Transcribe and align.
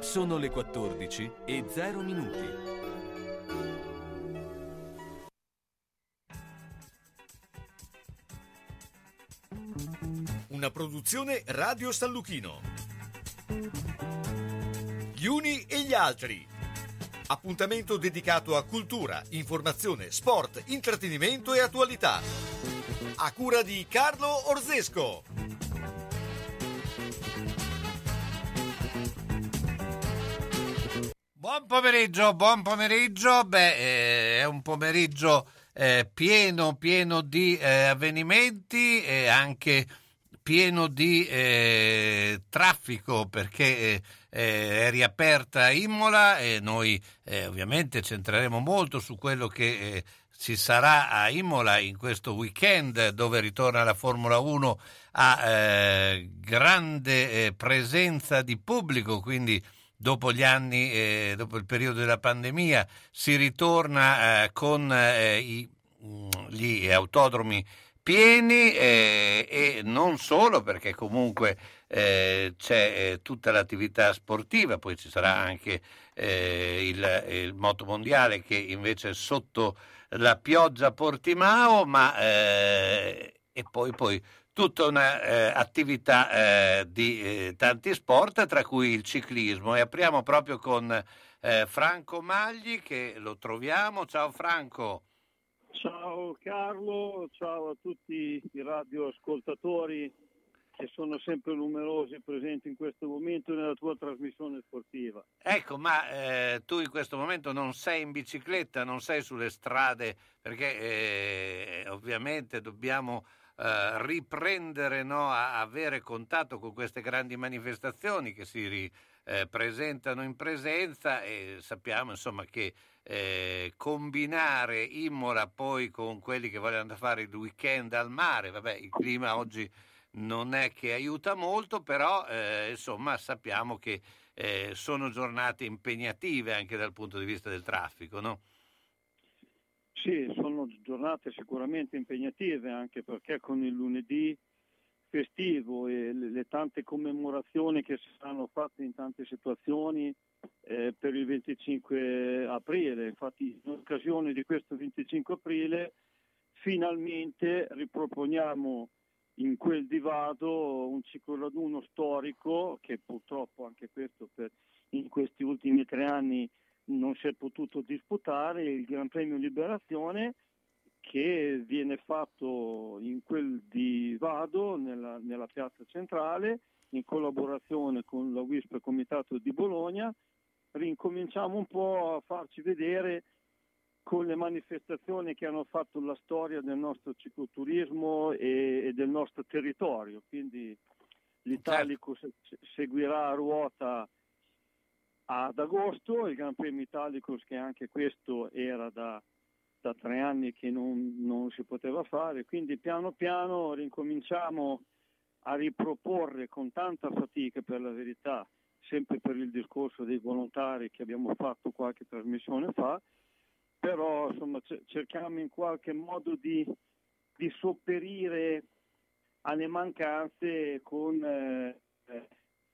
Sono 0.00 0.38
le 0.38 0.48
14 0.48 1.30
e 1.44 1.64
0 1.68 2.00
minuti. 2.00 2.48
Una 10.48 10.70
produzione 10.70 11.42
Radio 11.46 11.92
San 11.92 12.10
Lucchino. 12.12 12.60
Gli 15.12 15.26
uni 15.26 15.64
e 15.66 15.82
gli 15.82 15.92
altri. 15.92 16.46
Appuntamento 17.26 17.98
dedicato 17.98 18.56
a 18.56 18.64
cultura, 18.64 19.22
informazione, 19.30 20.10
sport, 20.10 20.62
intrattenimento 20.66 21.52
e 21.52 21.60
attualità. 21.60 22.20
A 23.16 23.32
cura 23.32 23.62
di 23.62 23.86
Carlo 23.86 24.48
Orzesco. 24.48 25.22
Pomeriggio, 31.70 32.34
buon 32.34 32.62
pomeriggio. 32.62 33.44
Beh, 33.44 33.76
eh, 33.76 34.40
è 34.40 34.44
un 34.44 34.60
pomeriggio 34.60 35.46
eh, 35.72 36.10
pieno, 36.12 36.74
pieno 36.74 37.20
di 37.20 37.56
eh, 37.56 37.84
avvenimenti 37.84 39.04
e 39.04 39.28
anche 39.28 39.86
pieno 40.42 40.88
di 40.88 41.24
eh, 41.26 42.42
traffico 42.48 43.28
perché 43.28 43.62
eh, 43.78 44.02
è 44.28 44.90
riaperta 44.90 45.70
Imola 45.70 46.40
e 46.40 46.58
noi 46.60 47.00
eh, 47.22 47.46
ovviamente 47.46 48.02
centreremo 48.02 48.58
molto 48.58 48.98
su 48.98 49.14
quello 49.14 49.46
che 49.46 50.02
ci 50.36 50.56
sarà 50.56 51.08
a 51.08 51.30
Imola 51.30 51.78
in 51.78 51.96
questo 51.96 52.34
weekend 52.34 53.10
dove 53.10 53.38
ritorna 53.38 53.84
la 53.84 53.94
Formula 53.94 54.38
1 54.38 54.80
a 55.12 56.16
grande 56.40 57.54
presenza 57.56 58.42
di 58.42 58.58
pubblico, 58.58 59.20
quindi 59.20 59.62
dopo 60.00 60.32
gli 60.32 60.42
anni, 60.42 60.90
eh, 60.90 61.34
dopo 61.36 61.58
il 61.58 61.66
periodo 61.66 61.98
della 61.98 62.16
pandemia, 62.16 62.86
si 63.10 63.36
ritorna 63.36 64.44
eh, 64.44 64.52
con 64.52 64.90
eh, 64.90 65.38
i, 65.38 65.68
mm, 66.02 66.28
gli 66.48 66.90
autodromi 66.90 67.62
pieni 68.02 68.72
eh, 68.72 69.46
e 69.46 69.80
non 69.84 70.16
solo 70.16 70.62
perché 70.62 70.94
comunque 70.94 71.54
eh, 71.86 72.54
c'è 72.56 72.94
eh, 72.96 73.18
tutta 73.20 73.52
l'attività 73.52 74.14
sportiva, 74.14 74.78
poi 74.78 74.96
ci 74.96 75.10
sarà 75.10 75.36
anche 75.36 75.82
il, 76.20 77.24
il 77.28 77.54
moto 77.54 77.86
mondiale 77.86 78.42
che 78.42 78.54
invece 78.54 79.10
è 79.10 79.14
sotto 79.14 79.76
la 80.16 80.36
pioggia 80.36 80.92
Portimao, 80.92 81.86
ma 81.86 82.14
e 82.18 83.64
poi, 83.70 83.92
poi 83.92 84.22
tutta 84.60 84.84
un'attività 84.84 86.30
eh, 86.30 86.80
eh, 86.80 86.92
di 86.92 87.22
eh, 87.22 87.54
tanti 87.56 87.94
sport, 87.94 88.44
tra 88.44 88.62
cui 88.62 88.90
il 88.90 89.02
ciclismo. 89.02 89.74
E 89.74 89.80
apriamo 89.80 90.22
proprio 90.22 90.58
con 90.58 90.92
eh, 90.92 91.64
Franco 91.66 92.20
Magli, 92.20 92.82
che 92.82 93.14
lo 93.16 93.38
troviamo. 93.38 94.04
Ciao 94.04 94.30
Franco. 94.30 95.04
Ciao 95.72 96.36
Carlo, 96.42 97.26
ciao 97.30 97.70
a 97.70 97.76
tutti 97.80 98.42
i 98.52 98.62
radioascoltatori 98.62 100.12
che 100.76 100.90
sono 100.92 101.18
sempre 101.20 101.54
numerosi 101.54 102.20
presenti 102.22 102.68
in 102.68 102.76
questo 102.76 103.06
momento 103.06 103.54
nella 103.54 103.72
tua 103.72 103.96
trasmissione 103.98 104.60
sportiva. 104.66 105.24
Ecco, 105.42 105.78
ma 105.78 106.10
eh, 106.10 106.62
tu 106.66 106.80
in 106.80 106.90
questo 106.90 107.16
momento 107.16 107.52
non 107.52 107.72
sei 107.72 108.02
in 108.02 108.10
bicicletta, 108.10 108.84
non 108.84 109.00
sei 109.00 109.22
sulle 109.22 109.48
strade, 109.48 110.14
perché 110.38 110.78
eh, 110.78 111.88
ovviamente 111.88 112.60
dobbiamo 112.60 113.24
eh, 113.62 114.02
riprendere 114.06 115.02
no, 115.02 115.30
a 115.30 115.60
avere 115.60 116.00
contatto 116.00 116.58
con 116.58 116.72
queste 116.72 117.02
grandi 117.02 117.36
manifestazioni 117.36 118.32
che 118.32 118.46
si 118.46 118.66
ri, 118.66 118.90
eh, 119.24 119.46
presentano 119.48 120.22
in 120.22 120.34
presenza 120.34 121.22
e 121.22 121.58
sappiamo 121.60 122.12
insomma 122.12 122.46
che 122.46 122.72
eh, 123.02 123.74
combinare 123.76 124.82
Imola 124.82 125.46
poi 125.46 125.90
con 125.90 126.20
quelli 126.20 126.48
che 126.48 126.58
vogliono 126.58 126.96
fare 126.96 127.22
il 127.22 127.34
weekend 127.34 127.92
al 127.92 128.10
mare, 128.10 128.50
vabbè 128.50 128.74
il 128.74 128.88
clima 128.88 129.36
oggi 129.36 129.70
non 130.12 130.54
è 130.54 130.72
che 130.72 130.94
aiuta 130.94 131.34
molto, 131.34 131.82
però 131.82 132.26
eh, 132.26 132.70
insomma 132.70 133.18
sappiamo 133.18 133.78
che 133.78 134.00
eh, 134.32 134.70
sono 134.74 135.10
giornate 135.10 135.64
impegnative 135.64 136.54
anche 136.54 136.78
dal 136.78 136.94
punto 136.94 137.18
di 137.18 137.26
vista 137.26 137.50
del 137.50 137.62
traffico, 137.62 138.20
no? 138.20 138.40
Sì, 140.02 140.32
sono 140.34 140.66
giornate 140.82 141.30
sicuramente 141.32 141.96
impegnative 141.96 142.70
anche 142.70 143.02
perché 143.02 143.38
con 143.38 143.62
il 143.62 143.74
lunedì 143.74 144.36
festivo 145.10 145.88
e 145.88 146.12
le, 146.12 146.46
tante 146.48 146.82
commemorazioni 146.82 147.82
che 147.82 147.98
si 147.98 148.08
saranno 148.16 148.46
fatte 148.46 148.82
in 148.82 148.94
tante 148.94 149.26
situazioni 149.26 150.14
eh, 150.62 150.94
per 150.98 151.14
il 151.14 151.26
25 151.26 152.46
aprile. 152.46 153.08
Infatti 153.08 153.60
in 153.62 153.72
occasione 153.72 154.32
di 154.32 154.42
questo 154.44 154.74
25 154.74 155.34
aprile 155.34 155.94
finalmente 156.52 157.66
riproponiamo 157.70 158.88
in 159.34 159.58
quel 159.58 159.86
divado 159.86 160.88
un 160.88 161.02
ciclo 161.02 161.36
raduno 161.36 161.82
storico 161.90 162.78
che 162.80 162.98
purtroppo 162.98 163.66
anche 163.66 163.88
questo 163.92 164.30
per, 164.34 164.50
in 164.90 165.08
questi 165.08 165.42
ultimi 165.42 165.84
tre 165.84 166.06
anni 166.06 166.48
non 166.90 167.14
si 167.16 167.26
è 167.28 167.32
potuto 167.34 167.80
disputare 167.80 168.62
il 168.64 168.84
Gran 168.84 169.08
Premio 169.08 169.36
Liberazione 169.36 170.34
che 171.00 171.62
viene 171.66 171.96
fatto 172.04 172.98
in 173.00 173.22
quel 173.24 173.62
di 173.68 174.16
Vado, 174.18 174.76
nella, 174.76 175.18
nella 175.18 175.46
piazza 175.46 175.82
centrale, 175.86 176.60
in 176.90 177.04
collaborazione 177.04 178.02
con 178.04 178.32
la 178.34 178.40
WISP 178.40 178.78
Comitato 178.80 179.38
di 179.38 179.52
Bologna. 179.52 180.12
Rincominciamo 180.72 181.56
un 181.56 181.66
po' 181.66 182.16
a 182.16 182.20
farci 182.20 182.60
vedere 182.60 183.24
con 184.02 184.26
le 184.26 184.34
manifestazioni 184.34 185.34
che 185.34 185.46
hanno 185.46 185.64
fatto 185.64 186.00
la 186.00 186.16
storia 186.22 186.60
del 186.60 186.78
nostro 186.78 187.14
cicloturismo 187.16 188.32
e, 188.32 188.86
e 188.86 188.92
del 188.92 189.08
nostro 189.08 189.44
territorio. 189.46 190.22
Quindi 190.28 190.76
l'Italico 191.42 192.14
certo. 192.14 192.56
seguirà 192.74 193.28
a 193.28 193.34
ruota 193.34 194.08
ad 195.32 195.58
agosto, 195.60 196.26
il 196.26 196.34
Gran 196.34 196.54
Premio 196.56 196.82
Italicus 196.82 197.44
che 197.44 197.54
anche 197.54 197.88
questo 197.88 198.50
era 198.50 198.90
da, 198.90 199.22
da 199.80 199.94
tre 199.94 200.18
anni 200.18 200.52
che 200.52 200.70
non, 200.70 201.14
non, 201.18 201.50
si 201.52 201.62
poteva 201.62 202.02
fare, 202.02 202.44
quindi 202.44 202.76
piano 202.78 203.12
piano 203.12 203.72
ricominciamo 203.74 204.82
a 205.44 205.54
riproporre 205.54 206.48
con 206.48 206.72
tanta 206.72 207.10
fatica 207.12 207.62
per 207.62 207.80
la 207.80 207.92
verità, 207.92 208.44
sempre 208.80 209.20
per 209.20 209.36
il 209.36 209.52
discorso 209.52 210.02
dei 210.02 210.18
volontari 210.18 210.90
che 210.90 211.02
abbiamo 211.02 211.32
fatto 211.36 211.70
qualche 211.70 212.06
trasmissione 212.08 212.72
fa, 212.72 213.00
però 213.78 214.32
insomma 214.32 214.60
cerchiamo 214.86 215.38
in 215.38 215.48
qualche 215.48 215.92
modo 215.92 216.34
di, 216.34 216.66
di 217.36 217.50
sopperire 217.50 218.64
alle 219.42 219.68
mancanze 219.68 220.80
con 220.82 221.22
eh, 221.24 221.80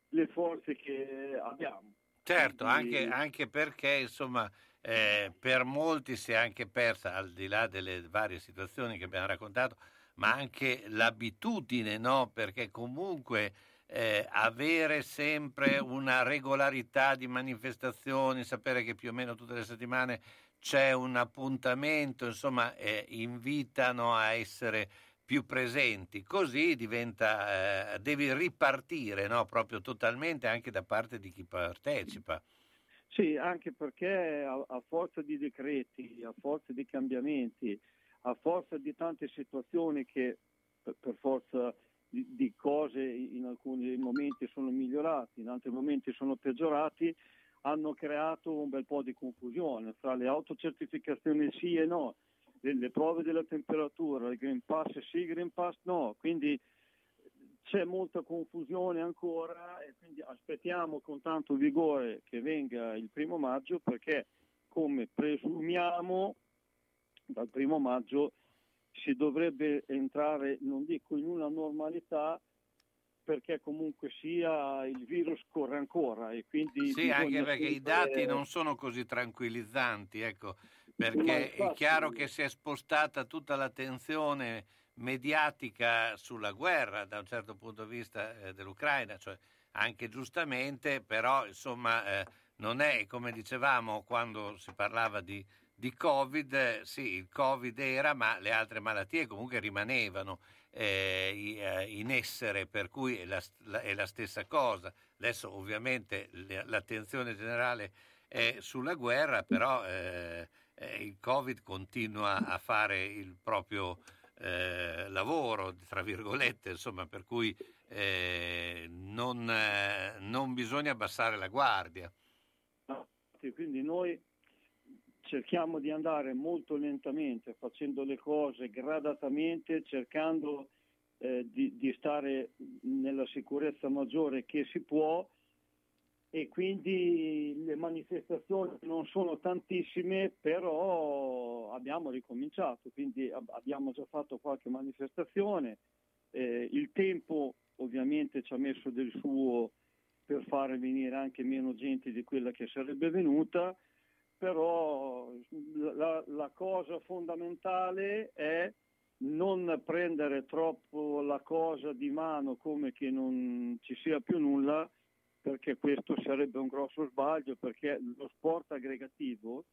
le 0.09 0.27
forze 0.29 0.75
che 0.75 1.39
abbiamo. 1.39 1.93
Certo, 2.29 2.65
anche, 2.65 3.07
anche 3.07 3.49
perché 3.49 3.99
insomma 3.99 4.51
eh, 4.81 5.33
per 5.39 5.63
molti 5.63 6.17
si 6.17 6.33
è 6.33 6.35
anche 6.35 6.67
persa, 6.69 7.15
al 7.15 7.33
di 7.33 7.47
là 7.47 7.69
delle 7.69 8.09
varie 8.09 8.41
situazioni 8.41 8.99
che 8.99 9.05
abbiamo 9.05 9.27
raccontato, 9.27 9.77
ma 10.15 10.33
anche 10.33 10.83
l'abitudine, 10.89 11.99
no? 11.99 12.29
Perché 12.33 12.73
comunque 12.73 13.55
eh, 13.87 14.27
avere 14.29 15.03
sempre 15.03 15.79
una 15.79 16.25
regolarità 16.25 17.15
di 17.15 17.29
manifestazioni, 17.29 18.43
sapere 18.43 18.83
che 18.83 18.97
più 18.97 19.11
o 19.11 19.13
meno 19.13 19.37
tutte 19.37 19.55
le 19.55 19.65
settimane 19.65 20.21
c'è 20.59 20.91
un 20.93 21.15
appuntamento, 21.15 22.27
insomma, 22.27 22.75
eh, 22.75 23.05
invitano 23.11 24.17
a 24.17 24.33
essere 24.33 24.91
più 25.27 25.45
presenti, 25.45 26.23
così 26.23 26.77
diventa, 26.77 27.95
eh, 27.95 27.99
devi 27.99 28.33
ripartire 28.33 29.27
no? 29.27 29.45
proprio 29.45 29.81
totalmente 29.81 30.47
anche 30.47 30.71
da 30.71 30.85
parte 30.85 31.19
di 31.19 31.33
chi 31.33 31.45
partecipa. 31.45 32.41
Sì, 33.09 33.37
anche 33.37 33.73
perché 33.73 34.45
a, 34.45 34.65
a, 34.69 34.83
forza 34.87 35.23
di 35.23 35.37
decreti, 35.37 36.23
a 36.25 36.33
forza 36.39 36.73
di 36.73 36.85
cambiamenti, 36.87 37.79
a 38.23 38.37
forza 38.41 38.79
di 38.79 38.95
tante 38.95 39.29
situazioni 39.35 40.05
che 40.05 40.39
per, 40.83 40.95
per 41.01 41.17
forza 41.19 41.75
di, 42.09 42.25
di, 42.37 42.55
cose 42.55 43.03
in 43.03 43.47
alcuni 43.47 43.97
momenti 43.97 44.49
sono 44.53 44.71
migliorati, 44.71 45.41
in 45.41 45.49
altri 45.49 45.71
momenti 45.71 46.13
sono 46.13 46.37
peggiorati, 46.37 47.15
hanno 47.63 47.95
creato 47.95 48.53
un 48.53 48.69
bel 48.69 48.87
po' 48.87 49.03
di 49.03 49.13
confusione 49.13 49.95
fra 49.99 50.15
le 50.15 50.29
autocertificazioni 50.29 51.51
sì 51.59 51.75
e 51.75 51.85
no, 51.85 52.15
le 52.61 52.91
prove 52.91 53.23
della 53.23 53.45
temperatura, 53.45 54.29
il 54.29 54.39
Green 54.39 54.61
Pass 54.65 54.99
sì, 55.11 55.27
Green 55.27 55.51
Pass 55.53 55.77
no, 55.83 56.15
quindi 56.19 56.59
c'è 57.63 57.85
molta 57.85 58.23
confusione 58.23 59.01
ancora 59.01 59.81
e 59.81 59.95
quindi 59.99 60.23
aspettiamo 60.23 61.01
con 61.01 61.21
tanto 61.21 61.55
vigore 61.55 62.23
che 62.25 62.41
venga 62.41 62.95
il 62.95 63.09
primo 63.13 63.39
maggio 63.39 63.81
perché 63.83 64.27
come 64.69 65.09
presumiamo 65.13 66.37
dal 67.25 67.49
primo 67.49 67.79
maggio 67.79 68.33
si 68.93 69.15
dovrebbe 69.15 69.85
entrare, 69.87 70.59
non 70.61 70.85
dico 70.85 71.17
in 71.17 71.27
una 71.27 71.49
normalità, 71.49 72.41
perché 73.25 73.61
comunque 73.61 74.11
sia 74.21 74.87
il 74.87 75.05
virus 75.05 75.41
corre 75.51 75.77
ancora 75.77 76.31
e 76.31 76.45
quindi 76.49 76.93
sì, 76.93 77.11
anche 77.11 77.43
perché 77.43 77.65
sempre... 77.65 77.69
i 77.69 77.81
dati 77.81 78.27
non 78.27 78.47
sono 78.47 78.77
così 78.77 79.05
tranquillizzanti, 79.05 80.21
ecco, 80.21 80.57
perché 80.97 81.53
è 81.53 81.73
chiaro 81.75 82.11
che 82.11 82.27
si 82.27 82.43
è 82.43 82.49
spostata 82.49 83.25
tutta 83.25 83.55
l'attenzione 83.55 84.67
mediatica 84.95 86.17
sulla 86.17 86.53
guerra 86.53 87.05
da 87.05 87.19
un 87.19 87.27
certo 87.27 87.55
punto 87.55 87.85
di 87.85 87.97
vista 87.97 88.35
eh, 88.41 88.55
dell'Ucraina, 88.55 89.19
cioè 89.19 89.37
anche 89.73 90.09
giustamente, 90.09 91.03
però 91.03 91.47
insomma 91.47 92.21
eh, 92.21 92.27
non 92.57 92.81
è 92.81 93.07
come 93.07 93.31
dicevamo 93.31 94.03
quando 94.05 94.57
si 94.57 94.73
parlava 94.73 95.21
di, 95.21 95.45
di 95.75 95.95
Covid, 95.95 96.53
eh, 96.55 96.81
sì, 96.85 97.17
il 97.17 97.29
Covid 97.29 97.79
era, 97.79 98.15
ma 98.15 98.39
le 98.39 98.53
altre 98.53 98.81
malattie 98.81 99.27
comunque 99.27 99.61
rimanevano 99.61 100.41
eh, 100.71 101.57
eh, 101.59 101.85
in 101.91 102.11
essere, 102.11 102.67
per 102.67 102.89
cui 102.89 103.19
è 103.19 103.27
la, 103.27 103.43
la, 103.65 103.81
è 103.83 103.95
la, 103.95 104.07
stessa 104.07 104.47
cosa. 104.47 104.93
Adesso 105.19 105.53
ovviamente 105.53 106.31
l'attenzione 106.65 107.35
generale 107.35 107.93
è 108.29 108.57
sulla 108.61 108.95
guerra, 108.95 109.43
però 109.43 109.85
eh, 109.87 110.49
eh, 110.75 111.05
il 111.05 111.19
Covid 111.21 111.63
continua 111.63 112.37
a 112.37 112.59
fare 112.59 113.05
il 113.05 113.37
proprio 113.43 113.99
eh, 114.39 115.09
lavoro, 115.09 115.77
tra 115.89 116.03
virgolette, 116.03 116.71
insomma, 116.71 117.07
per 117.07 117.25
cui 117.25 117.57
eh, 117.89 118.87
non, 118.89 119.49
eh, 119.49 120.19
non, 120.21 120.55
bisogna 120.55 120.93
abbassare 120.93 121.37
la 121.37 121.49
guardia. 121.49 122.13
quindi 123.55 123.83
noi 123.83 124.21
cerchiamo 125.21 125.79
di 125.79 125.91
andare 125.91 126.35
molto 126.35 126.77
lentamente, 126.77 127.55
facendo 127.55 128.05
le 128.05 128.19
cose 128.19 128.69
gradatamente, 128.69 129.83
cercando 129.85 130.71
eh, 131.19 131.49
di, 131.51 131.77
di 131.79 131.93
stare 131.95 132.51
nella 132.83 133.27
sicurezza 133.27 133.89
maggiore 133.89 134.45
che 134.45 134.67
si 134.71 134.81
può 134.81 135.27
e 136.37 136.49
quindi 136.49 137.65
le 137.65 137.77
manifestazioni 137.77 138.77
non 138.83 139.07
sono 139.07 139.39
tantissime, 139.39 140.35
però 140.39 141.73
abbiamo 141.73 142.11
ricominciato, 142.11 142.91
quindi 142.93 143.33
abbiamo 143.33 143.93
già 143.93 144.05
fatto 144.05 144.37
qualche 144.37 144.69
manifestazione, 144.69 145.79
eh, 146.33 146.69
il 146.71 146.91
tempo 146.93 147.55
ovviamente 147.77 148.43
ci 148.43 148.53
ha 148.53 148.59
messo 148.59 148.91
del 148.91 149.11
suo 149.19 149.71
per 150.27 150.45
fare 150.47 150.77
venire 150.77 151.17
anche 151.17 151.43
meno 151.43 151.75
gente 151.75 152.13
di 152.13 152.23
quella 152.23 152.51
che 152.51 152.67
sarebbe 152.67 153.09
venuta, 153.09 153.75
però 154.37 155.33
la, 155.95 156.23
la 156.27 156.51
cosa 156.53 157.01
fondamentale 157.01 158.33
è 158.35 158.71
non 159.21 159.81
prendere 159.87 160.45
troppo 160.45 161.23
la 161.23 161.41
cosa 161.41 161.95
di 161.95 162.11
mano 162.11 162.57
come 162.57 162.93
che 162.93 163.11
non 163.11 163.79
ci 163.81 163.95
sia 164.03 164.21
più 164.21 164.39
nulla 164.39 164.87
perché 165.47 165.77
questo 165.77 166.21
sarebbe 166.25 166.59
un 166.59 166.67
grosso 166.67 167.09
sbaglio, 167.09 167.55
perché 167.55 168.01
lo 168.17 168.27
sport 168.35 168.73
aggregativo 168.73 169.65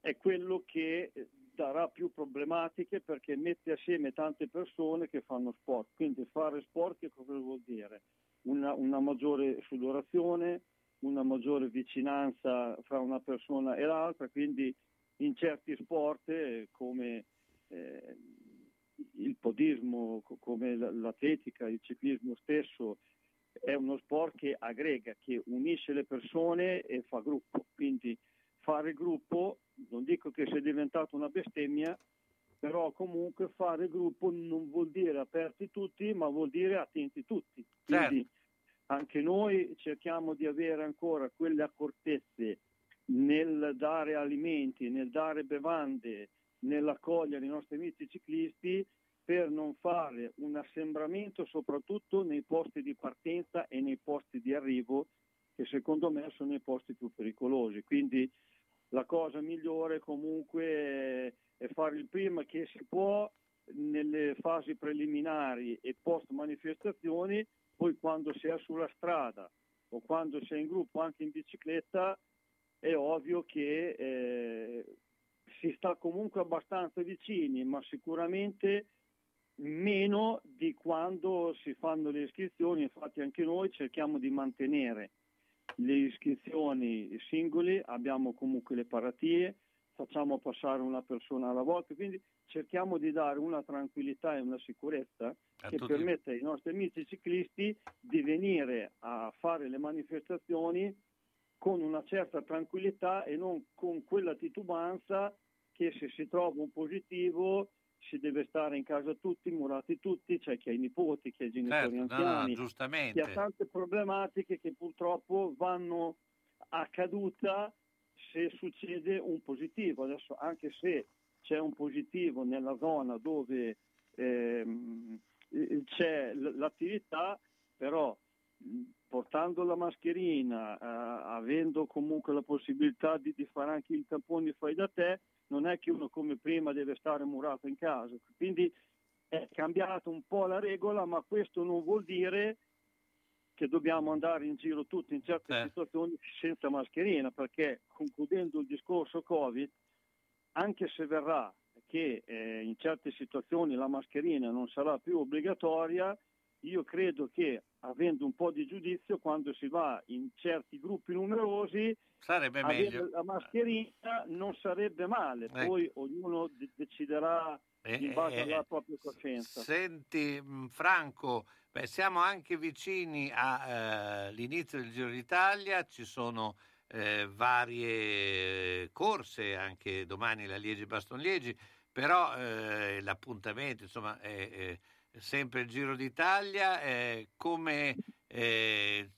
è 0.00 0.14
quello 0.18 0.64
che 0.66 1.12
darà 1.54 1.88
più 1.88 2.12
problematiche 2.12 3.00
perché 3.00 3.34
mette 3.34 3.72
assieme 3.72 4.12
tante 4.12 4.48
persone 4.48 5.08
che 5.08 5.22
fanno 5.22 5.52
sport. 5.60 5.88
Quindi 5.94 6.28
fare 6.30 6.60
sport 6.60 6.98
che 6.98 7.10
cosa 7.10 7.32
vuol 7.32 7.62
dire? 7.64 8.02
Una, 8.42 8.74
una 8.74 9.00
maggiore 9.00 9.62
sudorazione, 9.62 10.60
una 11.04 11.22
maggiore 11.22 11.68
vicinanza 11.68 12.76
fra 12.82 12.98
una 12.98 13.20
persona 13.20 13.76
e 13.76 13.86
l'altra, 13.86 14.28
quindi 14.28 14.74
in 15.22 15.34
certi 15.36 15.74
sport 15.76 16.28
eh, 16.28 16.68
come 16.70 17.24
eh, 17.68 18.16
il 19.14 19.36
podismo, 19.40 20.22
come 20.38 20.76
l'atletica, 20.76 21.66
il 21.66 21.80
ciclismo 21.80 22.34
stesso, 22.42 22.98
è 23.60 23.74
uno 23.74 23.98
sport 23.98 24.36
che 24.36 24.56
aggrega, 24.58 25.16
che 25.20 25.42
unisce 25.46 25.92
le 25.92 26.04
persone 26.04 26.80
e 26.82 27.02
fa 27.02 27.20
gruppo. 27.20 27.66
Quindi 27.74 28.16
fare 28.60 28.92
gruppo, 28.92 29.58
non 29.90 30.04
dico 30.04 30.30
che 30.30 30.46
sia 30.46 30.60
diventato 30.60 31.16
una 31.16 31.28
bestemmia, 31.28 31.98
però 32.58 32.92
comunque 32.92 33.48
fare 33.56 33.88
gruppo 33.88 34.30
non 34.30 34.70
vuol 34.70 34.90
dire 34.90 35.18
aperti 35.18 35.70
tutti, 35.70 36.12
ma 36.14 36.28
vuol 36.28 36.48
dire 36.48 36.76
attenti 36.76 37.24
tutti. 37.24 37.64
Quindi 37.84 38.16
certo. 38.16 38.30
anche 38.86 39.20
noi 39.20 39.74
cerchiamo 39.76 40.34
di 40.34 40.46
avere 40.46 40.84
ancora 40.84 41.28
quelle 41.28 41.62
accortezze 41.62 42.60
nel 43.06 43.74
dare 43.76 44.14
alimenti, 44.14 44.90
nel 44.90 45.10
dare 45.10 45.42
bevande, 45.42 46.30
nell'accogliere 46.60 47.44
i 47.44 47.48
nostri 47.48 47.76
amici 47.76 48.08
ciclisti 48.08 48.86
per 49.24 49.50
non 49.50 49.74
fare 49.74 50.32
un 50.36 50.56
assembramento 50.56 51.44
soprattutto 51.46 52.22
nei 52.22 52.42
posti 52.42 52.82
di 52.82 52.94
partenza 52.94 53.66
e 53.68 53.80
nei 53.80 53.98
posti 53.98 54.40
di 54.40 54.52
arrivo 54.54 55.08
che 55.54 55.64
secondo 55.66 56.10
me 56.10 56.30
sono 56.30 56.54
i 56.54 56.60
posti 56.60 56.94
più 56.94 57.10
pericolosi. 57.14 57.82
Quindi 57.82 58.30
la 58.88 59.04
cosa 59.04 59.40
migliore 59.40 59.98
comunque 59.98 61.36
è 61.56 61.68
fare 61.72 61.96
il 61.96 62.08
prima 62.08 62.44
che 62.44 62.66
si 62.66 62.84
può 62.88 63.30
nelle 63.74 64.34
fasi 64.40 64.74
preliminari 64.76 65.78
e 65.80 65.96
post 66.02 66.30
manifestazioni, 66.30 67.46
poi 67.76 67.96
quando 67.98 68.32
si 68.34 68.48
è 68.48 68.58
sulla 68.58 68.90
strada 68.96 69.50
o 69.90 70.00
quando 70.00 70.42
si 70.44 70.54
è 70.54 70.56
in 70.56 70.66
gruppo 70.66 71.00
anche 71.00 71.22
in 71.22 71.30
bicicletta 71.30 72.18
è 72.78 72.96
ovvio 72.96 73.44
che 73.44 73.90
eh, 73.90 74.96
si 75.60 75.72
sta 75.76 75.94
comunque 75.94 76.40
abbastanza 76.40 77.02
vicini, 77.02 77.62
ma 77.62 77.80
sicuramente 77.82 78.86
meno 79.62 80.40
di 80.42 80.74
quando 80.74 81.54
si 81.62 81.74
fanno 81.74 82.10
le 82.10 82.22
iscrizioni, 82.22 82.82
infatti 82.82 83.20
anche 83.20 83.44
noi 83.44 83.70
cerchiamo 83.70 84.18
di 84.18 84.30
mantenere 84.30 85.10
le 85.76 85.94
iscrizioni 85.94 87.16
singole, 87.28 87.82
abbiamo 87.84 88.34
comunque 88.34 88.76
le 88.76 88.84
paratie, 88.84 89.56
facciamo 89.94 90.38
passare 90.38 90.82
una 90.82 91.02
persona 91.02 91.50
alla 91.50 91.62
volta, 91.62 91.94
quindi 91.94 92.20
cerchiamo 92.46 92.98
di 92.98 93.12
dare 93.12 93.38
una 93.38 93.62
tranquillità 93.62 94.36
e 94.36 94.40
una 94.40 94.58
sicurezza 94.58 95.28
a 95.28 95.68
che 95.68 95.76
tutti. 95.76 95.92
permette 95.92 96.32
ai 96.32 96.42
nostri 96.42 96.70
amici 96.70 97.06
ciclisti 97.06 97.76
di 98.00 98.22
venire 98.22 98.92
a 99.00 99.32
fare 99.38 99.68
le 99.68 99.78
manifestazioni 99.78 100.94
con 101.56 101.80
una 101.80 102.02
certa 102.04 102.42
tranquillità 102.42 103.24
e 103.24 103.36
non 103.36 103.64
con 103.74 104.02
quella 104.04 104.34
titubanza 104.34 105.34
che 105.70 105.92
se 105.98 106.08
si 106.10 106.28
trova 106.28 106.60
un 106.60 106.72
positivo 106.72 107.70
si 108.08 108.18
deve 108.18 108.46
stare 108.48 108.76
in 108.76 108.84
casa 108.84 109.14
tutti, 109.14 109.50
murati 109.50 109.98
tutti, 109.98 110.38
c'è 110.38 110.58
chi 110.58 110.70
ha 110.70 110.72
i 110.72 110.78
nipoti, 110.78 111.32
chi 111.32 111.44
ha 111.44 111.46
i 111.46 111.50
genitori 111.50 111.96
certo, 111.96 112.14
anziani, 112.14 112.54
no, 112.54 112.62
no, 112.62 113.12
chi 113.12 113.20
ha 113.20 113.28
tante 113.32 113.66
problematiche 113.66 114.58
che 114.58 114.74
purtroppo 114.74 115.54
vanno 115.56 116.16
a 116.70 116.86
caduta 116.90 117.72
se 118.32 118.50
succede 118.56 119.18
un 119.18 119.42
positivo. 119.42 120.04
Adesso 120.04 120.36
anche 120.38 120.70
se 120.72 121.08
c'è 121.42 121.58
un 121.58 121.74
positivo 121.74 122.44
nella 122.44 122.76
zona 122.76 123.18
dove 123.18 123.78
ehm, 124.16 125.18
c'è 125.84 126.32
l'attività, 126.34 127.38
però 127.76 128.16
portando 129.08 129.64
la 129.64 129.76
mascherina, 129.76 130.74
eh, 130.74 130.86
avendo 131.36 131.86
comunque 131.86 132.32
la 132.32 132.42
possibilità 132.42 133.18
di, 133.18 133.32
di 133.36 133.46
fare 133.46 133.72
anche 133.72 133.92
il 133.92 134.06
tampone 134.08 134.52
fai 134.52 134.74
da 134.74 134.88
te, 134.88 135.20
non 135.52 135.66
è 135.66 135.78
che 135.78 135.90
uno 135.90 136.08
come 136.08 136.38
prima 136.38 136.72
deve 136.72 136.96
stare 136.96 137.24
murato 137.24 137.68
in 137.68 137.76
casa. 137.76 138.16
Quindi 138.34 138.72
è 139.28 139.46
cambiata 139.52 140.08
un 140.08 140.22
po' 140.26 140.46
la 140.46 140.58
regola, 140.58 141.04
ma 141.04 141.20
questo 141.20 141.62
non 141.62 141.84
vuol 141.84 142.04
dire 142.04 142.56
che 143.54 143.68
dobbiamo 143.68 144.12
andare 144.12 144.46
in 144.46 144.56
giro 144.56 144.86
tutti 144.86 145.14
in 145.14 145.22
certe 145.22 145.60
eh. 145.60 145.64
situazioni 145.64 146.18
senza 146.40 146.70
mascherina, 146.70 147.30
perché 147.30 147.82
concludendo 147.88 148.60
il 148.60 148.66
discorso 148.66 149.22
Covid, 149.22 149.70
anche 150.52 150.88
se 150.88 151.06
verrà 151.06 151.54
che 151.86 152.22
eh, 152.24 152.62
in 152.62 152.74
certe 152.78 153.10
situazioni 153.12 153.74
la 153.74 153.88
mascherina 153.88 154.50
non 154.50 154.68
sarà 154.68 154.98
più 154.98 155.18
obbligatoria, 155.18 156.18
io 156.62 156.84
credo 156.84 157.28
che 157.32 157.62
avendo 157.80 158.24
un 158.24 158.34
po' 158.34 158.50
di 158.50 158.66
giudizio, 158.66 159.18
quando 159.18 159.52
si 159.54 159.68
va 159.68 160.02
in 160.06 160.28
certi 160.34 160.78
gruppi 160.78 161.12
numerosi, 161.12 161.96
sarebbe 162.18 162.62
meglio. 162.62 163.08
La 163.10 163.24
mascherina 163.24 164.24
non 164.26 164.54
sarebbe 164.54 165.06
male, 165.06 165.46
ecco. 165.46 165.66
poi 165.66 165.90
ognuno 165.94 166.48
de- 166.52 166.70
deciderà 166.74 167.60
eh, 167.82 167.96
in 167.96 168.12
base 168.12 168.36
eh, 168.36 168.40
alla 168.42 168.62
propria 168.62 168.96
coscienza. 169.00 169.60
Senti 169.60 170.40
mm, 170.40 170.66
Franco, 170.66 171.46
beh, 171.70 171.86
siamo 171.86 172.20
anche 172.20 172.56
vicini 172.56 173.30
all'inizio 173.34 174.78
eh, 174.78 174.82
del 174.82 174.92
Giro 174.92 175.10
d'Italia, 175.10 175.84
ci 175.84 176.04
sono 176.04 176.56
eh, 176.86 177.28
varie 177.28 178.90
corse, 178.92 179.56
anche 179.56 180.06
domani 180.06 180.46
la 180.46 180.56
Liegi-Baston-Liegi, 180.56 181.56
però 181.90 182.36
eh, 182.36 183.00
l'appuntamento 183.02 183.82
insomma 183.82 184.18
è 184.20 184.78
sempre 185.18 185.60
il 185.60 185.68
Giro 185.68 185.96
d'Italia, 185.96 186.80
eh, 186.80 187.28
come 187.36 187.96
eh, 188.26 189.10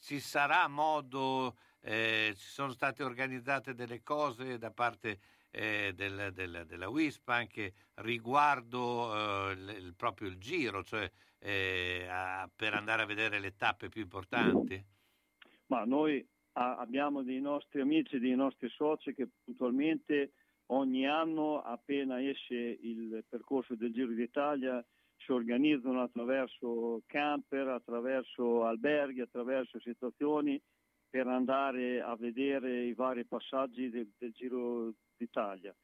ci 0.00 0.20
sarà 0.20 0.68
modo, 0.68 1.56
eh, 1.80 2.32
ci 2.36 2.46
sono 2.46 2.72
state 2.72 3.02
organizzate 3.02 3.74
delle 3.74 4.02
cose 4.02 4.58
da 4.58 4.70
parte 4.70 5.18
eh, 5.50 5.92
del, 5.94 6.32
del, 6.32 6.64
della 6.66 6.88
WISP 6.88 7.28
anche 7.28 7.74
riguardo 7.96 9.50
il, 9.52 9.68
eh, 9.68 9.72
il, 9.72 9.94
proprio 9.94 10.28
il 10.28 10.38
Giro, 10.38 10.82
cioè 10.82 11.08
eh, 11.38 12.06
a, 12.08 12.50
per 12.54 12.74
andare 12.74 13.02
a 13.02 13.06
vedere 13.06 13.38
le 13.38 13.54
tappe 13.56 13.88
più 13.88 14.02
importanti? 14.02 14.82
Ma 15.66 15.84
noi 15.84 16.26
a, 16.52 16.76
abbiamo 16.76 17.22
dei 17.22 17.40
nostri 17.40 17.80
amici, 17.80 18.18
dei 18.18 18.34
nostri 18.34 18.68
soci 18.70 19.14
che 19.14 19.28
puntualmente 19.44 20.32
ogni 20.66 21.06
anno 21.06 21.62
appena 21.62 22.20
esce 22.20 22.54
il 22.54 23.24
percorso 23.28 23.76
del 23.76 23.92
Giro 23.92 24.12
d'Italia 24.12 24.84
si 25.24 25.32
organizzano 25.32 26.02
attraverso 26.02 27.02
camper, 27.06 27.68
attraverso 27.68 28.64
alberghi, 28.64 29.20
attraverso 29.20 29.80
situazioni 29.80 30.60
per 31.08 31.26
andare 31.26 32.00
a 32.00 32.14
vedere 32.16 32.84
i 32.84 32.94
vari 32.94 33.24
passaggi 33.24 33.88
del, 33.88 34.10
del 34.18 34.32
Giro 34.32 34.92
d'Italia. 35.16 35.74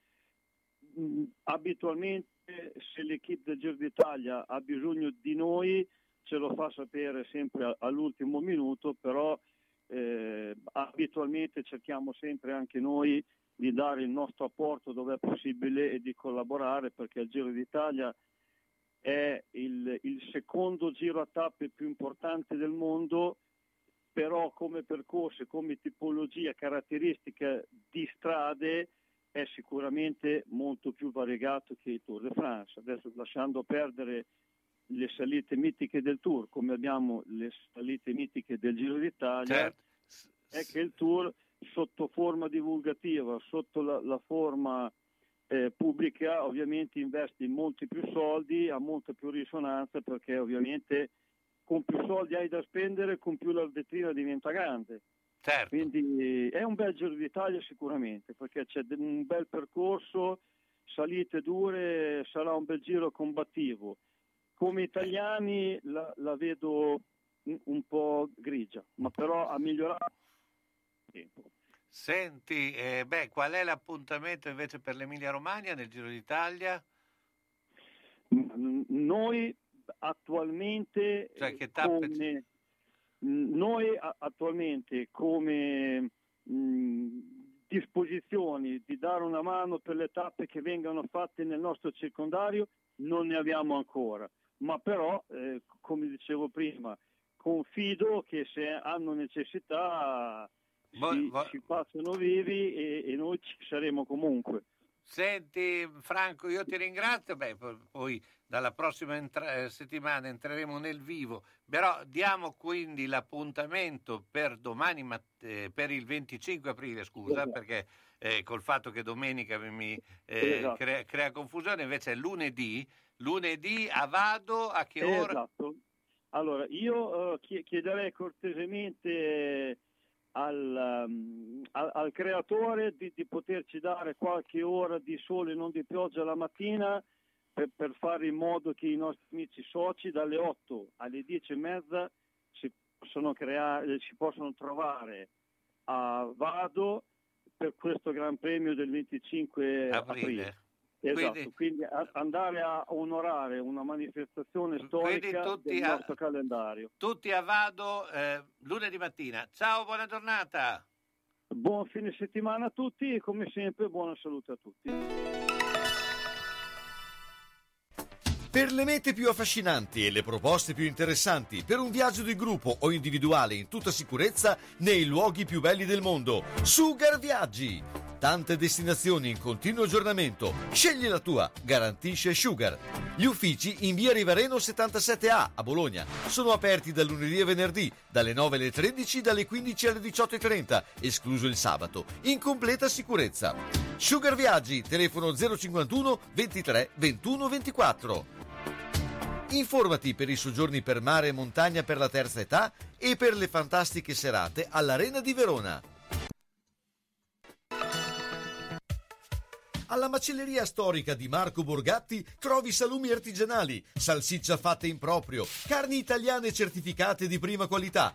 Mm, 0.99 1.25
abitualmente 1.45 2.73
se 2.95 3.03
l'equipe 3.03 3.43
del 3.45 3.59
Giro 3.59 3.75
d'Italia 3.75 4.47
ha 4.47 4.61
bisogno 4.61 5.11
di 5.11 5.35
noi 5.35 5.89
ce 6.23 6.37
lo 6.37 6.55
fa 6.55 6.71
sapere 6.71 7.25
sempre 7.31 7.77
all'ultimo 7.79 8.41
minuto, 8.41 8.95
però 9.01 9.39
eh, 9.87 10.55
abitualmente 10.73 11.63
cerchiamo 11.63 12.13
sempre 12.13 12.53
anche 12.53 12.79
noi 12.79 13.25
di 13.55 13.73
dare 13.73 14.03
il 14.03 14.11
nostro 14.11 14.47
apporto 14.47 14.93
dove 14.93 15.15
è 15.15 15.19
possibile 15.19 15.93
e 15.93 16.01
di 16.01 16.15
collaborare 16.15 16.91
perché 16.91 17.21
il 17.21 17.29
Giro 17.29 17.51
d'Italia 17.51 18.15
è 19.01 19.43
il, 19.53 19.99
il 20.03 20.29
secondo 20.31 20.91
giro 20.93 21.21
a 21.21 21.29
tappe 21.31 21.71
più 21.71 21.87
importante 21.87 22.57
del 22.57 22.71
mondo, 22.71 23.39
però 24.13 24.53
come 24.53 24.83
percorso, 24.83 25.47
come 25.47 25.81
tipologia, 25.81 26.53
caratteristica 26.53 27.63
di 27.91 28.09
strade 28.17 28.91
è 29.31 29.45
sicuramente 29.55 30.45
molto 30.49 30.93
più 30.93 31.13
variegato 31.13 31.77
che 31.79 31.93
il 31.93 32.03
Tour 32.05 32.23
de 32.23 32.31
France. 32.35 32.79
Adesso 32.81 33.13
lasciando 33.15 33.63
perdere 33.63 34.27
le 34.87 35.09
salite 35.17 35.57
mitiche 35.57 36.03
del 36.03 36.19
Tour, 36.21 36.49
come 36.49 36.75
abbiamo 36.75 37.23
le 37.27 37.51
salite 37.73 38.13
mitiche 38.13 38.59
del 38.59 38.77
Giro 38.77 38.99
d'Italia, 38.99 39.55
certo. 39.55 39.83
è 40.51 40.65
che 40.65 40.81
il 40.81 40.93
Tour 40.95 41.33
sotto 41.73 42.09
forma 42.09 42.49
divulgativa, 42.49 43.39
sotto 43.49 43.81
la, 43.83 44.01
la 44.03 44.19
forma 44.19 44.93
eh, 45.51 45.73
pubblica, 45.77 46.45
ovviamente 46.45 47.01
investe 47.01 47.49
molti 47.49 47.89
più 47.89 48.03
soldi, 48.13 48.71
ha 48.71 48.79
molta 48.79 49.13
più 49.13 49.31
risonanza 49.31 50.01
perché 50.01 50.39
ovviamente 50.39 51.11
con 51.65 51.83
più 51.83 51.99
soldi 52.07 52.37
hai 52.37 52.49
da 52.49 52.63
spendere, 52.63 53.19
con 53.19 53.37
più 53.37 53.51
la 53.51 53.69
vetrina 53.69 54.13
diventa 54.13 54.53
grande. 54.53 55.03
Certo. 55.41 55.69
Quindi 55.71 56.49
è 56.49 56.63
un 56.63 56.75
bel 56.75 56.95
Giro 56.95 57.15
d'Italia 57.15 57.61
sicuramente 57.63 58.35
perché 58.35 58.67
c'è 58.67 58.85
un 58.91 59.27
bel 59.27 59.49
percorso, 59.49 60.43
salite 60.85 61.41
dure, 61.41 62.25
sarà 62.31 62.55
un 62.55 62.65
bel 62.65 62.81
giro 62.81 63.11
combattivo. 63.11 63.97
Come 64.55 64.83
italiani 64.83 65.81
la, 65.85 66.13
la 66.17 66.37
vedo 66.37 67.01
un 67.45 67.83
po' 67.89 68.29
grigia, 68.37 68.85
ma 68.97 69.11
però 69.11 69.49
ha 69.49 69.59
migliorato 69.59 70.13
tempo. 71.11 71.43
Senti, 71.93 72.73
eh, 72.73 73.05
beh, 73.05 73.29
qual 73.29 73.53
è 73.53 73.65
l'appuntamento 73.65 74.49
invece 74.49 74.79
per 74.79 74.95
l'Emilia 74.95 75.33
Romagna 75.33 75.75
nel 75.75 75.89
Giro 75.89 76.09
d'Italia? 76.09 76.83
Noi 78.29 79.55
attualmente 79.99 81.31
cioè, 81.35 81.55
che 81.57 81.69
come, 81.73 82.45
noi 83.19 83.99
attualmente 84.19 85.09
come 85.11 86.11
mh, 86.45 87.19
disposizioni 87.67 88.81
di 88.87 88.97
dare 88.97 89.25
una 89.25 89.43
mano 89.43 89.81
per 89.81 89.97
le 89.97 90.11
tappe 90.13 90.47
che 90.47 90.63
vengano 90.63 91.03
fatte 91.11 91.43
nel 91.43 91.59
nostro 91.59 91.91
circondario 91.91 92.69
non 93.01 93.27
ne 93.27 93.37
abbiamo 93.37 93.77
ancora, 93.77 94.31
ma 94.59 94.79
però 94.79 95.23
eh, 95.29 95.63
come 95.81 96.07
dicevo 96.07 96.49
prima 96.49 96.97
confido 97.37 98.23
che 98.29 98.45
se 98.53 98.69
hanno 98.69 99.13
necessità 99.15 100.49
si, 100.91 101.29
vo- 101.29 101.49
si 101.51 101.61
passano 101.61 102.13
vivi 102.13 102.75
e, 102.75 103.05
e, 103.07 103.17
noi 103.17 103.39
ci 103.41 103.57
saremo 103.69 104.05
comunque. 104.05 104.65
Senti 105.03 105.89
Franco, 106.03 106.49
io 106.49 106.65
ti 106.65 106.77
ringrazio, 106.77 107.35
Beh, 107.35 107.57
poi 107.91 108.23
dalla 108.47 108.73
prossima 108.73 109.17
entra- 109.17 109.57
eh, 109.57 109.71
settimana 109.71 110.29
entreremo 110.29 110.79
nel 110.79 111.01
vivo, 111.01 111.45
però 111.69 112.05
diamo 112.05 112.55
quindi 112.55 113.07
l'appuntamento 113.07 114.25
per 114.31 114.57
domani, 114.57 115.03
matt- 115.03 115.43
eh, 115.43 115.71
per 115.75 115.91
il 115.91 116.05
25 116.05 116.71
aprile, 116.71 117.05
scusa, 117.05 117.43
esatto. 117.43 117.51
perché 117.51 117.87
eh, 118.19 118.43
col 118.43 118.63
fatto 118.63 118.91
che 118.91 119.03
domenica 119.03 119.59
mi 119.59 119.95
eh, 120.27 120.59
esatto. 120.59 120.77
crea, 120.77 121.05
crea, 121.05 121.33
confusione, 121.33 121.83
invece 121.83 122.13
è 122.13 122.15
lunedì, 122.15 122.87
lunedì 123.17 123.89
a 123.91 124.07
Vado 124.07 124.69
a 124.69 124.85
che 124.85 125.03
ora? 125.03 125.33
Esatto. 125.33 125.75
Allora, 126.31 126.67
io 126.69 127.33
uh, 127.33 127.41
chiederei 127.41 128.13
cortesemente 128.13 129.79
al, 130.33 131.07
um, 131.09 131.63
al, 131.73 131.91
al 131.93 132.13
creatore 132.13 132.95
di, 132.97 133.13
di, 133.15 133.27
poterci 133.27 133.81
dare 133.81 134.15
qualche 134.17 134.63
ora 134.63 134.99
di 134.99 135.17
sole 135.19 135.53
e 135.53 135.55
non 135.55 135.71
di 135.71 135.85
pioggia 135.85 136.23
la 136.25 136.35
mattina 136.35 137.03
per, 137.53 137.69
per, 137.75 137.93
fare 137.99 138.27
in 138.27 138.37
modo 138.37 138.73
che 138.73 138.87
i 138.87 138.97
nostri 138.97 139.25
amici 139.33 139.63
soci 139.63 140.11
dalle 140.11 140.37
8 140.37 140.93
alle 140.97 141.23
10 141.23 141.53
e 141.53 141.57
mezza 141.57 142.11
si 142.53 142.71
possono, 142.97 143.33
creare, 143.33 143.99
si 144.01 144.15
possono 144.17 144.55
trovare 144.55 145.31
a 145.85 146.31
Vado 146.37 147.05
per 147.57 147.75
questo 147.77 148.13
Gran 148.13 148.39
Premio 148.39 148.75
del 148.75 148.91
25 148.91 149.91
aprile. 149.91 150.21
aprile. 150.21 150.57
Esatto, 151.03 151.31
quindi, 151.33 151.53
quindi 151.55 151.87
andare 152.13 152.61
a 152.61 152.85
onorare 152.89 153.59
una 153.59 153.83
manifestazione 153.83 154.83
storica 154.87 155.57
del 155.63 155.81
nostro 155.81 156.13
a, 156.13 156.17
calendario. 156.17 156.91
Tutti 156.99 157.33
a 157.33 157.41
Vado 157.41 158.11
eh, 158.11 158.45
lunedì 158.65 158.99
mattina. 158.99 159.49
Ciao, 159.53 159.85
buona 159.85 160.07
giornata. 160.07 160.85
Buon 161.53 161.87
fine 161.87 162.15
settimana 162.19 162.67
a 162.67 162.71
tutti 162.71 163.15
e 163.15 163.21
come 163.21 163.51
sempre 163.53 163.89
buona 163.89 164.15
salute 164.21 164.53
a 164.53 164.59
tutti. 164.61 164.91
Per 168.51 168.73
le 168.73 168.85
mete 168.85 169.15
più 169.15 169.29
affascinanti 169.29 170.05
e 170.05 170.11
le 170.11 170.23
proposte 170.23 170.75
più 170.75 170.85
interessanti, 170.85 171.63
per 171.65 171.79
un 171.79 171.91
viaggio 171.91 172.23
di 172.23 172.35
gruppo 172.35 172.77
o 172.81 172.91
individuale 172.91 173.55
in 173.55 173.69
tutta 173.69 173.91
sicurezza 173.91 174.59
nei 174.79 175.05
luoghi 175.07 175.45
più 175.45 175.61
belli 175.61 175.85
del 175.87 176.03
mondo, 176.03 176.43
Sugar 176.63 177.19
Viaggi 177.19 178.09
Tante 178.21 178.59
destinazioni 178.59 179.31
in 179.31 179.39
continuo 179.39 179.85
aggiornamento. 179.85 180.53
Scegli 180.73 181.09
la 181.09 181.21
tua, 181.21 181.51
garantisce 181.63 182.35
Sugar. 182.35 182.77
Gli 183.17 183.25
uffici 183.25 183.89
in 183.89 183.95
via 183.95 184.13
Rivareno 184.13 184.57
77A 184.57 185.53
a 185.55 185.63
Bologna 185.63 186.05
sono 186.27 186.53
aperti 186.53 186.93
dal 186.93 187.07
lunedì 187.07 187.41
a 187.41 187.47
venerdì, 187.47 187.91
dalle 188.11 188.35
9 188.35 188.57
alle 188.57 188.71
13, 188.71 189.23
dalle 189.23 189.47
15 189.47 189.87
alle 189.87 190.01
18.30, 190.01 190.83
escluso 191.01 191.47
il 191.47 191.57
sabato, 191.57 192.05
in 192.25 192.39
completa 192.39 192.91
sicurezza. 192.91 193.55
Sugar 193.97 194.35
Viaggi, 194.35 194.83
telefono 194.83 195.35
051 195.35 196.21
23 196.35 196.91
21 196.97 197.49
24. 197.49 198.27
Informati 199.53 200.13
per 200.13 200.29
i 200.29 200.37
soggiorni 200.37 200.83
per 200.83 201.01
mare 201.01 201.29
e 201.29 201.33
montagna 201.33 201.83
per 201.83 201.97
la 201.97 202.11
terza 202.11 202.41
età 202.41 202.71
e 202.99 203.17
per 203.17 203.35
le 203.35 203.49
fantastiche 203.49 204.13
serate 204.13 204.67
all'Arena 204.69 205.23
di 205.23 205.33
Verona. 205.33 205.81
Alla 209.93 210.09
macelleria 210.09 210.65
storica 210.67 211.15
di 211.15 211.27
Marco 211.27 211.65
Borgatti 211.65 212.25
trovi 212.39 212.71
salumi 212.71 213.11
artigianali, 213.11 213.85
salsiccia 213.93 214.57
fatta 214.57 214.87
in 214.87 214.99
proprio, 214.99 215.45
carni 215.67 215.99
italiane 215.99 216.53
certificate 216.53 217.27
di 217.27 217.41
prima 217.41 217.67
qualità, 217.67 218.15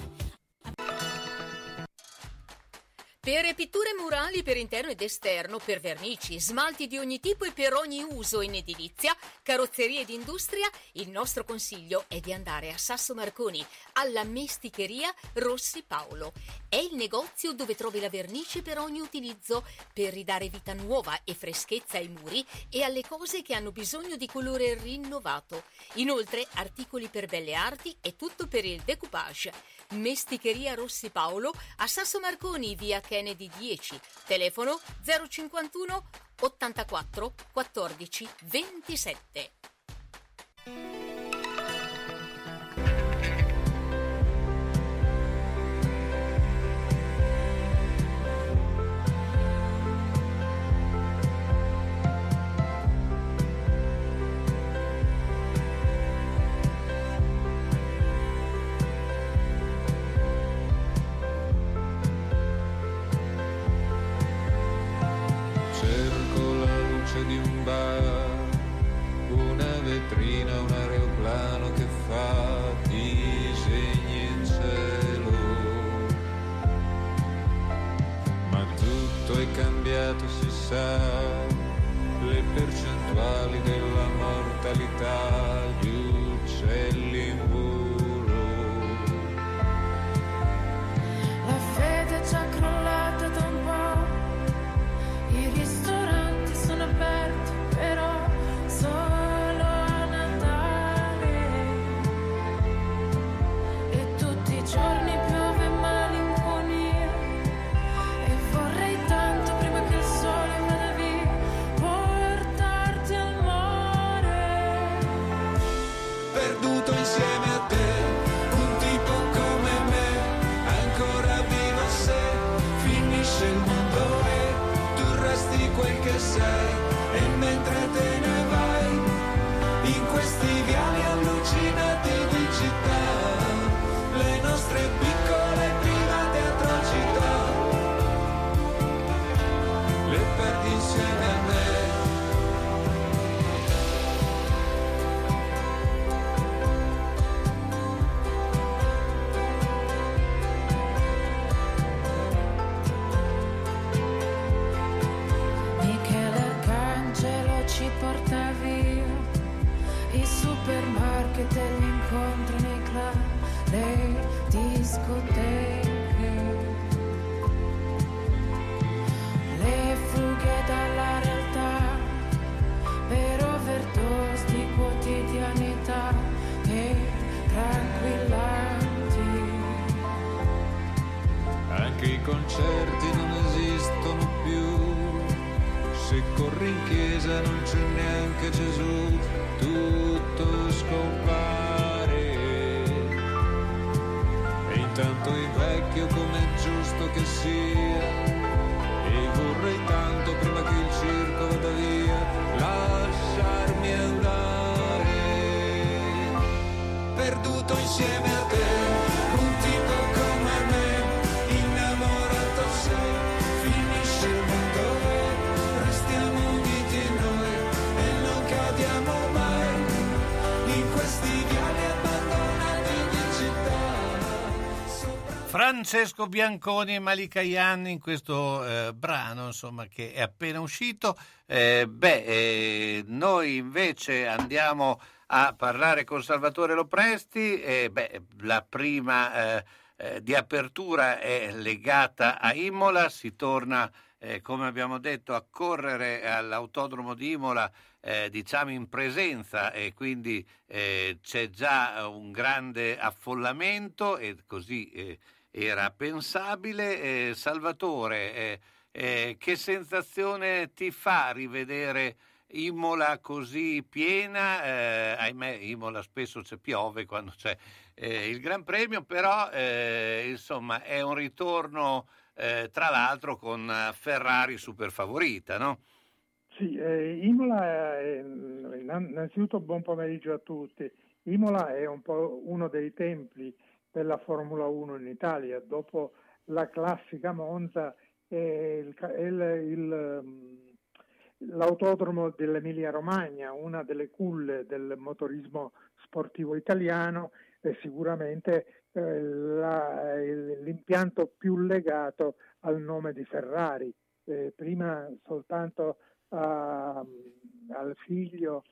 Per 3.23 3.53
pitture 3.53 3.93
murali 3.93 4.41
per 4.41 4.57
interno 4.57 4.89
ed 4.89 4.99
esterno, 4.99 5.59
per 5.59 5.79
vernici, 5.79 6.41
smalti 6.41 6.87
di 6.87 6.97
ogni 6.97 7.19
tipo 7.19 7.45
e 7.45 7.51
per 7.51 7.75
ogni 7.75 8.01
uso 8.01 8.41
in 8.41 8.55
edilizia, 8.55 9.15
carrozzerie 9.43 10.01
ed 10.01 10.09
industria, 10.09 10.67
il 10.93 11.07
nostro 11.11 11.43
consiglio 11.43 12.05
è 12.07 12.19
di 12.19 12.33
andare 12.33 12.71
a 12.71 12.79
Sasso 12.79 13.13
Marconi, 13.13 13.63
alla 13.93 14.23
Mesticheria 14.23 15.13
Rossi 15.33 15.83
Paolo. 15.85 16.33
È 16.67 16.77
il 16.77 16.95
negozio 16.95 17.53
dove 17.53 17.75
trovi 17.75 17.99
la 17.99 18.09
vernice 18.09 18.63
per 18.63 18.79
ogni 18.79 19.01
utilizzo, 19.01 19.67
per 19.93 20.13
ridare 20.13 20.49
vita 20.49 20.73
nuova 20.73 21.21
e 21.23 21.35
freschezza 21.35 21.99
ai 21.99 22.07
muri 22.07 22.43
e 22.71 22.81
alle 22.81 23.03
cose 23.07 23.43
che 23.43 23.53
hanno 23.53 23.71
bisogno 23.71 24.15
di 24.15 24.25
colore 24.25 24.73
rinnovato. 24.73 25.65
Inoltre, 25.95 26.47
articoli 26.53 27.07
per 27.07 27.27
belle 27.27 27.53
arti 27.53 27.95
e 28.01 28.15
tutto 28.15 28.47
per 28.47 28.65
il 28.65 28.81
decoupage. 28.83 29.53
Mesticheria 29.91 30.73
Rossi 30.73 31.09
Paolo 31.11 31.53
a 31.77 31.85
Sasso 31.85 32.19
Marconi, 32.19 32.75
via 32.75 32.99
Kennedy 33.11 33.51
10, 33.59 33.99
telefono 34.25 34.79
051 35.03 36.01
84 36.39 37.33
14 37.51 38.29
27. 38.39 39.51
Francesco 225.81 226.27
Bianconi 226.27 226.93
e 226.93 226.99
Malika 226.99 227.41
Yan 227.41 227.87
in 227.87 227.99
questo 227.99 228.63
eh, 228.63 228.93
brano 228.93 229.47
insomma, 229.47 229.87
che 229.87 230.13
è 230.13 230.21
appena 230.21 230.59
uscito. 230.59 231.17
Eh, 231.47 231.87
beh, 231.89 232.23
eh, 232.23 233.03
noi 233.07 233.55
invece 233.55 234.27
andiamo 234.27 235.01
a 235.25 235.55
parlare 235.57 236.03
con 236.03 236.21
Salvatore 236.21 236.75
Lopresti. 236.75 237.63
Beh, 237.91 238.21
la 238.41 238.61
prima 238.61 239.55
eh, 239.57 239.65
eh, 239.95 240.21
di 240.21 240.35
apertura 240.35 241.19
è 241.19 241.51
legata 241.51 242.39
a 242.39 242.53
Imola, 242.53 243.09
si 243.09 243.35
torna, 243.35 243.91
eh, 244.19 244.39
come 244.39 244.67
abbiamo 244.67 244.99
detto, 244.99 245.33
a 245.33 245.43
correre 245.49 246.29
all'autodromo 246.29 247.15
di 247.15 247.31
Imola. 247.31 247.71
diciamo 248.29 248.71
in 248.71 248.87
presenza 248.89 249.71
e 249.71 249.93
quindi 249.93 250.43
c'è 250.65 251.49
già 251.51 252.07
un 252.07 252.31
grande 252.31 252.97
affollamento 252.99 254.17
e 254.17 254.37
così 254.47 255.17
era 255.51 255.91
pensabile. 255.91 257.29
Eh, 257.29 257.31
Salvatore, 257.35 258.33
eh, 258.33 258.59
eh, 258.91 259.35
che 259.37 259.55
sensazione 259.55 260.71
ti 260.73 260.91
fa 260.91 261.31
rivedere 261.31 262.15
Imola 262.53 263.19
così 263.19 263.85
piena? 263.87 264.63
Eh, 264.63 265.15
ahimè, 265.19 265.49
Imola 265.61 266.01
spesso 266.01 266.41
c'è 266.41 266.57
piove 266.57 267.05
quando 267.05 267.33
c'è 267.35 267.55
eh, 267.93 268.29
il 268.29 268.39
Gran 268.39 268.63
Premio, 268.63 269.03
però 269.03 269.49
eh, 269.51 270.25
insomma 270.27 270.81
è 270.83 271.01
un 271.01 271.13
ritorno 271.13 272.07
tra 272.33 272.89
l'altro 272.89 273.35
con 273.35 273.71
Ferrari 273.93 274.57
super 274.57 274.89
favorita, 274.89 275.59
no? 275.59 275.81
Sì, 276.57 276.73
Imola, 276.73 277.99
è, 277.99 278.19
innanzitutto 278.19 279.59
buon 279.59 279.83
pomeriggio 279.83 280.33
a 280.33 280.39
tutti. 280.39 280.89
Imola 281.23 281.75
è 281.75 281.85
un 281.85 282.01
uno 282.07 282.67
dei 282.67 282.93
templi 282.93 283.53
della 283.91 284.17
Formula 284.17 284.65
1 284.67 284.97
in 284.97 285.07
Italia. 285.07 285.59
Dopo 285.59 286.13
la 286.45 286.69
classica 286.69 287.31
Monza 287.31 287.93
è, 288.27 288.35
il, 288.35 288.95
è 288.95 289.21
il, 289.21 290.21
mm, 290.23 290.57
l'autodromo 291.49 292.29
dell'Emilia 292.29 292.91
Romagna, 292.91 293.51
una 293.51 293.83
delle 293.83 294.09
culle 294.09 294.65
del 294.65 294.95
motorismo 294.97 295.73
sportivo 296.03 296.55
italiano 296.55 297.31
e 297.61 297.77
sicuramente 297.81 298.85
eh, 298.91 299.21
la, 299.21 300.15
l'impianto 300.15 301.31
più 301.37 301.57
legato 301.57 302.35
al 302.61 302.81
nome 302.81 303.13
di 303.13 303.23
Ferrari. 303.25 303.93
Eh, 304.23 304.53
prima 304.55 305.09
soltanto 305.25 305.97
a, 306.29 307.03
al 307.73 307.95
figlio 308.05 308.63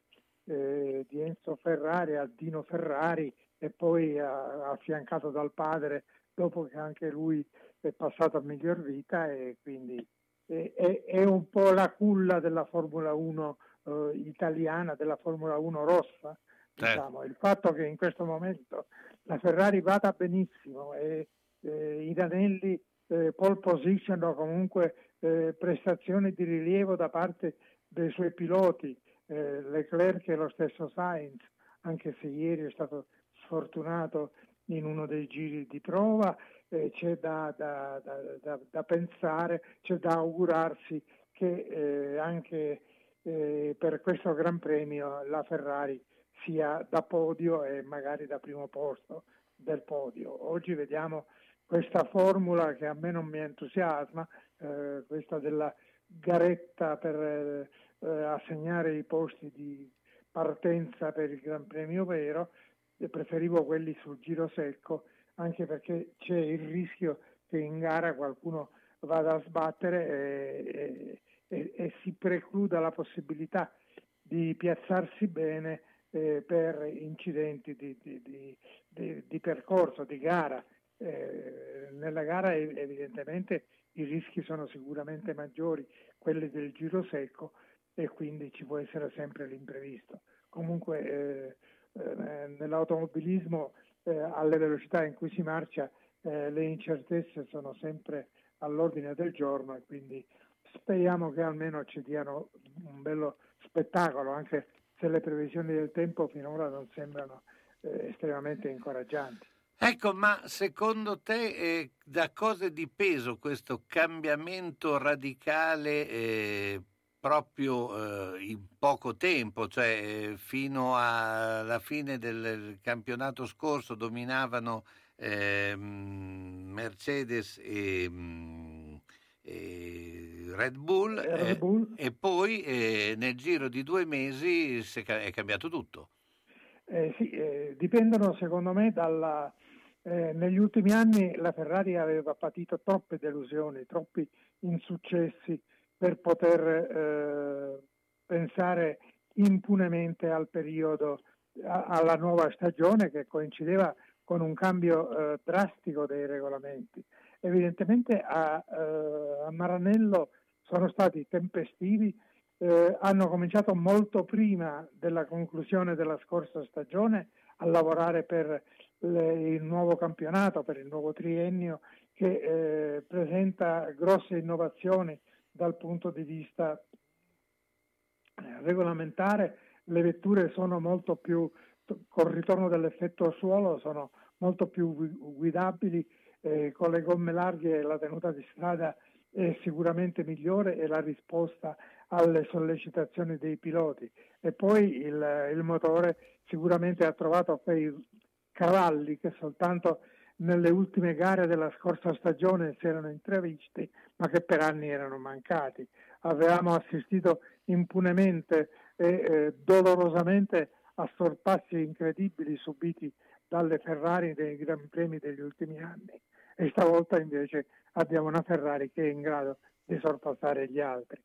eh, 0.46 1.06
di 1.08 1.22
Enzo 1.22 1.56
Ferrari, 1.56 2.16
a 2.16 2.30
Dino 2.32 2.64
Ferrari, 2.64 3.34
e 3.60 3.70
poi 3.70 4.18
affiancato 4.18 5.30
dal 5.30 5.52
padre 5.54 6.06
dopo 6.34 6.66
che 6.66 6.78
anche 6.78 7.10
lui 7.10 7.46
è 7.82 7.92
passato 7.92 8.38
a 8.38 8.42
miglior 8.42 8.82
vita 8.82 9.30
e 9.30 9.58
quindi 9.62 10.06
è, 10.46 11.04
è 11.06 11.24
un 11.24 11.48
po' 11.50 11.72
la 11.72 11.92
culla 11.92 12.40
della 12.40 12.66
Formula 12.66 13.14
1 13.14 13.58
eh, 13.84 14.12
italiana, 14.16 14.96
della 14.96 15.18
Formula 15.18 15.58
1 15.58 15.86
rossa. 15.86 16.38
Certo. 16.74 16.96
Diciamo. 16.96 17.24
Il 17.24 17.36
fatto 17.38 17.74
che 17.74 17.86
in 17.86 17.98
questo 17.98 18.26
momento 18.26 18.88
la 19.24 19.38
Ferrari 19.38 19.82
vada 19.82 20.14
benissimo 20.18 20.94
e 20.94 21.28
eh, 21.62 22.04
i 22.04 22.14
danelli 22.14 22.82
eh, 23.08 23.34
pole 23.34 23.58
position 23.58 24.24
o 24.24 24.34
comunque 24.34 24.96
eh, 25.20 25.56
prestazioni 25.58 26.32
di 26.34 26.44
rilievo 26.44 26.96
da 26.96 27.10
parte 27.10 27.58
dei 27.88 28.10
suoi 28.12 28.32
piloti, 28.32 28.98
eh, 29.28 29.62
Leclerc 29.62 30.28
e 30.28 30.36
lo 30.36 30.50
stesso 30.50 30.90
Sainz, 30.94 31.44
anche 31.82 32.16
se 32.22 32.28
ieri 32.28 32.64
è 32.64 32.72
stato 32.72 33.08
sfortunato 33.50 34.34
in 34.66 34.86
uno 34.86 35.08
dei 35.08 35.26
giri 35.26 35.66
di 35.68 35.80
prova, 35.80 36.38
eh, 36.70 36.92
c'è 36.94 37.18
da, 37.18 37.52
da, 37.58 38.00
da, 38.42 38.60
da, 38.70 38.84
pensare, 38.84 39.64
c'è 39.82 39.96
da 39.96 40.12
augurarsi 40.12 41.02
che 41.32 41.66
eh, 41.68 42.18
anche 42.20 42.82
eh, 43.24 43.76
per 43.78 44.02
questo 44.02 44.34
Gran 44.36 44.60
Premio 44.60 45.24
la 45.26 45.42
Ferrari 45.44 46.00
sia 46.44 46.86
da 46.88 47.02
podio 47.02 47.64
e 47.64 47.82
magari 47.82 48.28
da 48.28 48.38
primo 48.38 48.68
posto 48.68 49.24
del 49.56 49.82
podio. 49.82 50.50
Oggi 50.50 50.76
vediamo 50.76 51.26
questa 51.66 52.04
formula 52.04 52.76
che 52.76 52.86
a 52.86 52.94
me 52.94 53.12
non 53.12 53.26
mi 53.26 53.40
entusiasma, 53.40 54.28
eh, 54.60 55.04
questa 55.08 55.40
della 55.40 55.74
garetta 56.06 56.98
per 56.98 57.68
eh, 58.00 58.08
assegnare 58.08 58.96
i 58.96 59.04
posti 59.04 59.52
di 59.52 59.92
partenza 60.32 61.12
per 61.12 61.32
il 61.32 61.40
Gran 61.40 61.66
Premio 61.66 62.06
vero, 62.06 62.52
preferivo 63.08 63.64
quelli 63.64 63.96
sul 64.02 64.20
giro 64.20 64.52
secco 64.54 65.06
anche 65.36 65.66
perché 65.66 66.16
c'è 66.18 66.38
il 66.38 66.68
rischio 66.68 67.20
che 67.48 67.58
in 67.58 67.80
gara 67.80 68.14
qualcuno 68.14 68.72
vada 69.00 69.36
a 69.36 69.44
sbattere 69.46 70.08
e, 70.08 71.22
e, 71.48 71.74
e 71.76 71.94
si 72.04 72.12
precluda 72.12 72.80
la 72.80 72.92
possibilità 72.92 73.74
di 74.22 74.54
piazzarsi 74.56 75.28
bene 75.28 75.82
eh, 76.12 76.44
per 76.46 76.88
incidenti 76.94 77.76
di, 77.76 77.98
di, 78.02 78.22
di, 78.90 79.24
di, 79.26 79.40
percorso, 79.40 80.04
di 80.04 80.20
gara. 80.20 80.64
Eh, 80.98 81.90
nella 81.94 82.24
gara 82.24 82.54
evidentemente 82.54 83.66
i 83.94 84.04
rischi 84.04 84.42
sono 84.44 84.68
sicuramente 84.68 85.34
maggiori, 85.34 85.88
quelli 86.18 86.50
del 86.50 86.74
giro 86.74 87.04
secco 87.06 87.54
e 87.94 88.08
quindi 88.08 88.52
ci 88.54 88.66
può 88.66 88.78
essere 88.78 89.12
sempre 89.16 89.48
l'imprevisto. 89.48 90.22
Comunque 90.50 91.00
eh, 91.02 91.56
eh 91.94 92.56
nell'automobilismo 92.58 93.74
eh, 94.04 94.18
alle 94.18 94.58
velocità 94.58 95.06
in 95.06 95.14
cui 95.14 95.30
si 95.32 95.42
marcia 95.42 95.90
eh, 96.22 96.50
le 96.50 96.64
incertezze 96.66 97.48
sono 97.50 97.76
sempre 97.80 98.30
all'ordine 98.60 99.14
del 99.16 99.32
giorno 99.32 99.76
e 99.76 99.84
quindi 99.86 100.26
speriamo 100.74 101.32
che 101.32 101.42
almeno 101.42 101.84
ci 101.86 102.02
diano 102.02 102.50
un 102.86 103.02
bello 103.02 103.38
spettacolo, 103.64 104.32
anche 104.32 104.68
se 105.00 105.08
le 105.08 105.22
previsioni 105.22 105.74
del 105.74 105.92
tempo 105.92 106.28
finora 106.28 106.68
non 106.68 106.90
sembrano 106.94 107.44
eh, 107.82 108.10
estremamente 108.10 108.68
incoraggianti. 108.70 109.48
Ecco, 109.82 110.14
ma 110.14 110.42
secondo 110.44 111.22
te 111.22 111.56
eh, 111.56 111.92
da 112.04 112.32
cosa 112.34 112.66
è 112.66 112.72
dipeso 112.72 113.38
questo 113.38 113.84
cambiamento 113.88 114.98
radicale 114.98 116.08
eh, 116.10 116.82
proprio 117.20 118.36
eh, 118.36 118.44
in 118.46 118.66
poco 118.78 119.16
tempo, 119.16 119.68
cioè 119.68 119.88
eh, 119.88 120.38
fino 120.38 120.96
alla 120.96 121.80
fine 121.80 122.18
del 122.18 122.80
campionato 122.82 123.46
scorso 123.46 123.96
dominavano 123.96 124.86
eh, 125.16 125.76
Mercedes 125.76 127.60
e, 127.62 128.08
mm, 128.10 128.96
e, 129.42 130.52
Red 130.56 130.78
Bull, 130.78 131.20
Red 131.20 131.58
Bull. 131.58 131.94
e 131.98 132.12
poi 132.12 132.62
eh, 132.62 133.16
nel 133.18 133.36
giro 133.36 133.68
di 133.68 133.84
due 133.84 134.06
mesi 134.06 134.80
è 134.80 135.32
cambiato 135.32 135.70
tutto. 135.70 136.10
Eh, 136.86 137.14
sì, 137.18 137.30
eh, 137.30 137.76
dipendono 137.78 138.34
secondo 138.36 138.74
me 138.74 138.92
dalla... 138.92 139.54
negli 140.02 140.58
ultimi 140.58 140.92
anni 140.92 141.36
la 141.36 141.52
Ferrari 141.52 141.98
aveva 141.98 142.34
patito 142.34 142.80
troppe 142.80 143.18
delusioni, 143.20 143.86
troppi 143.86 144.28
insuccessi 144.62 145.62
per 146.00 146.16
poter 146.20 146.62
eh, 146.66 147.80
pensare 148.26 149.00
impunemente 149.34 150.30
al 150.30 150.48
periodo, 150.48 151.20
a, 151.66 151.84
alla 151.84 152.16
nuova 152.16 152.50
stagione 152.52 153.12
che 153.12 153.28
coincideva 153.28 153.94
con 154.24 154.40
un 154.40 154.54
cambio 154.54 155.34
eh, 155.34 155.40
drastico 155.44 156.06
dei 156.06 156.26
regolamenti. 156.26 157.04
Evidentemente 157.42 158.22
a, 158.22 158.64
eh, 158.66 159.46
a 159.46 159.52
Maranello 159.52 160.30
sono 160.62 160.88
stati 160.88 161.28
tempestivi, 161.28 162.18
eh, 162.60 162.98
hanno 163.02 163.28
cominciato 163.28 163.76
molto 163.76 164.24
prima 164.24 164.88
della 164.94 165.26
conclusione 165.26 165.96
della 165.96 166.18
scorsa 166.24 166.64
stagione 166.64 167.32
a 167.58 167.66
lavorare 167.66 168.24
per 168.24 168.64
le, 169.00 169.34
il 169.50 169.64
nuovo 169.64 169.98
campionato, 169.98 170.64
per 170.64 170.78
il 170.78 170.88
nuovo 170.88 171.12
triennio 171.12 171.82
che 172.14 172.96
eh, 172.96 173.02
presenta 173.02 173.92
grosse 173.98 174.38
innovazioni 174.38 175.20
dal 175.52 175.76
punto 175.78 176.12
di 176.12 176.24
vista 176.24 176.82
eh, 178.36 178.62
regolamentare 178.62 179.58
le 179.86 180.02
vetture 180.02 180.52
sono 180.52 180.80
molto 180.80 181.16
più, 181.16 181.50
col 182.08 182.32
ritorno 182.32 182.70
dell'effetto 182.70 183.32
suolo, 183.38 183.80
sono 183.80 184.12
molto 184.38 184.68
più 184.68 184.94
guidabili, 184.94 186.06
eh, 186.42 186.72
con 186.72 186.92
le 186.92 187.02
gomme 187.02 187.32
larghe 187.32 187.82
la 187.82 187.98
tenuta 187.98 188.32
di 188.32 188.46
strada 188.52 188.96
è 189.32 189.58
sicuramente 189.62 190.24
migliore 190.24 190.78
e 190.78 190.88
la 190.88 191.00
risposta 191.00 191.76
alle 192.08 192.48
sollecitazioni 192.50 193.38
dei 193.38 193.58
piloti. 193.58 194.10
E 194.40 194.52
poi 194.52 194.98
il, 194.98 195.50
il 195.54 195.64
motore 195.64 196.40
sicuramente 196.46 197.06
ha 197.06 197.14
trovato 197.14 197.58
quei 197.58 197.94
cavalli 198.52 199.20
che 199.20 199.34
soltanto 199.40 200.00
nelle 200.42 200.70
ultime 200.70 201.16
gare 201.16 201.48
della 201.48 201.72
scorsa 201.78 202.14
stagione 202.16 202.76
si 202.80 202.88
erano 202.88 203.10
intravisti, 203.10 203.90
ma 204.18 204.28
che 204.28 204.42
per 204.42 204.62
anni 204.62 204.90
erano 204.90 205.18
mancati. 205.18 205.88
Avevamo 206.22 206.74
assistito 206.74 207.42
impunemente 207.66 208.70
e 208.96 209.08
eh, 209.08 209.54
dolorosamente 209.64 210.72
a 210.96 211.10
sorpassi 211.16 211.82
incredibili 211.82 212.58
subiti 212.58 213.12
dalle 213.48 213.80
Ferrari 213.80 214.34
nei 214.38 214.58
Gran 214.58 214.88
Premi 214.90 215.18
degli 215.18 215.40
ultimi 215.40 215.82
anni 215.82 216.22
e 216.56 216.70
stavolta 216.72 217.20
invece 217.20 217.68
abbiamo 217.94 218.28
una 218.28 218.42
Ferrari 218.42 218.92
che 218.92 219.04
è 219.04 219.10
in 219.10 219.22
grado 219.22 219.60
di 219.86 219.98
sorpassare 220.02 220.68
gli 220.68 220.80
altri. 220.80 221.22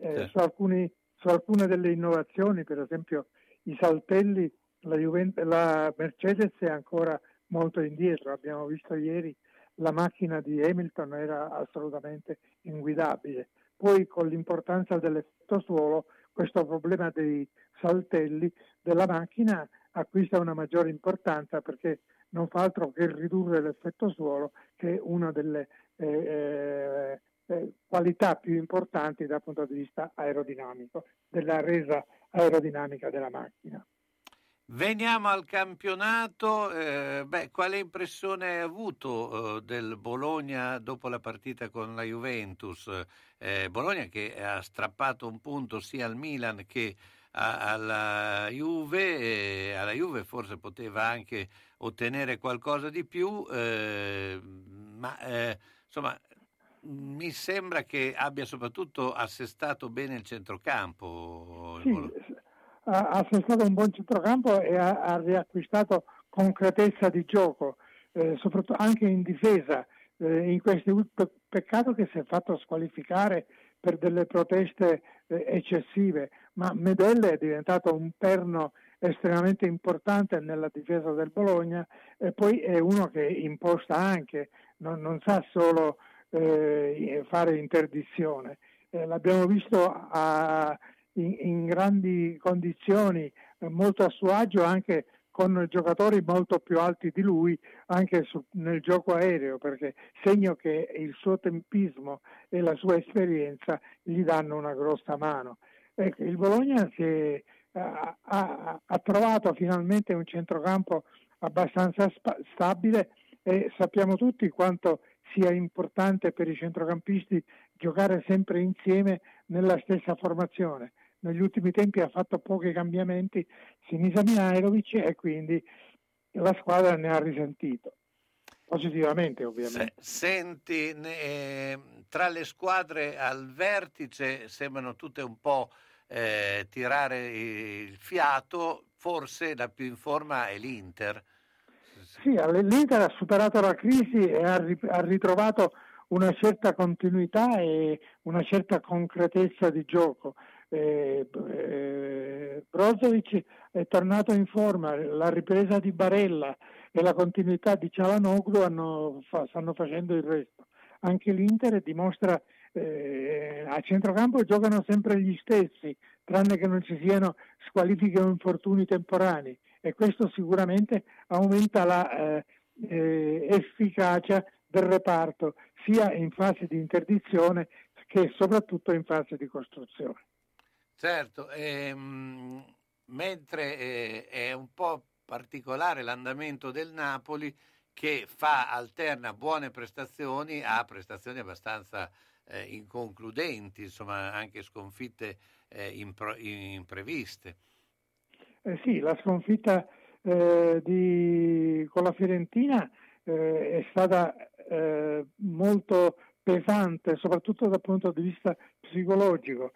Eh, 0.00 0.28
su, 0.28 0.38
alcuni, 0.38 0.90
su, 1.14 1.28
alcune 1.28 1.66
delle 1.66 1.92
innovazioni, 1.92 2.64
per 2.64 2.80
esempio 2.80 3.26
i 3.64 3.76
saltelli, 3.80 4.52
la, 4.80 4.96
Juventus, 4.96 5.44
la 5.44 5.94
Mercedes 5.96 6.52
è 6.58 6.66
ancora 6.66 7.18
molto 7.52 7.80
indietro. 7.80 8.32
Abbiamo 8.32 8.66
visto 8.66 8.94
ieri 8.94 9.34
la 9.76 9.92
macchina 9.92 10.40
di 10.40 10.60
Hamilton 10.60 11.14
era 11.14 11.50
assolutamente 11.50 12.38
inguidabile. 12.62 13.48
Poi 13.76 14.06
con 14.06 14.28
l'importanza 14.28 14.98
dell'effetto 14.98 15.60
suolo 15.60 16.06
questo 16.32 16.64
problema 16.66 17.10
dei 17.10 17.46
saltelli 17.80 18.52
della 18.80 19.06
macchina 19.06 19.68
acquista 19.92 20.40
una 20.40 20.54
maggiore 20.54 20.88
importanza 20.88 21.60
perché 21.60 22.00
non 22.30 22.48
fa 22.48 22.62
altro 22.62 22.90
che 22.92 23.12
ridurre 23.12 23.60
l'effetto 23.60 24.08
suolo 24.10 24.52
che 24.76 24.94
è 24.94 25.00
una 25.02 25.30
delle 25.32 25.68
eh, 25.96 26.06
eh, 26.06 27.20
eh, 27.46 27.72
qualità 27.86 28.36
più 28.36 28.54
importanti 28.54 29.26
dal 29.26 29.42
punto 29.42 29.66
di 29.66 29.74
vista 29.74 30.12
aerodinamico, 30.14 31.04
della 31.28 31.60
resa 31.60 32.04
aerodinamica 32.30 33.10
della 33.10 33.30
macchina. 33.30 33.84
Veniamo 34.64 35.28
al 35.28 35.44
campionato, 35.44 36.70
eh, 36.70 37.24
beh, 37.26 37.50
quale 37.50 37.78
impressione 37.78 38.46
hai 38.48 38.60
avuto 38.60 39.58
eh, 39.58 39.62
del 39.62 39.96
Bologna 39.98 40.78
dopo 40.78 41.08
la 41.08 41.20
partita 41.20 41.68
con 41.68 41.94
la 41.94 42.02
Juventus? 42.02 42.88
Eh, 43.38 43.68
Bologna 43.68 44.04
che 44.06 44.42
ha 44.42 44.62
strappato 44.62 45.26
un 45.26 45.40
punto 45.40 45.78
sia 45.80 46.06
al 46.06 46.16
Milan 46.16 46.64
che 46.66 46.96
a, 47.32 47.72
alla 47.72 48.48
Juve, 48.48 49.76
alla 49.76 49.92
Juve 49.92 50.24
forse 50.24 50.56
poteva 50.56 51.04
anche 51.06 51.48
ottenere 51.78 52.38
qualcosa 52.38 52.88
di 52.88 53.04
più, 53.04 53.46
eh, 53.50 54.40
ma 54.42 55.18
eh, 55.20 55.58
insomma 55.84 56.18
mi 56.84 57.30
sembra 57.30 57.84
che 57.84 58.14
abbia 58.16 58.44
soprattutto 58.46 59.12
assestato 59.12 59.90
bene 59.90 60.14
il 60.14 60.22
centrocampo. 60.22 61.80
Sì, 61.82 62.40
ha 62.84 63.08
assestato 63.08 63.64
un 63.64 63.74
buon 63.74 63.92
centrocampo 63.92 64.60
e 64.60 64.76
ha, 64.76 65.00
ha 65.02 65.18
riacquistato 65.18 66.04
concretezza 66.28 67.08
di 67.08 67.24
gioco, 67.24 67.76
eh, 68.12 68.36
soprattutto 68.38 68.76
anche 68.78 69.06
in 69.06 69.22
difesa. 69.22 69.86
Eh, 70.18 70.52
in 70.52 70.60
questi 70.60 70.92
peccato 71.48 71.94
che 71.94 72.08
si 72.12 72.18
è 72.18 72.24
fatto 72.24 72.56
squalificare 72.58 73.46
per 73.80 73.98
delle 73.98 74.26
proteste 74.26 75.02
eh, 75.26 75.44
eccessive, 75.48 76.30
ma 76.54 76.72
Medelle 76.74 77.32
è 77.32 77.36
diventato 77.36 77.94
un 77.94 78.10
perno 78.16 78.72
estremamente 79.00 79.66
importante 79.66 80.38
nella 80.38 80.70
difesa 80.72 81.10
del 81.10 81.30
Bologna 81.30 81.84
e 82.16 82.30
poi 82.30 82.60
è 82.60 82.78
uno 82.78 83.08
che 83.08 83.26
imposta 83.26 83.96
anche, 83.96 84.50
non, 84.78 85.00
non 85.00 85.20
sa 85.24 85.44
solo 85.50 85.96
eh, 86.30 87.24
fare 87.28 87.58
interdizione. 87.58 88.58
Eh, 88.90 89.04
l'abbiamo 89.06 89.46
visto 89.46 89.92
a, 89.92 90.78
in, 91.14 91.36
in 91.40 91.66
grandi 91.66 92.36
condizioni, 92.40 93.30
eh, 93.58 93.68
molto 93.68 94.04
a 94.04 94.10
suo 94.10 94.32
agio 94.32 94.64
anche 94.64 95.06
con 95.32 95.66
giocatori 95.70 96.22
molto 96.24 96.58
più 96.58 96.78
alti 96.78 97.10
di 97.12 97.22
lui 97.22 97.58
anche 97.86 98.22
su, 98.24 98.44
nel 98.52 98.80
gioco 98.80 99.14
aereo, 99.14 99.58
perché 99.58 99.94
segno 100.22 100.54
che 100.54 100.88
il 100.96 101.14
suo 101.18 101.38
tempismo 101.38 102.20
e 102.48 102.60
la 102.60 102.74
sua 102.76 102.98
esperienza 102.98 103.80
gli 104.02 104.22
danno 104.22 104.56
una 104.56 104.74
grossa 104.74 105.16
mano. 105.16 105.56
Ecco, 105.94 106.22
il 106.22 106.36
Bologna 106.36 106.88
è, 106.94 107.42
ha, 107.72 108.16
ha, 108.20 108.80
ha, 108.84 108.98
trovato 108.98 109.54
finalmente 109.54 110.12
un 110.12 110.26
centrocampo 110.26 111.04
abbastanza 111.38 112.10
spa, 112.14 112.36
stabile 112.52 113.10
e 113.42 113.72
sappiamo 113.78 114.16
tutti 114.16 114.48
quanto 114.50 115.00
sia 115.32 115.50
importante 115.50 116.32
per 116.32 116.46
i 116.46 116.54
centrocampisti 116.54 117.42
giocare 117.72 118.22
sempre 118.26 118.60
insieme 118.60 119.22
nella 119.46 119.78
stessa 119.82 120.14
formazione 120.14 120.92
negli 121.22 121.40
ultimi 121.40 121.70
tempi 121.70 122.00
ha 122.00 122.08
fatto 122.08 122.38
pochi 122.38 122.72
cambiamenti 122.72 123.46
Sinisa 123.88 124.22
Mihailovic 124.22 124.94
e 124.94 125.14
quindi 125.14 125.62
la 126.32 126.54
squadra 126.60 126.96
ne 126.96 127.08
ha 127.08 127.18
risentito. 127.18 127.96
Positivamente 128.64 129.44
ovviamente. 129.44 129.92
Senti, 129.98 130.90
eh, 130.90 131.78
tra 132.08 132.28
le 132.28 132.44
squadre 132.44 133.18
al 133.18 133.52
vertice 133.52 134.48
sembrano 134.48 134.96
tutte 134.96 135.20
un 135.20 135.38
po' 135.40 135.70
eh, 136.06 136.66
tirare 136.70 137.28
il 137.28 137.96
fiato, 137.96 138.84
forse 138.96 139.54
la 139.54 139.68
più 139.68 139.84
in 139.84 139.96
forma 139.96 140.48
è 140.48 140.56
l'Inter. 140.56 141.22
Sì, 142.22 142.30
l'Inter 142.30 143.02
ha 143.02 143.14
superato 143.16 143.60
la 143.60 143.74
crisi 143.74 144.26
e 144.26 144.42
ha 144.42 145.00
ritrovato 145.00 145.72
una 146.08 146.32
certa 146.32 146.74
continuità 146.74 147.58
e 147.58 148.00
una 148.22 148.42
certa 148.42 148.80
concretezza 148.80 149.70
di 149.70 149.84
gioco 149.84 150.34
eh, 150.72 151.28
eh, 151.50 152.64
Brozovic 152.68 153.44
è 153.70 153.86
tornato 153.86 154.32
in 154.32 154.46
forma, 154.46 154.96
la 154.96 155.28
ripresa 155.28 155.78
di 155.78 155.92
Barella 155.92 156.56
e 156.90 157.02
la 157.02 157.12
continuità 157.12 157.74
di 157.74 157.90
Cialanoglu 157.90 159.20
fa, 159.28 159.44
stanno 159.48 159.74
facendo 159.74 160.14
il 160.14 160.22
resto. 160.22 160.66
Anche 161.00 161.32
l'Inter 161.32 161.82
dimostra 161.82 162.40
eh, 162.72 163.64
a 163.66 163.80
centrocampo 163.80 164.44
giocano 164.44 164.82
sempre 164.86 165.20
gli 165.20 165.36
stessi, 165.40 165.96
tranne 166.24 166.56
che 166.56 166.66
non 166.66 166.82
ci 166.82 166.98
siano 167.02 167.34
squalifiche 167.66 168.20
o 168.20 168.28
infortuni 168.28 168.86
temporanei 168.86 169.58
e 169.80 169.94
questo 169.94 170.30
sicuramente 170.32 171.04
aumenta 171.28 171.84
la 171.84 172.10
eh, 172.10 172.44
eh, 172.88 173.46
efficacia 173.50 174.44
del 174.66 174.84
reparto 174.84 175.54
sia 175.84 176.12
in 176.14 176.30
fase 176.30 176.66
di 176.66 176.76
interdizione 176.76 177.68
che 178.06 178.32
soprattutto 178.36 178.92
in 178.92 179.04
fase 179.04 179.36
di 179.36 179.46
costruzione. 179.46 180.20
Certo, 180.94 181.50
ehm, 181.50 182.64
mentre 183.06 183.76
eh, 183.76 184.26
è 184.28 184.52
un 184.52 184.72
po' 184.72 185.04
particolare 185.24 186.02
l'andamento 186.02 186.70
del 186.70 186.92
Napoli 186.92 187.54
che 187.92 188.24
fa, 188.26 188.70
alterna 188.70 189.34
buone 189.34 189.70
prestazioni 189.70 190.62
a 190.64 190.84
prestazioni 190.84 191.40
abbastanza 191.40 192.10
eh, 192.44 192.62
inconcludenti, 192.62 193.82
insomma 193.82 194.32
anche 194.32 194.62
sconfitte 194.62 195.38
eh, 195.68 195.88
impro- 195.88 196.36
impreviste. 196.36 197.56
Eh 198.62 198.80
sì, 198.84 199.00
la 199.00 199.18
sconfitta 199.22 199.86
eh, 200.22 200.80
di, 200.84 201.84
con 201.90 202.04
la 202.04 202.12
Fiorentina 202.12 202.88
eh, 203.24 203.78
è 203.80 203.86
stata 203.90 204.34
molto 205.36 206.16
pesante, 206.42 207.16
soprattutto 207.16 207.68
dal 207.68 207.82
punto 207.82 208.10
di 208.10 208.22
vista 208.22 208.56
psicologico. 208.80 209.72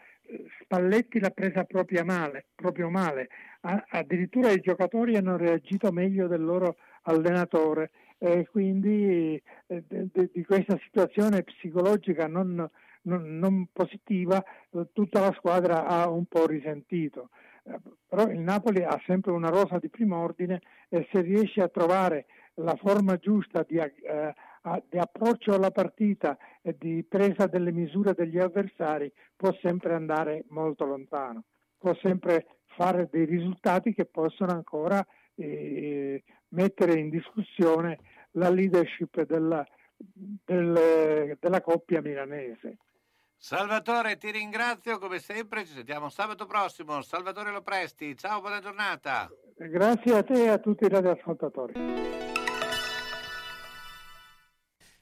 Spalletti 0.60 1.20
l'ha 1.20 1.30
presa 1.30 1.64
proprio 1.64 2.04
male, 2.04 2.46
proprio 2.54 2.90
male. 2.90 3.28
addirittura 3.60 4.50
i 4.50 4.60
giocatori 4.60 5.16
hanno 5.16 5.36
reagito 5.36 5.90
meglio 5.92 6.26
del 6.26 6.44
loro 6.44 6.76
allenatore 7.02 7.90
e 8.18 8.46
quindi 8.50 9.40
eh, 9.66 9.84
di 9.86 10.44
questa 10.44 10.78
situazione 10.84 11.42
psicologica 11.42 12.26
non, 12.26 12.68
non, 13.02 13.38
non 13.38 13.68
positiva 13.72 14.42
eh, 14.42 14.86
tutta 14.92 15.20
la 15.20 15.34
squadra 15.36 15.86
ha 15.86 16.08
un 16.08 16.24
po' 16.26 16.46
risentito. 16.46 17.30
Eh, 17.64 17.78
però 18.08 18.28
il 18.28 18.40
Napoli 18.40 18.82
ha 18.82 19.00
sempre 19.06 19.32
una 19.32 19.48
rosa 19.48 19.78
di 19.78 19.88
primo 19.88 20.22
ordine 20.22 20.60
e 20.88 21.08
se 21.12 21.20
riesce 21.20 21.60
a 21.60 21.68
trovare 21.68 22.26
la 22.54 22.76
forma 22.76 23.16
giusta 23.16 23.64
di, 23.68 23.78
di 24.88 24.98
approccio 24.98 25.54
alla 25.54 25.70
partita 25.70 26.36
e 26.60 26.76
di 26.78 27.04
presa 27.04 27.46
delle 27.46 27.72
misure 27.72 28.14
degli 28.14 28.38
avversari 28.38 29.12
può 29.36 29.56
sempre 29.62 29.94
andare 29.94 30.44
molto 30.48 30.84
lontano, 30.84 31.44
può 31.78 31.94
sempre 32.02 32.62
fare 32.66 33.08
dei 33.10 33.24
risultati 33.24 33.94
che 33.94 34.06
possono 34.06 34.52
ancora 34.52 35.04
eh, 35.36 36.22
mettere 36.48 36.98
in 36.98 37.10
discussione 37.10 37.98
la 38.32 38.50
leadership 38.50 39.22
della, 39.22 39.64
del, 39.96 41.36
della 41.38 41.60
coppia 41.60 42.02
milanese. 42.02 42.78
Salvatore, 43.38 44.16
ti 44.16 44.30
ringrazio 44.30 44.98
come 44.98 45.18
sempre, 45.18 45.64
ci 45.64 45.74
sentiamo 45.74 46.08
sabato 46.08 46.46
prossimo. 46.46 47.00
Salvatore 47.02 47.52
Lopresti, 47.52 48.16
ciao, 48.16 48.40
buona 48.40 48.60
giornata. 48.60 49.30
Grazie 49.56 50.16
a 50.16 50.22
te 50.22 50.44
e 50.44 50.48
a 50.48 50.58
tutti 50.58 50.84
i 50.84 50.88
radioascoltatori. 50.88 52.35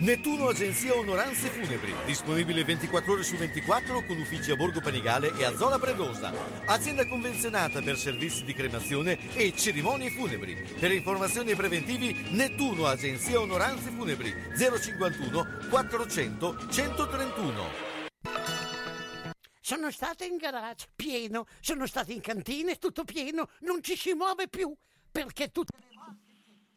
Nettuno 0.00 0.48
Agenzia 0.48 0.96
Onoranze 0.96 1.48
Funebri, 1.48 1.94
disponibile 2.06 2.64
24 2.64 3.12
ore 3.12 3.22
su 3.22 3.36
24 3.36 4.02
con 4.06 4.18
uffici 4.18 4.50
a 4.50 4.56
Borgo 4.56 4.80
Panigale 4.80 5.36
e 5.36 5.44
a 5.44 5.54
Zola 5.54 5.78
Predosa. 5.78 6.32
Azienda 6.64 7.06
convenzionata 7.06 7.82
per 7.82 7.98
servizi 7.98 8.44
di 8.44 8.54
cremazione 8.54 9.18
e 9.34 9.54
cerimonie 9.54 10.10
funebri. 10.10 10.54
Per 10.78 10.90
informazioni 10.90 11.50
e 11.50 11.56
preventivi 11.56 12.30
Nettuno 12.30 12.86
Agenzia 12.86 13.38
Onoranze 13.38 13.90
Funebri 13.90 14.32
051 14.56 15.68
400 15.68 16.56
131. 16.70 17.64
Sono 19.60 19.90
stato 19.90 20.24
in 20.24 20.38
garage, 20.38 20.86
pieno, 20.96 21.44
sono 21.60 21.86
stato 21.86 22.10
in 22.10 22.22
cantina, 22.22 22.74
tutto 22.76 23.04
pieno, 23.04 23.50
non 23.60 23.82
ci 23.82 23.96
si 23.96 24.14
muove 24.14 24.48
più 24.48 24.74
perché 25.12 25.50
tutte 25.50 25.72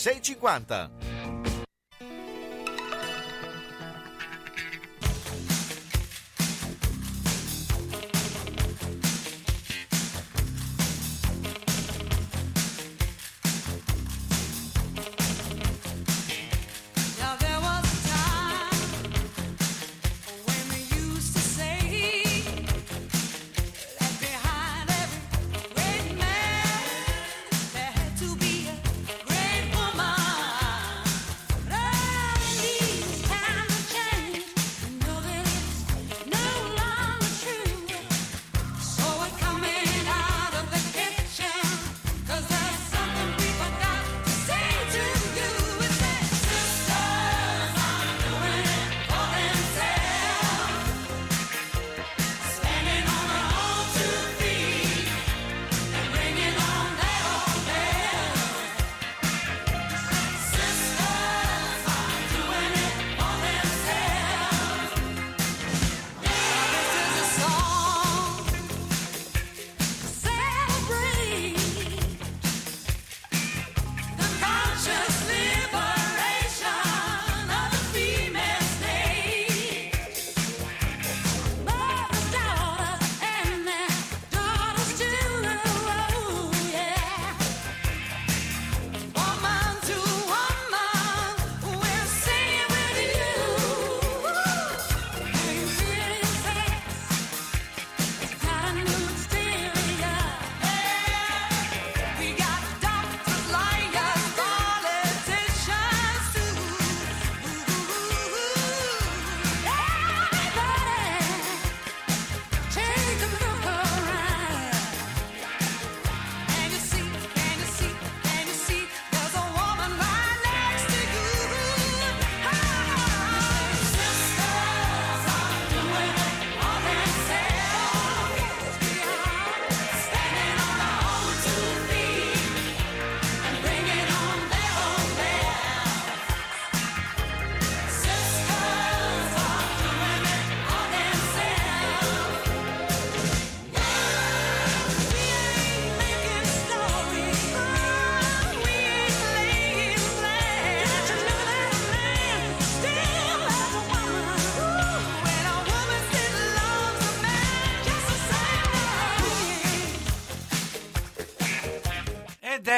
650. 0.00 1.59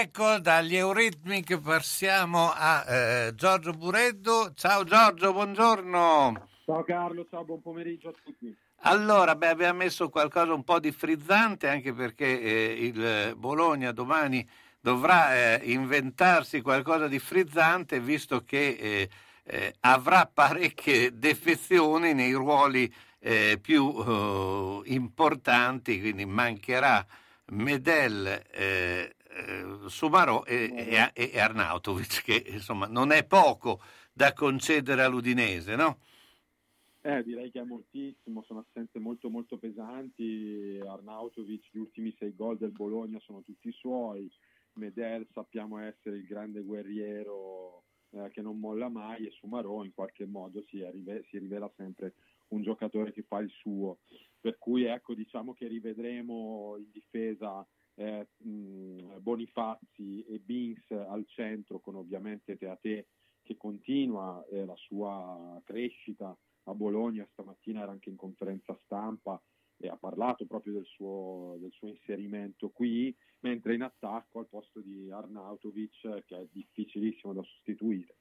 Ecco 0.03 0.41
dagli 0.41 0.75
Eurythmic 0.75 1.61
passiamo 1.61 2.51
a 2.53 2.85
eh, 2.89 3.35
Giorgio 3.37 3.71
Bureddo. 3.71 4.53
Ciao 4.53 4.83
Giorgio, 4.83 5.33
buongiorno. 5.33 6.49
Ciao 6.65 6.83
Carlo, 6.83 7.25
ciao, 7.31 7.45
buon 7.45 7.63
pomeriggio 7.63 8.09
a 8.09 8.13
tutti. 8.21 8.53
Allora, 8.81 9.37
beh, 9.37 9.47
abbiamo 9.47 9.79
messo 9.79 10.09
qualcosa 10.09 10.53
un 10.53 10.65
po' 10.65 10.81
di 10.81 10.91
frizzante 10.91 11.69
anche 11.69 11.93
perché 11.93 12.41
eh, 12.41 12.85
il 12.85 13.37
Bologna 13.37 13.93
domani 13.93 14.45
dovrà 14.81 15.61
eh, 15.61 15.71
inventarsi 15.71 16.63
qualcosa 16.63 17.07
di 17.07 17.21
frizzante 17.21 18.01
visto 18.01 18.43
che 18.45 18.77
eh, 18.81 19.09
eh 19.45 19.75
avrà 19.83 20.29
parecchie 20.33 21.17
defezioni 21.17 22.13
nei 22.13 22.33
ruoli 22.33 22.93
eh, 23.21 23.57
più 23.63 23.85
uh, 23.85 24.83
importanti, 24.87 26.01
quindi 26.01 26.25
mancherà 26.25 27.07
Medel, 27.53 28.43
eh, 28.51 29.15
Sumarò 29.87 30.45
e, 30.45 31.11
e, 31.15 31.31
e, 31.33 31.39
Arnautovic, 31.39 32.23
che 32.23 32.45
insomma 32.49 32.87
non 32.87 33.13
è 33.13 33.25
poco 33.25 33.81
da 34.13 34.33
concedere 34.33 35.03
all'Udinese, 35.03 35.75
no? 35.75 35.99
Eh, 37.01 37.23
direi 37.25 37.51
che 37.51 37.61
è 37.61 37.65
moltissimo, 37.65 38.43
sono 38.43 38.65
assenze 38.67 38.99
molto 39.01 39.29
molto 39.29 39.59
pesanti, 39.59 40.79
Arnautovic 40.87 41.71
gli 41.73 41.79
ultimi 41.79 42.15
sei 42.17 42.35
gol 42.35 42.59
del 42.59 42.71
Bologna 42.71 43.19
sono 43.19 43.43
tutti 43.43 43.73
suoi, 43.73 44.31
Medel 44.75 45.27
sappiamo 45.33 45.79
essere 45.79 46.17
il 46.17 46.27
grande 46.27 46.61
guerriero 46.61 47.83
eh, 48.11 48.31
che 48.31 48.41
non 48.41 48.59
molla 48.59 48.89
mai 48.89 49.27
e 49.27 49.31
Sumarò 49.33 49.85
in 49.85 49.93
qualche 49.93 50.27
modo 50.27 50.63
si, 50.69 50.85
rive- 50.91 51.25
si, 51.29 51.39
rivela 51.39 51.71
sempre 51.77 52.15
un 52.49 52.63
giocatore 52.63 53.13
che 53.13 53.23
fa 53.23 53.39
il 53.39 53.51
suo, 53.51 53.99
per 54.41 54.59
cui 54.59 54.85
ecco 54.85 55.15
diciamo 55.15 55.55
che 55.55 55.67
rivedremo 55.67 56.77
in 56.79 56.91
difesa 56.93 57.67
eh, 57.95 58.27
Bonifazzi 59.19 60.25
e 60.25 60.39
Bins 60.39 60.91
al 60.91 61.25
centro 61.27 61.81
con 61.81 61.97
ovviamente 61.97 62.57
Teate 62.57 63.07
che 63.43 63.57
continua 63.57 64.45
eh, 64.51 64.65
la 64.65 64.77
sua 64.77 65.61
crescita 65.65 66.37
a 66.65 66.75
Bologna, 66.75 67.27
stamattina 67.33 67.83
era 67.83 67.91
anche 67.91 68.09
in 68.09 68.17
conferenza 68.17 68.79
stampa 68.85 69.41
e 69.77 69.89
ha 69.89 69.97
parlato 69.97 70.47
proprio 70.47 70.75
del 70.75 70.85
suo, 70.87 71.57
del 71.59 71.73
suo 71.73 71.89
inserimento 71.89 72.71
qui, 72.71 73.15
mentre 73.41 73.75
in 73.75 73.83
attacco 73.83 74.39
al 74.39 74.47
posto 74.47 74.81
di 74.81 75.11
Arnautovic, 75.11 76.25
che 76.25 76.37
è 76.37 76.47
difficilissimo 76.53 77.33
da 77.33 77.43
sostituire, 77.43 78.15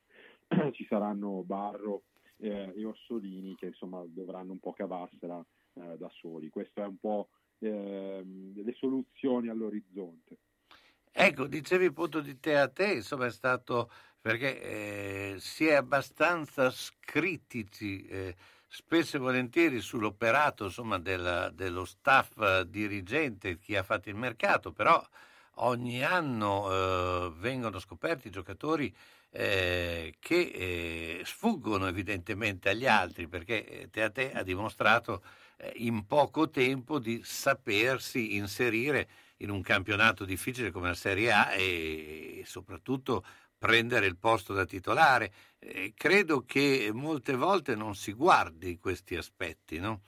ci 0.73 0.85
saranno 0.85 1.43
Barro 1.43 2.05
eh, 2.37 2.73
e 2.75 2.83
Orsolini 2.83 3.55
che 3.55 3.67
insomma 3.67 4.03
dovranno 4.07 4.53
un 4.53 4.59
po' 4.59 4.73
cavarsela 4.73 5.45
eh, 5.73 5.97
da 5.97 6.09
soli. 6.09 6.49
Queste 6.49 6.81
è 6.81 6.87
un 6.87 6.97
po' 6.97 7.29
eh, 7.61 8.23
le 8.55 8.73
soluzioni 8.73 9.49
all'orizzonte. 9.49 10.37
Ecco, 11.11 11.45
dicevi 11.45 11.85
appunto 11.85 12.21
di 12.21 12.39
te 12.39 12.57
a 12.57 12.67
te, 12.67 12.93
insomma 12.93 13.25
è 13.25 13.31
stato 13.31 13.91
perché 14.21 14.61
eh, 14.61 15.35
si 15.39 15.67
è 15.67 15.73
abbastanza 15.73 16.71
critici 16.99 18.05
eh, 18.05 18.35
spesso 18.67 19.17
e 19.17 19.19
volentieri 19.19 19.81
sull'operato 19.81 20.65
insomma, 20.65 20.97
della, 20.99 21.49
dello 21.49 21.83
staff 21.85 22.37
eh, 22.39 22.69
dirigente, 22.69 23.57
chi 23.57 23.75
ha 23.75 23.83
fatto 23.83 24.09
il 24.09 24.15
mercato, 24.15 24.71
però 24.71 25.03
ogni 25.55 26.03
anno 26.03 26.71
eh, 26.71 27.33
vengono 27.37 27.79
scoperti 27.79 28.29
giocatori 28.29 28.93
eh, 29.31 30.15
che 30.19 30.39
eh, 30.39 31.21
sfuggono 31.25 31.87
evidentemente 31.87 32.69
agli 32.69 32.87
altri, 32.87 33.27
perché 33.27 33.89
Teate 33.91 34.31
ha 34.31 34.43
dimostrato 34.43 35.23
in 35.75 36.05
poco 36.05 36.49
tempo 36.49 36.99
di 36.99 37.21
sapersi 37.23 38.35
inserire 38.35 39.07
in 39.37 39.49
un 39.49 39.61
campionato 39.61 40.25
difficile 40.25 40.71
come 40.71 40.89
la 40.89 40.93
Serie 40.93 41.31
A 41.31 41.53
e 41.53 42.43
soprattutto 42.45 43.23
prendere 43.57 44.07
il 44.07 44.17
posto 44.17 44.53
da 44.53 44.65
titolare. 44.65 45.31
Eh, 45.59 45.93
credo 45.95 46.43
che 46.45 46.89
molte 46.93 47.35
volte 47.35 47.75
non 47.75 47.95
si 47.95 48.13
guardi 48.13 48.77
questi 48.77 49.15
aspetti, 49.15 49.77
no? 49.79 50.01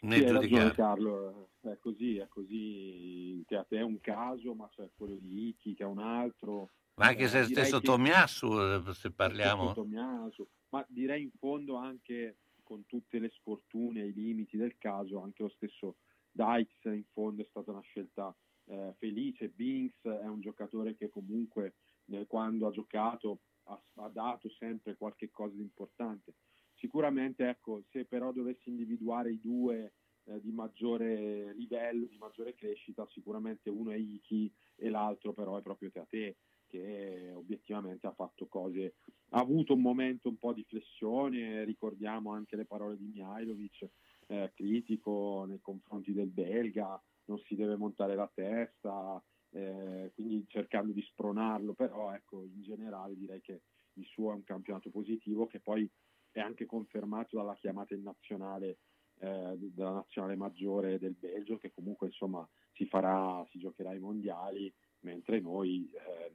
Nel 0.00 0.20
sì, 0.20 0.26
giudicare. 0.26 0.74
Carlo, 0.74 1.50
è 1.60 1.76
così, 1.78 2.16
è 2.16 2.26
così. 2.28 3.42
Che 3.46 3.56
a 3.56 3.64
te 3.64 3.78
è 3.78 3.82
un 3.82 4.00
caso, 4.00 4.54
ma 4.54 4.68
c'è 4.74 4.88
quello 4.96 5.16
di 5.20 5.48
Ichi 5.48 5.74
che 5.74 5.82
è 5.82 5.86
un 5.86 5.98
altro. 5.98 6.70
Ma 6.94 7.06
anche 7.06 7.28
se 7.28 7.40
eh, 7.40 7.44
stesso 7.44 7.80
che... 7.80 7.86
Tomiasu, 7.86 8.58
eh, 8.58 8.94
se 8.94 9.10
parliamo. 9.10 9.74
Tomiasu, 9.74 10.48
ma 10.70 10.84
direi 10.88 11.22
in 11.22 11.30
fondo 11.38 11.76
anche 11.76 12.36
con 12.66 12.84
tutte 12.86 13.20
le 13.20 13.30
sfortune 13.30 14.00
e 14.00 14.08
i 14.08 14.12
limiti 14.12 14.56
del 14.56 14.76
caso, 14.76 15.20
anche 15.20 15.44
lo 15.44 15.48
stesso 15.50 15.98
Dykes 16.32 16.84
in 16.84 17.04
fondo 17.12 17.42
è 17.42 17.46
stata 17.48 17.70
una 17.70 17.80
scelta 17.80 18.36
eh, 18.66 18.92
felice. 18.98 19.48
Binks 19.48 20.02
è 20.02 20.26
un 20.26 20.40
giocatore 20.40 20.96
che 20.96 21.08
comunque 21.08 21.74
eh, 22.10 22.26
quando 22.26 22.66
ha 22.66 22.72
giocato 22.72 23.38
ha, 23.68 23.80
ha, 23.94 24.08
dato 24.08 24.50
sempre 24.50 24.96
qualche 24.96 25.30
cosa 25.30 25.54
di 25.54 25.62
importante. 25.62 26.34
Sicuramente, 26.74 27.48
ecco, 27.48 27.84
se 27.90 28.04
però 28.04 28.32
dovessi 28.32 28.68
individuare 28.68 29.30
i 29.30 29.40
due 29.40 29.94
eh, 30.24 30.40
di 30.40 30.50
maggiore 30.50 31.54
livello, 31.54 32.06
di 32.06 32.18
maggiore 32.18 32.54
crescita, 32.54 33.06
sicuramente 33.12 33.70
uno 33.70 33.92
è 33.92 33.96
Iki 33.96 34.52
e 34.74 34.90
l'altro 34.90 35.32
però 35.32 35.56
è 35.56 35.62
proprio 35.62 35.90
Teate 35.90 36.36
che 36.66 37.32
obiettivamente 37.34 38.06
ha 38.06 38.12
fatto 38.12 38.46
cose, 38.46 38.94
ha 39.30 39.40
avuto 39.40 39.74
un 39.74 39.80
momento 39.80 40.28
un 40.28 40.36
po' 40.36 40.52
di 40.52 40.64
flessione, 40.64 41.64
ricordiamo 41.64 42.32
anche 42.32 42.56
le 42.56 42.64
parole 42.64 42.96
di 42.96 43.06
Mihailovic, 43.06 43.88
eh, 44.28 44.52
critico 44.54 45.44
nei 45.46 45.60
confronti 45.60 46.12
del 46.12 46.28
belga, 46.28 47.00
non 47.26 47.38
si 47.40 47.54
deve 47.54 47.76
montare 47.76 48.14
la 48.14 48.30
testa, 48.32 49.22
eh, 49.50 50.10
quindi 50.14 50.44
cercando 50.48 50.92
di 50.92 51.02
spronarlo, 51.02 51.74
però 51.74 52.12
ecco, 52.12 52.42
in 52.42 52.62
generale 52.62 53.16
direi 53.16 53.40
che 53.40 53.62
il 53.94 54.04
suo 54.06 54.32
è 54.32 54.34
un 54.34 54.44
campionato 54.44 54.90
positivo 54.90 55.46
che 55.46 55.60
poi 55.60 55.88
è 56.30 56.40
anche 56.40 56.66
confermato 56.66 57.36
dalla 57.36 57.54
chiamata 57.54 57.94
in 57.94 58.02
nazionale 58.02 58.78
eh, 59.18 59.56
della 59.56 59.92
nazionale 59.92 60.36
maggiore 60.36 60.98
del 60.98 61.14
Belgio 61.14 61.56
che 61.56 61.72
comunque 61.72 62.08
insomma 62.08 62.46
si 62.74 62.84
farà, 62.86 63.46
si 63.50 63.58
giocherà 63.58 63.90
ai 63.90 63.98
mondiali 63.98 64.72
mentre 65.00 65.40
noi 65.40 65.90
eh, 65.92 66.32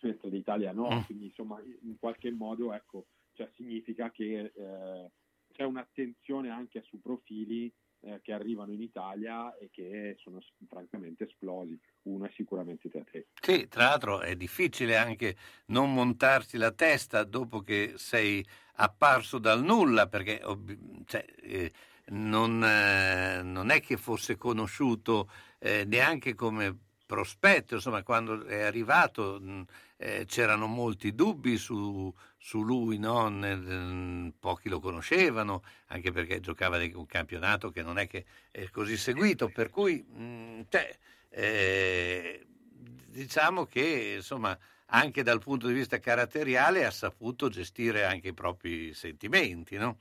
mentre 0.00 0.28
l'Italia 0.28 0.72
no, 0.72 0.90
mm. 0.90 1.00
quindi 1.02 1.26
insomma 1.26 1.60
in 1.82 1.96
qualche 1.98 2.30
modo 2.30 2.72
ecco, 2.72 3.06
cioè, 3.34 3.48
significa 3.54 4.10
che 4.10 4.52
eh, 4.54 5.10
c'è 5.52 5.64
un'attenzione 5.64 6.50
anche 6.50 6.82
su 6.82 7.00
profili 7.00 7.72
eh, 8.00 8.20
che 8.22 8.32
arrivano 8.32 8.72
in 8.72 8.80
Italia 8.80 9.56
e 9.58 9.70
che 9.70 10.16
sono 10.20 10.40
francamente 10.68 11.24
esplosi. 11.24 11.78
Uno 12.02 12.26
è 12.26 12.30
sicuramente 12.34 12.88
Teatre. 12.88 13.28
Sì, 13.40 13.66
tra 13.68 13.84
l'altro 13.84 14.20
è 14.20 14.36
difficile 14.36 14.96
anche 14.96 15.36
non 15.66 15.92
montarsi 15.92 16.56
la 16.56 16.70
testa 16.70 17.24
dopo 17.24 17.60
che 17.60 17.94
sei 17.96 18.44
apparso 18.74 19.38
dal 19.38 19.64
nulla, 19.64 20.06
perché 20.06 20.40
cioè, 21.06 21.24
eh, 21.42 21.72
non, 22.10 22.62
eh, 22.62 23.42
non, 23.42 23.70
è 23.70 23.80
che 23.80 23.96
fosse 23.96 24.36
conosciuto 24.36 25.28
eh, 25.58 25.84
neanche 25.84 26.34
come 26.34 26.86
prospetto, 27.08 27.76
insomma, 27.76 28.02
quando 28.02 28.44
è 28.44 28.60
arrivato 28.60 29.40
mh, 29.40 29.64
eh, 29.96 30.26
c'erano 30.26 30.66
molti 30.66 31.14
dubbi 31.14 31.56
su, 31.56 32.12
su 32.36 32.62
lui, 32.62 32.98
no? 32.98 33.28
Nel, 33.28 34.34
pochi 34.38 34.68
lo 34.68 34.78
conoscevano, 34.78 35.62
anche 35.86 36.12
perché 36.12 36.38
giocava 36.40 36.76
un 36.76 37.06
campionato 37.06 37.70
che 37.70 37.82
non 37.82 37.98
è 37.98 38.06
che 38.06 38.26
è 38.50 38.68
così 38.68 38.98
seguito, 38.98 39.48
per 39.48 39.70
cui 39.70 40.02
mh, 40.02 40.66
cioè, 40.68 40.98
eh, 41.30 42.46
diciamo 43.06 43.64
che 43.64 44.16
insomma, 44.16 44.56
anche 44.88 45.22
dal 45.22 45.40
punto 45.40 45.66
di 45.66 45.72
vista 45.72 45.98
caratteriale 45.98 46.84
ha 46.84 46.90
saputo 46.90 47.48
gestire 47.48 48.04
anche 48.04 48.28
i 48.28 48.34
propri 48.34 48.92
sentimenti. 48.92 49.78
No? 49.78 49.96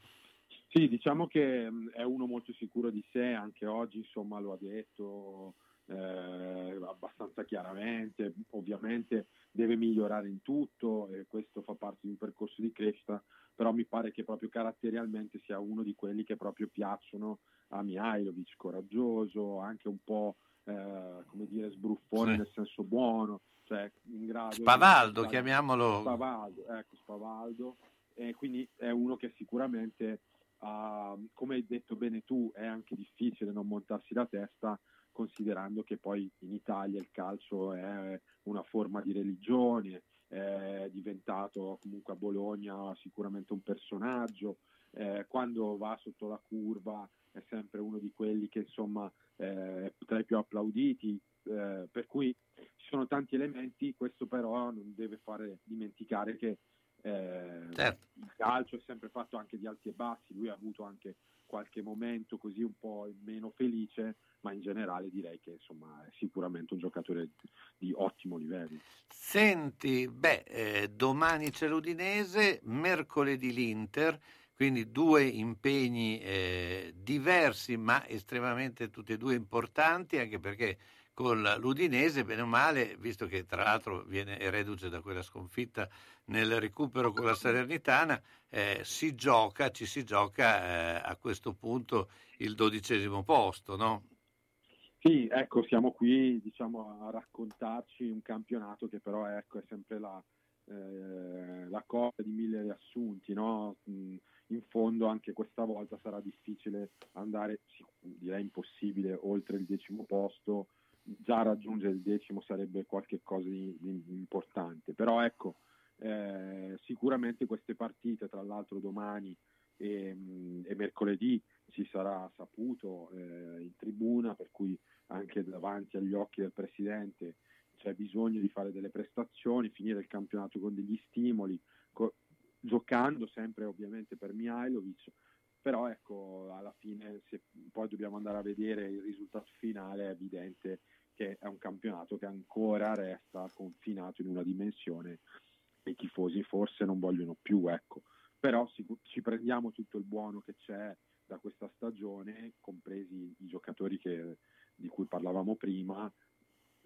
Sì, 0.68 0.90
diciamo 0.90 1.28
che 1.28 1.70
è 1.94 2.04
uno 2.04 2.26
molto 2.26 2.52
sicuro 2.52 2.90
di 2.90 3.04
sé, 3.14 3.32
anche 3.32 3.66
oggi 3.66 4.00
insomma, 4.00 4.40
lo 4.40 4.52
ha 4.52 4.58
detto 4.60 5.54
eh, 5.88 6.78
abbastanza 6.86 7.44
chiaramente, 7.44 8.34
ovviamente 8.52 9.28
deve 9.52 9.76
migliorare 9.76 10.28
in 10.28 10.42
tutto 10.42 11.10
e 11.10 11.26
questo 11.28 11.62
fa 11.62 11.74
parte 11.74 12.00
di 12.02 12.10
un 12.10 12.18
percorso 12.18 12.62
di 12.62 12.72
crescita, 12.72 13.24
però 13.56 13.72
mi 13.72 13.86
pare 13.86 14.12
che 14.12 14.24
proprio 14.24 14.50
caratterialmente 14.50 15.40
sia 15.44 15.60
uno 15.60 15.84
di 15.84 15.96
quelli 15.96 16.24
che 16.24 16.36
proprio 16.36 16.68
piacciono 16.72 17.40
a 17.70 17.82
Mihailovic, 17.82 18.56
coraggioso, 18.56 19.60
anche 19.60 19.88
un 19.88 19.98
po' 20.04 20.36
eh, 20.66 21.24
come 21.26 21.48
dire 21.48 21.72
sbruffone 21.72 22.34
sì. 22.34 22.38
nel 22.38 22.52
senso 22.54 22.84
buono, 22.84 23.42
cioè 23.64 23.90
in 24.12 24.28
grado 24.28 24.52
Spavaldo, 24.52 25.22
di... 25.24 25.28
chiamiamolo 25.30 26.02
Spavaldo, 26.02 26.68
ecco 26.68 26.96
Spavaldo, 26.98 27.78
e 28.14 28.34
quindi 28.36 28.68
è 28.76 28.90
uno 28.90 29.16
che 29.16 29.34
sicuramente 29.38 30.22
uh, 30.60 31.28
come 31.34 31.56
hai 31.56 31.66
detto 31.66 31.96
bene 31.96 32.24
tu 32.26 32.52
è 32.54 32.66
anche 32.66 32.96
difficile 32.96 33.52
non 33.52 33.68
montarsi 33.68 34.14
la 34.14 34.26
testa 34.26 34.80
considerando 35.18 35.82
che 35.82 35.98
poi 35.98 36.30
in 36.42 36.54
Italia 36.54 37.00
il 37.00 37.10
calcio 37.10 37.74
è 37.74 38.22
una 38.44 38.62
forma 38.62 39.02
di 39.02 39.14
religione, 39.14 40.04
è 40.28 40.88
diventato 40.92 41.80
comunque 41.82 42.14
a 42.14 42.16
Bologna 42.16 42.94
sicuramente 42.98 43.52
un 43.52 43.64
personaggio, 43.64 44.58
eh, 44.92 45.26
quando 45.28 45.76
va 45.76 45.98
sotto 46.00 46.28
la 46.28 46.40
curva 46.48 47.10
è 47.32 47.42
sempre 47.50 47.80
uno 47.80 47.98
di 47.98 48.12
quelli 48.14 48.48
che 48.48 48.60
insomma 48.60 49.12
eh, 49.38 49.86
è 49.86 49.94
tra 50.06 50.20
i 50.20 50.24
più 50.24 50.38
applauditi, 50.38 51.20
eh, 51.46 51.88
per 51.92 52.06
cui 52.06 52.36
ci 52.54 52.88
sono 52.88 53.08
tanti 53.08 53.34
elementi, 53.34 53.96
questo 53.98 54.28
però 54.28 54.70
non 54.70 54.94
deve 54.96 55.18
fare 55.18 55.58
dimenticare 55.64 56.36
che 56.36 56.60
eh, 57.02 57.68
certo. 57.74 58.06
il 58.14 58.34
calcio 58.36 58.76
è 58.76 58.82
sempre 58.86 59.10
fatto 59.10 59.38
anche 59.38 59.58
di 59.58 59.66
alti 59.66 59.90
e 59.90 59.94
bassi, 59.94 60.36
lui 60.36 60.50
ha 60.50 60.54
avuto 60.54 60.84
anche 60.84 61.16
qualche 61.48 61.82
momento 61.82 62.38
così 62.38 62.62
un 62.62 62.78
po' 62.78 63.12
meno 63.24 63.52
felice, 63.56 64.18
ma 64.42 64.54
in 64.54 64.62
generale 64.62 65.10
direi 65.10 65.40
che 65.40 65.52
insomma 65.52 66.06
è 66.06 66.12
sicuramente 66.18 66.74
un 66.74 66.80
giocatore 66.80 67.30
di 67.78 67.92
ottimo 67.96 68.38
livello. 68.38 68.78
Senti, 69.08 70.08
beh, 70.08 70.44
eh, 70.46 70.90
domani 70.90 71.50
c'è 71.50 71.68
l'Udinese, 71.68 72.60
mercoledì 72.64 73.52
l'Inter, 73.52 74.20
quindi 74.56 74.92
due 74.92 75.24
impegni 75.24 76.20
eh, 76.20 76.94
diversi 76.96 77.78
ma 77.78 78.08
estremamente 78.08 78.90
tutti 78.90 79.14
e 79.14 79.18
due 79.18 79.36
importanti, 79.36 80.18
anche 80.18 80.40
perché 80.40 80.78
con 81.18 81.42
l'Udinese, 81.58 82.24
bene 82.24 82.42
o 82.42 82.46
male, 82.46 82.96
visto 83.00 83.26
che 83.26 83.44
tra 83.48 83.64
l'altro 83.64 84.04
viene 84.04 84.38
reduce 84.52 84.88
da 84.88 85.02
quella 85.02 85.24
sconfitta 85.24 85.90
nel 86.26 86.60
recupero 86.60 87.12
con 87.12 87.26
la 87.26 87.34
Salernitana, 87.34 88.22
eh, 88.50 88.82
si 88.84 89.16
gioca, 89.16 89.72
ci 89.72 89.88
si 89.88 90.04
gioca 90.04 91.00
eh, 91.00 91.02
a 91.04 91.16
questo 91.16 91.56
punto 91.56 92.12
il 92.38 92.54
dodicesimo 92.54 93.24
posto, 93.24 93.76
no? 93.76 94.04
Sì, 95.00 95.28
ecco, 95.28 95.64
siamo 95.64 95.92
qui 95.92 96.40
diciamo, 96.40 97.08
a 97.08 97.10
raccontarci 97.10 98.04
un 98.04 98.22
campionato 98.22 98.88
che 98.88 99.00
però 99.00 99.26
ecco, 99.26 99.58
è 99.58 99.64
sempre 99.68 99.98
la, 99.98 100.24
eh, 100.66 101.68
la 101.68 101.84
cosa 101.88 102.22
di 102.22 102.30
mille 102.30 102.62
riassunti, 102.62 103.34
no? 103.34 103.78
in 103.86 104.62
fondo 104.68 105.08
anche 105.08 105.34
questa 105.34 105.64
volta 105.64 105.98
sarà 106.04 106.22
difficile 106.22 106.92
andare, 107.14 107.62
direi 108.02 108.42
impossibile, 108.42 109.18
oltre 109.20 109.58
il 109.58 109.66
decimo 109.66 110.04
posto 110.04 110.68
già 111.20 111.42
raggiungere 111.42 111.94
il 111.94 112.02
decimo 112.02 112.42
sarebbe 112.42 112.86
qualcosa 112.86 113.48
di, 113.48 113.76
di, 113.80 114.04
importante. 114.10 114.94
Però 114.94 115.24
ecco, 115.24 115.56
eh, 115.98 116.78
sicuramente 116.84 117.46
queste 117.46 117.76
partite, 117.76 118.28
tra 118.28 118.44
l'altro 118.44 118.80
domani 118.80 119.36
e, 119.78 120.16
e 120.64 120.76
mercoledì 120.76 121.42
si 121.72 121.88
sarà 121.92 122.30
saputo 122.36 123.12
eh, 123.12 123.62
in 123.62 123.76
tribuna, 123.78 124.36
per 124.36 124.50
cui 124.52 124.78
anche 125.08 125.44
davanti 125.44 125.98
agli 125.98 126.14
occhi 126.14 126.42
del 126.42 126.52
Presidente 126.52 127.36
c'è 127.78 127.94
bisogno 127.94 128.40
di 128.40 128.50
fare 128.50 128.72
delle 128.72 128.90
prestazioni, 128.90 129.70
finire 129.70 130.00
il 130.00 130.08
campionato 130.08 130.60
con 130.60 130.74
degli 130.74 131.00
stimoli, 131.08 131.60
co- 131.92 132.16
giocando 132.60 133.28
sempre 133.28 133.66
ovviamente 133.66 134.18
per 134.18 134.34
Mihailovic, 134.34 135.12
però 135.62 135.88
ecco 135.88 136.54
alla 136.54 136.74
fine 136.80 137.22
se 137.30 137.42
poi 137.72 137.88
dobbiamo 137.90 138.18
andare 138.18 138.38
a 138.38 138.42
vedere 138.42 138.88
il 138.88 139.02
risultato 139.02 139.52
finale 139.58 140.08
è 140.08 140.12
evidente 140.12 140.80
che 141.18 141.38
è 141.40 141.48
un 141.48 141.58
campionato 141.58 142.16
che 142.18 142.28
ancora 142.28 142.94
resta 142.94 143.50
confinato 143.52 144.22
in 144.22 144.30
una 144.30 144.44
dimensione 144.44 145.22
che 145.82 145.90
i 145.90 145.96
tifosi 145.96 146.44
forse 146.44 146.86
non 146.86 147.00
vogliono 147.00 147.36
più, 147.42 147.68
ecco. 147.68 148.04
Però 148.40 148.68
ci, 148.68 148.86
ci 149.02 149.22
prendiamo 149.24 149.72
tutto 149.72 149.98
il 149.98 150.04
buono 150.04 150.42
che 150.42 150.54
c'è 150.56 150.96
da 151.26 151.40
questa 151.40 151.68
stagione, 151.74 152.54
compresi 152.60 153.36
i 153.40 153.48
giocatori 153.48 153.98
che, 153.98 154.38
di 154.76 154.88
cui 154.88 155.08
parlavamo 155.08 155.56
prima, 155.56 156.10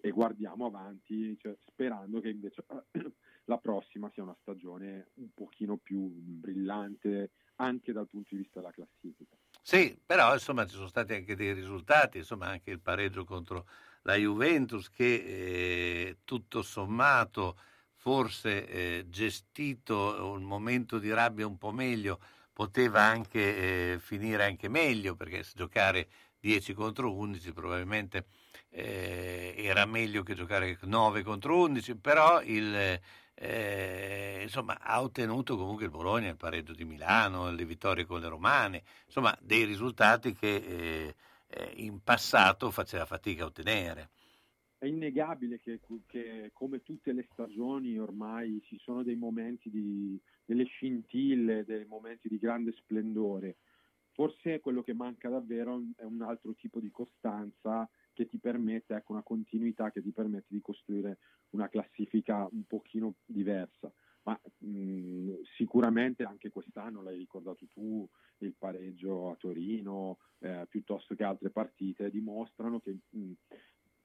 e 0.04 0.10
guardiamo 0.10 0.66
avanti 0.66 1.36
cioè, 1.38 1.54
sperando 1.66 2.20
che 2.20 2.30
invece 2.30 2.64
la 3.44 3.58
prossima 3.58 4.10
sia 4.10 4.24
una 4.24 4.36
stagione 4.40 5.10
un 5.14 5.30
pochino 5.32 5.76
più 5.76 6.00
brillante 6.00 7.32
anche 7.56 7.92
dal 7.92 8.08
punto 8.08 8.30
di 8.30 8.40
vista 8.40 8.60
della 8.60 8.72
classifica. 8.72 9.36
Sì, 9.60 9.96
però 10.04 10.32
insomma 10.32 10.66
ci 10.66 10.74
sono 10.74 10.88
stati 10.88 11.12
anche 11.12 11.36
dei 11.36 11.52
risultati, 11.52 12.18
insomma 12.18 12.46
anche 12.46 12.70
il 12.70 12.80
pareggio 12.80 13.24
contro 13.24 13.66
la 14.02 14.14
Juventus 14.14 14.90
che 14.90 15.14
eh, 15.14 16.16
tutto 16.24 16.62
sommato 16.62 17.56
forse 17.96 18.66
eh, 18.66 19.06
gestito 19.08 20.32
un 20.32 20.42
momento 20.42 20.98
di 20.98 21.12
rabbia 21.12 21.46
un 21.46 21.58
po' 21.58 21.70
meglio 21.72 22.18
poteva 22.52 23.02
anche 23.02 23.94
eh, 23.94 23.98
finire 24.00 24.44
anche 24.44 24.68
meglio 24.68 25.14
perché 25.14 25.44
giocare 25.54 26.08
10 26.40 26.74
contro 26.74 27.14
11 27.14 27.52
probabilmente 27.52 28.26
eh, 28.70 29.54
era 29.56 29.86
meglio 29.86 30.22
che 30.22 30.34
giocare 30.34 30.76
9 30.82 31.22
contro 31.22 31.58
11 31.58 31.96
però 31.96 32.42
il, 32.42 33.00
eh, 33.34 34.40
insomma, 34.42 34.78
ha 34.80 35.02
ottenuto 35.02 35.56
comunque 35.56 35.84
il 35.84 35.90
Bologna 35.90 36.28
il 36.28 36.36
pareggio 36.36 36.72
di 36.72 36.84
Milano, 36.84 37.50
le 37.50 37.64
vittorie 37.64 38.04
con 38.04 38.20
le 38.20 38.28
romane, 38.28 38.82
insomma 39.06 39.36
dei 39.40 39.64
risultati 39.64 40.32
che 40.32 40.54
eh, 40.54 41.14
in 41.76 42.02
passato 42.02 42.70
faceva 42.70 43.04
fatica 43.04 43.44
a 43.44 43.46
ottenere. 43.46 44.10
È 44.78 44.86
innegabile 44.86 45.60
che, 45.60 45.80
che, 46.06 46.50
come 46.52 46.82
tutte 46.82 47.12
le 47.12 47.26
stagioni 47.30 47.98
ormai 47.98 48.60
ci 48.64 48.78
sono 48.78 49.02
dei 49.02 49.14
momenti 49.14 49.70
di, 49.70 50.20
delle 50.44 50.64
scintille, 50.64 51.64
dei 51.64 51.84
momenti 51.86 52.28
di 52.28 52.38
grande 52.38 52.72
splendore. 52.72 53.58
Forse 54.10 54.60
quello 54.60 54.82
che 54.82 54.92
manca 54.92 55.28
davvero 55.28 55.80
è 55.96 56.02
un 56.02 56.20
altro 56.22 56.54
tipo 56.54 56.80
di 56.80 56.90
costanza 56.90 57.88
che 58.12 58.26
ti 58.26 58.38
permette, 58.38 58.94
ecco, 58.94 59.12
una 59.12 59.22
continuità 59.22 59.90
che 59.90 60.02
ti 60.02 60.10
permette 60.10 60.48
di 60.48 60.60
costruire 60.60 61.18
una 61.50 61.68
classifica 61.68 62.46
un 62.50 62.64
pochino 62.66 63.14
diversa. 63.24 63.90
Ma 64.24 64.40
mh, 64.58 65.42
sicuramente 65.56 66.22
anche 66.22 66.50
quest'anno, 66.50 67.02
l'hai 67.02 67.18
ricordato 67.18 67.66
tu, 67.66 68.08
il 68.38 68.54
pareggio 68.56 69.30
a 69.30 69.36
Torino, 69.36 70.18
eh, 70.38 70.66
piuttosto 70.68 71.14
che 71.14 71.24
altre 71.24 71.50
partite, 71.50 72.10
dimostrano 72.10 72.80
che 72.80 72.98
mh, 73.08 73.32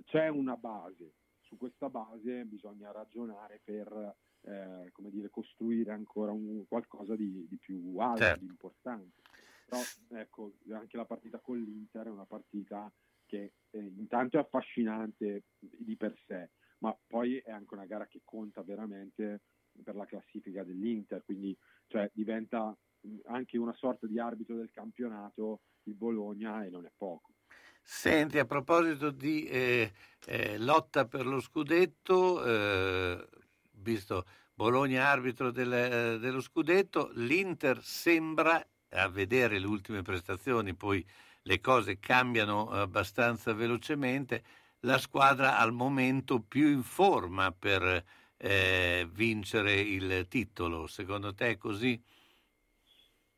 c'è 0.05 0.27
una 0.27 0.55
base. 0.55 1.13
Su 1.41 1.57
questa 1.57 1.89
base 1.89 2.43
bisogna 2.45 2.91
ragionare 2.91 3.61
per 3.63 4.15
eh, 4.41 4.89
come 4.91 5.09
dire, 5.09 5.29
costruire 5.29 5.91
ancora 5.91 6.31
un, 6.31 6.65
qualcosa 6.67 7.15
di, 7.15 7.45
di, 7.47 7.57
più 7.57 7.97
alto, 7.97 8.21
certo. 8.21 8.39
di 8.39 8.49
importante. 8.49 9.21
Però 9.65 9.81
ecco, 10.19 10.53
anche 10.71 10.97
la 10.97 11.05
partita 11.05 11.39
con 11.39 11.59
l'Inter 11.59 12.07
è 12.07 12.09
una 12.09 12.25
partita 12.25 12.91
che 13.25 13.53
eh, 13.71 13.79
intanto 13.79 14.37
è 14.37 14.39
affascinante 14.39 15.43
di 15.59 15.95
per 15.97 16.17
sé, 16.25 16.51
ma 16.79 16.97
poi 17.05 17.37
è 17.37 17.51
anche 17.51 17.73
una 17.73 17.85
gara 17.85 18.07
che 18.07 18.21
conta 18.23 18.61
veramente 18.61 19.41
per 19.83 19.95
la 19.95 20.05
classifica 20.05 20.63
dell'Inter, 20.63 21.23
quindi 21.23 21.55
cioè, 21.87 22.09
diventa 22.13 22.75
anche 23.25 23.57
una 23.57 23.73
sorta 23.73 24.07
di 24.07 24.19
arbitro 24.19 24.55
del 24.55 24.71
campionato 24.71 25.61
il 25.83 25.93
Bologna 25.93 26.63
e 26.65 26.69
non 26.69 26.85
è 26.85 26.91
poco. 26.95 27.31
Senti, 27.81 28.37
a 28.37 28.45
proposito 28.45 29.11
di 29.11 29.45
eh, 29.45 29.91
eh, 30.25 30.57
lotta 30.57 31.05
per 31.05 31.25
lo 31.25 31.39
scudetto, 31.39 32.43
eh, 32.43 33.27
visto 33.71 34.25
Bologna 34.53 35.07
arbitro 35.07 35.51
del, 35.51 35.71
eh, 35.71 36.19
dello 36.19 36.41
scudetto, 36.41 37.11
l'Inter 37.13 37.81
sembra, 37.81 38.65
a 38.89 39.07
vedere 39.07 39.57
le 39.59 39.67
ultime 39.67 40.01
prestazioni, 40.01 40.73
poi 40.73 41.05
le 41.43 41.61
cose 41.61 41.97
cambiano 41.99 42.69
abbastanza 42.71 43.53
velocemente, 43.53 44.43
la 44.81 44.97
squadra 44.97 45.57
al 45.57 45.71
momento 45.71 46.41
più 46.41 46.67
in 46.67 46.83
forma 46.83 47.51
per 47.51 48.03
eh, 48.37 49.07
vincere 49.11 49.79
il 49.79 50.27
titolo. 50.27 50.87
Secondo 50.87 51.33
te 51.33 51.51
è 51.51 51.57
così? 51.57 52.01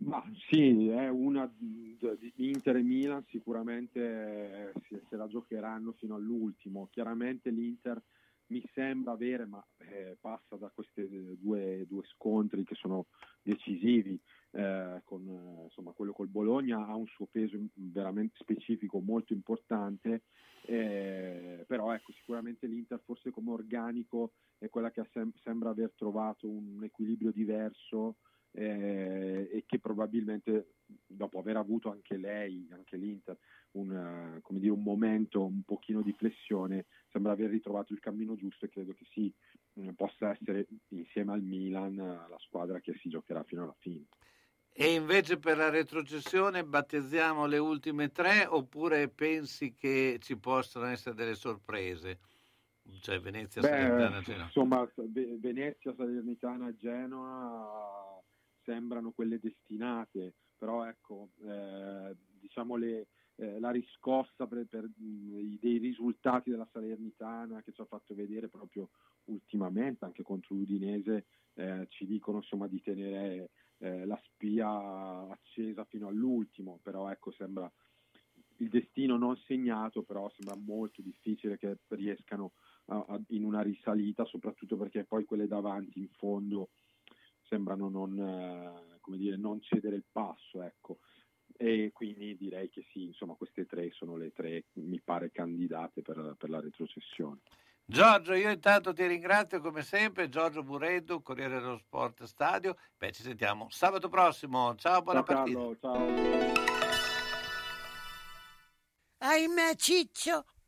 Ma 0.01 0.23
sì, 0.49 0.87
è 0.87 1.09
una 1.09 1.51
di 1.57 1.97
Inter 2.35 2.77
e 2.77 2.81
Milan 2.81 3.25
sicuramente 3.27 4.71
se, 4.87 5.01
se 5.09 5.15
la 5.17 5.27
giocheranno 5.27 5.93
fino 5.93 6.15
all'ultimo. 6.15 6.87
Chiaramente 6.89 7.49
l'Inter 7.49 8.01
mi 8.47 8.63
sembra 8.73 9.11
avere, 9.11 9.45
ma 9.45 9.63
eh, 9.77 10.17
passa 10.19 10.55
da 10.55 10.71
questi 10.73 11.05
due, 11.39 11.85
due, 11.87 12.03
scontri 12.13 12.63
che 12.63 12.75
sono 12.75 13.07
decisivi, 13.41 14.19
eh, 14.51 15.01
con 15.03 15.61
insomma, 15.63 15.91
quello 15.91 16.13
col 16.13 16.27
Bologna 16.27 16.85
ha 16.85 16.95
un 16.95 17.07
suo 17.07 17.27
peso 17.29 17.57
veramente 17.73 18.35
specifico 18.39 18.99
molto 18.99 19.33
importante, 19.33 20.23
eh, 20.63 21.63
però 21.67 21.93
ecco, 21.93 22.11
sicuramente 22.13 22.67
l'Inter 22.67 22.99
forse 23.03 23.31
come 23.31 23.51
organico 23.51 24.33
è 24.57 24.69
quella 24.69 24.91
che 24.91 25.07
sem- 25.11 25.33
sembra 25.43 25.69
aver 25.69 25.93
trovato 25.95 26.47
un 26.47 26.83
equilibrio 26.83 27.31
diverso 27.31 28.17
eh, 28.51 29.49
e 29.51 29.63
che 29.65 29.79
probabilmente 29.79 30.73
dopo 31.05 31.39
aver 31.39 31.57
avuto 31.57 31.91
anche 31.91 32.17
lei, 32.17 32.67
anche 32.71 32.97
l'Inter, 32.97 33.37
un, 33.71 34.41
uh, 34.43 34.57
dire, 34.57 34.71
un, 34.71 34.81
momento 34.81 35.45
un 35.45 35.61
pochino 35.63 36.01
di 36.01 36.13
flessione, 36.13 36.85
sembra 37.11 37.33
aver 37.33 37.49
ritrovato 37.49 37.93
il 37.93 37.99
cammino 37.99 38.35
giusto 38.35 38.65
e 38.65 38.69
credo 38.69 38.93
che 38.93 39.05
sì, 39.11 39.31
mh, 39.73 39.91
possa 39.91 40.31
essere 40.31 40.67
insieme 40.89 41.33
al 41.33 41.41
Milan 41.41 41.93
uh, 41.93 42.29
la 42.29 42.39
squadra 42.39 42.79
che 42.79 42.95
si 42.99 43.09
giocherà 43.09 43.43
fino 43.43 43.63
alla 43.63 43.75
fine. 43.79 44.05
E 44.71 44.93
invece 44.93 45.37
per 45.37 45.57
la 45.57 45.69
retrocessione 45.69 46.63
battezziamo 46.63 47.45
le 47.45 47.57
ultime 47.57 48.11
tre 48.11 48.45
oppure 48.47 49.09
pensi 49.09 49.73
che 49.73 50.17
ci 50.21 50.37
possano 50.37 50.85
essere 50.85 51.15
delle 51.15 51.35
sorprese? 51.35 52.19
Cioè 53.01 53.19
Venezia, 53.19 53.61
Beh, 53.61 53.67
Salernitana, 53.67 54.21
Genoa? 54.21 54.43
Insomma, 54.45 54.91
Venezia, 55.39 55.93
Salernitana, 55.95 56.75
Genoa 56.75 58.08
sembrano 58.69 59.11
quelle 59.11 59.39
destinate, 59.39 60.35
però 60.55 60.85
ecco, 60.85 61.29
eh, 61.43 62.15
diciamo 62.39 62.75
le, 62.75 63.07
eh, 63.37 63.59
la 63.59 63.71
riscossa 63.71 64.45
per, 64.45 64.67
per 64.67 64.83
mh, 64.83 65.57
dei 65.59 65.79
risultati 65.79 66.51
della 66.51 66.69
Salernitana 66.71 67.63
che 67.63 67.71
ci 67.71 67.81
ha 67.81 67.85
fatto 67.85 68.13
vedere 68.13 68.47
proprio 68.47 68.89
ultimamente, 69.25 70.05
anche 70.05 70.21
contro 70.21 70.53
l'Udinese, 70.53 71.25
eh, 71.55 71.87
ci 71.89 72.05
dicono 72.05 72.37
insomma 72.37 72.67
di 72.67 72.79
tenere 72.79 73.49
eh, 73.79 74.05
la 74.05 74.19
spia 74.23 74.69
accesa 75.29 75.83
fino 75.85 76.07
all'ultimo, 76.07 76.79
però 76.83 77.09
ecco 77.09 77.31
sembra 77.31 77.71
il 78.57 78.69
destino 78.69 79.17
non 79.17 79.35
segnato, 79.37 80.03
però 80.03 80.29
sembra 80.35 80.55
molto 80.55 81.01
difficile 81.01 81.57
che 81.57 81.79
riescano 81.87 82.51
a, 82.87 83.03
a, 83.07 83.19
in 83.29 83.45
una 83.45 83.61
risalita, 83.61 84.25
soprattutto 84.25 84.77
perché 84.77 85.05
poi 85.05 85.25
quelle 85.25 85.47
davanti 85.47 85.99
in 85.99 86.09
fondo 86.09 86.69
sembrano 87.49 87.89
non, 87.89 88.17
eh, 88.17 88.97
come 89.01 89.17
dire, 89.17 89.35
non 89.35 89.59
cedere 89.61 89.95
il 89.95 90.05
passo, 90.09 90.61
ecco. 90.61 90.99
E 91.57 91.89
quindi 91.91 92.37
direi 92.37 92.69
che 92.69 92.85
sì, 92.91 93.05
insomma, 93.05 93.33
queste 93.33 93.65
tre 93.65 93.91
sono 93.91 94.15
le 94.15 94.31
tre, 94.31 94.65
mi 94.73 95.01
pare, 95.01 95.31
candidate 95.31 96.01
per, 96.01 96.35
per 96.37 96.49
la 96.49 96.61
retrocessione. 96.61 97.39
Giorgio, 97.83 98.33
io 98.35 98.51
intanto 98.51 98.93
ti 98.93 99.05
ringrazio 99.07 99.59
come 99.61 99.81
sempre, 99.81 100.29
Giorgio 100.29 100.61
Bureddu, 100.61 101.23
Corriere 101.23 101.59
dello 101.59 101.77
Sport 101.77 102.23
Stadio. 102.25 102.77
Beh, 102.95 103.11
ci 103.11 103.23
sentiamo 103.23 103.67
sabato 103.71 104.09
prossimo. 104.09 104.75
Ciao, 104.75 105.01
buona 105.01 105.23
ciao, 105.23 105.35
partita. 105.35 105.59
Carlo, 105.59 105.77
ciao. 105.79 106.77
Ahimè, 109.17 109.75
Ciccio, 109.75 110.45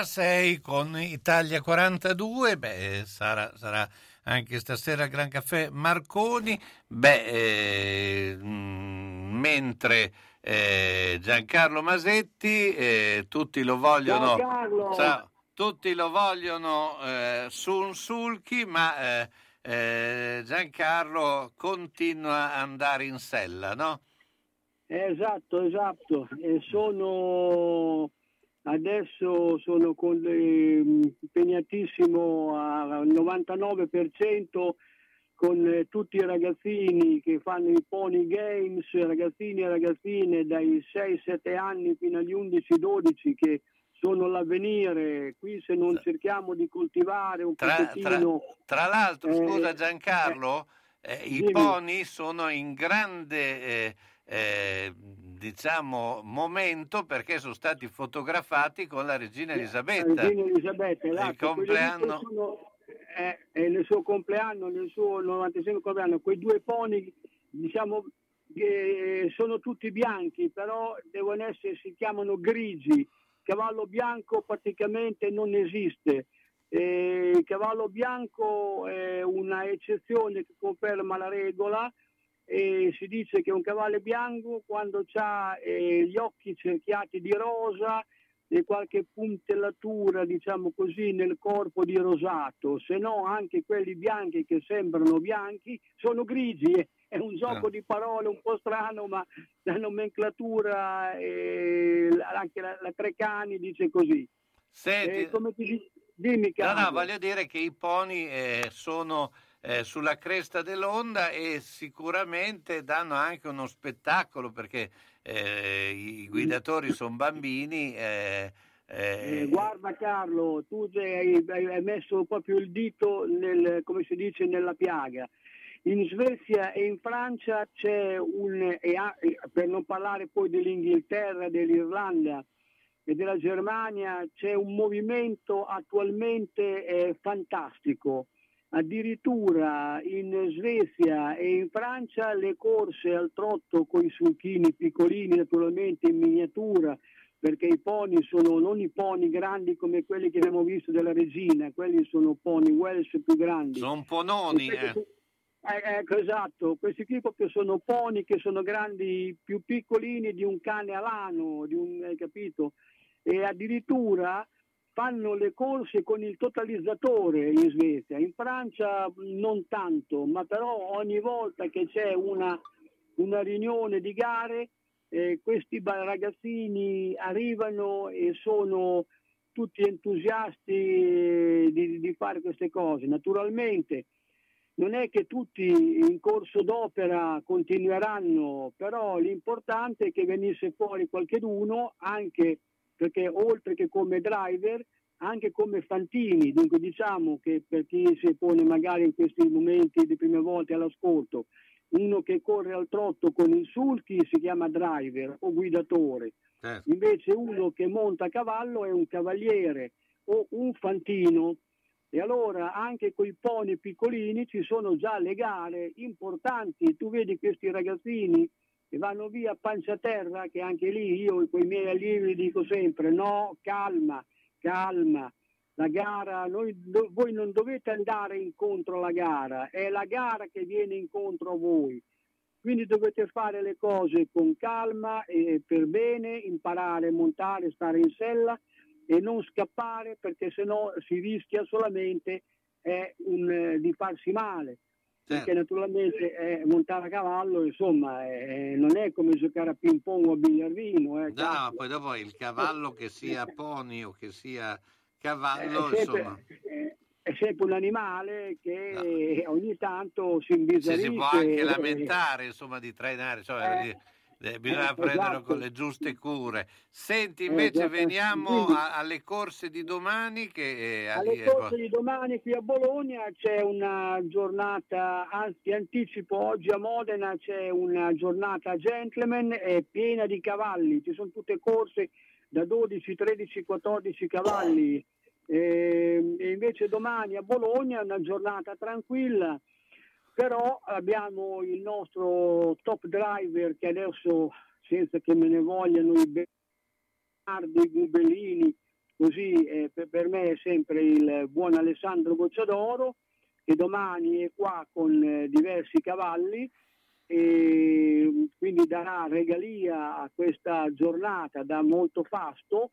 Ora 0.00 0.04
6 0.04 0.60
con 0.60 0.98
Italia 0.98 1.60
42, 1.60 2.56
beh, 2.56 3.02
sarà, 3.04 3.52
sarà 3.54 3.86
anche 4.24 4.58
stasera 4.58 5.06
Gran 5.08 5.28
Caffè 5.28 5.68
Marconi, 5.70 6.58
beh, 6.86 7.24
eh, 7.26 8.36
mh, 8.36 9.38
mentre 9.38 10.12
eh, 10.40 11.18
Giancarlo 11.20 11.82
Masetti, 11.82 12.74
eh, 12.74 13.26
tutti 13.28 13.62
lo 13.62 13.76
vogliono... 13.76 14.36
Ciao, 14.94 15.30
tutti 15.52 15.92
lo 15.92 16.08
vogliono 16.08 16.98
eh, 17.02 17.46
Sun 17.50 17.94
Sulchi, 17.94 18.64
ma 18.64 18.96
eh, 19.20 19.28
eh, 19.60 20.42
Giancarlo 20.46 21.52
continua 21.56 22.54
ad 22.54 22.62
andare 22.62 23.04
in 23.04 23.18
sella, 23.18 23.74
no? 23.74 24.00
Esatto, 24.86 25.60
esatto. 25.60 26.26
E 26.42 26.58
sono 26.70 28.10
adesso 28.62 29.58
sono 29.58 29.94
con, 29.94 30.22
eh, 30.26 30.82
impegnatissimo 31.20 32.56
al 32.56 33.06
99% 33.06 34.74
con 35.34 35.66
eh, 35.66 35.88
tutti 35.88 36.16
i 36.16 36.24
ragazzini 36.24 37.20
che 37.22 37.40
fanno 37.42 37.70
i 37.70 37.82
pony 37.88 38.26
games, 38.26 38.84
ragazzini 38.92 39.62
e 39.62 39.68
ragazzine 39.68 40.44
dai 40.44 40.84
6-7 40.92 41.56
anni 41.56 41.96
fino 41.98 42.18
agli 42.18 42.34
11-12 42.34 43.34
che 43.34 43.62
sono 43.92 44.26
l'avvenire, 44.28 45.34
qui 45.38 45.62
se 45.64 45.74
non 45.74 45.98
cerchiamo 46.02 46.54
di 46.54 46.68
coltivare 46.68 47.42
un 47.42 47.54
tra, 47.54 47.74
pochettino... 47.74 48.42
Tra, 48.64 48.76
tra 48.76 48.88
l'altro, 48.88 49.30
eh, 49.30 49.34
scusa 49.34 49.72
Giancarlo, 49.72 50.66
eh, 51.00 51.22
i 51.24 51.50
pony 51.50 52.04
sono 52.04 52.48
in 52.50 52.74
grande... 52.74 53.62
Eh, 53.62 53.94
eh, 54.24 54.94
diciamo 55.40 56.20
momento 56.22 57.06
perché 57.06 57.38
sono 57.38 57.54
stati 57.54 57.88
fotografati 57.88 58.86
con 58.86 59.06
la 59.06 59.16
regina 59.16 59.54
Elisabetta. 59.54 60.28
Regina 60.28 60.44
Elisabetta 60.44 61.08
esatto. 61.08 61.30
il 61.30 61.36
compleanno 61.38 62.20
sono, 62.20 62.72
eh, 63.16 63.68
nel 63.68 63.84
suo 63.86 64.02
compleanno, 64.02 64.68
nel 64.68 64.90
suo 64.90 65.22
96 65.22 65.80
compleanno, 65.80 66.20
quei 66.20 66.38
due 66.38 66.60
pony 66.60 67.10
diciamo 67.48 68.04
che 68.52 69.32
sono 69.34 69.60
tutti 69.60 69.90
bianchi, 69.90 70.50
però 70.50 70.94
devono 71.10 71.44
essere, 71.46 71.78
si 71.82 71.94
chiamano 71.96 72.38
grigi. 72.38 73.08
Cavallo 73.42 73.86
bianco 73.86 74.42
praticamente 74.42 75.30
non 75.30 75.54
esiste. 75.54 76.26
Eh, 76.68 77.42
cavallo 77.46 77.88
bianco 77.88 78.86
è 78.86 79.22
una 79.22 79.64
eccezione 79.64 80.44
che 80.44 80.54
conferma 80.58 81.16
la 81.16 81.28
regola 81.28 81.90
e 82.52 82.92
si 82.98 83.06
dice 83.06 83.42
che 83.42 83.52
un 83.52 83.62
cavallo 83.62 84.00
bianco 84.00 84.64
quando 84.66 85.04
ha 85.12 85.56
eh, 85.62 86.04
gli 86.08 86.16
occhi 86.16 86.56
cerchiati 86.56 87.20
di 87.20 87.30
rosa 87.30 88.04
e 88.48 88.64
qualche 88.64 89.04
puntellatura, 89.12 90.24
diciamo 90.24 90.72
così, 90.74 91.12
nel 91.12 91.36
corpo 91.38 91.84
di 91.84 91.96
rosato, 91.96 92.80
se 92.80 92.98
no 92.98 93.24
anche 93.24 93.62
quelli 93.64 93.94
bianchi 93.94 94.44
che 94.44 94.60
sembrano 94.66 95.20
bianchi 95.20 95.80
sono 95.94 96.24
grigi. 96.24 96.74
È 97.10 97.18
un 97.18 97.36
gioco 97.36 97.66
ah. 97.66 97.70
di 97.70 97.82
parole 97.84 98.28
un 98.28 98.40
po' 98.40 98.56
strano, 98.58 99.06
ma 99.06 99.24
la 99.62 99.76
nomenclatura, 99.76 101.16
eh, 101.16 102.08
anche 102.34 102.60
la, 102.60 102.76
la 102.80 102.92
Trecani 102.92 103.58
dice 103.58 103.90
così. 103.90 104.28
Senti, 104.68 105.22
eh, 105.22 105.30
come 105.30 105.52
ti, 105.52 105.90
dimmi, 106.14 106.52
no, 106.56 106.72
no, 106.72 106.90
voglio 106.92 107.18
dire 107.18 107.46
che 107.46 107.58
i 107.58 107.72
pony 107.72 108.26
eh, 108.26 108.68
sono 108.70 109.32
eh, 109.62 109.84
sulla 109.84 110.16
cresta 110.16 110.62
dell'onda 110.62 111.30
e 111.30 111.60
sicuramente 111.60 112.82
danno 112.82 113.14
anche 113.14 113.48
uno 113.48 113.66
spettacolo 113.66 114.50
perché 114.50 114.90
eh, 115.22 115.92
i 115.94 116.28
guidatori 116.28 116.92
sono 116.92 117.14
bambini. 117.14 117.94
Eh, 117.94 118.52
eh, 118.86 119.46
guarda 119.48 119.94
Carlo, 119.94 120.64
tu 120.66 120.90
hai, 120.94 121.44
hai, 121.46 121.82
messo 121.82 122.24
proprio 122.24 122.58
il 122.58 122.72
dito 122.72 123.24
nel, 123.24 123.82
come 123.84 124.02
si 124.04 124.16
dice, 124.16 124.46
nella 124.46 124.74
piaga. 124.74 125.28
In 125.82 126.06
Svezia 126.08 126.72
e 126.72 126.86
in 126.86 126.98
Francia 126.98 127.66
c'è 127.72 128.18
un, 128.18 128.76
per 129.52 129.68
non 129.68 129.84
parlare 129.84 130.26
poi 130.26 130.50
dell'Inghilterra, 130.50 131.48
dell'Irlanda, 131.48 132.44
e 133.04 133.14
della 133.14 133.38
Germania 133.38 134.26
c'è 134.34 134.54
un 134.54 134.74
movimento 134.74 135.64
attualmente 135.64 136.84
eh, 136.84 137.16
fantastico 137.20 138.26
Addirittura 138.72 140.00
in 140.02 140.54
Svezia 140.56 141.34
e 141.34 141.56
in 141.56 141.70
Francia 141.70 142.32
le 142.34 142.54
corse 142.56 143.12
al 143.12 143.32
trotto 143.34 143.84
con 143.84 144.04
i 144.04 144.10
sulchini 144.10 144.72
piccolini, 144.72 145.36
naturalmente 145.36 146.08
in 146.08 146.18
miniatura, 146.18 146.96
perché 147.36 147.66
i 147.66 147.78
pony 147.78 148.22
sono 148.22 148.60
non 148.60 148.78
i 148.78 148.88
pony 148.88 149.28
grandi 149.28 149.74
come 149.74 150.04
quelli 150.04 150.30
che 150.30 150.38
abbiamo 150.38 150.62
visto 150.62 150.92
della 150.92 151.12
regina, 151.12 151.72
quelli 151.72 152.04
sono 152.04 152.36
pony 152.40 152.70
Welsh 152.70 153.20
più 153.24 153.34
grandi. 153.34 153.80
Sono 153.80 154.04
pononi, 154.06 154.68
eh. 154.68 154.92
Eh, 155.62 155.98
ecco, 155.98 156.16
esatto, 156.16 156.76
questi 156.78 157.04
qui 157.04 157.20
proprio 157.20 157.48
sono 157.48 157.78
pony 157.84 158.24
che 158.24 158.38
sono 158.38 158.62
grandi, 158.62 159.36
più 159.42 159.62
piccolini 159.64 160.32
di 160.32 160.44
un 160.44 160.60
cane 160.60 160.92
alano, 160.92 161.66
di 161.66 161.74
un, 161.74 162.02
hai 162.04 162.16
capito? 162.16 162.72
E 163.22 163.42
addirittura 163.42 164.46
fanno 164.92 165.34
le 165.34 165.52
corse 165.54 166.02
con 166.02 166.22
il 166.22 166.36
totalizzatore 166.36 167.50
in 167.50 167.70
Svezia, 167.70 168.18
in 168.18 168.32
Francia 168.34 169.10
non 169.16 169.66
tanto, 169.68 170.24
ma 170.24 170.44
però 170.44 170.96
ogni 170.96 171.20
volta 171.20 171.68
che 171.68 171.86
c'è 171.86 172.12
una, 172.14 172.58
una 173.16 173.40
riunione 173.40 174.00
di 174.00 174.12
gare 174.12 174.70
eh, 175.08 175.40
questi 175.42 175.80
ragazzini 175.84 177.14
arrivano 177.16 178.08
e 178.08 178.32
sono 178.40 179.06
tutti 179.52 179.82
entusiasti 179.82 180.72
eh, 180.72 181.70
di, 181.72 182.00
di, 182.00 182.14
fare 182.14 182.40
queste 182.40 182.70
cose. 182.70 183.06
Naturalmente 183.06 184.06
non 184.74 184.94
è 184.94 185.08
che 185.10 185.26
tutti 185.26 185.66
in 185.66 186.20
corso 186.20 186.62
d'opera 186.62 187.40
continueranno, 187.44 188.72
però 188.76 189.18
l'importante 189.18 190.06
è 190.06 190.12
che 190.12 190.24
venisse 190.24 190.72
fuori 190.72 191.08
qualcheduno 191.08 191.94
anche 191.98 192.60
perché 193.00 193.28
oltre 193.28 193.72
che 193.72 193.88
come 193.88 194.20
driver 194.20 194.84
anche 195.22 195.50
come 195.50 195.80
Fantini, 195.80 196.52
dunque 196.52 196.78
diciamo 196.78 197.38
che 197.42 197.62
per 197.66 197.86
chi 197.86 198.04
si 198.20 198.34
pone 198.34 198.62
magari 198.62 199.04
in 199.04 199.14
questi 199.14 199.48
momenti 199.48 200.04
di 200.04 200.16
prime 200.16 200.38
volte 200.38 200.74
all'ascolto, 200.74 201.46
uno 201.90 202.20
che 202.20 202.42
corre 202.42 202.74
al 202.74 202.88
trotto 202.90 203.32
con 203.32 203.54
il 203.54 203.66
sulchi 203.68 204.18
si 204.30 204.38
chiama 204.38 204.68
driver 204.68 205.34
o 205.40 205.50
guidatore, 205.50 206.32
certo. 206.60 206.90
invece 206.90 207.32
uno 207.32 207.70
che 207.70 207.86
monta 207.86 208.26
a 208.26 208.28
cavallo 208.28 208.84
è 208.84 208.90
un 208.90 209.06
cavaliere 209.06 209.92
o 210.24 210.46
un 210.50 210.74
fantino. 210.74 211.56
E 212.12 212.20
allora 212.20 212.74
anche 212.74 213.14
con 213.14 213.24
i 213.24 213.36
pony 213.38 213.76
piccolini 213.76 214.46
ci 214.46 214.62
sono 214.62 214.96
già 214.96 215.18
le 215.18 215.34
gare 215.34 215.92
importanti, 215.94 216.96
tu 216.96 217.08
vedi 217.08 217.38
questi 217.38 217.70
ragazzini 217.70 218.50
e 218.92 218.98
vanno 218.98 219.28
via 219.28 219.52
a 219.52 219.58
pancia 219.58 219.96
terra, 219.96 220.48
che 220.48 220.60
anche 220.60 220.90
lì 220.90 221.22
io 221.22 221.48
con 221.48 221.62
i 221.62 221.66
miei 221.66 221.88
allievi 221.88 222.34
dico 222.34 222.64
sempre 222.64 223.12
no, 223.12 223.56
calma, 223.62 224.22
calma, 224.58 225.32
la 225.74 225.86
gara, 225.86 226.44
noi, 226.46 226.74
voi 227.12 227.32
non 227.32 227.52
dovete 227.52 227.90
andare 227.90 228.36
incontro 228.36 228.96
alla 228.96 229.12
gara, 229.12 229.70
è 229.70 229.88
la 229.88 230.04
gara 230.04 230.46
che 230.48 230.64
viene 230.64 230.96
incontro 230.96 231.52
a 231.52 231.56
voi. 231.56 232.02
Quindi 232.60 232.84
dovete 232.84 233.26
fare 233.28 233.62
le 233.62 233.76
cose 233.78 234.26
con 234.30 234.56
calma 234.56 235.24
e 235.24 235.62
per 235.64 235.86
bene, 235.86 236.36
imparare 236.36 237.06
a 237.08 237.12
montare, 237.12 237.70
stare 237.70 238.00
in 238.00 238.10
sella 238.10 238.58
e 239.06 239.20
non 239.20 239.40
scappare 239.44 240.18
perché 240.20 240.50
sennò 240.50 240.92
si 241.06 241.20
rischia 241.20 241.64
solamente 241.64 242.42
eh, 242.82 243.14
un, 243.18 243.50
eh, 243.50 243.80
di 243.80 243.92
farsi 243.92 244.32
male 244.32 244.78
certo. 245.30 245.44
perché 245.44 245.52
naturalmente 245.52 246.36
eh, 246.36 246.66
montare 246.66 247.06
a 247.06 247.10
cavallo 247.10 247.64
insomma 247.64 248.26
eh, 248.26 248.74
non 248.76 248.96
è 248.96 249.12
come 249.12 249.34
giocare 249.36 249.70
a 249.70 249.76
ping 249.78 250.00
pong 250.02 250.26
o 250.26 250.32
a 250.32 250.36
biliardino. 250.36 251.24
Eh, 251.24 251.32
no, 251.34 251.72
poi 251.76 251.88
dopo 251.88 252.14
il 252.16 252.34
cavallo 252.36 252.92
che 252.92 253.08
sia 253.08 253.46
pony 253.46 254.02
o 254.02 254.14
che 254.18 254.32
sia 254.32 254.78
cavallo, 255.18 255.90
è 255.90 255.96
sempre, 255.96 256.18
insomma... 256.20 256.38
È 257.22 257.34
sempre 257.38 257.64
un 257.66 257.72
animale 257.72 258.56
che 258.60 259.42
no. 259.44 259.52
ogni 259.52 259.76
tanto 259.76 260.40
si 260.40 260.52
imbizzarisce. 260.52 261.06
Si, 261.06 261.10
si 261.10 261.14
può 261.14 261.28
anche 261.30 261.62
lamentare, 261.62 262.46
insomma, 262.46 262.78
di 262.80 262.92
trainare, 262.92 263.42
eh, 263.46 263.88
eh, 263.88 263.96
bisogna 264.58 264.90
eh, 264.90 264.94
prenderlo 264.94 265.22
esatto. 265.22 265.42
con 265.42 265.58
le 265.58 265.70
giuste 265.70 266.16
cure. 266.16 266.66
Senti, 266.88 267.44
invece 267.44 267.84
esatto. 267.84 267.90
veniamo 267.90 268.66
a, 268.68 268.96
alle 268.96 269.22
corse 269.22 269.68
di 269.68 269.84
domani. 269.84 270.48
Che, 270.48 271.04
eh, 271.04 271.08
alle 271.08 271.44
corse 271.44 271.76
di 271.76 271.88
domani 271.90 272.40
qui 272.40 272.54
a 272.54 272.62
Bologna 272.62 273.24
c'è 273.36 273.60
una 273.60 274.18
giornata, 274.22 275.28
anzi 275.30 275.72
anticipo, 275.72 276.36
oggi 276.36 276.70
a 276.70 276.78
Modena 276.78 277.36
c'è 277.36 277.68
una 277.68 278.14
giornata 278.14 278.76
gentleman 278.76 279.52
è 279.52 279.82
piena 279.82 280.24
di 280.24 280.40
cavalli, 280.40 281.02
ci 281.02 281.12
sono 281.12 281.28
tutte 281.30 281.58
corse 281.58 282.08
da 282.48 282.64
12, 282.64 283.14
13, 283.14 283.62
14 283.64 284.26
cavalli. 284.26 285.04
E, 285.44 286.36
e 286.38 286.50
invece 286.50 286.88
domani 286.88 287.36
a 287.36 287.42
Bologna 287.42 288.00
è 288.00 288.04
una 288.04 288.20
giornata 288.20 288.74
tranquilla 288.76 289.60
però 290.40 290.80
abbiamo 290.86 291.62
il 291.62 291.82
nostro 291.82 292.74
top 292.82 293.06
driver 293.06 293.76
che 293.78 293.88
adesso, 293.88 294.50
senza 294.88 295.18
che 295.18 295.34
me 295.34 295.48
ne 295.48 295.58
vogliano 295.58 296.14
i 296.14 296.26
Bernardi, 296.26 297.78
i 297.82 297.90
Gubellini 297.90 298.74
così 299.18 299.52
eh, 299.52 299.90
per, 299.92 300.08
per, 300.08 300.28
me 300.28 300.52
è 300.52 300.56
sempre 300.56 301.02
il 301.02 301.46
buon 301.50 301.74
Alessandro 301.74 302.36
Bocciadoro 302.36 303.16
che 303.62 303.74
domani 303.74 304.38
è 304.38 304.50
qua 304.54 304.82
con 304.90 305.22
eh, 305.22 305.48
diversi 305.50 306.00
cavalli 306.00 306.70
e 307.26 308.48
quindi 308.56 308.86
darà 308.86 309.26
regalia 309.28 310.22
a 310.22 310.30
questa 310.34 310.90
giornata 310.94 311.64
da 311.64 311.82
molto 311.82 312.22
fasto 312.22 312.92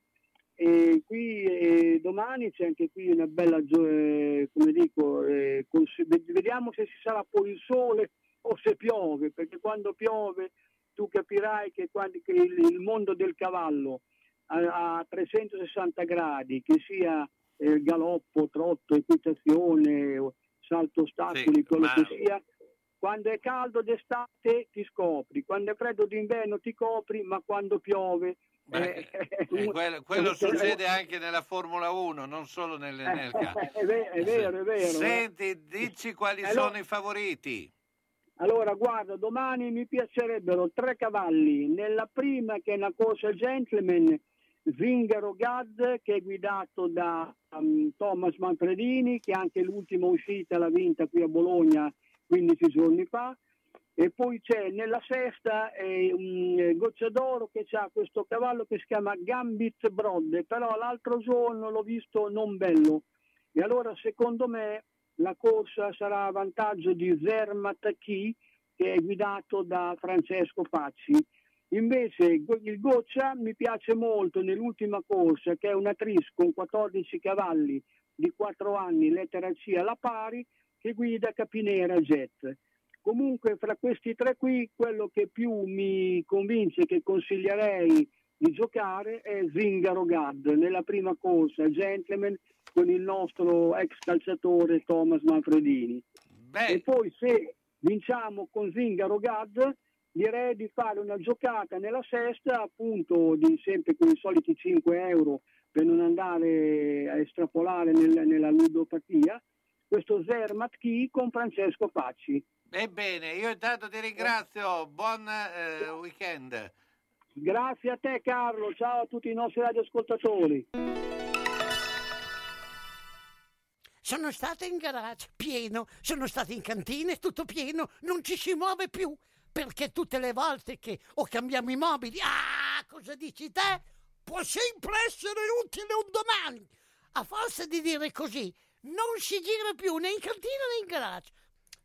e 0.60 1.04
qui 1.06 1.44
eh, 1.44 2.00
domani 2.02 2.52
c'è 2.52 2.66
anche 2.66 2.90
qui 2.92 3.12
una 3.12 3.28
bella 3.28 3.58
eh, 3.58 4.50
come 4.52 4.72
dico 4.72 5.24
eh, 5.24 5.68
cons- 5.70 6.08
vediamo 6.08 6.72
se 6.74 6.88
ci 6.88 6.98
sarà 7.04 7.24
poi 7.30 7.52
il 7.52 7.60
sole 7.64 8.10
o 8.42 8.58
se 8.64 8.76
piove 8.76 9.32
perché 9.32 9.60
quando 9.60 9.94
piove 9.94 10.54
tu 10.96 11.08
capirai 11.08 11.72
che, 11.72 11.90
quando, 11.92 12.18
che 12.24 12.32
il, 12.32 12.58
il, 12.58 12.80
mondo 12.80 13.14
del 13.14 13.36
cavallo 13.36 14.02
a, 14.48 14.98
a 14.98 15.06
360 15.08 16.04
gradi 16.06 16.64
che 16.64 16.82
sia 16.88 17.30
eh, 17.58 17.80
galoppo, 17.84 18.50
trotto, 18.50 18.96
equitazione 18.96 20.34
salto 20.60 21.04
ostacoli, 21.04 21.54
sì, 21.54 21.64
quello 21.64 21.86
ma... 21.86 21.94
che 21.94 22.16
sia 22.16 22.42
quando 22.98 23.30
è 23.30 23.40
caldo 23.40 23.84
d'estate 23.84 24.70
ti 24.72 24.84
scopri, 24.86 25.44
quando 25.44 25.72
è 25.72 25.76
freddo 25.76 26.08
d'inverno 26.08 26.60
ti 26.60 26.74
copri, 26.74 27.22
ma 27.22 27.40
quando 27.46 27.78
piove... 27.78 28.38
Beh, 28.70 29.08
eh, 29.50 29.68
quello, 29.72 30.02
quello 30.04 30.34
succede 30.34 30.86
anche 30.88 31.20
nella 31.20 31.42
Formula 31.42 31.90
1, 31.90 32.26
non 32.26 32.46
solo 32.48 32.78
nelle, 32.78 33.04
nel 33.14 33.32
calcio. 33.32 33.80
È, 33.80 33.86
vero, 33.86 34.12
è 34.12 34.24
vero, 34.24 34.60
è 34.60 34.64
vero. 34.64 34.88
Senti, 34.88 35.66
dici 35.68 36.14
quali 36.14 36.44
allora, 36.44 36.68
sono 36.68 36.78
i 36.78 36.84
favoriti. 36.84 37.72
Allora, 38.40 38.74
guarda, 38.74 39.16
domani 39.16 39.72
mi 39.72 39.88
piacerebbero 39.88 40.70
tre 40.74 40.98
cavalli. 40.98 41.70
Nella 41.70 42.10
prima, 42.12 42.60
che 42.60 42.74
è 42.74 42.76
una 42.76 42.92
corsa 42.94 43.34
gentleman, 43.34 44.20
Zingaro 44.76 45.34
Gad, 45.34 46.02
che 46.04 46.16
è 46.16 46.22
guidato 46.22 46.88
da 46.88 47.34
um, 47.52 47.92
Thomas 47.96 48.36
Manfredini, 48.36 49.22
che 49.22 49.32
anche 49.32 49.62
l'ultima 49.62 50.08
uscita 50.08 50.58
l'ha 50.58 50.70
vinta 50.70 51.08
qui 51.08 51.22
a 51.22 51.28
Bologna 51.28 51.92
15 52.28 52.68
giorni 52.68 53.06
fa. 53.06 53.36
E 54.00 54.12
poi 54.12 54.40
c'è 54.42 54.70
nella 54.70 55.02
sesta 55.08 55.74
eh, 55.74 56.14
un 56.14 56.78
gocciadoro 56.78 57.50
che 57.52 57.66
ha 57.72 57.90
questo 57.92 58.26
cavallo 58.26 58.66
che 58.66 58.78
si 58.78 58.86
chiama 58.86 59.16
Gambit 59.18 59.90
Brodde, 59.90 60.44
però 60.44 60.78
l'altro 60.78 61.18
giorno 61.18 61.72
l'ho 61.72 61.82
visto 61.82 62.30
non 62.30 62.58
bello. 62.58 63.02
E 63.52 63.60
allora 63.60 63.96
secondo 63.96 64.48
me 64.48 64.84
la 65.16 65.36
corsa 65.36 65.92
sarà 65.94 66.26
a 66.26 66.32
vantaggio 66.32 66.94
di 66.94 67.20
Zermatt 67.24 67.96
Key 67.98 68.36
che 68.76 68.94
è 68.94 69.00
guidato 69.00 69.64
da 69.64 69.96
Francesco 69.98 70.62
Pacci. 70.70 71.18
Invece 71.70 72.26
il 72.26 72.80
Goccia 72.80 73.34
mi 73.34 73.56
piace 73.56 73.96
molto 73.96 74.44
nell'ultima 74.44 75.02
corsa 75.08 75.56
che 75.56 75.70
è 75.70 75.74
una 75.74 75.96
tris 75.96 76.30
con 76.36 76.54
14 76.54 77.20
cavalli 77.20 77.82
di 78.14 78.32
4 78.36 78.76
anni, 78.76 79.10
lettera 79.10 79.52
C 79.54 79.74
alla 79.76 79.98
pari, 80.00 80.46
che 80.78 80.94
guida 80.94 81.32
Capinera 81.32 82.00
Jet. 82.00 82.58
Comunque 83.08 83.56
fra 83.56 83.78
questi 83.78 84.16
tre 84.16 84.36
qui 84.36 84.70
quello 84.76 85.08
che 85.08 85.30
più 85.32 85.62
mi 85.62 86.22
convince 86.26 86.86
che 86.86 87.02
consiglierei 87.02 88.06
di 88.36 88.52
giocare 88.52 89.22
è 89.22 89.46
Zingaro 89.56 90.04
Gad 90.04 90.46
nella 90.48 90.82
prima 90.82 91.16
corsa, 91.16 91.70
Gentleman 91.70 92.38
con 92.74 92.90
il 92.90 93.00
nostro 93.00 93.78
ex 93.78 93.98
calciatore 94.00 94.84
Thomas 94.84 95.22
Manfredini. 95.22 96.04
Beh. 96.50 96.66
E 96.68 96.82
poi 96.82 97.10
se 97.18 97.56
vinciamo 97.80 98.50
con 98.52 98.74
Zingaro 98.74 99.20
Gad 99.20 99.78
direi 100.12 100.58
di 100.58 100.70
fare 100.74 101.00
una 101.00 101.16
giocata 101.16 101.78
nella 101.78 102.04
sesta 102.10 102.62
appunto 102.62 103.36
di 103.38 103.58
sempre 103.64 103.96
con 103.96 104.10
i 104.10 104.18
soliti 104.18 104.54
5 104.54 105.08
euro 105.08 105.44
per 105.72 105.86
non 105.86 106.02
andare 106.02 107.10
a 107.10 107.18
estrapolare 107.20 107.94
nel, 107.94 108.28
nella 108.28 108.50
ludopatia 108.50 109.42
questo 109.88 110.22
Zermatt 110.26 110.76
Key 110.78 111.08
con 111.10 111.32
Francesco 111.32 111.88
Pacci. 111.88 112.44
Ebbene, 112.70 113.34
io 113.34 113.50
intanto 113.50 113.88
ti 113.88 114.00
ringrazio, 114.00 114.88
buon 114.88 115.28
eh, 115.28 115.90
weekend. 115.90 116.74
Grazie 117.32 117.92
a 117.92 117.98
te 117.98 118.22
Carlo, 118.22 118.74
ciao 118.74 119.04
a 119.04 119.06
tutti 119.06 119.30
i 119.30 119.34
nostri 119.34 119.62
radioascoltatori. 119.62 120.68
Sono 124.02 124.32
stata 124.32 124.66
in 124.66 124.78
garage, 124.78 125.28
pieno, 125.36 125.88
sono 126.02 126.28
stata 126.28 126.52
in 126.52 126.62
cantina, 126.62 127.16
tutto 127.16 127.46
pieno, 127.46 127.90
non 128.02 128.24
ci 128.24 128.38
si 128.38 128.54
muove 128.54 128.90
più, 128.90 129.16
perché 129.52 129.92
tutte 129.92 130.20
le 130.20 130.34
volte 130.34 130.78
che 130.78 131.00
o 131.16 131.26
cambiamo 131.26 131.72
i 131.72 131.76
mobili, 131.78 132.20
ah, 132.22 132.84
cosa 132.86 133.16
dici 133.16 133.52
te? 133.52 133.82
Può 134.24 134.44
sempre 134.44 134.94
essere 135.08 135.40
utile 135.64 135.94
un 135.94 136.10
domani. 136.12 136.68
A 137.14 137.24
forza 137.24 137.66
di 137.66 137.82
dire 137.82 138.12
così, 138.12 138.54
non 138.82 139.20
si 139.20 139.40
gira 139.42 139.74
più 139.76 139.96
né 139.98 140.10
in 140.10 140.20
cantina 140.20 140.64
né 140.72 140.80
in 140.82 140.86
garage. 140.86 141.32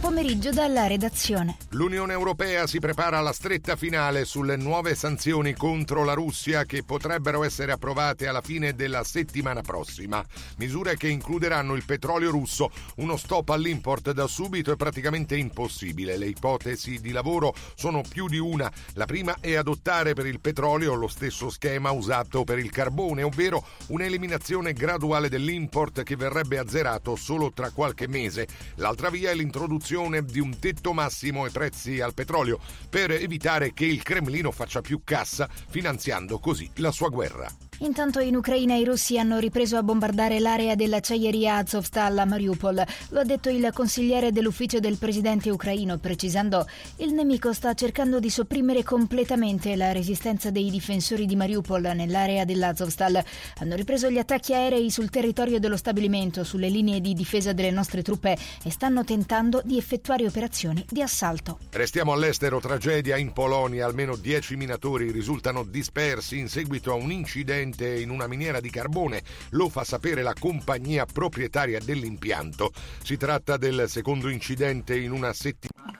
Pomeriggio 0.00 0.48
dalla 0.50 0.86
redazione. 0.86 1.58
L'Unione 1.72 2.14
Europea 2.14 2.66
si 2.66 2.78
prepara 2.78 3.18
alla 3.18 3.34
stretta 3.34 3.76
finale 3.76 4.24
sulle 4.24 4.56
nuove 4.56 4.94
sanzioni 4.94 5.52
contro 5.52 6.04
la 6.04 6.14
Russia 6.14 6.64
che 6.64 6.82
potrebbero 6.82 7.44
essere 7.44 7.72
approvate 7.72 8.26
alla 8.26 8.40
fine 8.40 8.74
della 8.74 9.04
settimana 9.04 9.60
prossima. 9.60 10.24
Misure 10.56 10.96
che 10.96 11.08
includeranno 11.08 11.74
il 11.74 11.84
petrolio 11.84 12.30
russo. 12.30 12.70
Uno 12.96 13.18
stop 13.18 13.50
all'import 13.50 14.12
da 14.12 14.26
subito 14.26 14.72
è 14.72 14.76
praticamente 14.76 15.36
impossibile. 15.36 16.16
Le 16.16 16.28
ipotesi 16.28 16.98
di 16.98 17.12
lavoro 17.12 17.54
sono 17.74 18.02
più 18.08 18.26
di 18.26 18.38
una. 18.38 18.72
La 18.94 19.04
prima 19.04 19.36
è 19.38 19.54
adottare 19.54 20.14
per 20.14 20.24
il 20.24 20.40
petrolio 20.40 20.94
lo 20.94 21.08
stesso 21.08 21.50
schema 21.50 21.90
usato 21.90 22.44
per 22.44 22.58
il 22.58 22.70
carbone, 22.70 23.22
ovvero 23.22 23.66
un'eliminazione 23.88 24.72
graduale 24.72 25.28
dell'import 25.28 26.02
che 26.04 26.16
verrebbe 26.16 26.56
azzerato 26.56 27.16
solo 27.16 27.52
tra 27.52 27.70
qualche 27.70 28.08
mese. 28.08 28.48
L'altra 28.76 29.10
via 29.10 29.30
è 29.30 29.34
l'introduzione 29.34 29.88
l'introduzione 29.90 30.24
di 30.24 30.38
un 30.38 30.58
tetto 30.58 30.92
massimo 30.92 31.44
ai 31.44 31.50
prezzi 31.50 32.00
al 32.00 32.14
petrolio 32.14 32.60
per 32.88 33.10
evitare 33.10 33.72
che 33.72 33.86
il 33.86 34.02
Cremlino 34.02 34.52
faccia 34.52 34.80
più 34.80 35.00
cassa 35.04 35.48
finanziando 35.68 36.38
così 36.38 36.70
la 36.76 36.92
sua 36.92 37.08
guerra. 37.08 37.69
Intanto 37.82 38.20
in 38.20 38.36
Ucraina 38.36 38.74
i 38.74 38.84
russi 38.84 39.18
hanno 39.18 39.38
ripreso 39.38 39.78
a 39.78 39.82
bombardare 39.82 40.38
l'area 40.38 40.74
dell'acciaieria 40.74 41.56
Azovstal 41.56 42.18
a 42.18 42.26
Mariupol. 42.26 42.84
Lo 43.08 43.20
ha 43.20 43.24
detto 43.24 43.48
il 43.48 43.70
consigliere 43.72 44.32
dell'ufficio 44.32 44.80
del 44.80 44.98
presidente 44.98 45.48
ucraino, 45.48 45.96
precisando 45.96 46.66
il 46.96 47.14
nemico 47.14 47.54
sta 47.54 47.72
cercando 47.72 48.20
di 48.20 48.28
sopprimere 48.28 48.82
completamente 48.82 49.76
la 49.76 49.92
resistenza 49.92 50.50
dei 50.50 50.68
difensori 50.68 51.24
di 51.24 51.36
Mariupol 51.36 51.92
nell'area 51.94 52.44
dell'Azovstal. 52.44 53.24
Hanno 53.60 53.74
ripreso 53.76 54.10
gli 54.10 54.18
attacchi 54.18 54.52
aerei 54.52 54.90
sul 54.90 55.08
territorio 55.08 55.58
dello 55.58 55.78
stabilimento, 55.78 56.44
sulle 56.44 56.68
linee 56.68 57.00
di 57.00 57.14
difesa 57.14 57.54
delle 57.54 57.70
nostre 57.70 58.02
truppe 58.02 58.36
e 58.62 58.70
stanno 58.70 59.04
tentando 59.04 59.62
di 59.64 59.78
effettuare 59.78 60.26
operazioni 60.26 60.84
di 60.86 61.00
assalto. 61.00 61.60
Restiamo 61.70 62.12
all'estero, 62.12 62.60
tragedia 62.60 63.16
in 63.16 63.32
Polonia, 63.32 63.86
almeno 63.86 64.16
10 64.16 64.56
minatori 64.56 65.10
risultano 65.10 65.64
dispersi 65.64 66.38
in 66.38 66.48
seguito 66.50 66.92
a 66.92 66.94
un 66.94 67.10
incidente 67.10 67.68
presente 67.70 68.00
in 68.00 68.10
una 68.10 68.26
miniera 68.26 68.60
di 68.60 68.70
carbone, 68.70 69.22
lo 69.50 69.68
fa 69.68 69.84
sapere 69.84 70.22
la 70.22 70.34
compagnia 70.38 71.06
proprietaria 71.06 71.78
dell'impianto. 71.80 72.72
Si 73.02 73.16
tratta 73.16 73.56
del 73.56 73.84
secondo 73.88 74.28
incidente 74.28 74.96
in 74.98 75.12
una 75.12 75.32
settimana 75.32 75.98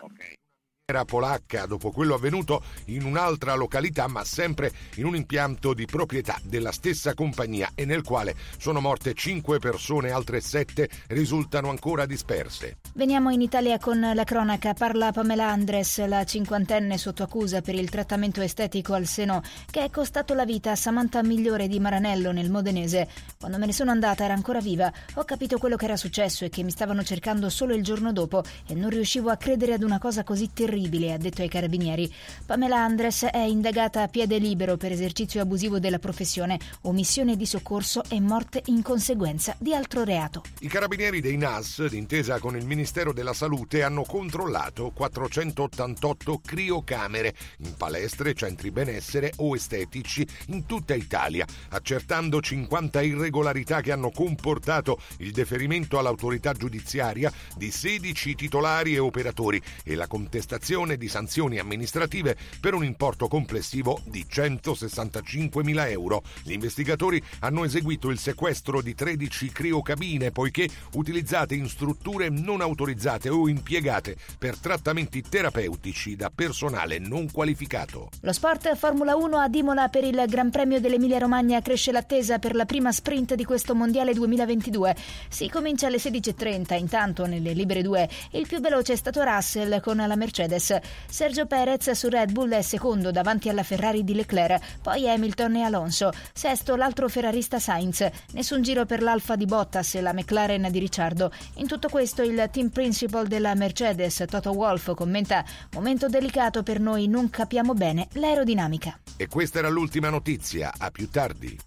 polacca 1.04 1.66
dopo 1.66 1.90
quello 1.90 2.14
avvenuto 2.14 2.62
in 2.86 3.04
un'altra 3.04 3.54
località 3.54 4.08
ma 4.08 4.24
sempre 4.24 4.72
in 4.96 5.06
un 5.06 5.14
impianto 5.14 5.72
di 5.72 5.86
proprietà 5.86 6.38
della 6.42 6.72
stessa 6.72 7.14
compagnia 7.14 7.70
e 7.74 7.84
nel 7.84 8.02
quale 8.02 8.34
sono 8.58 8.80
morte 8.80 9.14
5 9.14 9.58
persone, 9.58 10.10
altre 10.10 10.40
7 10.40 10.88
risultano 11.08 11.70
ancora 11.70 12.06
disperse. 12.06 12.78
Veniamo 12.94 13.30
in 13.30 13.40
Italia 13.40 13.78
con 13.78 14.00
la 14.00 14.24
cronaca. 14.24 14.74
Parla 14.74 15.12
Pamela 15.12 15.48
Andres, 15.48 16.04
la 16.06 16.24
cinquantenne 16.24 16.98
sotto 16.98 17.22
accusa 17.22 17.60
per 17.60 17.76
il 17.76 17.88
trattamento 17.88 18.40
estetico 18.40 18.94
al 18.94 19.06
seno 19.06 19.42
che 19.70 19.84
è 19.84 19.90
costato 19.90 20.34
la 20.34 20.44
vita 20.44 20.72
a 20.72 20.76
Samantha 20.76 21.22
Migliore 21.22 21.68
di 21.68 21.78
Maranello 21.78 22.32
nel 22.32 22.50
Modenese. 22.50 23.08
Quando 23.38 23.58
me 23.58 23.66
ne 23.66 23.72
sono 23.72 23.90
andata 23.90 24.24
era 24.24 24.34
ancora 24.34 24.60
viva. 24.60 24.92
Ho 25.14 25.24
capito 25.24 25.58
quello 25.58 25.76
che 25.76 25.84
era 25.84 25.96
successo 25.96 26.44
e 26.44 26.48
che 26.48 26.62
mi 26.62 26.70
stavano 26.70 27.02
cercando 27.04 27.48
solo 27.48 27.74
il 27.74 27.82
giorno 27.84 28.12
dopo 28.12 28.42
e 28.66 28.74
non 28.74 28.90
riuscivo 28.90 29.30
a 29.30 29.36
credere 29.36 29.74
ad 29.74 29.82
una 29.82 29.98
cosa 29.98 30.24
così 30.24 30.50
terribile 30.52 30.79
terribile, 30.80 31.12
ha 31.12 31.18
detto 31.18 31.42
ai 31.42 31.48
carabinieri. 31.48 32.12
Pamela 32.46 32.78
Andres 32.78 33.24
è 33.24 33.38
indagata 33.38 34.02
a 34.02 34.08
piede 34.08 34.38
libero 34.38 34.76
per 34.76 34.92
esercizio 34.92 35.42
abusivo 35.42 35.78
della 35.78 35.98
professione, 35.98 36.58
omissione 36.82 37.36
di 37.36 37.44
soccorso 37.44 38.02
e 38.08 38.20
morte 38.20 38.62
in 38.66 38.82
conseguenza 38.82 39.54
di 39.58 39.74
altro 39.74 40.04
reato. 40.04 40.42
I 40.60 40.68
carabinieri 40.68 41.20
dei 41.20 41.36
NAS, 41.36 41.86
d'intesa 41.86 42.38
con 42.38 42.56
il 42.56 42.64
Ministero 42.64 43.12
della 43.12 43.34
Salute, 43.34 43.82
hanno 43.82 44.04
controllato 44.04 44.90
488 44.94 46.40
criocamere 46.44 47.34
in 47.58 47.74
palestre, 47.76 48.34
centri 48.34 48.70
benessere 48.70 49.32
o 49.36 49.54
estetici 49.54 50.26
in 50.46 50.64
tutta 50.64 50.94
Italia, 50.94 51.46
accertando 51.70 52.40
50 52.40 53.02
irregolarità 53.02 53.80
che 53.80 53.92
hanno 53.92 54.10
comportato 54.10 54.98
il 55.18 55.32
deferimento 55.32 55.98
all'autorità 55.98 56.52
giudiziaria 56.52 57.30
di 57.56 57.70
16 57.70 58.34
titolari 58.34 58.94
e 58.94 58.98
operatori 58.98 59.60
e 59.84 59.94
la 59.94 60.06
contestazione 60.06 60.68
applicazione 60.70 60.96
di 60.96 61.08
sanzioni 61.08 61.58
amministrative 61.58 62.36
per 62.60 62.74
un 62.74 62.84
importo 62.84 63.26
complessivo 63.26 64.00
di 64.04 64.24
165.000 64.30 65.90
euro. 65.90 66.22
Gli 66.42 66.52
investigatori 66.52 67.20
hanno 67.40 67.64
eseguito 67.64 68.10
il 68.10 68.18
sequestro 68.18 68.80
di 68.80 68.94
13 68.94 69.50
criocabine 69.50 70.30
poiché 70.30 70.68
utilizzate 70.94 71.54
in 71.54 71.68
strutture 71.68 72.28
non 72.28 72.60
autorizzate 72.60 73.28
o 73.28 73.48
impiegate 73.48 74.16
per 74.38 74.58
trattamenti 74.58 75.22
terapeutici 75.22 76.14
da 76.14 76.30
personale 76.32 76.98
non 76.98 77.30
qualificato. 77.30 78.10
Lo 78.20 78.32
sport 78.32 78.76
Formula 78.76 79.16
1 79.16 79.38
a 79.38 79.48
Dimola 79.48 79.88
per 79.88 80.04
il 80.04 80.22
Gran 80.28 80.50
Premio 80.50 80.78
dell'Emilia 80.78 81.18
Romagna 81.18 81.60
cresce 81.60 81.90
l'attesa 81.90 82.38
per 82.38 82.54
la 82.54 82.64
prima 82.64 82.92
sprint 82.92 83.34
di 83.34 83.44
questo 83.44 83.74
Mondiale 83.74 84.14
2022. 84.14 84.94
Si 85.28 85.48
comincia 85.48 85.88
alle 85.88 85.96
16.30, 85.96 86.78
intanto 86.78 87.26
nelle 87.26 87.54
libere 87.54 87.82
due 87.82 88.08
il 88.32 88.46
più 88.46 88.60
veloce 88.60 88.92
è 88.92 88.96
stato 88.96 89.22
Russell 89.22 89.80
con 89.80 89.96
la 89.96 90.16
Mercedes 90.16 90.49
Mercedes. 90.50 90.78
Sergio 91.08 91.46
Perez 91.46 91.90
su 91.92 92.08
Red 92.08 92.32
Bull 92.32 92.50
è 92.50 92.62
secondo 92.62 93.10
davanti 93.10 93.48
alla 93.48 93.62
Ferrari 93.62 94.02
di 94.02 94.14
Leclerc, 94.14 94.78
poi 94.82 95.08
Hamilton 95.08 95.56
e 95.56 95.62
Alonso. 95.62 96.10
Sesto 96.32 96.74
l'altro 96.74 97.08
ferrarista 97.08 97.58
Sainz. 97.58 98.08
Nessun 98.32 98.62
giro 98.62 98.84
per 98.84 99.02
l'Alfa 99.02 99.36
di 99.36 99.44
Bottas 99.44 99.94
e 99.94 100.00
la 100.00 100.12
McLaren 100.12 100.68
di 100.70 100.78
Ricciardo. 100.78 101.30
In 101.54 101.66
tutto 101.66 101.88
questo 101.88 102.22
il 102.22 102.48
team 102.50 102.68
principal 102.68 103.26
della 103.26 103.54
Mercedes, 103.54 104.24
Toto 104.26 104.50
Wolff, 104.50 104.94
commenta: 104.94 105.44
Momento 105.72 106.08
delicato 106.08 106.62
per 106.62 106.80
noi, 106.80 107.06
non 107.06 107.30
capiamo 107.30 107.74
bene 107.74 108.08
l'aerodinamica. 108.12 108.98
E 109.16 109.28
questa 109.28 109.58
era 109.58 109.68
l'ultima 109.68 110.08
notizia. 110.08 110.72
A 110.76 110.90
più 110.90 111.08
tardi. 111.10 111.58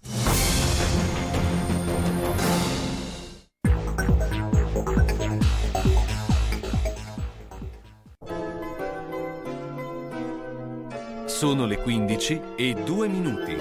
Sono 11.34 11.66
le 11.66 11.78
15 11.78 12.40
e 12.54 12.74
2 12.74 13.08
minuti. 13.08 13.56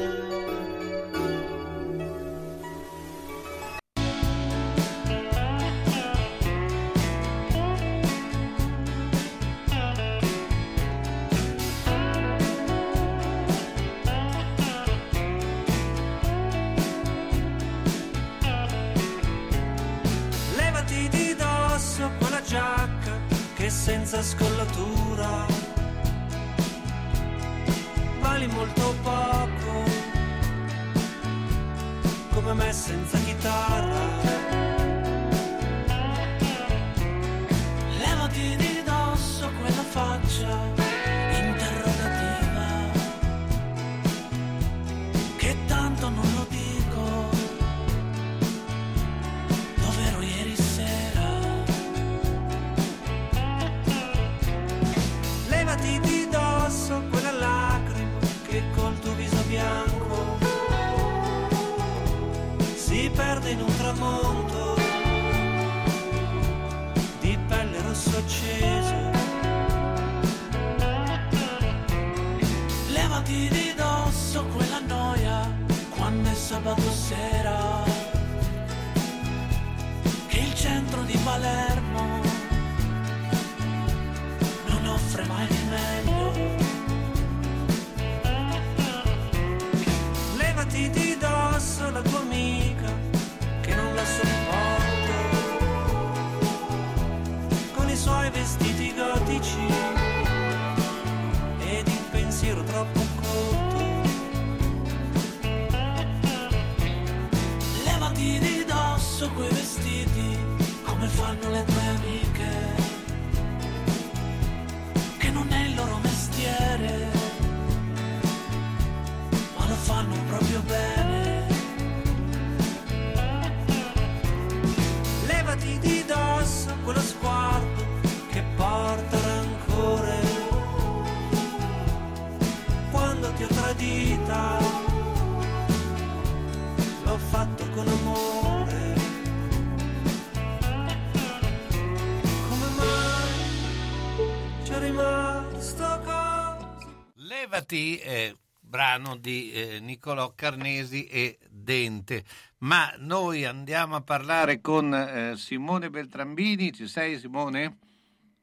Levati 20.56 21.10
di 21.10 21.36
dosso 21.36 22.12
quella 22.20 22.42
giacca 22.44 23.20
che 23.56 23.72
senza 23.72 24.22
scollatura 24.22 25.63
vali 28.34 28.48
molto 28.48 28.96
poco, 29.04 29.84
come 32.34 32.54
me 32.54 32.74
senza 32.74 33.18
chitarra. 33.20 34.22
Levati 38.00 38.56
di 38.56 38.82
dosso 38.84 39.52
quella 39.60 39.84
faccia 39.84 40.23
perde 63.44 63.52
in 63.52 63.62
un 63.62 63.78
tramonto 63.78 64.76
di 67.20 67.38
pelle 67.48 67.82
rosso 67.82 68.18
accesa. 68.18 69.12
Levati 72.90 73.50
di 73.50 73.74
dosso 73.76 74.46
quella 74.46 74.80
noia 74.88 75.52
quando 75.90 76.30
è 76.30 76.34
sabato 76.34 76.92
sera 76.92 77.84
che 80.28 80.40
il 80.40 80.56
centro 80.56 81.02
di 81.04 81.18
Palermo 81.24 82.22
non 84.68 84.88
offre 84.88 85.26
mai 85.26 85.48
di 85.48 85.60
meglio. 85.70 86.32
Levati 90.38 90.90
di 90.90 91.18
dosso 91.20 91.92
la 91.92 92.02
tua 92.02 92.20
amica 92.20 92.63
vestiti 98.34 98.94
gotici 98.96 99.66
ed 101.60 101.88
il 101.88 102.04
pensiero 102.12 102.64
troppo 102.64 103.00
corto. 103.22 104.02
Levati 107.86 108.40
di 108.40 108.66
dosso 108.66 109.30
quei 109.32 109.50
vestiti 109.50 110.38
come 110.84 111.08
fanno 111.08 111.50
le 111.52 111.64
tue 111.64 111.88
amiche 111.96 112.52
che 115.20 115.30
non 115.30 115.48
è 115.52 115.66
il 115.68 115.76
loro 115.76 116.00
mestiere, 116.02 117.08
ma 119.58 119.68
lo 119.68 119.76
fanno 119.76 120.16
proprio 120.28 120.62
bene. 120.62 121.22
Levati 125.28 125.80
di 125.80 126.04
dosso 126.06 126.76
quello 126.84 127.00
sguardo 127.00 127.23
tradita, 133.84 134.58
l'ho 137.04 137.18
fatto 137.18 137.70
con 137.72 137.86
amore. 137.88 138.94
Come 142.50 142.68
mai 142.78 143.34
c'è 144.64 144.80
rimasto 144.80 146.02
così? 146.04 146.88
Levati, 147.16 147.98
eh, 147.98 148.36
brano 148.60 149.16
di 149.18 149.52
eh, 149.52 149.80
Niccolò 149.82 150.34
Carnesi 150.36 151.06
e 151.06 151.38
Dente. 151.50 152.24
Ma 152.60 152.94
noi 153.00 153.44
andiamo 153.46 153.96
a 153.98 154.02
parlare 154.02 154.62
con 154.62 154.94
eh, 154.94 155.34
Simone 155.36 155.90
Beltrambini. 155.90 156.72
Ci 156.72 156.88
sei 156.88 157.20
Simone? 157.20 157.80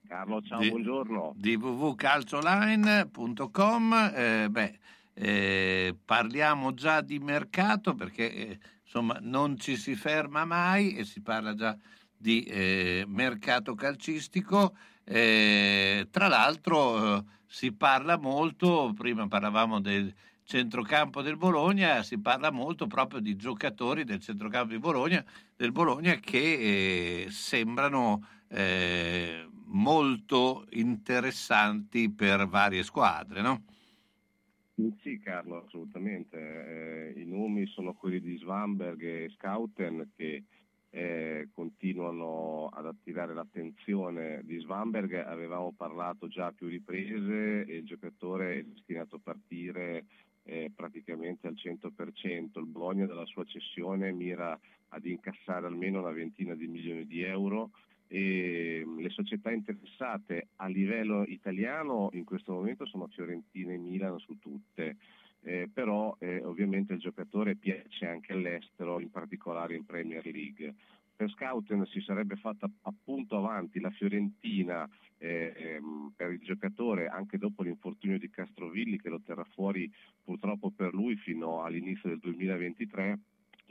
Carlo, 0.07 0.43
ciao, 0.43 0.59
Di- 0.59 0.69
buongiorno. 0.71 1.33
Di 1.37 1.55
www.calcioline.com. 1.55 4.11
Eh, 4.13 4.49
beh, 4.51 4.79
eh, 5.23 5.95
parliamo 6.03 6.73
già 6.73 7.03
di 7.03 7.19
mercato 7.19 7.95
perché 7.95 8.33
eh, 8.33 8.59
insomma 8.83 9.19
non 9.21 9.59
ci 9.59 9.77
si 9.77 9.95
ferma 9.95 10.47
mai 10.47 10.97
e 10.97 11.05
si 11.05 11.21
parla 11.21 11.55
già 11.55 11.77
di 12.17 12.43
eh, 12.45 13.05
mercato 13.07 13.75
calcistico. 13.75 14.75
Eh, 15.05 16.09
tra 16.11 16.27
l'altro 16.27 17.19
eh, 17.19 17.25
si 17.47 17.71
parla 17.73 18.17
molto, 18.17 18.95
prima 18.97 19.29
parlavamo 19.29 19.79
del 19.79 20.11
centrocampo 20.43 21.21
del 21.21 21.37
Bologna, 21.37 22.03
si 22.03 22.19
parla 22.19 22.51
molto 22.51 22.87
proprio 22.87 23.21
di 23.21 23.37
giocatori 23.37 24.05
del 24.05 24.21
centrocampo 24.21 24.73
di 24.73 24.79
Bologna, 24.79 25.23
del 25.55 25.71
Bologna 25.71 26.15
che 26.15 27.25
eh, 27.25 27.31
sembrano 27.31 28.27
molto 29.67 30.67
interessanti 30.71 32.11
per 32.11 32.49
varie 32.49 32.83
squadre, 32.83 33.43
no? 33.43 33.63
Sì, 35.03 35.19
Carlo, 35.19 35.65
assolutamente. 35.65 37.13
Eh, 37.15 37.21
I 37.21 37.25
nomi 37.27 37.67
sono 37.67 37.93
quelli 37.93 38.21
di 38.21 38.39
Svanberg 38.39 39.03
e 39.03 39.31
Scouten 39.31 40.11
che 40.17 40.45
eh, 40.91 41.49
continuano 41.53 42.69
ad 42.69 42.87
attirare 42.87 43.35
l'attenzione 43.35 44.41
di 44.45 44.59
Svanberg. 44.59 45.13
Avevamo 45.15 45.73
parlato 45.77 46.29
già 46.29 46.47
a 46.47 46.53
più 46.53 46.69
riprese 46.69 47.65
e 47.67 47.77
il 47.77 47.85
giocatore 47.85 48.59
è 48.59 48.63
destinato 48.63 49.17
a 49.17 49.21
partire 49.23 50.05
eh, 50.45 50.73
praticamente 50.75 51.47
al 51.47 51.55
100%. 51.55 52.59
Il 52.59 52.67
Bologna 52.67 53.07
dalla 53.07 53.27
sua 53.27 53.45
cessione 53.45 54.13
mira 54.13 54.59
ad 54.89 55.05
incassare 55.05 55.67
almeno 55.67 56.01
una 56.01 56.11
ventina 56.11 56.55
di 56.55 56.67
milioni 56.67 57.07
di 57.07 57.23
euro 57.23 57.71
e 58.13 58.85
le 58.99 59.09
società 59.11 59.53
interessate 59.53 60.49
a 60.57 60.67
livello 60.67 61.23
italiano 61.23 62.11
in 62.15 62.25
questo 62.25 62.53
momento 62.53 62.85
sono 62.85 63.07
Fiorentina 63.07 63.73
e 63.73 63.79
Milan 63.79 64.19
su 64.19 64.37
tutte. 64.41 64.97
Eh, 65.43 65.71
però 65.73 66.17
eh, 66.19 66.43
ovviamente 66.43 66.93
il 66.93 66.99
giocatore 66.99 67.55
piace 67.55 68.07
anche 68.07 68.33
all'estero, 68.33 68.99
in 68.99 69.11
particolare 69.11 69.77
in 69.77 69.87
Premier 69.87 70.27
League. 70.27 70.75
Per 71.15 71.31
Scouten 71.31 71.87
si 71.87 72.01
sarebbe 72.01 72.35
fatta 72.35 72.69
appunto 72.83 73.37
avanti 73.37 73.79
la 73.79 73.91
Fiorentina 73.91 74.89
eh, 75.19 75.53
ehm, 75.57 76.13
per 76.17 76.33
il 76.33 76.41
giocatore 76.41 77.07
anche 77.07 77.39
dopo 77.39 77.63
l'infortunio 77.63 78.19
di 78.19 78.29
Castrovilli 78.29 78.99
che 78.99 79.11
lo 79.11 79.21
terrà 79.21 79.45
fuori 79.53 79.91
purtroppo 80.25 80.71
per 80.71 80.95
lui 80.95 81.17
fino 81.17 81.63
all'inizio 81.63 82.09
del 82.09 82.19
2023 82.19 83.19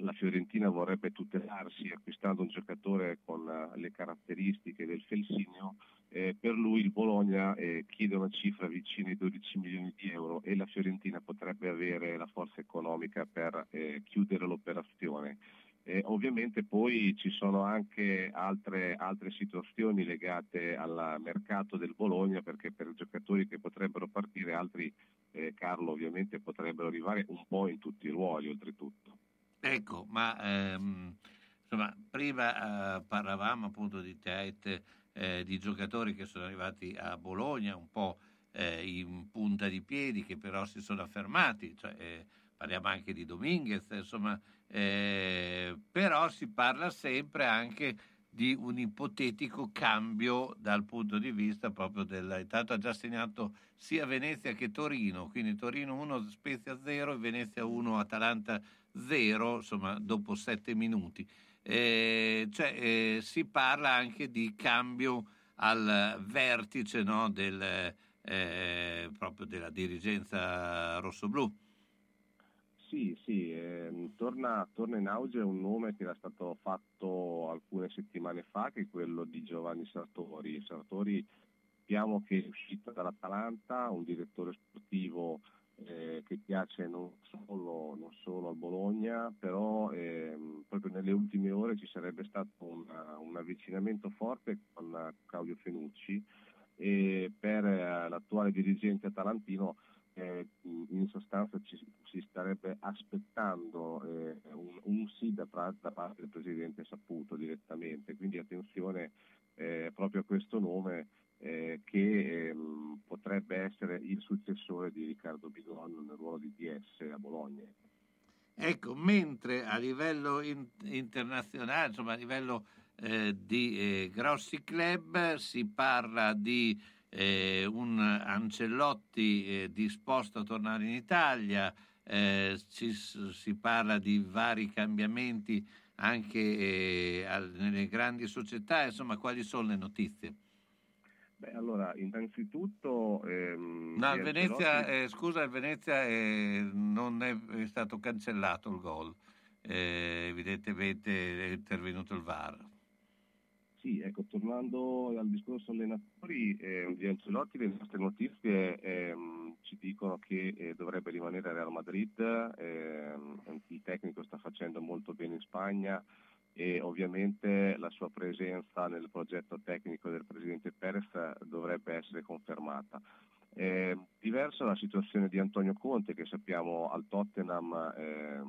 la 0.02 0.14
Fiorentina 0.14 0.70
vorrebbe 0.70 1.12
tutelarsi 1.12 1.89
acquistando 1.93 2.41
un 2.41 2.47
giocatore 2.47 3.20
con 3.24 3.47
eh, 3.47 3.80
le 3.80 3.91
caratteristiche 3.91 4.86
del 4.86 5.02
Felsinio, 5.02 5.76
eh, 6.10 6.36
per 6.39 6.54
lui 6.54 6.82
il 6.82 6.91
Bologna 6.91 7.54
eh, 7.56 7.86
chiede 7.88 8.16
una 8.16 8.30
cifra 8.30 8.68
vicina 8.68 9.10
ai 9.10 9.18
12 9.18 9.60
milioni 9.60 9.93
di 9.95 10.10
euro 10.10 10.41
e 10.43 10.56
la 10.56 10.66
Fiorentina 10.66 11.22
potrebbe 11.22 11.70
avere 11.70 12.18
la 12.18 12.26
forza 12.28 12.62
economica 12.62 13.28
per 13.32 13.68
eh, 13.70 14.02
chiudere 14.04 14.45
l'operazione. 14.45 15.38
Eh, 15.84 16.02
ovviamente 16.06 16.64
poi 16.64 17.16
ci 17.16 17.30
sono 17.30 17.64
anche 17.64 18.30
altre, 18.32 18.95
altre 18.95 19.32
situazioni 19.32 20.04
legate 20.04 20.76
al 20.76 21.16
mercato 21.20 21.78
del 21.78 21.93
Bologna 21.95 22.41
perché 22.41 22.72
per 22.72 22.93
giocatori 22.93 23.47
che 23.47 23.60
potrebbero 23.60 24.08
partire 24.08 24.54
altri, 24.54 24.93
eh, 25.32 25.54
Carlo 25.56 25.91
ovviamente 25.91 26.39
potrebbero 26.39 26.89
arrivare 26.89 27.26
un 27.30 27.43
po' 27.47 27.68
in 27.68 27.80
tutti 27.80 28.08
i 28.08 28.12
ruoli 28.12 28.50
oltretutto. 28.50 29.18
Ecco, 29.62 30.05
ma 30.10 30.39
ehm, 30.41 31.16
insomma, 31.64 31.95
prima 32.10 32.97
eh, 32.97 33.01
parlavamo 33.01 33.68
appunto 33.68 33.99
di 34.01 34.18
Tait, 34.20 34.82
eh, 35.12 35.43
di 35.43 35.60
giocatori 35.60 36.14
che 36.16 36.26
sono 36.26 36.45
arrivati 36.45 36.95
a 36.97 37.18
Bologna 37.18 37.76
un 37.76 37.89
po' 37.89 38.20
eh, 38.51 38.88
in 38.88 39.30
punta 39.30 39.68
di 39.68 39.82
piedi, 39.82 40.24
che 40.24 40.38
però 40.38 40.66
si 40.66 40.82
sono 40.82 41.01
affermati, 41.01 41.76
cioè, 41.76 41.93
eh, 41.97 42.26
parliamo 42.55 42.88
anche 42.88 43.12
di 43.14 43.26
Dominguez, 43.26 43.86
insomma, 43.91 44.39
eh, 44.68 45.78
però 45.91 46.30
si 46.30 46.47
parla 46.47 46.89
sempre 46.89 47.45
anche 47.45 47.97
di 48.30 48.55
un 48.57 48.78
ipotetico 48.78 49.70
cambio 49.74 50.55
dal 50.57 50.86
punto 50.86 51.18
di 51.18 51.32
vista 51.32 51.72
proprio 51.72 52.03
del... 52.03 52.38
Intanto 52.39 52.74
ha 52.74 52.78
già 52.78 52.93
segnato 52.93 53.55
sia 53.76 54.05
Venezia 54.05 54.53
che 54.53 54.72
Torino, 54.72 55.28
quindi 55.30 55.55
Torino 55.55 55.95
1, 55.99 56.30
Spezia 56.30 56.80
0 56.80 57.14
e 57.14 57.18
Venezia 57.18 57.66
1, 57.66 57.97
Atalanta 57.97 58.53
0, 58.55 58.78
insomma, 58.93 59.97
dopo 59.99 60.35
sette 60.35 60.73
minuti. 60.75 61.27
Eh, 61.61 62.47
cioè, 62.51 62.75
eh, 62.77 63.19
si 63.21 63.45
parla 63.45 63.91
anche 63.91 64.31
di 64.31 64.55
cambio 64.55 65.25
al 65.55 66.23
vertice 66.25 67.03
no, 67.03 67.29
del, 67.29 67.93
eh, 68.21 69.09
proprio 69.17 69.45
della 69.45 69.69
dirigenza 69.69 70.99
rossoblù. 70.99 71.51
Sì, 72.87 73.15
sì, 73.23 73.53
ehm, 73.53 74.15
torna, 74.15 74.67
torna 74.73 74.97
in 74.97 75.07
auge 75.07 75.39
un 75.41 75.61
nome 75.61 75.95
che 75.95 76.03
era 76.03 76.15
stato 76.15 76.57
fatto 76.61 77.51
alcune 77.51 77.87
settimane 77.89 78.45
fa, 78.49 78.71
che 78.71 78.81
è 78.81 78.87
quello 78.89 79.25
di 79.25 79.43
Giovanni 79.43 79.85
Sartori. 79.85 80.59
Sartori 80.63 81.23
sappiamo 81.89 82.23
che 82.23 82.43
è 82.43 82.47
uscito 82.47 82.91
dall'Atalanta, 82.91 83.89
un 83.89 84.03
direttore 84.03 84.53
sportivo 84.53 85.41
eh, 85.86 86.23
che 86.25 86.38
piace 86.43 86.88
non 86.88 87.11
solo, 87.21 87.95
non 87.99 88.11
solo, 88.21 88.49
a 88.49 88.53
Bologna, 88.53 89.34
però 89.38 89.91
ehm, 89.91 90.65
proprio 90.67 90.93
nelle 90.93 91.11
ultime 91.11 91.51
ore 91.51 91.77
ci 91.77 91.88
sarebbe 91.88 92.23
stato 92.25 92.51
una, 92.59 93.17
un 93.17 93.36
avvicinamento 93.38 94.09
forte 94.09 94.59
con 94.73 95.13
Claudio 95.25 95.55
Fenucci 95.55 96.23
e 96.75 97.32
per 97.38 97.65
eh, 97.65 98.09
l'attuale 98.09 98.51
dirigente 98.51 99.07
atalantino 99.07 99.75
eh, 100.13 100.47
in 100.61 101.07
sostanza 101.07 101.59
ci, 101.63 101.80
si 102.05 102.21
starebbe 102.30 102.77
aspettando 102.80 104.03
eh, 104.03 104.38
un, 104.51 104.80
un, 104.84 105.07
sì 105.17 105.34
da, 105.34 105.47
da, 105.51 105.91
parte 105.91 106.21
del 106.21 106.30
Presidente 106.30 106.84
Saputo 106.84 107.36
direttamente, 107.36 108.15
quindi 108.15 108.38
attenzione 108.38 109.11
eh, 109.55 109.91
proprio 109.93 110.21
a 110.21 110.25
questo 110.25 110.59
nome 110.59 111.07
eh, 111.39 111.81
che 111.83 112.49
ehm, 112.49 113.01
potrebbe 113.05 113.57
essere 113.57 113.95
il 113.95 114.21
successore 114.21 114.91
di 114.91 115.05
Riccardo 115.05 115.49
Bidon 115.49 116.05
nel 116.05 116.17
ruolo 116.17 116.37
di 116.37 116.53
DS 116.55 117.09
a 117.11 117.17
Bologna. 117.17 117.63
Ecco, 118.55 118.93
mentre 118.93 119.63
a 119.63 119.77
livello 119.77 120.41
in, 120.41 120.67
internazionale, 120.83 121.87
insomma 121.87 122.13
a 122.13 122.17
livello 122.17 122.65
eh, 122.95 123.33
di 123.37 123.79
eh, 123.79 124.09
grossi 124.13 124.63
club 124.66 125.36
si 125.36 125.66
parla 125.66 126.33
di 126.33 126.79
eh, 127.07 127.66
un 127.66 127.99
Ancellotti 127.99 129.45
eh, 129.45 129.71
disposto 129.71 130.39
a 130.39 130.43
tornare 130.43 130.83
in 130.83 130.93
Italia, 130.93 131.74
eh, 132.03 132.59
ci, 132.67 132.91
si 132.93 133.55
parla 133.55 133.97
di 133.97 134.20
vari 134.20 134.70
cambiamenti 134.70 135.66
anche 135.95 137.25
al, 137.28 137.51
nelle 137.51 137.87
grandi 137.87 138.28
società, 138.28 138.83
insomma 138.83 139.17
quali 139.17 139.43
sono 139.43 139.70
le 139.70 139.75
notizie? 139.78 140.36
Beh, 141.39 141.53
allora, 141.53 141.93
innanzitutto... 141.95 143.24
Ehm, 143.24 143.95
no, 143.97 144.13
il 144.13 144.24
Venezia, 144.24 144.86
eh, 144.86 145.07
scusa, 145.07 145.47
Venezia 145.47 146.05
eh, 146.05 146.70
non 146.74 147.24
è, 147.24 147.33
è, 147.33 147.66
stato 147.66 147.97
cancellato 147.97 148.70
il 148.70 148.82
gol, 148.82 149.16
eh, 149.61 150.28
evidentemente 150.28 151.11
è 151.45 151.51
intervenuto 151.53 152.13
il 152.13 152.24
VAR. 152.24 152.57
Sì, 153.78 154.01
ecco, 154.01 154.25
tornando 154.28 155.17
al 155.17 155.29
discorso 155.29 155.71
allenatori 155.71 156.57
eh, 156.57 156.93
di 156.97 157.07
Ancelotti, 157.07 157.57
le 157.57 157.74
nostre 157.78 157.99
notizie 157.99 158.78
ehm, 158.78 159.55
ci 159.61 159.78
dicono 159.79 160.17
che 160.17 160.53
eh, 160.57 160.74
dovrebbe 160.75 161.11
rimanere 161.11 161.47
a 161.47 161.53
Real 161.53 161.71
Madrid, 161.71 162.20
ehm, 162.20 163.61
il 163.67 163.82
tecnico 163.82 164.24
sta 164.24 164.37
facendo 164.37 164.82
molto 164.82 165.13
bene 165.13 165.36
in 165.36 165.39
Spagna, 165.39 166.03
e 166.59 166.81
ovviamente 166.81 167.77
la 167.77 167.89
sua 167.89 168.09
presenza 168.09 168.89
nel 168.89 169.07
progetto 169.09 169.61
tecnico 169.63 170.09
del 170.09 170.25
Presidente 170.25 170.73
Perez 170.77 171.07
dovrebbe 171.45 171.93
essere 171.93 172.21
confermata. 172.21 173.01
Eh, 173.53 173.97
diversa 174.19 174.65
la 174.65 174.75
situazione 174.75 175.29
di 175.29 175.39
Antonio 175.39 175.73
Conte 175.73 176.13
che 176.13 176.25
sappiamo 176.25 176.91
al 176.91 177.05
Tottenham 177.07 177.93
eh, 177.97 178.41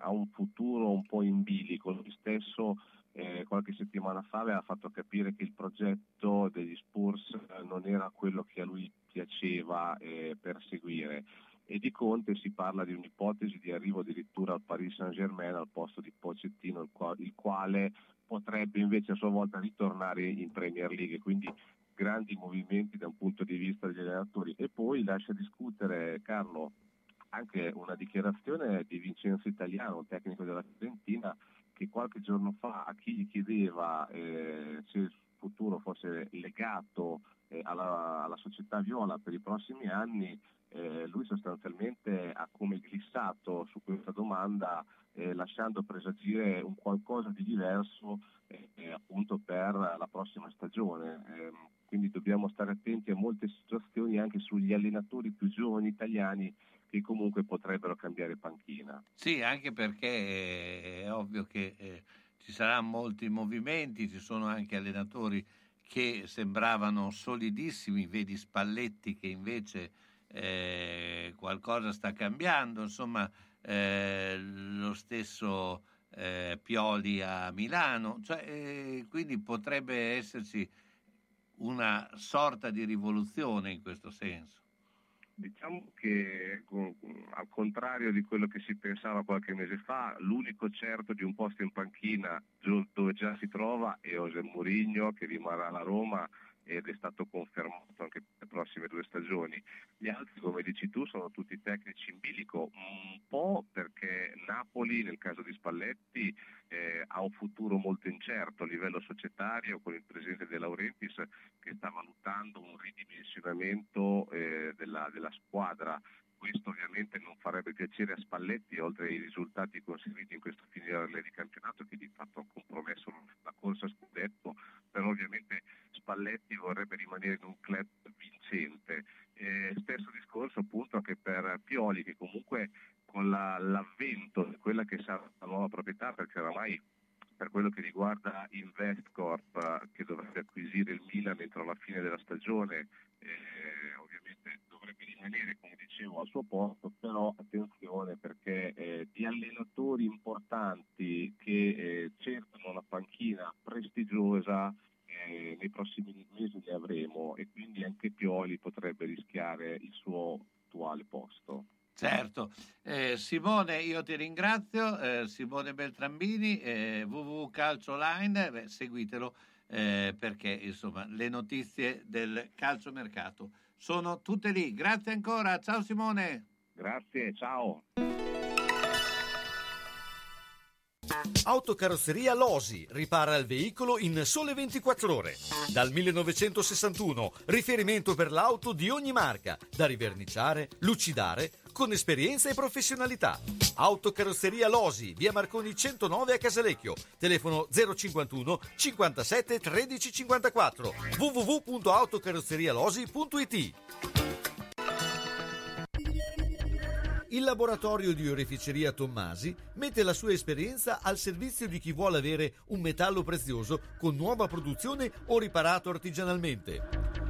ha 0.00 0.10
un 0.10 0.26
futuro 0.26 0.90
un 0.90 1.06
po' 1.06 1.22
in 1.22 1.44
bilico, 1.44 1.92
lui 1.92 2.10
stesso 2.18 2.82
eh, 3.12 3.44
qualche 3.46 3.74
settimana 3.74 4.22
fa 4.22 4.40
aveva 4.40 4.62
fatto 4.62 4.90
capire 4.90 5.32
che 5.32 5.44
il 5.44 5.52
progetto 5.52 6.48
degli 6.48 6.74
Spurs 6.74 7.38
non 7.68 7.86
era 7.86 8.10
quello 8.12 8.44
che 8.44 8.60
a 8.60 8.64
lui 8.64 8.90
piaceva 9.06 9.96
eh, 9.98 10.36
perseguire 10.40 11.24
e 11.70 11.78
di 11.78 11.92
Conte 11.92 12.34
si 12.34 12.50
parla 12.50 12.84
di 12.84 12.92
un'ipotesi 12.92 13.60
di 13.60 13.70
arrivo 13.70 14.00
addirittura 14.00 14.54
al 14.54 14.60
Paris 14.60 14.92
Saint-Germain 14.96 15.54
al 15.54 15.68
posto 15.72 16.00
di 16.00 16.10
Pocettino, 16.10 16.88
il, 17.18 17.32
quale, 17.36 17.92
potrebbe 18.26 18.80
invece 18.80 19.12
a 19.12 19.14
sua 19.14 19.28
volta 19.28 19.60
ritornare 19.60 20.28
in 20.28 20.50
Premier 20.50 20.90
League, 20.90 21.20
quindi 21.20 21.48
grandi 21.94 22.34
movimenti 22.34 22.96
da 22.96 23.06
un 23.06 23.16
punto 23.16 23.44
di 23.44 23.56
vista 23.56 23.86
degli 23.86 24.00
allenatori. 24.00 24.52
E 24.58 24.68
poi 24.68 25.04
lascia 25.04 25.32
discutere 25.32 26.20
Carlo 26.22 26.72
anche 27.28 27.70
una 27.72 27.94
dichiarazione 27.94 28.84
di 28.88 28.98
Vincenzo 28.98 29.46
Italiano, 29.46 30.04
tecnico 30.08 30.42
della 30.42 30.62
Fiorentina, 30.62 31.36
che 31.72 31.88
qualche 31.88 32.20
giorno 32.20 32.52
fa 32.58 32.82
a 32.82 32.94
chi 32.96 33.14
gli 33.14 33.28
chiedeva 33.28 34.08
eh, 34.08 34.82
se 34.86 34.98
il 34.98 35.12
futuro 35.38 35.78
fosse 35.78 36.26
legato 36.32 37.20
eh, 37.46 37.60
alla, 37.62 38.24
alla 38.24 38.36
società 38.36 38.80
viola 38.80 39.18
per 39.18 39.34
i 39.34 39.38
prossimi 39.38 39.86
anni, 39.86 40.36
eh, 40.70 41.06
lui 41.08 41.24
sostanzialmente 41.24 42.30
ha 42.32 42.48
come 42.50 42.78
glissato 42.78 43.64
su 43.70 43.80
questa 43.82 44.12
domanda 44.12 44.84
eh, 45.12 45.34
lasciando 45.34 45.82
presagire 45.82 46.60
un 46.60 46.74
qualcosa 46.74 47.30
di 47.30 47.44
diverso 47.44 48.20
eh, 48.46 48.90
appunto 48.90 49.38
per 49.44 49.74
la 49.74 50.08
prossima 50.10 50.50
stagione. 50.50 51.22
Ehm, 51.28 51.68
quindi 51.84 52.10
dobbiamo 52.10 52.48
stare 52.48 52.72
attenti 52.72 53.10
a 53.10 53.16
molte 53.16 53.48
situazioni 53.48 54.18
anche 54.18 54.38
sugli 54.38 54.72
allenatori 54.72 55.32
più 55.32 55.48
giovani 55.48 55.88
italiani 55.88 56.54
che 56.88 57.00
comunque 57.00 57.44
potrebbero 57.44 57.96
cambiare 57.96 58.36
panchina. 58.36 59.02
Sì, 59.14 59.42
anche 59.42 59.72
perché 59.72 61.02
è 61.02 61.12
ovvio 61.12 61.44
che 61.44 61.74
eh, 61.76 62.02
ci 62.36 62.52
saranno 62.52 62.88
molti 62.88 63.28
movimenti, 63.28 64.08
ci 64.08 64.18
sono 64.18 64.46
anche 64.46 64.76
allenatori 64.76 65.44
che 65.82 66.22
sembravano 66.26 67.10
solidissimi, 67.10 68.06
vedi 68.06 68.36
Spalletti 68.36 69.16
che 69.16 69.26
invece 69.26 69.90
eh, 70.32 71.34
qualcosa 71.36 71.92
sta 71.92 72.12
cambiando, 72.12 72.82
insomma 72.82 73.30
eh, 73.62 74.36
lo 74.38 74.94
stesso 74.94 75.82
eh, 76.14 76.58
Pioli 76.62 77.22
a 77.22 77.50
Milano, 77.52 78.20
cioè, 78.22 78.42
eh, 78.46 79.06
quindi 79.08 79.38
potrebbe 79.38 80.16
esserci 80.16 80.68
una 81.56 82.08
sorta 82.14 82.70
di 82.70 82.84
rivoluzione 82.84 83.70
in 83.70 83.82
questo 83.82 84.10
senso. 84.10 84.58
Diciamo 85.34 85.92
che 85.94 86.64
al 87.30 87.48
contrario 87.48 88.12
di 88.12 88.20
quello 88.20 88.46
che 88.46 88.60
si 88.60 88.74
pensava 88.76 89.24
qualche 89.24 89.54
mese 89.54 89.78
fa, 89.78 90.14
l'unico 90.18 90.68
certo 90.68 91.14
di 91.14 91.22
un 91.22 91.34
posto 91.34 91.62
in 91.62 91.70
panchina 91.70 92.42
dove 92.92 93.14
già 93.14 93.34
si 93.38 93.48
trova 93.48 93.96
è 94.02 94.10
José 94.10 94.42
Mourinho 94.42 95.12
che 95.12 95.24
rimarrà 95.24 95.68
alla 95.68 95.80
Roma 95.80 96.28
ed 96.70 96.86
è 96.86 96.94
stato 96.94 97.26
confermato 97.26 98.02
anche 98.02 98.20
per 98.20 98.36
le 98.38 98.46
prossime 98.46 98.86
due 98.86 99.02
stagioni. 99.02 99.60
Gli 99.96 100.08
altri, 100.08 100.40
come 100.40 100.62
dici 100.62 100.88
tu, 100.88 101.04
sono 101.06 101.30
tutti 101.30 101.60
tecnici 101.60 102.10
in 102.10 102.20
bilico, 102.20 102.70
un 102.72 103.20
po' 103.28 103.64
perché 103.72 104.34
Napoli, 104.46 105.02
nel 105.02 105.18
caso 105.18 105.42
di 105.42 105.52
Spalletti, 105.52 106.34
eh, 106.68 107.04
ha 107.08 107.20
un 107.20 107.30
futuro 107.30 107.76
molto 107.76 108.08
incerto 108.08 108.62
a 108.62 108.66
livello 108.66 109.00
societario 109.00 109.80
con 109.80 109.94
il 109.94 110.04
presidente 110.04 110.46
De 110.46 110.58
Laurentiis 110.58 111.14
che 111.58 111.74
sta 111.74 111.90
valutando 111.90 112.60
un 112.60 112.76
ridimensionamento 112.78 114.30
eh, 114.30 114.72
della, 114.76 115.10
della 115.12 115.30
squadra 115.32 116.00
questo 116.40 116.70
ovviamente 116.70 117.18
non 117.18 117.36
farebbe 117.36 117.74
piacere 117.74 118.14
a 118.14 118.16
Spalletti, 118.16 118.78
oltre 118.78 119.08
ai 119.08 119.18
risultati 119.18 119.82
conseguiti 119.82 120.32
in 120.32 120.40
questo 120.40 120.64
finale 120.70 121.20
di 121.20 121.30
campionato 121.30 121.84
che 121.84 121.98
di 121.98 122.08
fatto 122.08 122.40
ha 122.40 122.44
compromesso 122.50 123.12
la 123.42 123.52
corsa 123.54 123.84
a 123.84 123.90
scudetto, 123.90 124.56
però 124.90 125.08
ovviamente 125.08 125.62
Spalletti 125.90 126.56
vorrebbe 126.56 126.96
rimanere 126.96 127.38
in 127.40 127.44
un 127.44 127.60
club 127.60 127.86
vincente. 128.16 129.04
Eh, 129.34 129.74
stesso 129.80 130.10
discorso 130.12 130.60
appunto 130.60 130.96
anche 130.96 131.16
per 131.16 131.60
Pioli 131.64 132.04
che 132.04 132.16
comunque 132.16 132.70
con 133.06 133.30
la, 133.30 133.58
l'avvento 133.58 134.44
di 134.44 134.56
quella 134.58 134.84
che 134.84 134.98
sarà 135.02 135.28
la 135.38 135.46
nuova 135.46 135.68
proprietà, 135.68 136.12
perché 136.12 136.38
oramai 136.38 136.80
per 137.36 137.50
quello 137.50 137.70
che 137.70 137.80
riguarda 137.80 138.46
Investcorp 138.50 139.88
che 139.92 140.04
dovrebbe 140.04 140.40
acquisire 140.40 140.92
il 140.92 141.02
Milan 141.10 141.40
entro 141.40 141.64
la 141.64 141.74
fine 141.74 142.02
della 142.02 142.18
stagione, 142.18 142.88
eh, 143.18 143.96
rimanere, 145.04 145.56
come 145.60 145.76
dicevo, 145.78 146.20
al 146.20 146.28
suo 146.28 146.42
posto, 146.42 146.92
però 146.98 147.34
attenzione 147.36 148.16
perché 148.16 148.74
eh, 148.74 149.08
di 149.12 149.24
allenatori 149.24 150.04
importanti 150.04 151.34
che 151.38 151.68
eh, 151.68 152.10
cercano 152.18 152.70
una 152.70 152.82
panchina 152.86 153.52
prestigiosa 153.62 154.74
eh, 155.06 155.56
nei 155.58 155.70
prossimi 155.70 156.26
mesi 156.32 156.60
li 156.64 156.70
avremo 156.70 157.36
e 157.36 157.48
quindi 157.50 157.84
anche 157.84 158.10
Pioli 158.10 158.58
potrebbe 158.58 159.04
rischiare 159.06 159.74
il 159.74 159.92
suo 159.92 160.38
attuale 160.66 161.04
posto. 161.04 161.64
Certo, 161.94 162.50
eh, 162.82 163.18
Simone 163.18 163.82
io 163.82 164.02
ti 164.02 164.16
ringrazio, 164.16 164.98
eh, 164.98 165.28
Simone 165.28 165.74
Beltrambini, 165.74 166.58
eh, 166.60 167.02
www.calcioline, 167.02 168.50
beh, 168.50 168.68
seguitelo 168.68 169.34
eh, 169.66 170.14
perché 170.18 170.50
insomma 170.50 171.04
le 171.06 171.28
notizie 171.28 172.02
del 172.06 172.50
calciomercato 172.54 173.50
sono 173.80 174.20
tutte 174.20 174.50
lì. 174.52 174.74
Grazie 174.74 175.12
ancora, 175.12 175.58
ciao 175.58 175.82
Simone. 175.82 176.44
Grazie, 176.74 177.34
ciao. 177.34 177.84
Autocarrozzeria 181.44 182.34
Losi 182.34 182.86
ripara 182.90 183.34
il 183.36 183.46
veicolo 183.46 183.98
in 183.98 184.24
sole 184.24 184.54
24 184.54 185.14
ore. 185.14 185.36
Dal 185.72 185.90
1961, 185.90 187.32
riferimento 187.46 188.14
per 188.14 188.30
l'auto 188.30 188.72
di 188.72 188.90
ogni 188.90 189.12
marca, 189.12 189.58
da 189.74 189.86
riverniciare, 189.86 190.68
lucidare, 190.80 191.50
con 191.80 191.92
esperienza 191.92 192.50
e 192.50 192.54
professionalità. 192.54 193.40
Autocarrozzeria 193.76 194.68
Losi, 194.68 195.14
via 195.16 195.32
Marconi 195.32 195.74
109 195.74 196.34
a 196.34 196.36
Casalecchio, 196.36 196.92
telefono 197.18 197.66
051 197.72 198.60
57 198.76 199.58
13 199.58 200.12
54 200.12 200.94
www.autocarrozzerialosi.it 201.16 203.72
il 207.32 207.44
laboratorio 207.44 208.12
di 208.12 208.28
oreficeria 208.28 208.90
Tommasi 208.92 209.54
mette 209.74 210.02
la 210.02 210.12
sua 210.12 210.32
esperienza 210.32 210.98
al 211.00 211.16
servizio 211.16 211.68
di 211.68 211.78
chi 211.78 211.92
vuole 211.92 212.18
avere 212.18 212.54
un 212.66 212.80
metallo 212.80 213.22
prezioso 213.22 213.80
con 213.98 214.16
nuova 214.16 214.48
produzione 214.48 215.12
o 215.26 215.38
riparato 215.38 215.90
artigianalmente. 215.90 217.09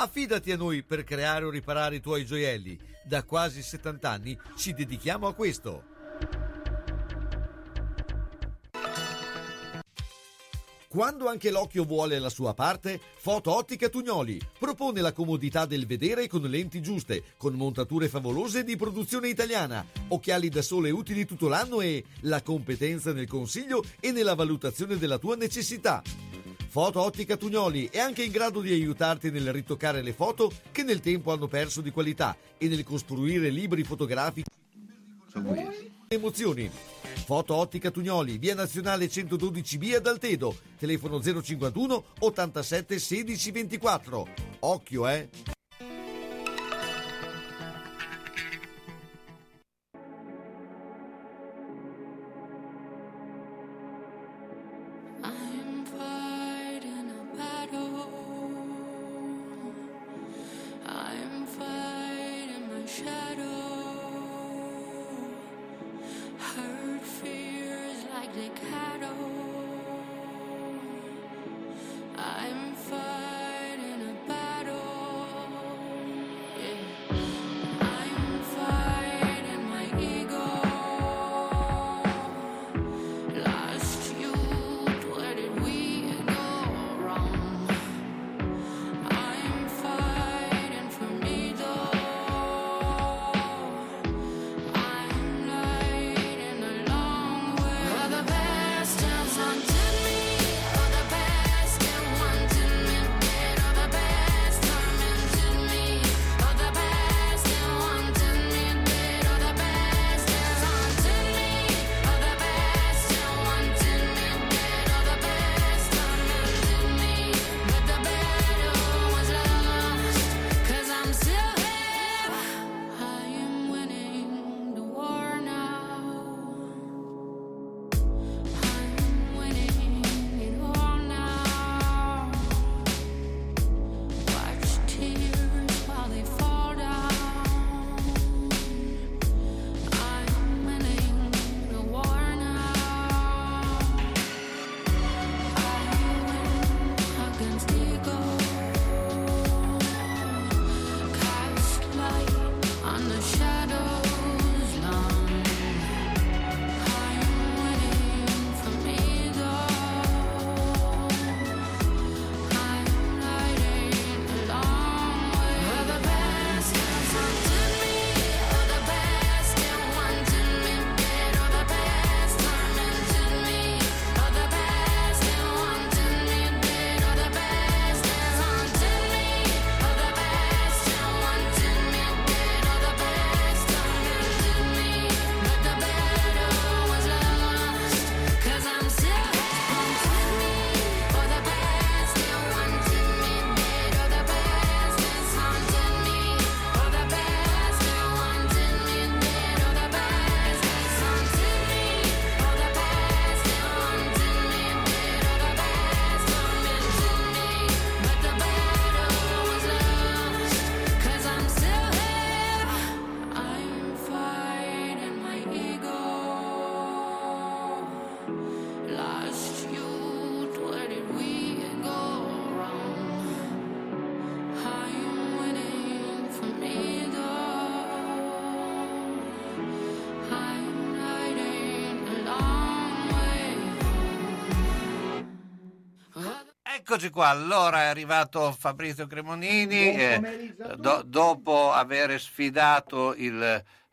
Affidati 0.00 0.52
a 0.52 0.56
noi 0.56 0.84
per 0.84 1.02
creare 1.02 1.44
o 1.44 1.50
riparare 1.50 1.96
i 1.96 2.00
tuoi 2.00 2.24
gioielli. 2.24 2.78
Da 3.04 3.24
quasi 3.24 3.62
70 3.62 4.08
anni 4.08 4.38
ci 4.56 4.72
dedichiamo 4.72 5.26
a 5.26 5.34
questo. 5.34 5.82
Quando 10.86 11.26
anche 11.26 11.50
l'occhio 11.50 11.82
vuole 11.82 12.20
la 12.20 12.28
sua 12.28 12.54
parte, 12.54 13.00
Foto 13.16 13.52
Ottica 13.52 13.88
Tugnoli 13.88 14.40
propone 14.56 15.00
la 15.00 15.12
comodità 15.12 15.66
del 15.66 15.84
vedere 15.84 16.28
con 16.28 16.42
lenti 16.42 16.80
giuste, 16.80 17.34
con 17.36 17.54
montature 17.54 18.08
favolose 18.08 18.62
di 18.62 18.76
produzione 18.76 19.28
italiana, 19.28 19.84
occhiali 20.08 20.48
da 20.48 20.62
sole 20.62 20.90
utili 20.90 21.24
tutto 21.24 21.48
l'anno 21.48 21.80
e 21.80 22.04
la 22.20 22.40
competenza 22.40 23.12
nel 23.12 23.26
consiglio 23.26 23.82
e 23.98 24.12
nella 24.12 24.36
valutazione 24.36 24.96
della 24.96 25.18
tua 25.18 25.34
necessità. 25.34 26.02
Foto 26.78 27.00
Ottica 27.00 27.36
Tugnoli 27.36 27.88
è 27.90 27.98
anche 27.98 28.22
in 28.22 28.30
grado 28.30 28.60
di 28.60 28.72
aiutarti 28.72 29.32
nel 29.32 29.52
ritoccare 29.52 30.00
le 30.00 30.12
foto 30.12 30.52
che 30.70 30.84
nel 30.84 31.00
tempo 31.00 31.32
hanno 31.32 31.48
perso 31.48 31.80
di 31.80 31.90
qualità 31.90 32.36
e 32.56 32.68
nel 32.68 32.84
costruire 32.84 33.50
libri 33.50 33.82
fotografici. 33.82 34.48
Emozioni. 36.06 36.70
Foto 37.24 37.56
Ottica 37.56 37.90
Tugnoli, 37.90 38.38
via 38.38 38.54
nazionale 38.54 39.06
112B 39.06 39.96
ad 39.96 40.06
Altedo, 40.06 40.56
telefono 40.78 41.20
051 41.20 42.04
87 42.20 42.98
16 43.00 43.50
24. 43.50 44.28
Occhio, 44.60 45.08
eh! 45.08 45.28
Eccoci 237.08 237.10
qua, 237.10 237.28
allora 237.28 237.82
è 237.82 237.86
arrivato 237.86 238.52
Fabrizio 238.52 239.06
Cremonini, 239.06 239.94
eh, 239.94 240.20
do- 240.76 241.02
dopo 241.06 241.72
aver 241.72 242.20
sfidato 242.20 243.14
il 243.14 243.42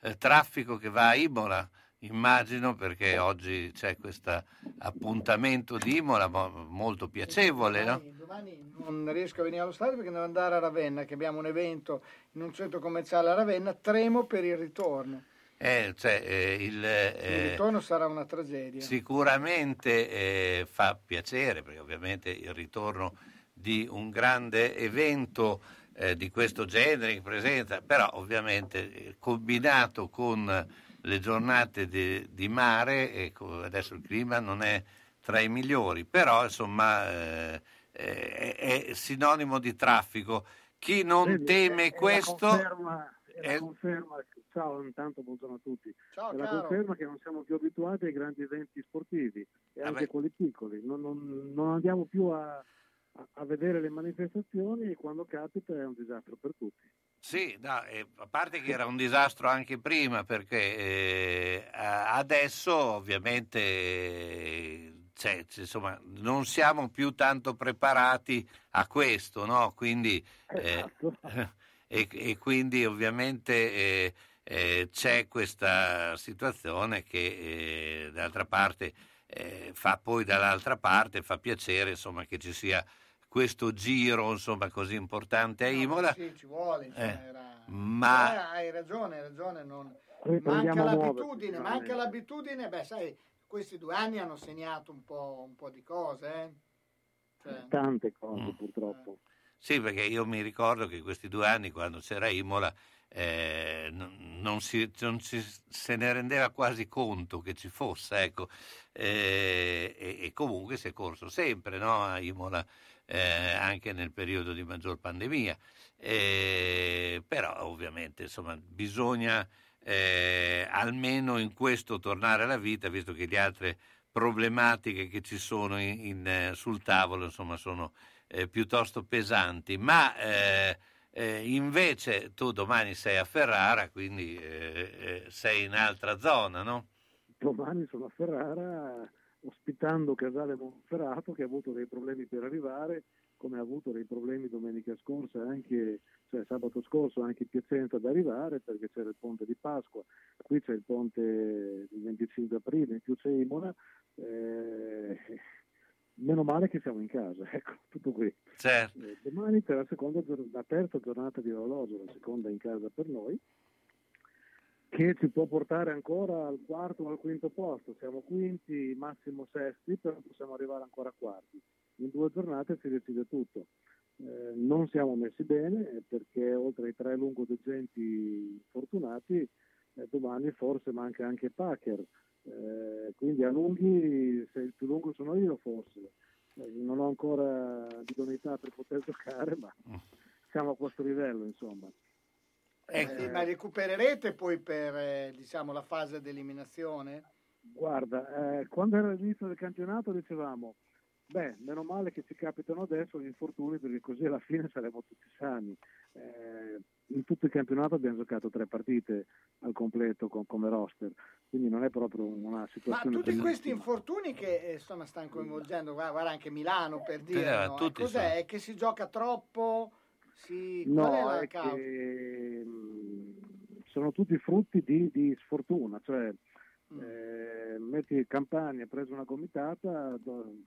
eh, 0.02 0.18
traffico 0.18 0.76
che 0.76 0.90
va 0.90 1.10
a 1.10 1.16
Imola, 1.16 1.68
immagino 2.00 2.76
perché 2.76 3.18
oggi 3.18 3.72
c'è 3.74 3.96
questo 3.98 4.44
appuntamento 4.80 5.78
di 5.78 5.98
Imola 5.98 6.28
mo- 6.28 6.66
molto 6.68 7.08
piacevole, 7.08 7.86
no? 7.86 8.02
Domani 8.18 8.74
non 8.80 9.10
riesco 9.14 9.40
a 9.40 9.44
venire 9.46 9.62
allo 9.62 9.72
stadio 9.72 9.96
perché 9.96 10.12
devo 10.12 10.26
andare 10.26 10.56
a 10.56 10.60
Ravenna, 10.60 11.06
che 11.06 11.14
abbiamo 11.14 11.40
un 11.40 11.46
evento 11.46 12.02
in 12.34 12.42
un 12.42 12.54
centro 12.54 12.80
commerciale 12.80 13.30
a 13.30 13.34
Ravenna, 13.34 13.74
tremo 13.74 14.26
per 14.26 14.44
il 14.44 14.58
ritorno. 14.58 15.24
Eh, 15.66 15.96
cioè, 15.98 16.22
eh, 16.24 16.54
il, 16.60 16.76
Il 16.76 16.86
eh, 16.86 17.50
ritorno 17.52 17.82
sarà 17.82 18.06
una 18.06 18.26
tragedia. 18.26 18.82
Sicuramente 18.82 20.10
eh, 20.10 20.68
fa 20.70 20.96
piacere, 21.04 21.64
perché 21.64 21.80
ovviamente 21.80 22.30
il 22.30 22.54
ritorno 22.54 23.18
di 23.52 23.88
un 23.90 24.12
grande 24.12 24.76
evento 24.78 25.62
eh, 25.96 26.16
di 26.16 26.30
questo 26.30 26.66
genere 26.66 27.14
in 27.14 27.24
presenza, 27.24 27.82
però 27.82 28.12
ovviamente 28.14 28.92
eh, 28.94 29.16
combinato 29.18 30.08
con 30.10 30.68
le 31.02 31.20
giornate 31.20 31.88
di, 31.88 32.28
di 32.30 32.48
mare, 32.48 33.12
e 33.12 33.32
co- 33.32 33.64
adesso 33.64 33.96
il 33.96 34.02
clima 34.02 34.40
non 34.40 34.62
è 34.62 34.84
tra 35.20 35.40
i 35.40 35.50
migliori, 35.50 36.06
però 36.06 36.44
insomma 36.44 37.10
è, 37.10 37.62
è 37.92 38.90
sinonimo 38.94 39.58
di 39.58 39.76
traffico. 39.76 40.46
Chi 40.78 41.04
non 41.04 41.30
Vedi, 41.30 41.46
teme 41.46 41.86
è- 41.86 41.92
è 41.92 41.96
questo... 41.96 42.48
Conferma, 42.48 43.15
è 43.36 43.48
la 43.48 43.54
è- 43.54 43.60
conferma- 43.60 44.26
ciao, 44.52 44.82
intanto 44.84 45.22
buongiorno 45.22 45.56
a 45.56 45.60
tutti. 45.62 45.94
Ciao, 46.14 46.32
è 46.32 46.36
la 46.38 46.46
caro. 46.46 46.60
conferma 46.68 46.96
che 46.96 47.06
non 47.06 47.20
siamo 47.22 47.42
più 47.44 47.56
abituati 47.56 48.06
ai 48.06 48.14
grandi 48.14 48.42
eventi 48.44 48.82
sportivi 48.82 49.42
e 49.74 49.82
anche 49.82 49.92
Vabbè. 49.94 50.08
quelli 50.08 50.30
piccoli. 50.30 50.82
Non, 50.86 51.02
non- 51.02 51.52
non 51.54 51.74
andiamo 51.74 52.06
più 52.06 52.28
a, 52.28 52.64
a- 53.34 53.46
vedere 53.46 53.82
le 53.82 53.90
manifestazioni 53.90 54.92
e 54.92 54.96
quando 54.96 55.26
capita 55.26 55.74
è 55.74 55.86
un 55.86 55.94
disastro 55.94 56.38
per 56.40 56.52
tutti. 56.58 56.90
Sì, 57.20 57.58
no, 57.60 57.84
eh, 57.86 58.06
a 58.18 58.28
parte 58.28 58.62
che 58.62 58.72
era 58.72 58.86
un 58.86 58.96
disastro 58.98 59.48
anche 59.50 59.80
prima, 59.80 60.24
perché 60.24 60.78
eh, 60.78 61.70
adesso 61.74 62.76
ovviamente 62.76 63.58
eh, 63.60 64.94
c'è, 65.14 65.44
insomma, 65.58 66.00
non 66.04 66.46
siamo 66.46 66.90
più 66.90 67.16
tanto 67.16 67.56
preparati 67.56 68.48
a 68.72 68.86
questo, 68.86 69.46
no? 69.46 69.74
Quindi, 69.74 70.24
eh, 70.50 70.86
e, 71.88 72.08
e 72.12 72.38
quindi 72.38 72.86
ovviamente 72.86 73.54
eh, 73.74 74.14
eh, 74.44 74.90
c'è 74.92 75.28
questa 75.28 76.16
situazione 76.18 77.04
che 77.04 78.06
eh, 78.08 78.12
d'altra 78.12 78.46
parte 78.46 78.94
eh, 79.28 79.72
fa 79.74 79.98
poi 79.98 80.24
dall'altra 80.24 80.78
parte, 80.78 81.22
fa 81.24 81.38
piacere 81.38 81.92
insomma, 81.92 82.26
che 82.26 82.38
ci 82.38 82.54
sia 82.54 82.84
questo 83.28 83.74
giro 83.74 84.32
insomma, 84.32 84.70
così 84.70 84.96
importante 84.96 85.66
a 85.66 85.70
Imola. 85.70 86.14
Sì, 86.14 86.34
ci 86.36 86.46
vuole, 86.46 86.86
insomma, 86.86 87.24
Eh, 87.24 87.28
era- 87.28 87.64
ma 87.68 88.34
Eh, 88.34 88.38
hai 88.38 88.72
ragione, 88.72 89.16
hai 89.18 89.22
ragione. 89.24 89.64
non- 89.64 89.96
Manca 90.44 90.84
l'abitudine, 90.84 91.60
manca 91.60 91.96
l'abitudine, 91.96 92.68
beh 92.70 92.84
sai, 92.84 93.18
questi 93.46 93.78
due 93.78 93.94
anni 93.94 94.20
hanno 94.20 94.36
segnato 94.36 94.92
un 94.92 95.04
po', 95.04 95.44
un 95.48 95.56
po' 95.56 95.70
di 95.70 95.84
cose, 95.84 96.34
eh. 96.34 96.54
Cioè, 97.42 97.66
Tante 97.68 98.12
cose 98.12 98.54
purtroppo. 98.54 99.20
Sì, 99.68 99.82
perché 99.82 100.04
io 100.04 100.28
mi 100.28 100.44
ricordo 100.44 100.86
che 100.86 101.02
questi 101.02 101.28
due 101.28 101.48
anni, 101.48 101.72
quando 101.72 101.98
c'era 102.00 102.28
Imola, 102.30 102.72
eh, 103.08 103.90
non, 103.92 104.62
si, 104.62 104.92
non 105.00 105.20
si- 105.22 105.44
se 105.68 105.96
ne 105.96 106.14
rendeva 106.14 106.52
quasi 106.52 106.88
conto 106.88 107.40
che 107.42 107.56
ci 107.56 107.70
fosse, 107.70 108.18
ecco. 108.22 108.48
Eh, 108.92 109.96
e, 109.98 110.20
e 110.22 110.34
comunque 110.34 110.78
si 110.78 110.88
è 110.90 110.94
corso 110.94 111.30
sempre 111.30 111.80
no, 111.80 112.04
a 112.06 112.20
Imola, 112.20 112.64
eh, 113.06 113.20
anche 113.54 113.92
nel 113.92 114.12
periodo 114.12 114.54
di 114.54 114.62
maggior 114.64 114.98
pandemia. 115.00 115.58
Eh, 115.98 117.24
però 117.28 117.64
ovviamente 117.66 118.22
insomma, 118.24 118.56
bisogna 118.58 119.48
eh, 119.84 120.68
almeno 120.70 121.40
in 121.40 121.54
questo 121.54 121.98
tornare 122.00 122.44
alla 122.44 122.58
vita, 122.58 122.88
visto 122.90 123.14
che 123.14 123.26
le 123.26 123.40
altre 123.40 123.78
problematiche 124.12 125.08
che 125.08 125.22
ci 125.22 125.38
sono 125.40 125.80
in- 125.80 126.06
in, 126.06 126.52
sul 126.54 126.82
tavolo 126.84 127.26
insomma, 127.26 127.58
sono 127.58 127.94
eh, 128.36 128.48
piuttosto 128.48 129.04
pesanti. 129.04 129.78
Ma 129.78 130.16
eh, 130.18 130.78
eh, 131.12 131.42
invece 131.50 132.34
tu 132.34 132.52
domani 132.52 132.94
sei 132.94 133.18
a 133.18 133.24
Ferrara, 133.24 133.90
quindi 133.90 134.36
eh, 134.36 135.26
sei 135.30 135.64
in 135.64 135.74
altra 135.74 136.20
zona, 136.20 136.62
no? 136.62 136.88
Domani 137.38 137.86
sono 137.90 138.06
a 138.06 138.10
Ferrara 138.10 139.10
ospitando 139.42 140.16
Casale 140.16 140.56
Monferrato 140.56 141.32
che 141.32 141.44
ha 141.44 141.46
avuto 141.46 141.72
dei 141.72 141.86
problemi 141.86 142.26
per 142.26 142.44
arrivare, 142.44 143.04
come 143.38 143.58
ha 143.58 143.62
avuto 143.62 143.92
dei 143.92 144.06
problemi 144.06 144.50
domenica 144.50 144.96
scorsa, 144.98 145.42
anche, 145.42 146.02
cioè 146.30 146.44
sabato 146.46 146.82
scorso 146.82 147.22
anche 147.22 147.46
Piacenza 147.46 147.98
ad 147.98 148.06
arrivare 148.06 148.60
perché 148.60 148.90
c'era 148.90 149.10
il 149.10 149.16
ponte 149.20 149.46
di 149.46 149.56
Pasqua, 149.56 150.04
qui 150.38 150.62
c'è 150.62 150.74
il 150.74 150.84
ponte 150.84 151.22
del 151.22 152.02
25 152.02 152.58
aprile, 152.58 152.96
in 152.96 153.02
più 153.02 153.16
c'è 153.16 153.30
eh, 153.30 155.20
meno 156.16 156.44
male 156.44 156.70
che 156.70 156.80
siamo 156.80 157.00
in 157.00 157.08
casa, 157.08 157.44
ecco, 157.52 157.74
tutto 157.90 158.12
qui. 158.12 158.34
Certo. 158.58 159.00
Eh, 159.00 159.18
domani 159.22 159.64
c'è 159.64 159.74
la, 159.74 159.86
seconda, 159.88 160.22
la 160.52 160.64
terza 160.64 161.00
giornata 161.00 161.42
di 161.42 161.52
orologio, 161.52 162.04
la 162.06 162.12
seconda 162.12 162.50
in 162.50 162.58
casa 162.58 162.90
per 162.94 163.08
noi, 163.08 163.40
che 164.90 165.16
ci 165.20 165.28
può 165.28 165.46
portare 165.46 165.92
ancora 165.92 166.48
al 166.48 166.60
quarto 166.66 167.04
o 167.04 167.10
al 167.10 167.20
quinto 167.20 167.50
posto. 167.50 167.96
Siamo 168.00 168.22
quinti, 168.22 168.96
massimo 168.98 169.48
sesti, 169.52 169.98
però 169.98 170.16
possiamo 170.26 170.54
arrivare 170.54 170.84
ancora 170.84 171.10
a 171.10 171.14
quarti. 171.18 171.62
In 171.98 172.10
due 172.12 172.32
giornate 172.32 172.78
si 172.82 172.88
decide 172.88 173.28
tutto. 173.28 173.68
Eh, 174.18 174.54
non 174.56 174.88
siamo 174.88 175.16
messi 175.16 175.44
bene 175.44 175.90
eh, 175.90 176.04
perché 176.08 176.56
oltre 176.56 176.86
ai 176.86 176.96
tre 176.96 177.18
lungodeggenti 177.18 178.64
fortunati, 178.72 179.36
eh, 179.96 180.08
domani 180.10 180.52
forse 180.52 180.92
manca 180.92 181.28
anche 181.28 181.52
Packer. 181.52 182.02
Eh, 182.48 183.14
quindi 183.16 183.44
a 183.44 183.50
lunghi, 183.50 184.48
se 184.52 184.60
il 184.60 184.74
più 184.74 184.88
lungo 184.88 185.14
sono 185.14 185.36
io 185.36 185.58
forse. 185.62 186.14
Eh, 186.56 186.72
non 186.76 187.00
ho 187.00 187.08
ancora 187.08 187.88
l'idoneità 187.88 188.58
per 188.58 188.70
poter 188.74 189.00
giocare, 189.06 189.56
ma 189.56 189.74
siamo 190.52 190.72
a 190.72 190.76
questo 190.76 191.04
livello, 191.04 191.46
insomma. 191.46 191.88
eh, 192.88 193.30
ma 193.30 193.44
recupererete 193.44 194.34
poi 194.34 194.60
per 194.60 194.96
eh, 194.96 195.34
diciamo, 195.36 195.72
la 195.72 195.82
fase 195.82 196.22
di 196.22 196.30
eliminazione? 196.30 197.24
Guarda, 197.60 198.60
eh, 198.60 198.68
quando 198.68 198.98
era 198.98 199.12
l'inizio 199.12 199.48
del 199.48 199.58
campionato 199.58 200.12
dicevamo, 200.12 200.76
beh, 201.26 201.58
meno 201.60 201.84
male 201.84 202.12
che 202.12 202.24
ci 202.24 202.36
capitano 202.36 202.84
adesso 202.84 203.20
gli 203.20 203.26
infortuni 203.26 203.80
perché 203.80 204.00
così 204.00 204.26
alla 204.26 204.40
fine 204.40 204.70
saremo 204.72 205.02
tutti 205.02 205.28
sani. 205.38 205.76
Eh, 206.16 206.80
in 207.10 207.24
tutto 207.24 207.46
il 207.46 207.52
campionato 207.52 207.96
abbiamo 207.96 208.18
giocato 208.18 208.50
tre 208.50 208.66
partite 208.68 209.28
al 209.60 209.74
completo 209.74 210.28
con- 210.28 210.46
come 210.46 210.70
roster, 210.70 211.12
quindi 211.50 211.70
non 211.70 211.84
è 211.84 211.90
proprio 211.90 212.26
una 212.26 212.60
Ma 212.60 212.68
situazione... 212.68 213.18
tutti 213.18 213.38
questi 213.38 213.70
infortuni 213.70 214.34
che 214.34 214.62
eh, 214.70 214.74
insomma, 214.74 215.06
stanno 215.06 215.30
coinvolgendo, 215.30 215.94
guarda, 215.94 216.12
guarda 216.12 216.30
anche 216.32 216.50
Milano 216.50 217.04
per 217.04 217.20
dire, 217.22 217.64
Eh, 217.64 217.68
no? 217.68 217.86
Eh, 217.86 217.92
cos'è? 217.92 218.20
sono- 218.30 218.34
È 218.40 218.46
che 218.46 218.60
si 218.60 218.76
gioca 218.76 219.08
troppo? 219.08 219.92
Si... 220.32 220.84
No, 220.88 221.04
Qual 221.10 221.14
è 221.14 221.24
la 221.24 221.40
è 221.42 221.48
causa? 221.48 221.76
che 221.76 222.64
mh, 222.66 223.82
sono 223.86 224.12
tutti 224.12 224.38
frutti 224.38 224.82
di, 224.84 225.10
di 225.12 225.36
sfortuna, 225.42 226.00
cioè 226.02 226.34
Mm. 226.94 227.02
eh, 227.02 227.78
metti 227.80 228.24
Campania, 228.28 228.84
ha 228.84 228.88
preso 228.88 229.12
una 229.12 229.24
gomitata, 229.24 230.20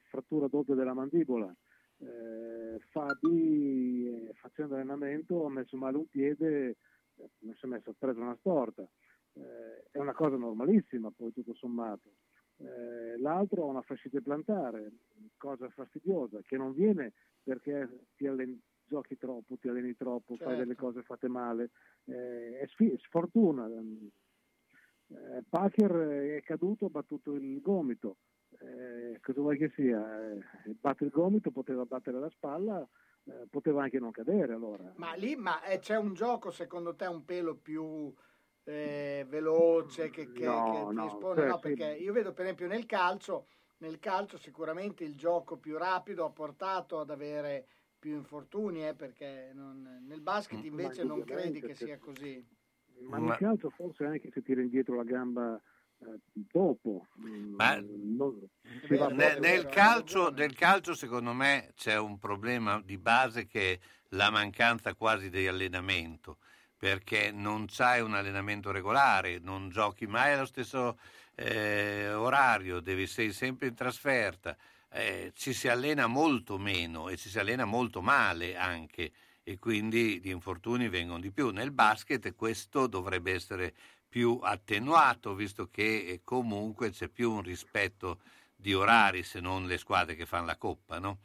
frattura 0.03 0.49
doppia 0.49 0.75
della 0.75 0.93
mandibola, 0.93 1.55
eh, 2.01 2.79
Fabi 2.91 4.29
eh, 4.29 4.33
facendo 4.35 4.75
allenamento 4.75 5.45
ha 5.45 5.51
messo 5.51 5.77
male 5.77 5.97
un 5.97 6.07
piede, 6.09 6.77
eh, 7.17 7.31
non 7.41 7.55
si 7.55 7.65
è 7.65 7.69
messo, 7.69 7.91
ha 7.91 7.95
preso 7.99 8.21
una 8.21 8.37
storta, 8.37 8.89
Eh, 9.35 9.85
è 9.93 9.99
una 9.99 10.15
cosa 10.15 10.37
normalissima 10.37 11.11
poi 11.13 11.33
tutto 11.33 11.55
sommato. 11.55 12.15
Eh, 12.57 13.19
l'altro 13.21 13.63
ha 13.63 13.67
una 13.67 13.83
fascite 13.83 14.21
plantare, 14.21 14.91
cosa 15.37 15.69
fastidiosa, 15.69 16.41
che 16.43 16.57
non 16.57 16.73
viene 16.73 17.13
perché 17.43 18.07
ti 18.17 18.27
allen- 18.27 18.61
giochi 18.85 19.17
troppo, 19.17 19.57
ti 19.59 19.69
alleni 19.69 19.95
troppo, 19.95 20.35
fai 20.37 20.39
Certo. 20.39 20.57
delle 20.57 20.75
cose 20.75 21.03
fatte 21.03 21.29
male, 21.29 21.71
eh, 22.07 22.59
è 22.59 22.67
sfi- 22.69 22.97
sfortuna. 22.99 23.69
Eh, 25.11 25.45
Packer 25.49 25.93
è 26.37 26.43
caduto, 26.43 26.87
ha 26.87 26.91
battuto 26.91 27.35
il 27.35 27.61
gomito, 27.61 28.17
Eh, 28.51 29.19
cosa 29.21 29.41
vuoi 29.41 29.59
che 29.59 29.69
sia? 29.75 30.31
Eh, 30.33 30.39
batte 30.81 31.05
il 31.05 31.11
gomito, 31.11 31.51
poteva 31.51 31.85
battere 31.85 32.19
la 32.19 32.31
spalla, 32.31 32.87
eh, 33.25 33.47
poteva 33.49 33.83
anche 33.83 33.99
non 33.99 34.11
cadere 34.11 34.55
allora. 34.55 34.97
Ma 34.97 35.15
lì 35.15 35.37
ma, 35.37 35.63
eh, 35.63 35.79
c'è 35.79 35.97
un 35.97 36.13
gioco 36.15 36.51
secondo 36.51 36.95
te 36.97 37.07
un 37.07 37.25
pelo 37.25 37.57
più 37.57 38.13
eh, 38.65 39.25
veloce 39.29 40.11
che, 40.11 40.33
che, 40.33 40.45
No, 40.45 40.91
che 40.91 40.91
no, 40.93 41.07
espone? 41.07 41.35
cioè, 41.35 41.47
No, 41.47 41.59
sì. 41.63 41.69
perché 41.77 41.97
io 41.97 42.13
vedo 42.13 42.33
per 42.33 42.45
esempio 42.45 42.67
nel 42.67 42.85
calcio, 42.87 43.47
nel 43.79 43.99
calcio 44.01 44.37
sicuramente 44.39 45.05
il 45.05 45.15
gioco 45.17 45.59
più 45.59 45.77
rapido 45.79 46.25
ha 46.25 46.31
portato 46.33 46.99
ad 47.01 47.11
avere 47.11 47.69
più 47.99 48.15
infortuni, 48.17 48.87
eh, 48.87 48.95
perché 48.95 49.53
non- 49.55 50.05
nel 50.07 50.21
basket 50.21 50.65
invece 50.65 51.05
non 51.05 51.25
credi 51.25 51.63
che 51.63 51.75
indubbiamente, 51.75 51.75
sia 51.75 51.99
così. 51.99 52.45
Ma 53.07 53.19
nel 53.19 53.35
calcio 53.37 53.71
forse 53.71 54.05
anche 54.05 54.31
se 54.31 54.43
tira 54.43 54.61
indietro 54.61 54.95
la 54.97 55.05
gamba 55.05 55.61
dopo. 56.33 57.07
mm, 57.21 57.55
Ma- 57.55 57.77
non- 57.81 58.49
si 58.81 58.87
vero, 58.89 59.05
va 59.05 59.09
Ne- 59.09 59.17
proprio- 59.35 59.41
nel, 59.41 59.67
calcio, 59.67 60.31
nel 60.31 60.55
calcio, 60.55 60.95
secondo 60.95 61.33
me, 61.33 61.73
c'è 61.77 61.99
un 61.99 62.19
problema 62.19 62.81
di 62.81 62.97
base 62.99 63.47
che 63.47 63.73
è 63.73 63.79
la 64.11 64.31
mancanza 64.31 64.95
quasi 64.95 65.31
di 65.31 65.47
allenamento, 65.47 66.39
perché 66.77 67.31
non 67.33 67.67
c'hai 67.69 68.01
un 68.01 68.15
allenamento 68.15 68.71
regolare, 68.71 69.39
non 69.39 69.69
giochi 69.69 70.07
mai 70.07 70.33
allo 70.33 70.47
stesso 70.47 70.99
eh, 71.35 72.13
orario, 72.13 72.81
devi, 72.81 73.07
sei 73.07 73.33
sempre 73.33 73.69
in 73.69 73.75
trasferta, 73.75 74.57
eh, 74.91 75.33
ci 75.35 75.53
si 75.53 75.69
allena 75.69 76.07
molto 76.07 76.59
meno 76.59 77.09
e 77.09 77.17
ci 77.17 77.29
si 77.29 77.39
allena 77.39 77.65
molto 77.65 78.01
male 78.01 78.57
anche 78.57 79.13
e 79.45 79.59
quindi 79.59 80.21
gli 80.21 80.29
infortuni 80.29 80.89
vengono 80.89 81.21
di 81.21 81.31
più. 81.31 81.51
Nel 81.51 81.71
basket 81.71 82.35
questo 82.35 82.87
dovrebbe 82.87 83.33
essere 83.33 83.75
più 84.09 84.39
attenuato, 84.43 85.35
visto 85.35 85.69
che 85.71 86.07
eh, 86.07 86.21
comunque 86.25 86.91
c'è 86.91 87.09
più 87.09 87.31
un 87.33 87.43
rispetto 87.43 88.21
di 88.57 88.75
orari 88.75 89.23
se 89.23 89.41
non 89.41 89.67
le 89.67 89.79
squadre 89.79 90.15
che 90.15 90.27
fanno 90.27 90.47
la 90.47 90.57
coppa, 90.57 90.99
no? 90.99 91.19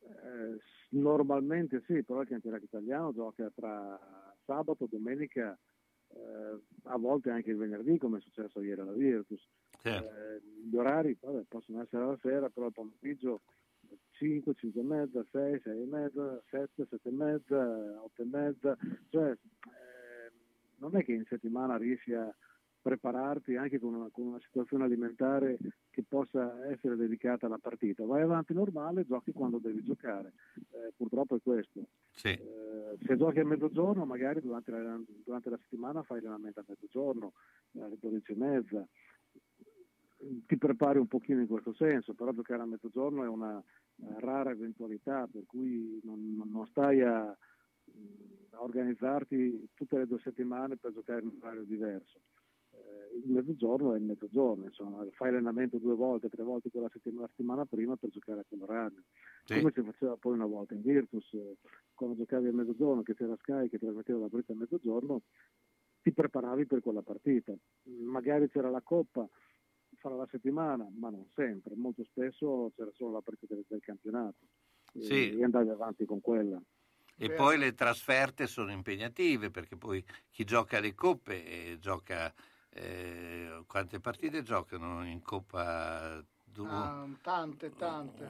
Eh, 0.00 0.58
normalmente 0.90 1.82
sì, 1.86 2.02
però 2.02 2.22
il 2.22 2.28
campionato 2.28 2.64
italiano 2.64 3.12
gioca 3.12 3.50
tra 3.54 4.34
sabato, 4.44 4.86
domenica, 4.90 5.56
eh, 6.08 6.60
a 6.84 6.96
volte 6.96 7.30
anche 7.30 7.50
il 7.50 7.56
venerdì, 7.56 7.98
come 7.98 8.18
è 8.18 8.20
successo 8.20 8.62
ieri 8.62 8.80
alla 8.80 8.92
Virtus. 8.92 9.46
Certo. 9.80 10.08
Eh, 10.08 10.40
gli 10.68 10.76
orari 10.76 11.16
vabbè, 11.20 11.44
possono 11.48 11.82
essere 11.82 12.02
alla 12.02 12.18
sera, 12.20 12.48
però 12.48 12.66
il 12.66 12.72
pomeriggio 12.72 13.42
5, 14.12 14.54
5 14.54 14.80
e 14.80 14.84
mezza, 14.84 15.24
6, 15.30 15.60
6 15.62 15.82
e 15.82 15.86
mezza, 15.86 16.42
7, 16.50 16.86
7 16.88 17.08
e 17.08 17.12
mezza, 17.12 18.02
8 18.02 18.22
e 18.22 18.24
mezza, 18.24 18.76
cioè 19.10 19.36
non 20.78 20.96
è 20.96 21.04
che 21.04 21.12
in 21.12 21.24
settimana 21.26 21.76
riesci 21.76 22.12
a 22.12 22.34
prepararti 22.86 23.56
anche 23.56 23.80
con 23.80 23.94
una, 23.94 24.08
con 24.12 24.26
una 24.26 24.38
situazione 24.38 24.84
alimentare 24.84 25.58
che 25.90 26.04
possa 26.06 26.70
essere 26.70 26.94
dedicata 26.94 27.46
alla 27.46 27.58
partita. 27.58 28.04
Vai 28.04 28.22
avanti 28.22 28.54
normale, 28.54 29.04
giochi 29.04 29.32
quando 29.32 29.58
devi 29.58 29.82
giocare. 29.82 30.34
Eh, 30.54 30.92
purtroppo 30.96 31.34
è 31.34 31.40
questo. 31.42 31.88
Sì. 32.12 32.28
Eh, 32.28 32.96
se 33.04 33.16
giochi 33.16 33.40
a 33.40 33.44
mezzogiorno, 33.44 34.04
magari 34.04 34.40
durante 34.40 34.70
la, 34.70 35.00
durante 35.24 35.50
la 35.50 35.58
settimana 35.62 36.04
fai 36.04 36.18
allenamento 36.18 36.60
a 36.60 36.64
mezzogiorno, 36.64 37.32
alle 37.80 37.96
12 37.98 38.32
e 38.32 38.36
mezza. 38.36 38.86
Ti 40.46 40.56
prepari 40.56 41.00
un 41.00 41.08
pochino 41.08 41.40
in 41.40 41.48
questo 41.48 41.74
senso, 41.74 42.14
però 42.14 42.30
giocare 42.30 42.62
a 42.62 42.66
mezzogiorno 42.66 43.24
è 43.24 43.28
una 43.28 43.58
eh, 43.58 44.20
rara 44.20 44.50
eventualità, 44.50 45.26
per 45.26 45.42
cui 45.44 45.98
non, 46.04 46.40
non 46.52 46.64
stai 46.68 47.00
a, 47.02 47.22
a 47.30 47.36
organizzarti 48.58 49.70
tutte 49.74 49.98
le 49.98 50.06
due 50.06 50.20
settimane 50.20 50.76
per 50.76 50.92
giocare 50.92 51.20
in 51.22 51.28
un 51.28 51.38
orario 51.40 51.64
diverso 51.64 52.20
Eh, 52.70 53.16
il 53.24 53.30
mezzogiorno 53.32 53.94
è 53.94 53.96
il 53.98 54.04
mezzogiorno, 54.04 54.64
insomma, 54.66 55.06
fai 55.12 55.28
allenamento 55.30 55.78
due 55.78 55.94
volte, 55.94 56.28
tre 56.28 56.42
volte 56.42 56.70
quella 56.70 56.90
settimana, 56.90 57.22
la 57.22 57.28
settimana 57.28 57.64
prima 57.64 57.96
per 57.96 58.10
giocare 58.10 58.40
a 58.40 58.44
quell'orario. 58.46 59.02
Sì. 59.44 59.54
Come 59.58 59.72
si 59.72 59.82
faceva 59.82 60.16
poi 60.16 60.34
una 60.34 60.44
volta 60.46 60.74
in 60.74 60.82
Virtus, 60.82 61.32
eh, 61.34 61.56
quando 61.94 62.16
giocavi 62.16 62.48
a 62.48 62.52
mezzogiorno, 62.52 63.02
che 63.02 63.14
c'era 63.14 63.34
Sky 63.36 63.68
che 63.70 63.78
trasmetteva 63.78 64.18
la 64.18 64.28
partita 64.28 64.52
a 64.52 64.56
mezzogiorno, 64.56 65.22
ti 66.02 66.12
preparavi 66.12 66.66
per 66.66 66.80
quella 66.80 67.02
partita. 67.02 67.54
Magari 67.84 68.48
c'era 68.50 68.68
la 68.70 68.82
Coppa 68.82 69.26
fra 69.98 70.14
la 70.14 70.26
settimana, 70.30 70.86
ma 70.98 71.08
non 71.08 71.26
sempre, 71.32 71.74
molto 71.76 72.04
spesso 72.04 72.72
c'era 72.76 72.90
solo 72.92 73.12
la 73.12 73.22
partita 73.22 73.54
del, 73.54 73.80
campionato 73.80 74.44
Sì. 74.98 75.30
e 75.38 75.42
andavi 75.42 75.70
avanti 75.70 76.04
con 76.04 76.20
quella. 76.20 76.60
E 77.18 77.30
poi 77.30 77.56
le 77.58 77.72
trasferte 77.74 78.46
sono 78.46 78.70
impegnative 78.72 79.50
perché 79.50 79.76
poi 79.76 80.04
chi 80.30 80.44
gioca 80.44 80.80
le 80.80 80.94
coppe 80.94 81.44
eh, 81.44 81.78
gioca 81.78 82.32
eh, 82.70 83.62
quante 83.66 84.00
partite 84.00 84.42
giocano 84.42 85.04
in 85.06 85.22
Coppa 85.22 86.22
Du- 86.44 86.66
Ah, 86.66 87.06
tante, 87.22 87.74
tante. 87.76 88.24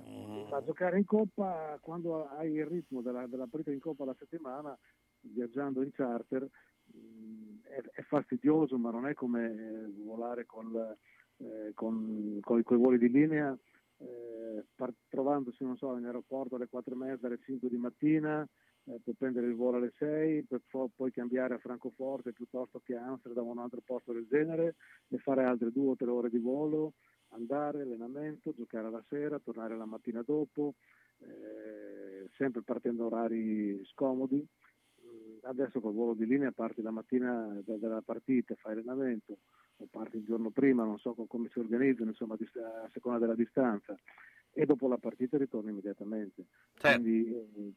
A 0.53 0.63
giocare 0.65 0.99
in 0.99 1.05
Coppa, 1.05 1.79
quando 1.81 2.27
hai 2.29 2.53
il 2.55 2.67
ritmo 2.67 3.01
della, 3.03 3.27
della 3.27 3.47
partita 3.47 3.73
in 3.73 3.79
Coppa 3.81 4.05
la 4.05 4.17
settimana, 4.19 4.77
viaggiando 5.21 5.83
in 5.83 5.91
charter, 5.93 6.49
mh, 6.85 7.63
è, 7.63 7.81
è 7.81 8.03
fastidioso, 8.03 8.79
ma 8.79 8.91
non 8.91 9.07
è 9.07 9.15
come 9.15 9.47
eh, 9.51 9.93
volare 10.05 10.45
con, 10.47 10.75
eh, 11.39 11.73
con, 11.75 12.39
con 12.41 12.59
i 12.59 12.63
coi 12.63 12.79
voli 12.79 12.99
di 12.99 13.11
linea, 13.11 13.57
eh, 13.99 14.65
par- 14.75 14.95
trovandosi, 15.09 15.65
non 15.65 15.77
so, 15.77 15.97
in 15.97 16.05
aeroporto 16.07 16.57
alle 16.57 16.69
4 16.69 16.95
e 16.95 16.97
mezza, 16.97 17.27
alle 17.27 17.39
5 17.41 17.69
di 17.69 17.77
mattina, 17.77 18.49
eh, 18.89 19.01
per 19.03 19.15
prendere 19.19 19.47
il 19.47 19.55
volo 19.55 19.79
alle 19.79 19.93
6, 19.99 20.45
per 20.45 20.63
poi 20.95 21.11
cambiare 21.11 21.55
a 21.55 21.59
Francoforte 21.59 22.33
piuttosto 22.33 22.81
che 22.85 22.95
a 22.95 23.05
Amsterdam 23.05 23.47
o 23.49 23.51
un 23.51 23.59
altro 23.59 23.81
posto 23.85 24.13
del 24.13 24.27
genere 24.29 24.77
e 25.09 25.19
fare 25.19 25.45
altre 25.45 25.73
due 25.73 25.91
o 25.91 25.97
tre 25.97 26.09
ore 26.09 26.31
di 26.31 26.39
volo, 26.39 26.95
andare, 27.31 27.83
allenamento, 27.83 28.53
giocare 28.53 28.87
alla 28.87 29.03
sera, 29.09 29.39
tornare 29.41 29.77
la 29.77 29.87
mattina 29.87 30.23
dopo, 30.23 30.75
eh, 31.19 32.29
sempre 32.37 32.63
partendo 32.63 33.07
orari 33.07 33.85
scomodi. 33.87 34.47
Mm, 35.05 35.39
Adesso 35.43 35.81
col 35.81 35.93
volo 35.93 36.15
di 36.15 36.27
linea 36.27 36.53
parti 36.53 36.83
la 36.83 36.91
mattina 36.91 37.61
dalla 37.65 38.03
partita, 38.03 38.55
fai 38.55 38.73
allenamento, 38.73 39.39
o 39.79 39.87
parti 39.91 40.17
il 40.19 40.25
giorno 40.25 40.51
prima, 40.51 40.85
non 40.85 40.99
so 40.99 41.15
co- 41.15 41.27
come 41.27 41.49
si 41.51 41.59
organizzano, 41.59 42.11
insomma, 42.11 42.35
a 42.35 42.89
seconda 42.93 43.19
della 43.19 43.35
distanza, 43.35 43.97
e 44.53 44.65
dopo 44.65 44.89
la 44.89 44.97
partita 44.97 45.37
ritorni 45.37 45.71
immediatamente. 45.71 46.47
Quindi 46.95 47.35
eh, 47.35 47.73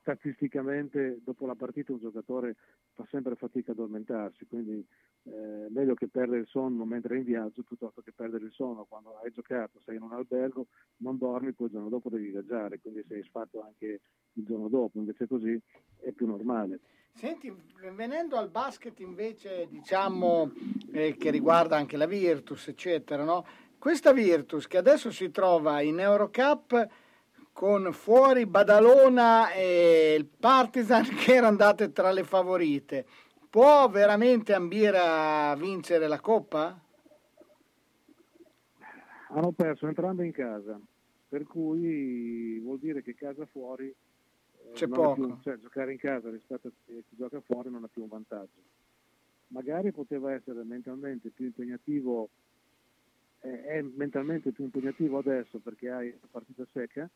statisticamente 0.00 1.20
dopo 1.22 1.46
la 1.46 1.54
partita 1.54 1.92
un 1.92 1.98
giocatore 1.98 2.56
fa 2.94 3.06
sempre 3.10 3.36
fatica 3.36 3.72
ad 3.72 3.78
addormentarsi, 3.78 4.46
quindi 4.46 4.84
eh, 5.24 5.66
meglio 5.68 5.94
che 5.94 6.08
perdere 6.08 6.40
il 6.40 6.46
sonno 6.46 6.84
mentre 6.84 7.14
è 7.14 7.18
in 7.18 7.24
viaggio 7.24 7.62
piuttosto 7.62 8.00
che 8.00 8.12
perdere 8.12 8.44
il 8.44 8.52
sonno 8.52 8.86
quando 8.88 9.18
hai 9.22 9.30
giocato, 9.30 9.80
sei 9.84 9.96
in 9.96 10.02
un 10.02 10.12
albergo, 10.12 10.66
non 10.98 11.18
dormi, 11.18 11.52
poi 11.52 11.66
il 11.66 11.72
giorno 11.72 11.88
dopo 11.88 12.08
devi 12.08 12.30
viaggiare, 12.30 12.80
quindi 12.80 13.04
sei 13.06 13.22
sfatto 13.22 13.62
anche 13.62 14.00
il 14.32 14.44
giorno 14.44 14.68
dopo, 14.68 14.98
invece 14.98 15.26
così 15.26 15.60
è 16.00 16.10
più 16.12 16.26
normale. 16.26 16.80
Senti, 17.12 17.52
venendo 17.94 18.36
al 18.36 18.50
basket 18.50 18.98
invece, 19.00 19.66
diciamo, 19.68 20.52
eh, 20.92 21.16
che 21.16 21.30
riguarda 21.30 21.76
anche 21.76 21.96
la 21.96 22.06
Virtus, 22.06 22.68
eccetera, 22.68 23.24
no? 23.24 23.44
Questa 23.78 24.12
Virtus 24.12 24.66
che 24.66 24.76
adesso 24.76 25.10
si 25.10 25.30
trova 25.30 25.80
in 25.80 25.98
Eurocup 25.98 26.88
con 27.52 27.92
fuori 27.92 28.46
Badalona 28.46 29.52
e 29.52 30.14
il 30.18 30.26
Partizan 30.26 31.04
che 31.16 31.32
erano 31.32 31.48
andate 31.48 31.92
tra 31.92 32.10
le 32.12 32.24
favorite, 32.24 33.06
può 33.48 33.88
veramente 33.88 34.52
ambire 34.52 34.98
a 34.98 35.54
vincere 35.56 36.06
la 36.06 36.20
Coppa? 36.20 36.80
Hanno 39.32 39.52
perso 39.52 39.86
entrambe 39.86 40.24
in 40.24 40.32
casa, 40.32 40.80
per 41.28 41.44
cui 41.46 42.58
vuol 42.58 42.78
dire 42.78 43.02
che 43.02 43.14
casa 43.14 43.46
fuori 43.46 43.86
eh, 43.86 44.72
C'è 44.72 44.88
poco. 44.88 45.14
più- 45.14 45.38
cioè, 45.42 45.58
giocare 45.58 45.92
in 45.92 45.98
casa 45.98 46.30
rispetto 46.30 46.68
a 46.68 46.70
chi 46.84 47.04
chi 47.08 47.16
gioca 47.16 47.40
fuori 47.40 47.70
non 47.70 47.84
ha 47.84 47.88
più 47.88 48.02
un 48.02 48.08
vantaggio. 48.08 48.58
Magari 49.48 49.92
poteva 49.92 50.32
essere 50.32 50.62
mentalmente 50.64 51.30
più 51.30 51.46
impegnativo, 51.46 52.28
eh, 53.40 53.62
è 53.64 53.82
mentalmente 53.82 54.52
più 54.52 54.64
impegnativo 54.64 55.18
adesso 55.18 55.58
perché 55.58 55.90
hai 55.90 56.10
la 56.10 56.28
partita 56.30 56.64
secca, 56.72 57.08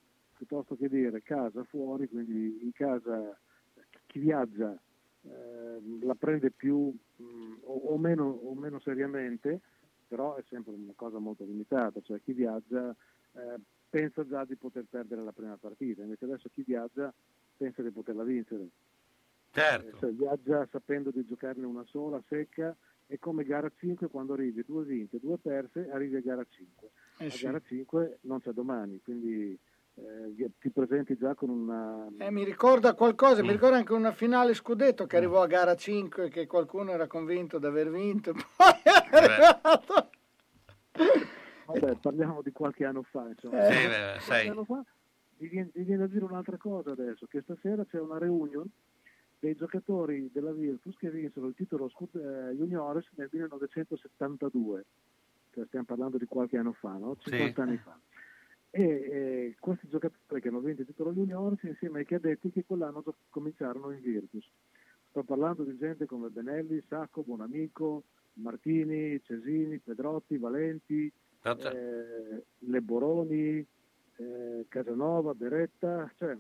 piuttosto 0.45 0.77
che 0.77 0.89
dire 0.89 1.23
casa 1.23 1.65
fuori, 1.65 2.09
quindi 2.09 2.63
in 2.63 2.73
casa 2.73 3.37
chi 4.07 4.19
viaggia 4.19 4.79
eh, 5.23 5.81
la 6.03 6.15
prende 6.15 6.51
più 6.51 6.95
mh, 7.17 7.55
o, 7.63 7.73
o 7.73 7.97
meno, 7.97 8.29
o 8.29 8.55
meno 8.55 8.79
seriamente, 8.81 9.61
però 10.07 10.37
è 10.37 10.45
sempre 10.49 10.75
una 10.75 10.93
cosa 10.95 11.19
molto 11.19 11.45
limitata, 11.45 12.01
cioè 12.03 12.21
chi 12.21 12.35
viaggia 12.35 12.95
eh, 13.33 13.59
pensa 13.89 14.27
già 14.27 14.45
di 14.45 14.57
poter 14.57 14.85
perdere 14.89 15.23
la 15.23 15.33
prima 15.33 15.57
partita, 15.57 16.03
invece 16.03 16.27
adesso 16.27 16.51
chi 16.53 16.63
viaggia 16.63 17.13
pensa 17.57 17.83
di 17.83 17.91
poterla 17.91 18.23
vincere. 18.23 18.69
Certo. 19.51 19.97
Eh, 19.97 19.99
cioè, 19.99 20.11
viaggia 20.11 20.69
sapendo 20.71 21.11
di 21.11 21.25
giocarne 21.25 21.65
una 21.65 21.85
sola, 21.87 22.23
secca, 22.29 22.77
è 23.07 23.19
come 23.19 23.45
gara 23.45 23.71
5 23.75 24.09
quando 24.09 24.35
arrivi 24.35 24.63
due 24.65 24.85
vinte, 24.85 25.19
due 25.21 25.39
perse, 25.39 25.89
arrivi 25.91 26.17
a 26.17 26.21
gara 26.21 26.45
5. 26.47 26.91
Eh 27.19 27.27
a 27.27 27.31
sì. 27.31 27.45
gara 27.45 27.61
5 27.61 28.19
non 28.23 28.41
c'è 28.41 28.51
domani, 28.51 29.01
quindi 29.03 29.59
eh, 29.97 30.51
ti 30.59 30.71
presenti 30.71 31.17
già 31.17 31.35
con 31.35 31.51
una... 31.51 32.07
Eh, 32.19 32.31
mi 32.31 32.45
ricorda 32.45 32.95
qualcosa, 32.95 33.43
Mm. 33.43 33.47
mi 33.47 33.53
ricorda 33.53 33.77
anche 33.77 33.93
una 33.93 34.13
finale 34.13 34.55
scudetto 34.55 35.07
che 35.07 35.17
arrivò 35.17 35.43
a 35.43 35.47
gara 35.47 35.75
5 35.75 36.29
che 36.29 36.47
qualcuno 36.47 36.93
era 36.93 37.07
convinto 37.07 37.59
di 37.59 37.67
aver 37.67 37.91
vinto, 37.91 38.33
poi 38.57 38.81
è 38.83 39.17
arrivato. 39.17 40.11
Vabbè, 41.67 41.97
parliamo 41.97 42.43
di 42.43 42.53
qualche 42.53 42.85
anno 42.85 43.03
fa, 43.03 43.29
insomma. 43.29 43.65
Sì, 43.65 43.87
beh, 43.87 44.21
sai. 44.21 44.49
anno 44.49 44.65
fa 44.65 44.85
mi 45.39 45.49
viene, 45.49 45.71
mi 45.75 45.85
viene 45.85 46.05
a 46.05 46.07
dire 46.07 46.25
un'altra 46.25 46.57
cosa 46.57 46.93
adesso, 46.93 47.27
che 47.27 47.41
stasera 47.43 47.85
c'è 47.85 48.01
una 48.01 48.19
reunion 48.19 48.67
dei 49.39 49.55
giocatori 49.55 50.31
della 50.33 50.53
Virtus 50.53 50.97
che 50.97 51.11
vinsero 51.11 51.47
il 51.49 51.55
titolo 51.55 51.89
Scud- 51.89 52.17
eh, 52.17 52.55
Juniores 52.55 53.07
nel 53.17 53.29
1972, 53.31 54.85
cioè 55.53 55.65
stiamo 55.67 55.85
parlando 55.85 56.17
di 56.17 56.27
qualche 56.27 56.57
anno 56.57 56.73
fa, 56.73 56.93
no? 56.97 57.17
50 57.19 57.63
anni 57.63 57.77
fa. 57.77 57.99
E 58.77 58.83
eh, 58.83 59.57
questi 59.61 59.87
giocatori 59.87 60.41
che 60.41 60.49
hanno 60.49 60.59
vinto 60.59 60.81
il 60.81 60.89
titolo 60.89 61.13
Juniores 61.13 61.63
insieme 61.63 62.01
ai 62.01 62.05
cadetti 62.05 62.51
che 62.51 62.65
quell'anno 62.67 63.03
gio- 63.03 63.15
cominciarono 63.31 63.93
in 63.93 64.01
Virtus. 64.01 64.45
Sto 65.11 65.23
parlando 65.23 65.63
di 65.63 65.77
gente 65.79 66.07
come 66.07 66.29
Benelli, 66.29 66.83
Sacco, 66.89 67.23
Bonamico, 67.23 68.03
Martini, 68.33 69.23
Cesini, 69.23 69.79
Pedrotti, 69.79 70.39
Valenti, 70.39 71.09
Certo. 71.41 71.71
eh, 71.71 72.45
Leboroni, 72.67 73.65
eh, 74.17 74.67
Casanova, 74.67 75.35
Beretta, 75.35 76.13
cioè 76.17 76.37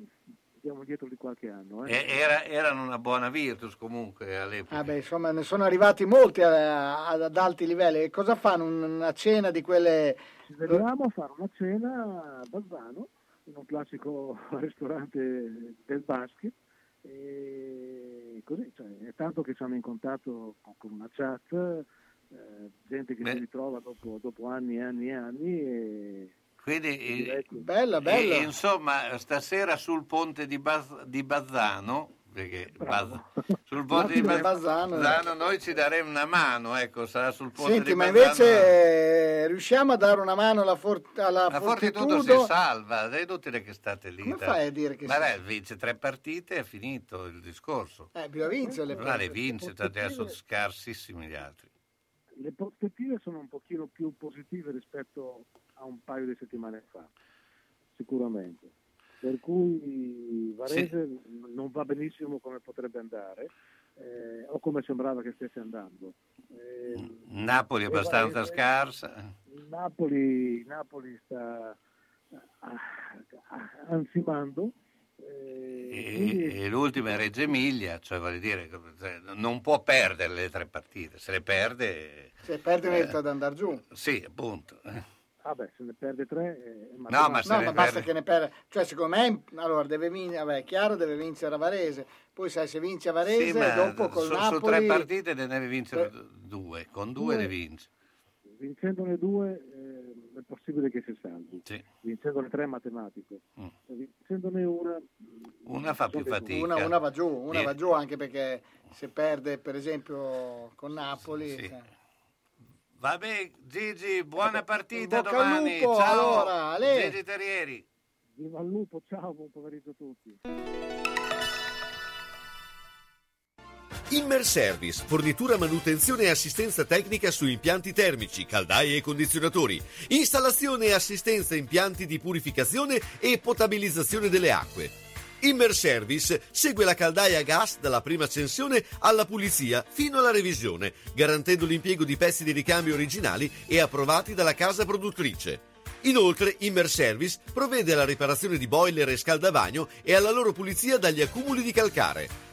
andiamo 0.64 0.84
dietro 0.84 1.06
di 1.08 1.16
qualche 1.16 1.50
anno. 1.50 1.84
eh. 1.84 1.92
E- 1.92 2.06
era- 2.18 2.42
erano 2.44 2.82
una 2.84 2.98
buona 2.98 3.28
Virtus 3.28 3.76
comunque 3.76 4.38
all'epoca. 4.38 4.76
Ah 4.78 4.82
beh, 4.82 4.96
insomma, 4.96 5.30
ne 5.30 5.42
sono 5.42 5.64
arrivati 5.64 6.06
molti 6.06 6.40
a- 6.40 7.06
a- 7.06 7.24
ad 7.24 7.36
alti 7.36 7.66
livelli. 7.66 8.02
E 8.02 8.10
cosa 8.10 8.34
fanno? 8.34 8.64
Una 8.64 9.12
cena 9.12 9.50
di 9.50 9.60
quelle... 9.60 10.16
Ci 10.46 10.54
vediamo 10.54 11.04
a 11.04 11.08
fare 11.10 11.32
una 11.36 11.48
cena 11.54 12.40
a 12.40 12.46
Bazzano, 12.48 13.08
in 13.44 13.56
un 13.56 13.64
classico 13.66 14.38
ristorante 14.58 15.74
del 15.84 16.00
basket, 16.00 16.52
e 17.02 18.40
così, 18.44 18.72
cioè, 18.74 18.86
è 19.06 19.14
tanto 19.14 19.42
che 19.42 19.54
ci 19.54 19.62
hanno 19.62 19.74
incontrato 19.74 20.54
con, 20.62 20.74
con 20.78 20.92
una 20.92 21.08
chat, 21.12 21.52
eh, 21.52 22.70
gente 22.86 23.14
che 23.14 23.22
Beh. 23.22 23.32
si 23.32 23.38
ritrova 23.40 23.80
dopo, 23.80 24.18
dopo 24.20 24.46
anni 24.46 24.76
e 24.76 24.82
anni 24.82 25.08
e 25.08 25.12
anni 25.14 25.60
e 25.60 26.34
Quindi, 26.64 27.26
eh, 27.26 27.44
Bella, 27.50 28.00
bella. 28.00 28.36
e, 28.36 28.38
insomma, 28.38 29.18
stasera 29.18 29.76
sul 29.76 30.06
ponte 30.06 30.46
di, 30.46 30.58
Baz- 30.58 31.02
di 31.04 31.22
Bazzano, 31.22 32.20
perché 32.32 32.72
Baz- 32.78 33.20
sul 33.64 33.84
ponte 33.84 34.14
di 34.14 34.22
Baz- 34.22 34.40
Bazzano. 34.40 34.96
Bazzano 34.96 35.34
noi 35.34 35.60
ci 35.60 35.74
daremo 35.74 36.08
una 36.08 36.24
mano, 36.24 36.74
ecco, 36.74 37.04
sarà 37.04 37.32
sul 37.32 37.52
ponte 37.52 37.72
Senti, 37.74 37.90
di 37.90 37.94
ma 37.94 38.04
Bazzano. 38.10 38.22
invece 38.28 39.42
eh, 39.42 39.46
riusciamo 39.48 39.92
a 39.92 39.96
dare 39.96 40.22
una 40.22 40.34
mano 40.34 40.62
alla, 40.62 40.74
for- 40.74 41.02
alla 41.16 41.48
La 41.50 41.60
Fortitudo 41.60 42.22
si 42.22 42.44
salva, 42.46 43.10
è 43.10 43.20
inutile 43.20 43.60
che 43.60 43.74
state 43.74 44.08
lì. 44.08 44.22
Come 44.22 44.36
dai. 44.36 44.48
fai 44.48 44.66
a 44.66 44.70
dire 44.70 44.96
che 44.96 45.04
Ma 45.04 45.18
dai, 45.18 45.38
vince 45.40 45.76
tre 45.76 45.94
partite 45.96 46.54
e 46.54 46.58
è 46.60 46.64
finito 46.64 47.26
il 47.26 47.40
discorso. 47.42 48.08
Eh, 48.14 48.26
bisogna 48.30 48.48
vincere 48.48 48.86
le 48.86 48.94
Ma 48.94 49.00
le 49.02 49.06
partite. 49.08 49.32
vince, 49.32 49.74
adesso 49.76 50.26
scarsissimi 50.28 51.26
gli 51.26 51.34
altri. 51.34 51.68
Le 52.36 52.52
prospettive 52.52 53.18
sono 53.22 53.38
un 53.38 53.48
pochino 53.48 53.86
più 53.86 54.16
positive 54.16 54.70
rispetto 54.72 55.46
a 55.74 55.84
un 55.84 56.02
paio 56.02 56.26
di 56.26 56.36
settimane 56.38 56.84
fa, 56.88 57.06
sicuramente. 57.96 58.70
Per 59.20 59.40
cui 59.40 60.52
Varese 60.54 61.08
non 61.54 61.70
va 61.70 61.84
benissimo 61.84 62.38
come 62.38 62.60
potrebbe 62.60 62.98
andare, 62.98 63.46
eh, 63.94 64.46
o 64.48 64.58
come 64.58 64.82
sembrava 64.82 65.22
che 65.22 65.32
stesse 65.32 65.60
andando. 65.60 66.14
Eh, 66.48 67.18
Napoli 67.28 67.84
è 67.84 67.86
abbastanza 67.86 68.40
Varese- 68.40 68.54
scarsa. 68.54 69.34
Napoli, 69.68 70.64
Napoli 70.64 71.18
sta 71.24 71.76
ah, 72.58 72.76
ansimando. 73.88 74.72
Eh, 75.28 75.88
E, 75.90 76.64
e 76.64 76.68
l'ultima 76.68 77.10
è 77.10 77.16
Reggio 77.16 77.42
Emilia, 77.42 77.98
cioè 78.00 78.18
voglio 78.18 78.38
dire, 78.40 78.68
cioè, 78.98 79.20
non 79.36 79.60
può 79.60 79.82
perdere 79.82 80.32
le 80.34 80.50
tre 80.50 80.66
partite, 80.66 81.18
se 81.18 81.30
le 81.32 81.40
perde... 81.40 82.32
Se 82.42 82.58
perde 82.58 82.88
eh, 82.88 82.90
merita 82.90 83.18
ad 83.18 83.26
andare 83.26 83.54
giù. 83.54 83.78
Sì, 83.92 84.24
appunto. 84.26 84.80
Ah 85.46 85.54
beh, 85.54 85.70
se 85.76 85.82
ne 85.84 85.92
perde 85.92 86.26
tre... 86.26 86.56
eh, 86.56 86.90
è 86.90 86.94
No, 86.96 87.28
ma 87.28 87.42
No, 87.44 87.58
ne 87.58 87.64
ma 87.64 87.72
basta 87.72 87.92
perde- 87.92 88.00
che 88.02 88.12
ne 88.12 88.22
perda. 88.22 88.50
Cioè, 88.68 88.84
secondo 88.84 89.14
me, 89.16 89.42
allora, 89.56 89.84
deve 89.84 90.08
vincere, 90.10 90.42
vabbè, 90.44 90.58
è 90.58 90.64
chiaro, 90.64 90.96
deve 90.96 91.16
vincere 91.16 91.54
a 91.54 91.58
Varese. 91.58 92.06
Poi, 92.32 92.48
sai, 92.48 92.66
se 92.66 92.80
vince 92.80 93.10
a 93.10 93.12
Varese, 93.12 93.52
Sì, 93.52 93.58
ma 93.58 93.74
dopo 93.74 94.08
col 94.08 94.24
su, 94.24 94.32
Napoli... 94.32 94.58
su 94.58 94.64
tre 94.66 94.82
partite 94.86 95.34
ne 95.34 95.46
deve 95.46 95.66
vincere 95.68 96.10
due, 96.32 96.86
con 96.90 97.12
due 97.12 97.34
Due. 97.34 97.42
le 97.42 97.46
vince. 97.48 97.88
Vincendone 98.56 99.18
due 99.18 99.50
eh, 99.52 99.73
è 100.36 100.40
possibile 100.46 100.90
che 100.90 101.02
si 101.06 101.16
salvi. 101.20 101.62
Vincendone 102.00 102.48
tre 102.48 102.64
è 102.64 102.66
matematico. 102.66 103.40
Mm. 103.60 103.66
Vincendone 103.86 104.64
una... 104.64 105.00
Una 105.64 105.94
fa 105.94 106.08
più 106.08 106.24
fatica. 106.24 106.64
Una, 106.64 106.84
una 106.84 106.98
va 106.98 107.10
giù, 107.10 107.26
una 107.26 107.60
Eh. 107.60 107.64
va 107.64 107.74
giù 107.74 107.90
anche 107.92 108.16
perché 108.16 108.62
se 108.92 109.08
perde, 109.08 109.58
per 109.58 109.74
esempio, 109.76 110.72
con 110.74 110.92
Napoli... 110.92 111.50
Sì. 111.50 111.68
cioè. 111.68 111.82
Vabbè, 112.96 113.50
Gigi, 113.66 114.24
buona 114.24 114.62
partita 114.62 115.20
bocca 115.20 115.36
al 115.36 115.44
domani. 115.44 115.78
lupo, 115.80 115.94
Ciao, 115.96 116.10
allora, 116.38 116.64
Ale. 116.72 117.10
Gigi 117.10 117.22
Terrieri. 117.22 117.86
Viva 118.36 118.60
il 118.62 118.68
lupo, 118.68 119.02
ciao, 119.06 119.34
buon 119.34 119.50
pomeriggio 119.50 119.90
a 119.90 119.94
tutti. 119.96 120.38
Immer 124.14 124.46
Service, 124.46 125.02
fornitura, 125.04 125.58
manutenzione 125.58 126.22
e 126.22 126.28
assistenza 126.30 126.84
tecnica 126.84 127.32
su 127.32 127.46
impianti 127.46 127.92
termici, 127.92 128.46
caldaie 128.46 128.98
e 128.98 129.00
condizionatori, 129.00 129.82
installazione 130.10 130.86
e 130.86 130.92
assistenza 130.92 131.56
impianti 131.56 132.06
di 132.06 132.20
purificazione 132.20 133.00
e 133.18 133.38
potabilizzazione 133.38 134.28
delle 134.28 134.52
acque. 134.52 134.88
Immer 135.40 135.74
Service 135.74 136.42
segue 136.52 136.84
la 136.84 136.94
caldaia 136.94 137.40
a 137.40 137.42
gas 137.42 137.78
dalla 137.80 138.02
prima 138.02 138.26
accensione 138.26 138.84
alla 139.00 139.24
pulizia 139.24 139.84
fino 139.86 140.20
alla 140.20 140.30
revisione, 140.30 140.92
garantendo 141.12 141.66
l'impiego 141.66 142.04
di 142.04 142.16
pezzi 142.16 142.44
di 142.44 142.52
ricambio 142.52 142.94
originali 142.94 143.50
e 143.66 143.80
approvati 143.80 144.32
dalla 144.32 144.54
casa 144.54 144.84
produttrice. 144.84 145.72
Inoltre, 146.02 146.54
Immer 146.60 146.88
Service 146.88 147.40
provvede 147.52 147.92
alla 147.92 148.04
riparazione 148.04 148.58
di 148.58 148.68
boiler 148.68 149.08
e 149.08 149.16
scaldavagno 149.16 149.88
e 150.04 150.14
alla 150.14 150.30
loro 150.30 150.52
pulizia 150.52 150.98
dagli 150.98 151.20
accumuli 151.20 151.64
di 151.64 151.72
calcare. 151.72 152.52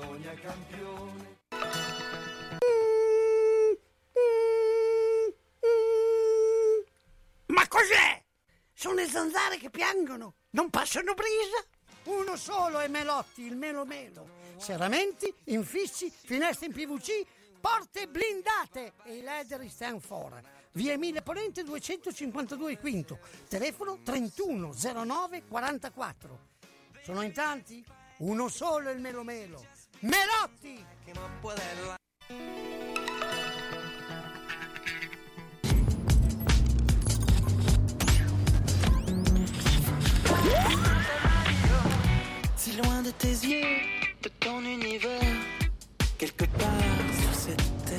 Bologna 0.00 0.32
campione. 0.32 1.38
Ma 7.46 7.68
cos'è? 7.68 8.22
Sono 8.72 8.94
le 8.94 9.06
zanzare 9.06 9.58
che 9.58 9.68
piangono, 9.68 10.36
non 10.50 10.70
passano 10.70 11.12
brisa. 11.12 11.62
Uno 12.04 12.34
solo 12.36 12.78
è 12.78 12.88
Melotti, 12.88 13.42
il 13.42 13.56
Melo 13.56 13.84
Melo. 13.84 14.26
Serramenti, 14.56 15.32
infissi, 15.44 16.10
finestre 16.10 16.66
in 16.66 16.72
PVC, 16.72 17.26
porte 17.60 18.08
blindate 18.08 18.94
e 19.04 19.16
i 19.16 19.20
leder 19.20 19.68
stand 19.68 20.00
for. 20.00 20.40
Via 20.72 20.92
Emile 20.92 21.20
Ponente 21.20 21.62
252 21.62 22.78
Quinto, 22.78 23.18
telefono 23.48 23.98
31 24.02 24.72
09 24.72 25.44
44. 25.46 26.38
Sono 27.02 27.20
in 27.20 27.34
tanti? 27.34 27.84
Uno 28.18 28.48
solo 28.48 28.88
è 28.88 28.92
il 28.94 29.00
Melo 29.00 29.24
Melo. 29.24 29.79
Melotti! 30.02 30.82
Si 42.56 42.72
loin 42.76 43.02
de 43.02 43.10
tes 43.10 43.28
yeux, 43.28 43.76
de 44.22 44.28
ton 44.40 44.60
univers, 44.64 45.20
quelque 46.16 46.46
part 46.46 46.70
sur 47.20 47.34
cette 47.34 47.84
terre. 47.84 47.98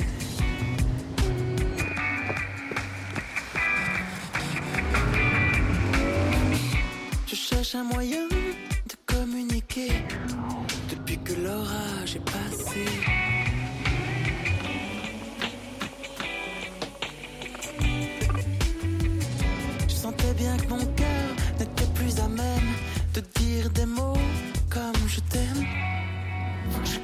Je 7.27 7.35
cherche 7.35 7.75
un 7.75 7.83
moyen 7.83 8.27
de 8.27 8.95
communiquer 9.05 9.91
depuis 11.11 11.23
que 11.23 11.41
l'orage 11.41 12.15
est 12.15 12.25
passé. 12.25 12.85
bien 20.37 20.55
que 20.57 20.67
mon 20.69 20.85
cœur 20.95 21.29
n'était 21.59 21.91
plus 21.93 22.17
à 22.19 22.27
même 22.27 22.71
de 23.13 23.21
dire 23.39 23.69
des 23.71 23.85
mots 23.85 24.17
comme 24.69 25.07
je 25.07 25.19
t'aime. 25.21 25.65
Je 26.85 26.99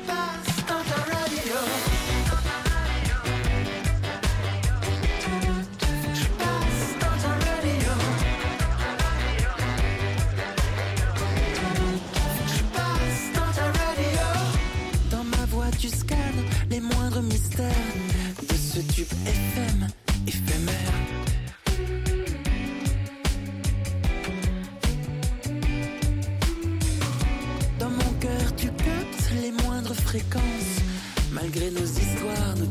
FM 18.99 19.87
éphémère. 20.25 20.73
Dans 27.77 27.91
mon 27.91 28.13
cœur, 28.19 28.55
tu 28.55 28.67
captes 28.69 29.31
les 29.39 29.51
moindres 29.51 29.93
fréquences, 29.93 30.41
malgré 31.31 31.69
nos 31.69 31.85
histoires, 31.85 32.55
nos 32.57 32.65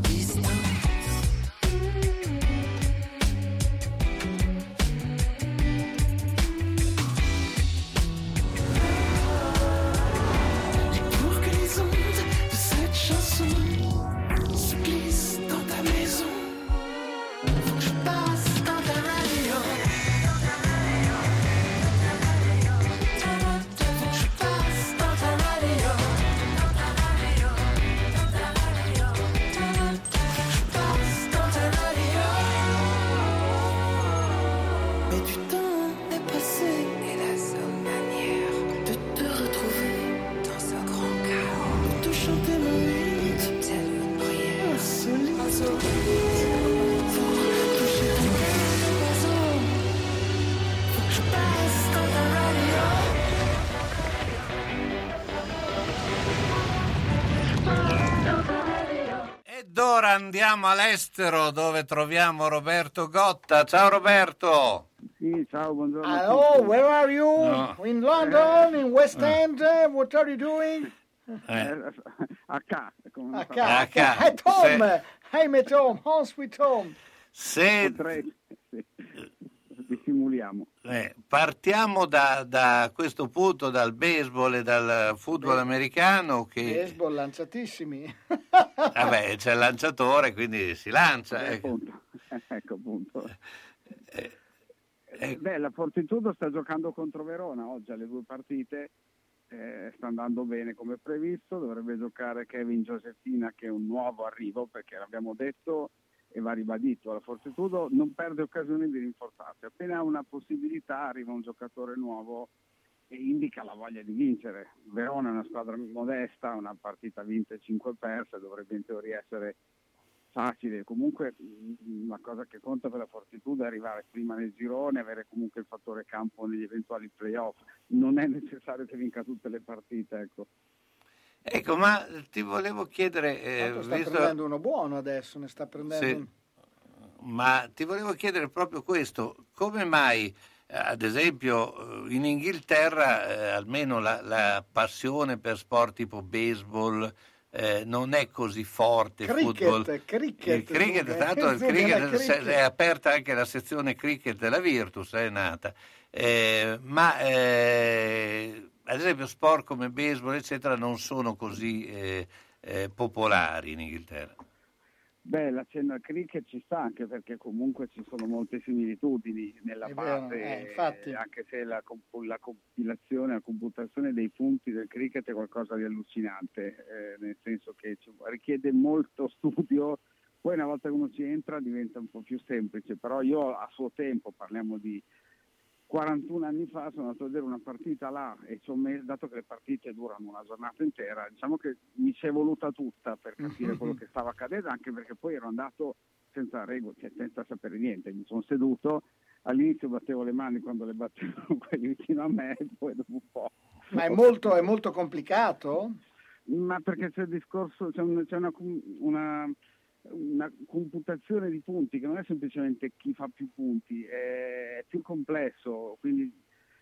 andiamo 60.66 60.68
all'estero 60.68 61.51
dove 61.51 61.84
troviamo 61.84 62.48
Roberto 62.48 63.09
Gotta. 63.09 63.64
Ciao 63.64 63.88
Roberto. 63.88 64.88
Sì, 65.16 65.47
ciao, 65.48 65.72
buongiorno. 65.74 66.12
Hello, 66.12 66.62
where 66.62 66.82
are 66.84 67.12
you? 67.12 67.44
No. 67.44 67.76
In 67.84 68.01
London, 68.01 68.74
in 68.74 68.90
West 68.90 69.20
End? 69.20 69.60
uh, 69.60 69.88
What 69.90 70.12
are 70.14 70.28
you 70.28 70.36
doing? 70.36 70.90
Eh, 71.47 71.70
a 72.47 72.60
K, 72.60 72.93
come 73.12 73.38
A 73.40 73.47
ca- 73.47 73.80
A 73.80 73.86
ca- 73.88 74.16
At 74.18 74.40
home. 74.44 74.78
se- 74.78 75.02
Hey, 75.30 75.47
met 75.48 75.70
home. 75.72 76.01
Home 76.05 76.24
sweet 76.24 76.56
home. 76.59 76.94
Se 77.30 77.90
Potrei, 77.94 78.32
dissimuliamo. 79.88 80.66
Eh, 80.88 81.14
partiamo 81.26 82.06
da, 82.06 82.44
da 82.46 82.90
questo 82.94 83.28
punto, 83.28 83.70
dal 83.70 83.92
baseball 83.94 84.54
e 84.54 84.62
dal 84.62 85.16
football 85.16 85.58
americano, 85.58 86.44
che 86.44 86.74
Baseball 86.74 87.14
lanciatissimi. 87.14 88.14
vabbè, 88.28 89.36
c'è 89.36 89.52
il 89.52 89.58
lanciatore, 89.58 90.32
quindi 90.32 90.74
si 90.74 90.90
lancia. 90.90 91.44
Eh, 91.46 91.54
ecco. 91.54 91.66
appunto. 91.66 92.00
ecco 92.48 92.74
appunto. 92.74 93.36
eh. 94.06 95.36
Beh, 95.38 95.58
la 95.58 95.70
Fortitudo 95.70 96.32
sta 96.34 96.50
giocando 96.50 96.92
contro 96.92 97.24
Verona 97.24 97.66
oggi 97.66 97.90
alle 97.90 98.06
due 98.06 98.22
partite, 98.24 98.90
eh, 99.48 99.92
sta 99.96 100.08
andando 100.08 100.44
bene 100.44 100.74
come 100.74 100.98
previsto, 100.98 101.58
dovrebbe 101.58 101.96
giocare 101.96 102.46
Kevin 102.46 102.82
Giosefina 102.82 103.52
che 103.54 103.66
è 103.66 103.70
un 103.70 103.86
nuovo 103.86 104.26
arrivo 104.26 104.66
perché 104.66 104.96
l'abbiamo 104.98 105.34
detto 105.34 105.90
e 106.36 106.40
va 106.40 106.52
ribadito, 106.52 107.14
la 107.14 107.20
Fortitudo 107.20 107.88
non 107.90 108.12
perde 108.12 108.42
occasioni 108.42 108.90
di 108.90 108.98
rinforzarsi, 108.98 109.64
appena 109.64 109.96
ha 109.96 110.02
una 110.02 110.22
possibilità 110.22 111.04
arriva 111.06 111.32
un 111.32 111.40
giocatore 111.40 111.96
nuovo 111.96 112.50
e 113.08 113.16
indica 113.16 113.64
la 113.64 113.72
voglia 113.72 114.02
di 114.02 114.12
vincere. 114.12 114.72
Verona 114.92 115.30
è 115.30 115.32
una 115.32 115.44
squadra 115.44 115.78
modesta, 115.78 116.52
una 116.52 116.76
partita 116.78 117.22
vinta 117.22 117.54
e 117.54 117.58
5 117.58 117.94
perse, 117.98 118.38
dovrebbe 118.38 118.76
in 118.76 118.84
teoria 118.84 119.18
essere 119.18 119.56
facile. 120.28 120.84
Comunque 120.84 121.34
mh, 121.38 122.08
la 122.08 122.18
cosa 122.20 122.44
che 122.44 122.60
conta 122.60 122.90
per 122.90 122.98
la 122.98 123.06
Fortitudo 123.06 123.64
è 123.64 123.68
arrivare 123.68 124.04
prima 124.10 124.34
nel 124.34 124.52
girone, 124.52 125.00
avere 125.00 125.24
comunque 125.26 125.62
il 125.62 125.66
fattore 125.66 126.04
campo 126.04 126.44
negli 126.44 126.64
eventuali 126.64 127.08
playoff. 127.08 127.56
Non 127.88 128.18
è 128.18 128.26
necessario 128.26 128.84
che 128.84 128.98
vinca 128.98 129.24
tutte 129.24 129.48
le 129.48 129.60
partite, 129.60 130.18
ecco. 130.18 130.48
Ecco, 131.48 131.77
ma 131.77 132.05
ti 132.31 132.43
volevo 132.43 132.86
chiedere, 132.86 133.40
eh, 133.40 133.73
sta 133.82 133.97
visto- 133.97 134.10
prendendo 134.10 134.44
uno 134.44 134.59
buono 134.59 134.97
adesso, 134.98 135.39
ne 135.39 135.48
sta 135.48 135.66
prendendo 135.66 136.06
Sì. 136.06 136.12
un- 136.12 136.27
ma 137.35 137.68
ti 137.73 137.85
volevo 137.85 138.12
chiedere 138.14 138.48
proprio 138.48 138.82
questo, 138.82 139.47
come 139.55 139.85
mai 139.85 140.35
eh, 140.68 140.77
ad 140.77 141.02
esempio 141.02 142.06
eh, 142.06 142.14
in 142.14 142.24
Inghilterra 142.24 143.27
eh, 143.28 143.48
almeno 143.51 144.01
la, 144.01 144.20
la 144.23 144.64
passione 144.70 145.39
per 145.39 145.56
sport 145.56 145.94
tipo 145.94 146.23
baseball 146.23 147.12
eh, 147.51 147.85
non 147.85 148.12
è 148.12 148.28
così 148.31 148.64
forte, 148.64 149.27
Cricket, 149.27 149.44
football. 149.44 150.05
cricket, 150.05 150.47
il 150.59 150.64
cricket, 150.64 151.06
Zucca, 151.06 151.24
tanto 151.24 151.48
il 151.48 151.60
cricket, 151.64 152.09
cricket. 152.09 152.44
è 152.47 152.60
aperta 152.60 153.12
anche 153.12 153.35
la 153.35 153.44
sezione 153.44 153.94
cricket 153.94 154.36
della 154.36 154.59
Virtus, 154.59 155.12
è 155.14 155.31
nata. 155.31 155.73
Eh, 156.10 156.78
ma 156.82 157.18
eh, 157.20 158.68
ad 158.88 158.98
esempio 158.98 159.26
sport 159.26 159.64
come 159.64 159.90
baseball 159.90 160.34
eccetera 160.34 160.76
non 160.76 160.98
sono 160.98 161.34
così 161.34 161.86
eh, 161.86 162.26
eh, 162.60 162.90
popolari 162.94 163.72
in 163.72 163.80
Inghilterra. 163.80 164.34
Beh, 165.20 165.50
la 165.50 165.66
cena 165.68 165.94
al 165.94 166.00
cricket 166.00 166.44
ci 166.46 166.62
sta 166.64 166.80
anche 166.80 167.08
perché 167.08 167.36
comunque 167.36 167.88
ci 167.88 168.00
sono 168.08 168.26
molte 168.26 168.60
similitudini 168.60 169.58
nella 169.64 169.88
base, 169.88 170.40
eh, 170.40 170.60
infatti. 170.68 171.12
anche 171.14 171.44
se 171.48 171.64
la, 171.64 171.82
comp- 171.82 172.22
la 172.24 172.38
compilazione, 172.38 173.32
la 173.32 173.40
computazione 173.40 174.12
dei 174.12 174.28
punti 174.28 174.70
del 174.70 174.86
cricket 174.86 175.28
è 175.28 175.32
qualcosa 175.32 175.74
di 175.74 175.82
allucinante, 175.82 176.76
eh, 176.76 177.16
nel 177.18 177.36
senso 177.42 177.74
che 177.76 177.96
ci- 177.98 178.12
richiede 178.30 178.70
molto 178.70 179.26
studio, 179.36 179.98
poi 180.40 180.54
una 180.54 180.66
volta 180.66 180.88
che 180.88 180.94
uno 180.94 181.10
ci 181.10 181.24
entra 181.24 181.58
diventa 181.58 181.98
un 181.98 182.08
po' 182.08 182.20
più 182.20 182.38
semplice, 182.46 182.96
però 182.96 183.20
io 183.20 183.56
a 183.56 183.68
suo 183.72 183.90
tempo, 183.92 184.30
parliamo 184.30 184.78
di 184.78 185.02
41 185.86 186.46
anni 186.46 186.66
fa 186.66 186.90
sono 186.90 187.06
andato 187.06 187.24
a 187.24 187.26
vedere 187.26 187.44
una 187.44 187.60
partita 187.62 188.10
là 188.10 188.36
e 188.46 188.58
ci 188.60 188.70
ho 188.70 188.76
messo, 188.76 189.04
dato 189.04 189.28
che 189.28 189.36
le 189.36 189.42
partite 189.44 189.94
durano 189.94 190.28
una 190.28 190.42
giornata 190.44 190.82
intera, 190.82 191.26
diciamo 191.30 191.56
che 191.56 191.76
mi 191.94 192.12
ci 192.12 192.26
è 192.26 192.30
voluta 192.32 192.72
tutta 192.72 193.16
per 193.16 193.34
capire 193.36 193.76
quello 193.78 193.94
che 193.94 194.06
stava 194.08 194.30
accadendo, 194.30 194.68
anche 194.68 194.92
perché 194.92 195.14
poi 195.14 195.34
ero 195.34 195.46
andato 195.46 195.96
senza 196.32 196.64
regole, 196.64 196.94
cioè 196.98 197.10
senza 197.16 197.44
sapere 197.48 197.78
niente, 197.78 198.12
mi 198.12 198.24
sono 198.26 198.42
seduto, 198.42 199.04
all'inizio 199.42 199.88
battevo 199.88 200.22
le 200.22 200.32
mani 200.32 200.60
quando 200.60 200.84
le 200.84 200.92
battevano 200.94 201.56
quelli 201.56 201.88
vicino 201.94 202.24
a 202.24 202.28
me 202.28 202.56
e 202.58 202.66
poi 202.76 202.94
dopo 202.94 203.12
un 203.12 203.20
po'. 203.30 203.50
Ma 203.90 204.04
è 204.04 204.08
molto, 204.08 204.54
è 204.56 204.60
molto 204.60 204.90
complicato? 204.90 205.92
Ma 206.48 206.78
perché 206.80 207.10
c'è 207.10 207.22
il 207.22 207.28
discorso, 207.28 207.90
c'è, 207.90 208.02
un- 208.02 208.24
c'è 208.26 208.36
una, 208.36 208.52
una- 208.98 209.50
una 210.10 210.50
computazione 210.66 211.50
di 211.50 211.60
punti 211.60 211.98
che 211.98 212.06
non 212.06 212.18
è 212.18 212.24
semplicemente 212.24 212.92
chi 212.96 213.12
fa 213.14 213.28
più 213.32 213.50
punti, 213.52 214.04
è 214.04 214.84
più 214.86 215.02
complesso, 215.02 215.96
quindi 216.00 216.32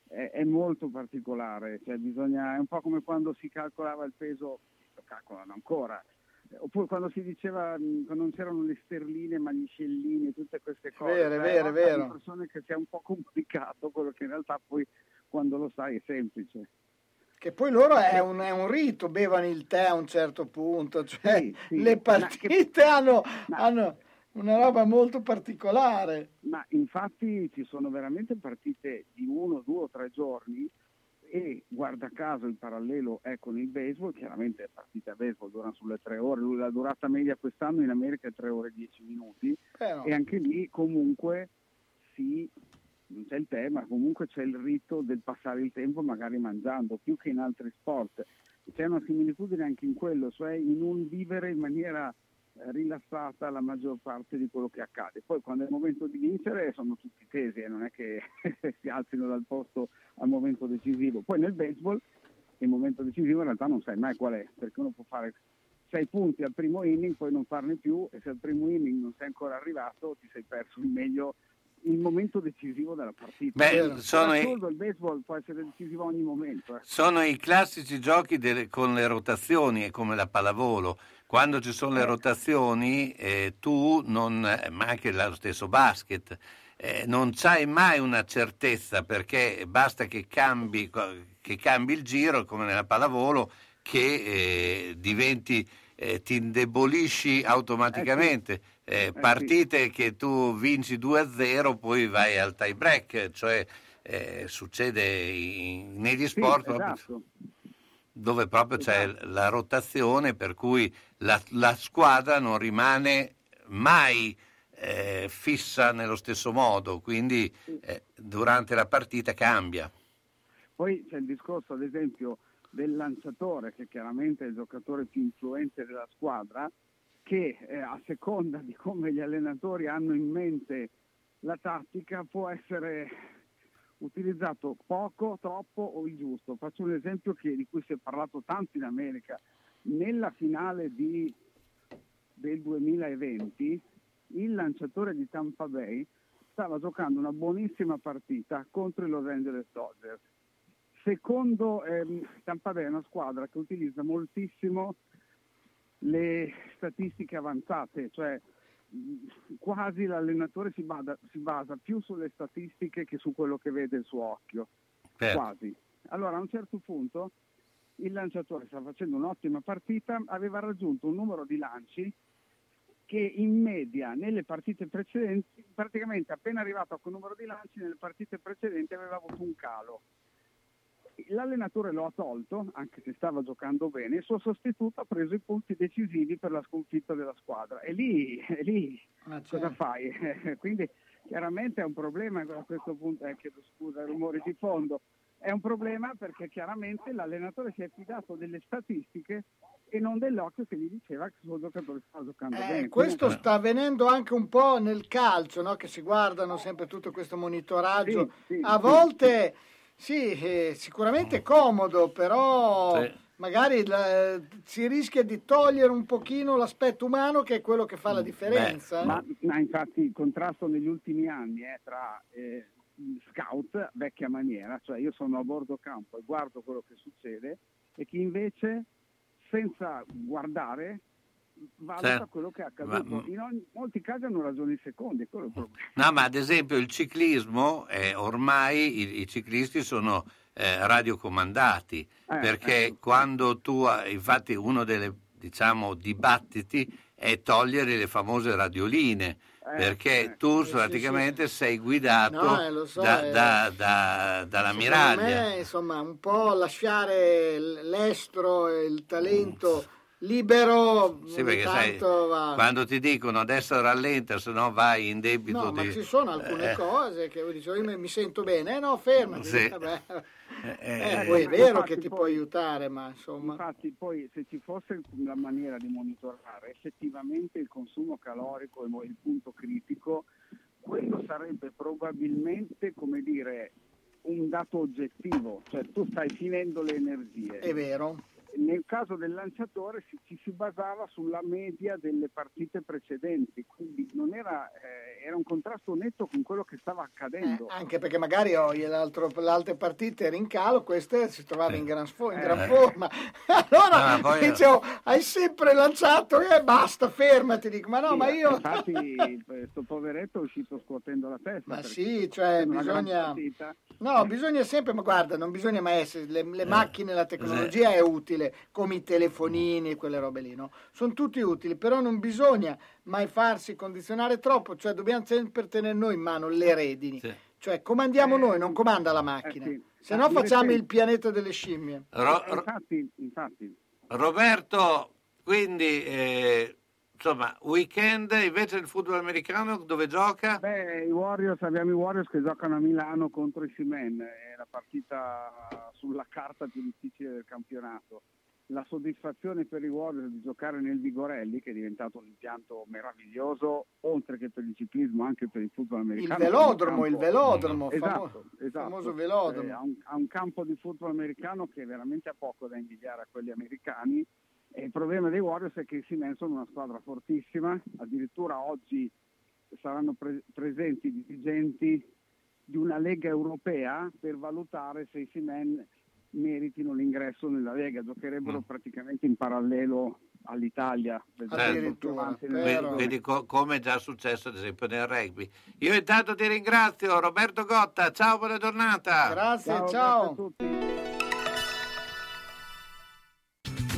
è, 0.08 0.30
è 0.30 0.44
molto 0.44 0.88
particolare. 0.88 1.80
Cioè 1.84 1.96
bisogna, 1.96 2.54
è 2.54 2.58
un 2.58 2.66
po' 2.66 2.80
come 2.80 3.02
quando 3.02 3.34
si 3.34 3.48
calcolava 3.48 4.04
il 4.04 4.14
peso, 4.16 4.60
lo 4.94 5.02
calcolano 5.04 5.52
ancora, 5.52 6.02
oppure 6.58 6.86
quando 6.86 7.08
si 7.10 7.22
diceva, 7.22 7.76
quando 7.76 8.14
non 8.14 8.32
c'erano 8.32 8.62
le 8.62 8.78
sterline 8.84 9.38
ma 9.38 9.52
gli 9.52 9.66
scellini, 9.66 10.32
tutte 10.32 10.60
queste 10.60 10.92
cose. 10.92 11.14
vero, 11.14 11.34
è 11.34 11.38
Beh, 11.38 11.42
vero, 11.42 11.72
vero. 11.72 12.08
persone 12.08 12.46
che 12.46 12.62
sia 12.64 12.76
un 12.76 12.86
po' 12.86 13.00
complicato 13.00 13.90
quello 13.90 14.10
che 14.10 14.24
in 14.24 14.30
realtà 14.30 14.60
poi 14.64 14.86
quando 15.28 15.56
lo 15.56 15.70
sai 15.74 15.96
è 15.96 16.02
semplice. 16.04 16.68
Che 17.44 17.52
poi 17.52 17.70
loro 17.70 17.98
è 17.98 18.18
un, 18.20 18.38
è 18.38 18.48
un 18.48 18.68
rito, 18.68 19.10
bevono 19.10 19.46
il 19.46 19.66
tè 19.66 19.82
a 19.82 19.92
un 19.92 20.06
certo 20.06 20.46
punto, 20.46 21.04
cioè 21.04 21.40
Sì, 21.42 21.54
sì. 21.68 21.76
le 21.84 21.96
Ma 21.96 22.00
partite 22.00 22.82
hanno, 22.84 23.22
hanno 23.50 23.98
una 24.32 24.56
roba 24.56 24.86
molto 24.86 25.20
particolare. 25.20 26.36
Ma 26.44 26.64
infatti 26.70 27.50
ci 27.52 27.64
sono 27.64 27.90
veramente 27.90 28.34
partite 28.36 29.04
di 29.12 29.26
uno, 29.26 29.60
due 29.62 29.82
o 29.82 29.90
tre 29.90 30.08
giorni 30.08 30.66
e 31.20 31.64
guarda 31.68 32.08
caso 32.14 32.46
il 32.46 32.56
parallelo 32.56 33.18
è 33.20 33.36
con 33.38 33.58
il 33.58 33.68
baseball, 33.68 34.14
chiaramente 34.14 34.62
le 34.62 34.70
partite 34.72 35.10
a 35.10 35.14
baseball 35.14 35.50
durano 35.50 35.74
sulle 35.74 36.00
tre 36.02 36.16
ore, 36.16 36.40
la 36.56 36.70
durata 36.70 37.08
media 37.08 37.36
quest'anno 37.36 37.82
in 37.82 37.90
America 37.90 38.26
è 38.26 38.32
tre 38.34 38.48
ore 38.48 38.68
e 38.68 38.72
dieci 38.74 39.02
minuti 39.02 39.54
Però- 39.76 40.02
e 40.06 40.14
anche 40.14 40.38
lì 40.38 40.66
comunque 40.70 41.50
si 42.14 42.48
non 43.14 43.26
c'è 43.26 43.36
il 43.36 43.46
tè, 43.48 43.68
ma 43.68 43.86
comunque 43.86 44.26
c'è 44.26 44.42
il 44.42 44.56
rito 44.56 45.00
del 45.02 45.20
passare 45.22 45.62
il 45.62 45.72
tempo 45.72 46.02
magari 46.02 46.38
mangiando, 46.38 46.98
più 47.02 47.16
che 47.16 47.30
in 47.30 47.38
altri 47.38 47.72
sport. 47.78 48.24
C'è 48.74 48.86
una 48.86 49.02
similitudine 49.04 49.62
anche 49.62 49.84
in 49.84 49.94
quello, 49.94 50.30
cioè 50.30 50.54
in 50.54 50.82
un 50.82 51.06
vivere 51.06 51.50
in 51.50 51.58
maniera 51.58 52.12
eh, 52.56 52.72
rilassata 52.72 53.50
la 53.50 53.60
maggior 53.60 53.98
parte 54.02 54.38
di 54.38 54.48
quello 54.50 54.68
che 54.68 54.80
accade. 54.80 55.22
Poi 55.24 55.40
quando 55.40 55.64
è 55.64 55.66
il 55.66 55.72
momento 55.72 56.06
di 56.06 56.18
vincere 56.18 56.72
sono 56.72 56.96
tutti 56.96 57.26
tesi 57.28 57.60
e 57.60 57.68
non 57.68 57.84
è 57.84 57.90
che 57.90 58.22
si 58.80 58.88
alzino 58.88 59.26
dal 59.28 59.44
posto 59.46 59.88
al 60.16 60.28
momento 60.28 60.66
decisivo. 60.66 61.22
Poi 61.22 61.38
nel 61.38 61.52
baseball 61.52 62.00
il 62.58 62.68
momento 62.68 63.02
decisivo 63.02 63.38
in 63.38 63.44
realtà 63.44 63.66
non 63.66 63.80
sai 63.82 63.96
mai 63.96 64.14
qual 64.16 64.34
è, 64.34 64.46
perché 64.58 64.80
uno 64.80 64.90
può 64.90 65.04
fare 65.06 65.34
sei 65.90 66.06
punti 66.06 66.42
al 66.42 66.54
primo 66.54 66.82
inning, 66.82 67.14
poi 67.14 67.30
non 67.30 67.44
farne 67.44 67.76
più 67.76 68.08
e 68.10 68.18
se 68.20 68.30
al 68.30 68.38
primo 68.38 68.68
inning 68.68 69.00
non 69.00 69.12
sei 69.16 69.28
ancora 69.28 69.56
arrivato 69.56 70.16
ti 70.20 70.28
sei 70.32 70.42
perso 70.42 70.80
il 70.80 70.88
meglio 70.88 71.34
il 71.84 71.98
momento 71.98 72.40
decisivo 72.40 72.94
della 72.94 73.12
partita. 73.12 73.52
Beh, 73.54 73.96
sono 74.00 74.34
i- 74.34 74.50
il 74.50 74.74
baseball 74.74 75.20
può 75.24 75.36
essere 75.36 75.64
decisivo 75.64 76.04
a 76.04 76.06
ogni 76.06 76.22
momento. 76.22 76.76
eh. 76.76 76.80
Sono 76.82 77.22
i 77.22 77.36
classici 77.36 78.00
giochi 78.00 78.38
delle- 78.38 78.68
con 78.68 78.94
le 78.94 79.06
rotazioni, 79.06 79.82
è 79.82 79.90
come 79.90 80.14
la 80.14 80.26
pallavolo. 80.26 80.98
Quando 81.26 81.60
ci 81.60 81.72
sono 81.72 81.94
le 81.94 82.04
rotazioni, 82.04 83.12
eh, 83.12 83.54
tu 83.58 84.02
non, 84.06 84.44
eh, 84.46 84.70
ma 84.70 84.86
anche 84.86 85.10
lo 85.12 85.34
stesso 85.34 85.68
basket, 85.68 86.36
eh, 86.76 87.04
non 87.06 87.32
c'hai 87.34 87.66
mai 87.66 87.98
una 87.98 88.24
certezza 88.24 89.02
perché 89.02 89.64
basta 89.66 90.06
che 90.06 90.26
cambi, 90.28 90.90
che 91.40 91.56
cambi 91.56 91.92
il 91.94 92.02
giro, 92.02 92.44
come 92.44 92.64
nella 92.64 92.84
pallavolo, 92.84 93.50
che 93.82 93.98
eh, 93.98 94.94
diventi, 94.98 95.66
eh, 96.04 96.22
ti 96.22 96.36
indebolisci 96.36 97.42
automaticamente. 97.44 98.60
Eh, 98.84 99.14
partite 99.18 99.88
che 99.88 100.16
tu 100.16 100.54
vinci 100.54 100.98
2-0, 100.98 101.78
poi 101.78 102.06
vai 102.06 102.38
al 102.38 102.54
tie 102.54 102.74
break, 102.74 103.30
cioè 103.30 103.66
eh, 104.02 104.44
succede 104.46 105.02
in- 105.02 105.98
negli 105.98 106.28
sport 106.28 106.68
esatto. 106.68 107.22
dove 108.12 108.46
proprio 108.46 108.76
c'è 108.76 109.06
la 109.22 109.48
rotazione 109.48 110.34
per 110.34 110.52
cui 110.52 110.94
la, 111.18 111.40
la 111.52 111.74
squadra 111.74 112.38
non 112.38 112.58
rimane 112.58 113.36
mai 113.68 114.36
eh, 114.76 115.26
fissa 115.30 115.92
nello 115.92 116.16
stesso 116.16 116.52
modo, 116.52 117.00
quindi 117.00 117.50
eh, 117.80 118.02
durante 118.14 118.74
la 118.74 118.84
partita 118.84 119.32
cambia. 119.32 119.90
Poi 120.74 121.06
c'è 121.08 121.16
il 121.16 121.24
discorso, 121.24 121.72
ad 121.72 121.82
esempio, 121.82 122.38
del 122.74 122.96
lanciatore, 122.96 123.72
che 123.72 123.86
chiaramente 123.86 124.44
è 124.44 124.48
il 124.48 124.54
giocatore 124.54 125.06
più 125.06 125.22
influente 125.22 125.84
della 125.84 126.06
squadra, 126.10 126.70
che 127.22 127.56
eh, 127.68 127.78
a 127.78 127.98
seconda 128.04 128.58
di 128.58 128.74
come 128.74 129.12
gli 129.12 129.20
allenatori 129.20 129.86
hanno 129.86 130.14
in 130.14 130.28
mente 130.28 130.90
la 131.40 131.56
tattica 131.56 132.24
può 132.24 132.48
essere 132.48 133.08
utilizzato 133.98 134.76
poco, 134.86 135.38
troppo 135.40 135.82
o 135.82 136.06
il 136.06 136.16
giusto. 136.16 136.56
Faccio 136.56 136.82
un 136.82 136.92
esempio 136.92 137.32
che- 137.32 137.54
di 137.56 137.66
cui 137.66 137.82
si 137.82 137.92
è 137.92 137.96
parlato 137.96 138.42
tanto 138.44 138.76
in 138.76 138.82
America. 138.82 139.40
Nella 139.82 140.30
finale 140.30 140.92
di- 140.92 141.32
del 142.34 142.60
2020 142.60 143.80
il 144.28 144.54
lanciatore 144.54 145.14
di 145.14 145.28
Tampa 145.28 145.68
Bay 145.68 146.04
stava 146.50 146.78
giocando 146.78 147.20
una 147.20 147.32
buonissima 147.32 147.98
partita 147.98 148.66
contro 148.70 149.06
i 149.06 149.08
Los 149.08 149.26
Angeles 149.26 149.66
Dodgers. 149.72 150.20
Secondo 151.04 151.84
ehm, 151.84 152.26
Tampa 152.44 152.72
Bay 152.72 152.84
è 152.84 152.88
una 152.88 153.02
squadra 153.02 153.46
che 153.46 153.58
utilizza 153.58 154.02
moltissimo 154.02 154.94
le 155.98 156.50
statistiche 156.76 157.36
avanzate, 157.36 158.08
cioè 158.10 158.40
quasi 159.58 160.06
l'allenatore 160.06 160.72
si 160.72 160.82
basa, 160.82 161.18
si 161.30 161.38
basa 161.38 161.76
più 161.76 162.00
sulle 162.00 162.30
statistiche 162.30 163.04
che 163.04 163.18
su 163.18 163.34
quello 163.34 163.58
che 163.58 163.70
vede 163.70 163.98
il 163.98 164.04
suo 164.04 164.22
occhio. 164.22 164.68
Certo. 165.16 165.38
Quasi. 165.38 165.74
Allora 166.08 166.38
a 166.38 166.40
un 166.40 166.48
certo 166.48 166.80
punto 166.82 167.32
il 167.96 168.12
lanciatore 168.12 168.64
stava 168.66 168.90
facendo 168.90 169.16
un'ottima 169.16 169.60
partita, 169.60 170.22
aveva 170.26 170.58
raggiunto 170.58 171.08
un 171.08 171.16
numero 171.16 171.44
di 171.44 171.58
lanci 171.58 172.10
che 173.04 173.18
in 173.18 173.60
media 173.60 174.14
nelle 174.14 174.42
partite 174.42 174.86
precedenti, 174.86 175.62
praticamente 175.74 176.32
appena 176.32 176.60
arrivato 176.60 176.94
a 176.94 176.98
quel 176.98 177.12
numero 177.12 177.34
di 177.36 177.44
lanci, 177.44 177.78
nelle 177.78 177.96
partite 177.96 178.38
precedenti 178.38 178.94
aveva 178.94 179.16
avuto 179.16 179.42
un 179.42 179.54
calo. 179.54 180.00
L'allenatore 181.28 181.92
lo 181.92 182.06
ha 182.06 182.12
tolto, 182.14 182.66
anche 182.72 183.00
se 183.04 183.12
stava 183.14 183.42
giocando 183.42 183.88
bene, 183.88 184.16
il 184.16 184.22
suo 184.24 184.38
sostituto 184.38 185.00
ha 185.00 185.04
preso 185.04 185.34
i 185.34 185.38
punti 185.40 185.74
decisivi 185.76 186.36
per 186.36 186.50
la 186.50 186.62
sconfitta 186.62 187.14
della 187.14 187.34
squadra. 187.36 187.80
E 187.80 187.92
lì, 187.92 188.36
e 188.38 188.62
lì 188.62 189.00
cosa 189.48 189.70
fai? 189.70 190.10
Quindi 190.58 190.88
chiaramente 191.28 191.80
è 191.80 191.84
un 191.84 191.92
problema 191.92 192.40
a 192.40 192.64
questo 192.64 192.94
punto, 192.94 193.24
eh, 193.26 193.36
chiedo 193.36 193.62
scusa, 193.74 194.04
rumori 194.04 194.42
di 194.44 194.54
fondo, 194.58 195.02
è 195.38 195.50
un 195.50 195.60
problema 195.60 196.12
perché 196.18 196.48
chiaramente 196.48 197.12
l'allenatore 197.12 197.72
si 197.76 197.82
è 197.82 197.90
fidato 197.94 198.34
delle 198.34 198.60
statistiche 198.64 199.44
e 199.88 200.00
non 200.00 200.18
dell'occhio 200.18 200.64
che 200.64 200.76
gli 200.76 200.88
diceva 200.88 201.26
che 201.28 201.34
il 201.42 201.48
suo 201.48 201.60
giocatore 201.60 202.00
stava 202.08 202.24
giocando 202.24 202.56
Eh, 202.56 202.66
bene. 202.66 202.88
questo 202.88 203.30
sta 203.30 203.52
avvenendo 203.52 204.06
anche 204.06 204.34
un 204.34 204.48
po' 204.48 204.80
nel 204.80 205.06
calcio, 205.06 205.62
no? 205.62 205.76
che 205.76 205.86
si 205.86 206.00
guardano 206.00 206.56
sempre 206.56 206.86
tutto 206.86 207.12
questo 207.12 207.36
monitoraggio. 207.36 208.32
Sì, 208.46 208.54
sì, 208.56 208.60
a 208.62 208.78
volte 208.78 209.54
sì, 209.54 209.72
eh, 209.96 210.74
sicuramente 210.74 211.36
è 211.36 211.42
comodo, 211.42 212.10
però 212.10 213.00
Sì. 213.02 213.10
magari 213.36 213.86
la- 213.86 214.40
si 214.64 214.86
rischia 214.86 215.22
di 215.22 215.44
togliere 215.44 215.90
un 215.90 216.04
pochino 216.04 216.56
l'aspetto 216.56 217.06
umano 217.06 217.42
che 217.42 217.56
è 217.56 217.60
quello 217.60 217.84
che 217.84 217.96
fa 217.96 218.12
la 218.12 218.22
differenza. 218.22 219.02
eh. 219.02 219.06
Ma, 219.06 219.24
ma 219.40 219.58
infatti 219.58 220.00
il 220.02 220.12
contrasto 220.12 220.66
negli 220.66 220.86
ultimi 220.88 221.28
anni 221.28 221.60
è 221.60 221.80
tra 221.82 222.22
eh, 222.30 222.66
scout, 223.30 223.90
vecchia 223.94 224.28
maniera, 224.28 224.78
cioè 224.82 224.98
io 224.98 225.12
sono 225.12 225.38
a 225.38 225.42
bordo 225.44 225.78
campo 225.78 226.18
e 226.18 226.22
guardo 226.24 226.60
quello 226.62 226.84
che 226.86 226.94
succede, 226.96 227.58
e 227.96 228.04
chi 228.04 228.20
invece 228.20 228.84
senza 229.50 230.02
guardare 230.06 231.00
valuta 231.76 232.06
Certo. 232.08 232.26
quello 232.26 232.50
che 232.50 232.62
è 232.62 232.64
accaduto. 232.66 233.14
Ma- 233.14 233.22
In 233.26 233.38
ogni- 233.40 233.66
molti 233.72 234.00
casi 234.00 234.24
hanno 234.24 234.42
ragione 234.42 234.72
i 234.74 234.80
secondi, 234.82 235.26
quello 235.28 235.44
è 235.46 235.48
il 235.48 235.52
problema. 235.54 235.78
No, 235.94 236.12
ma 236.12 236.24
ad 236.24 236.34
esempio 236.34 236.76
il 236.76 236.88
ciclismo, 236.88 237.86
eh, 237.88 238.14
ormai 238.14 238.98
i, 239.00 239.20
i 239.20 239.26
ciclisti 239.26 239.82
sono 239.82 240.24
eh, 240.56 240.86
radiocomandati, 240.86 242.00
Eh, 242.00 242.38
perché 242.38 242.84
ecco. 242.86 242.96
quando 243.00 243.60
tu, 243.60 243.86
infatti 244.08 244.54
uno 244.54 244.84
dei 244.84 245.12
diciamo, 245.36 245.94
dibattiti 245.94 246.86
è 247.14 247.42
togliere 247.42 247.96
le 247.96 248.06
famose 248.06 248.54
radioline, 248.54 249.36
Eh, 249.66 249.76
perché 249.76 250.36
tu 250.38 250.62
praticamente 250.68 251.48
sei 251.48 251.78
guidato 251.78 252.40
No, 252.42 252.60
eh, 252.82 252.86
so, 252.86 253.00
da- 253.00 253.24
eh. 253.26 253.30
da- 253.30 253.72
da- 253.74 254.34
Secondo 254.34 254.48
dall'ammiraglia. 254.50 255.40
me, 255.42 255.56
insomma, 255.58 256.00
un 256.00 256.20
po' 256.20 256.52
lasciare 256.52 257.58
l'estro 257.58 258.68
e 258.68 258.84
il 258.84 259.06
talento 259.06 259.84
libero 260.26 261.20
Sì, 261.26 261.42
perché 261.42 261.62
sai, 261.62 261.98
va. 261.98 262.52
quando 262.54 262.84
ti 262.84 262.98
dicono 263.00 263.38
adesso 263.40 263.80
rallenta, 263.80 264.38
se 264.38 264.50
no 264.52 264.72
vai 264.72 265.10
in 265.10 265.20
debito 265.20 265.62
No, 265.64 265.72
ma 265.72 265.82
di... 265.82 265.92
ci 265.92 266.02
sono 266.02 266.30
alcune 266.30 266.72
eh, 266.72 266.74
cose 266.74 267.28
che 267.28 267.44
dicevo, 267.52 267.76
io 267.76 267.98
mi- 267.98 268.08
sento 268.08 268.42
bene, 268.42 268.76
eh 268.76 268.80
no, 268.80 268.96
fermati. 268.96 269.44
Sì. 269.44 269.68
Vabbè. 269.68 270.02
eh, 270.62 270.76
Eh, 270.80 271.20
eh, 271.20 271.24
poi 271.26 271.42
è 271.42 271.48
vero 271.48 271.82
che 271.82 271.98
ti 271.98 272.08
poi- 272.08 272.18
può 272.18 272.24
aiutare, 272.26 272.88
ma 272.88 273.08
insomma. 273.08 273.52
Infatti 273.52 273.94
poi 273.96 274.28
se 274.32 274.44
ci 274.48 274.58
fosse 274.60 275.00
la 275.24 275.34
maniera 275.36 275.76
di 275.76 275.88
monitorare 275.88 276.70
effettivamente 276.70 277.58
il 277.58 277.68
consumo 277.68 278.16
calorico 278.16 278.84
e 278.84 279.06
il 279.06 279.16
punto 279.20 279.52
critico, 279.52 280.24
quello 280.80 281.22
sarebbe 281.26 281.72
probabilmente, 281.74 282.92
come 282.94 283.22
dire, 283.22 283.72
un 284.22 284.48
dato 284.48 284.78
oggettivo, 284.78 285.62
cioè 285.68 285.82
tu 285.92 286.06
stai 286.10 286.30
finendo 286.30 286.82
le 286.82 286.94
energie. 286.94 287.58
È 287.58 287.74
vero. 287.74 288.16
Nel 288.56 288.82
caso 288.86 289.16
del 289.16 289.32
lanciatore 289.34 290.04
si- 290.08 290.18
ci 290.24 290.38
si 290.42 290.50
basava 290.52 291.06
sulla 291.08 291.40
media 291.42 291.96
delle 292.00 292.28
partite 292.28 292.82
precedenti, 292.82 293.64
quindi 293.66 294.08
non 294.14 294.34
era, 294.34 294.70
eh, 294.72 295.24
era 295.26 295.34
un 295.36 295.42
contrasto 295.42 295.94
netto 295.94 296.26
con 296.26 296.42
quello 296.42 296.62
che 296.64 296.76
stava 296.80 297.02
accadendo. 297.02 297.66
Anche 297.68 297.98
perché 297.98 298.16
magari 298.18 298.54
oh, 298.54 298.72
l'altro- 298.72 299.28
le 299.34 299.48
altre 299.50 299.74
partite 299.76 300.26
era 300.26 300.36
in 300.36 300.46
calo, 300.46 300.82
queste 300.84 301.28
si 301.30 301.44
trovava 301.44 301.74
in 301.74 301.84
gran, 301.84 302.06
sfo- 302.06 302.30
in 302.32 302.40
gran 302.40 302.58
Eh. 302.62 302.66
forma. 302.66 303.08
Allora 303.46 304.16
No, 304.16 304.16
ma 304.16 304.18
poi- 304.20 304.48
dicevo, 304.50 304.82
hai 305.04 305.20
sempre 305.20 305.74
lanciato 305.74 306.40
e 306.40 306.62
basta, 306.62 307.08
fermati. 307.10 307.68
Dico, 307.68 307.88
ma 307.88 308.00
no, 308.00 308.10
Sì, 308.10 308.16
ma 308.16 308.28
io... 308.30 308.50
Infatti 308.50 309.42
questo 309.44 309.82
poveretto 309.82 310.38
è 310.40 310.42
uscito 310.42 310.80
scuotendo 310.84 311.28
la 311.28 311.38
testa. 311.42 311.62
Ma 311.74 311.82
sì, 311.82 312.30
cioè 312.30 312.64
gran 312.66 312.76
bisogna... 312.78 313.34
No, 313.98 314.24
bisogna 314.26 314.62
sempre, 314.62 314.92
ma 314.92 315.02
guarda, 315.02 315.36
non 315.36 315.50
bisogna 315.50 315.80
mai 315.80 316.00
essere, 316.00 316.26
le, 316.26 316.40
Eh. 316.40 316.44
le 316.44 316.64
macchine, 316.64 317.14
la 317.14 317.26
tecnologia 317.26 317.92
è 317.92 318.00
utile, 318.00 318.43
come 318.70 318.96
i 318.96 319.02
telefonini 319.02 319.90
e 319.90 319.96
quelle 319.96 320.18
robe 320.18 320.40
lì, 320.40 320.54
no? 320.54 320.70
Sono 320.92 321.12
tutti 321.12 321.40
utili, 321.40 321.76
però 321.76 322.00
non 322.00 322.18
bisogna 322.18 322.76
mai 323.04 323.26
farsi 323.26 323.74
condizionare 323.76 324.38
troppo, 324.38 324.76
cioè 324.76 324.92
dobbiamo 324.92 325.24
sempre 325.24 325.68
tenere 325.68 325.94
noi 325.94 326.14
in 326.14 326.20
mano 326.20 326.48
le 326.48 326.74
redini. 326.74 327.20
Cioè 327.58 327.80
comandiamo 327.82 328.36
noi, 328.36 328.58
non 328.58 328.72
comanda 328.74 329.12
la 329.12 329.22
macchina. 329.22 329.66
Eh, 329.66 329.68
sì. 329.70 329.82
Se 330.00 330.16
no 330.16 330.26
Ah, 330.26 330.30
facciamo 330.30 330.70
il 330.72 330.84
pianeta 330.84 331.30
delle 331.30 331.50
scimmie. 331.50 332.04
Ro- 332.10 332.44
Eh, 332.44 332.52
infatti, 332.54 333.10
infatti. 333.16 333.76
Roberto, 334.08 335.14
quindi 335.42 336.04
eh, 336.04 336.76
insomma, 337.14 337.56
weekend 337.62 338.30
invece 338.32 338.76
del 338.76 338.86
football 338.88 339.18
americano 339.18 339.78
dove 339.78 340.06
gioca? 340.06 340.58
Beh, 340.58 341.04
i 341.04 341.10
Warriors, 341.10 341.62
abbiamo 341.62 341.90
i 341.90 341.94
Warriors 341.94 342.28
che 342.28 342.42
giocano 342.42 342.76
a 342.76 342.80
Milano 342.80 343.30
contro 343.30 343.64
i 343.64 343.72
Simen, 343.74 344.20
è 344.20 344.54
la 344.56 344.66
partita 344.68 345.90
sulla 345.92 346.26
carta 346.28 346.66
più 346.66 346.82
difficile 346.82 347.30
del 347.30 347.44
campionato. 347.44 348.22
La 348.68 348.82
soddisfazione 348.88 349.66
per 349.66 349.84
i 349.84 349.88
Warriors 349.88 350.30
di 350.30 350.40
giocare 350.40 350.80
nel 350.80 350.98
Vigorelli, 350.98 351.60
che 351.60 351.70
è 351.70 351.74
diventato 351.74 352.18
un 352.18 352.26
impianto 352.26 352.86
meraviglioso, 352.88 353.88
oltre 354.00 354.38
che 354.38 354.48
per 354.48 354.64
il 354.64 354.72
ciclismo, 354.74 355.22
anche 355.24 355.48
per 355.50 355.60
il 355.60 355.70
football 355.70 356.00
Il 356.00 356.10
americano. 356.10 356.42
velodromo, 356.44 357.04
il 357.04 357.16
velodromo, 357.18 357.90
Esatto, 357.90 358.28
famo- 358.28 358.44
esatto. 358.60 358.84
famoso 358.88 359.12
velodromo. 359.12 359.68
Eh, 359.68 359.70
ha, 359.70 359.80
un, 359.82 359.94
ha 360.04 360.16
un 360.16 360.26
campo 360.28 360.64
di 360.64 360.74
football 360.76 361.10
americano 361.10 361.66
che 361.66 361.84
veramente 361.84 362.30
ha 362.30 362.34
poco 362.36 362.66
da 362.66 362.78
invidiare 362.78 363.20
a 363.22 363.26
quelli 363.30 363.50
americani. 363.50 364.24
E 364.76 364.82
il 364.82 364.90
problema 364.90 365.28
dei 365.28 365.38
Warriors 365.38 365.74
è 365.76 365.84
che 365.84 365.98
i 365.98 366.02
Siemens 366.02 366.36
sono 366.36 366.54
una 366.54 366.66
squadra 366.68 366.98
fortissima, 366.98 367.80
addirittura 367.98 368.60
oggi 368.60 369.08
saranno 369.80 370.14
pre- 370.14 370.42
presenti 370.52 371.12
dirigenti 371.12 372.04
di 372.64 372.76
una 372.76 372.98
lega 372.98 373.28
europea 373.28 374.10
per 374.18 374.36
valutare 374.36 375.06
se 375.12 375.20
i 375.20 375.28
Siemens 375.30 375.86
meritino 376.30 376.92
l'ingresso 376.92 377.48
nella 377.48 377.72
lega, 377.72 378.02
giocherebbero 378.02 378.62
praticamente 378.62 379.26
in 379.26 379.36
parallelo 379.36 380.18
all'Italia. 380.46 381.24
nel 381.36 382.96
Vedi, 382.96 383.20
co- 383.20 383.46
come 383.46 383.76
è 383.76 383.78
già 383.78 383.98
successo 383.98 384.48
ad 384.48 384.56
esempio 384.56 384.88
nel 384.88 385.06
rugby. 385.06 385.48
Io 385.78 385.94
intanto 385.94 386.34
ti 386.34 386.48
ringrazio, 386.48 387.20
Roberto 387.20 387.64
Gotta, 387.64 388.10
ciao, 388.10 388.38
buona 388.38 388.56
giornata. 388.56 389.30
Grazie, 389.30 389.86
ciao. 389.86 390.52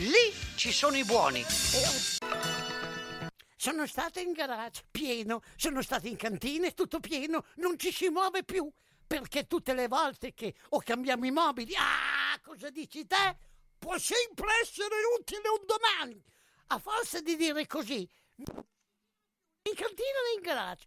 Lì 0.00 0.32
ci 0.56 0.72
sono 0.72 0.96
i 0.96 1.04
buoni. 1.04 1.44
Sono 3.54 3.86
stata 3.86 4.18
in 4.18 4.32
garage, 4.32 4.84
pieno, 4.90 5.42
sono 5.56 5.82
stata 5.82 6.08
in 6.08 6.16
cantina, 6.16 6.70
tutto 6.70 7.00
pieno, 7.00 7.44
non 7.56 7.78
ci 7.78 7.92
si 7.92 8.08
muove 8.08 8.42
più. 8.42 8.66
Perché 9.06 9.46
tutte 9.46 9.74
le 9.74 9.88
volte 9.88 10.32
che 10.32 10.54
o 10.70 10.80
cambiamo 10.80 11.26
i 11.26 11.30
mobili, 11.30 11.74
ah, 11.76 12.40
cosa 12.40 12.70
dici 12.70 13.06
te? 13.06 13.36
Può 13.76 13.98
sempre 13.98 14.48
essere 14.62 14.94
utile 15.18 15.48
un 15.50 15.66
domani. 15.66 16.24
A 16.68 16.78
forza 16.78 17.20
di 17.20 17.36
dire 17.36 17.66
così, 17.66 18.08
in 18.36 19.74
cantina 19.74 20.18
né 20.24 20.34
in 20.36 20.40
garage. 20.40 20.86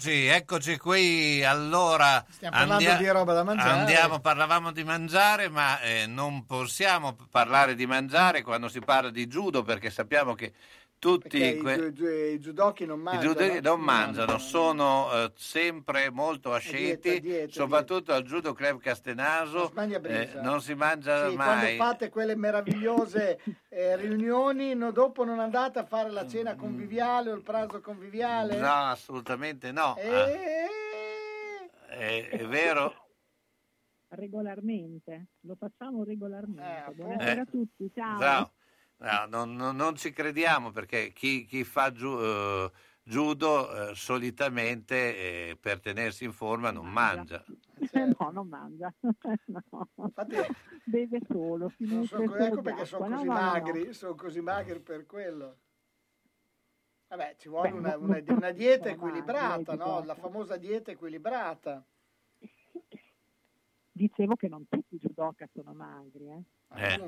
Eccoci, 0.00 0.26
eccoci 0.28 0.78
qui. 0.78 1.44
Allora 1.44 2.24
Stiamo 2.30 2.56
parlando 2.56 2.94
di 2.96 3.08
roba 3.10 3.34
da 3.34 3.44
mangiare. 3.44 3.70
Andiamo, 3.80 4.18
parlavamo 4.18 4.72
di 4.72 4.82
mangiare, 4.82 5.50
ma 5.50 5.78
eh, 5.82 6.06
non 6.06 6.46
possiamo 6.46 7.14
parlare 7.30 7.74
di 7.74 7.84
mangiare 7.84 8.40
quando 8.40 8.68
si 8.68 8.80
parla 8.80 9.10
di 9.10 9.26
judo 9.26 9.62
perché 9.62 9.90
sappiamo 9.90 10.32
che 10.32 10.54
tutti 11.00 11.56
que- 11.56 11.92
i, 12.32 12.38
judoki 12.38 12.84
non 12.84 13.00
mangiano. 13.00 13.32
judoki 13.32 13.60
non 13.62 13.80
mangiano, 13.80 14.38
sono 14.38 15.10
eh, 15.12 15.32
sempre 15.34 16.10
molto 16.10 16.52
asceti, 16.52 17.08
dieta, 17.08 17.18
dieta, 17.18 17.52
soprattutto 17.52 18.12
al 18.12 18.22
Judo 18.22 18.52
Club 18.52 18.78
Castenaso. 18.80 19.72
eh, 20.04 20.30
non 20.34 20.60
si 20.60 20.74
mangia 20.74 21.28
Sì, 21.30 21.34
mai. 21.36 21.76
quando 21.76 21.84
fate 21.84 22.08
quelle 22.10 22.36
meravigliose 22.36 23.40
eh, 23.70 23.96
riunioni, 23.96 24.74
no, 24.74 24.92
dopo 24.92 25.24
non 25.24 25.40
andate 25.40 25.78
a 25.78 25.84
fare 25.86 26.10
la 26.10 26.26
cena 26.28 26.54
conviviale 26.54 27.30
o 27.30 27.34
il 27.34 27.42
pranzo 27.42 27.80
conviviale? 27.80 28.58
No, 28.58 28.68
assolutamente 28.90 29.72
no. 29.72 29.96
Eh, 29.96 30.68
Ah, 31.88 31.96
è, 31.96 32.28
è 32.28 32.46
vero. 32.46 32.94
regolarmente, 34.08 35.28
lo 35.40 35.56
facciamo 35.56 36.04
regolarmente. 36.04 36.92
Buonasera 36.94 37.32
Eh, 37.32 37.40
a 37.40 37.46
tutti, 37.46 37.90
ciao. 37.94 38.18
No, 38.18 38.52
no, 39.00 39.26
non, 39.28 39.54
non- 39.54 39.76
non 39.76 39.96
ci 39.96 40.12
crediamo 40.12 40.70
perché 40.70 41.12
chi, 41.12 41.44
chi 41.44 41.64
fa 41.64 41.90
giu- 41.92 42.20
eh, 42.20 42.70
judo 43.02 43.90
eh, 43.90 43.94
solitamente 43.94 44.94
eh, 45.50 45.56
per 45.58 45.80
tenersi 45.80 46.24
in 46.24 46.32
forma 46.32 46.70
non 46.70 46.86
mangia. 46.86 47.44
no, 48.18 48.30
non 48.30 48.48
mangia. 48.48 48.92
no. 49.46 49.88
Beve 50.84 51.20
solo, 51.28 51.72
Non 51.78 52.04
so, 52.06 52.16
solo 52.16 52.36
ecco 52.36 52.62
perché 52.62 52.84
sono 52.84 53.06
No, 53.08 53.14
così 53.16 53.26
no, 53.26 53.32
magri, 53.32 53.92
sono 53.94 54.14
così 54.14 54.40
magri 54.40 54.80
per 54.80 55.06
quello. 55.06 55.58
Vabbè, 57.08 57.36
ci 57.38 57.48
vuole 57.48 57.70
Beh, 57.72 57.78
una, 57.78 57.96
una- 57.96 58.22
una 58.26 58.50
dieta 58.52 58.88
equilibrata, 58.88 59.72
eh, 59.72 59.76
no? 59.76 60.04
La 60.04 60.14
famosa 60.14 60.56
dieta 60.56 60.90
equilibrata. 60.92 61.84
Dicevo 63.92 64.36
che 64.36 64.48
non 64.48 64.66
tutti 64.68 64.94
i 64.94 64.98
judoka 64.98 65.48
sono 65.52 65.72
magri, 65.72 66.28
eh. 66.30 66.42
Eh. 66.76 67.00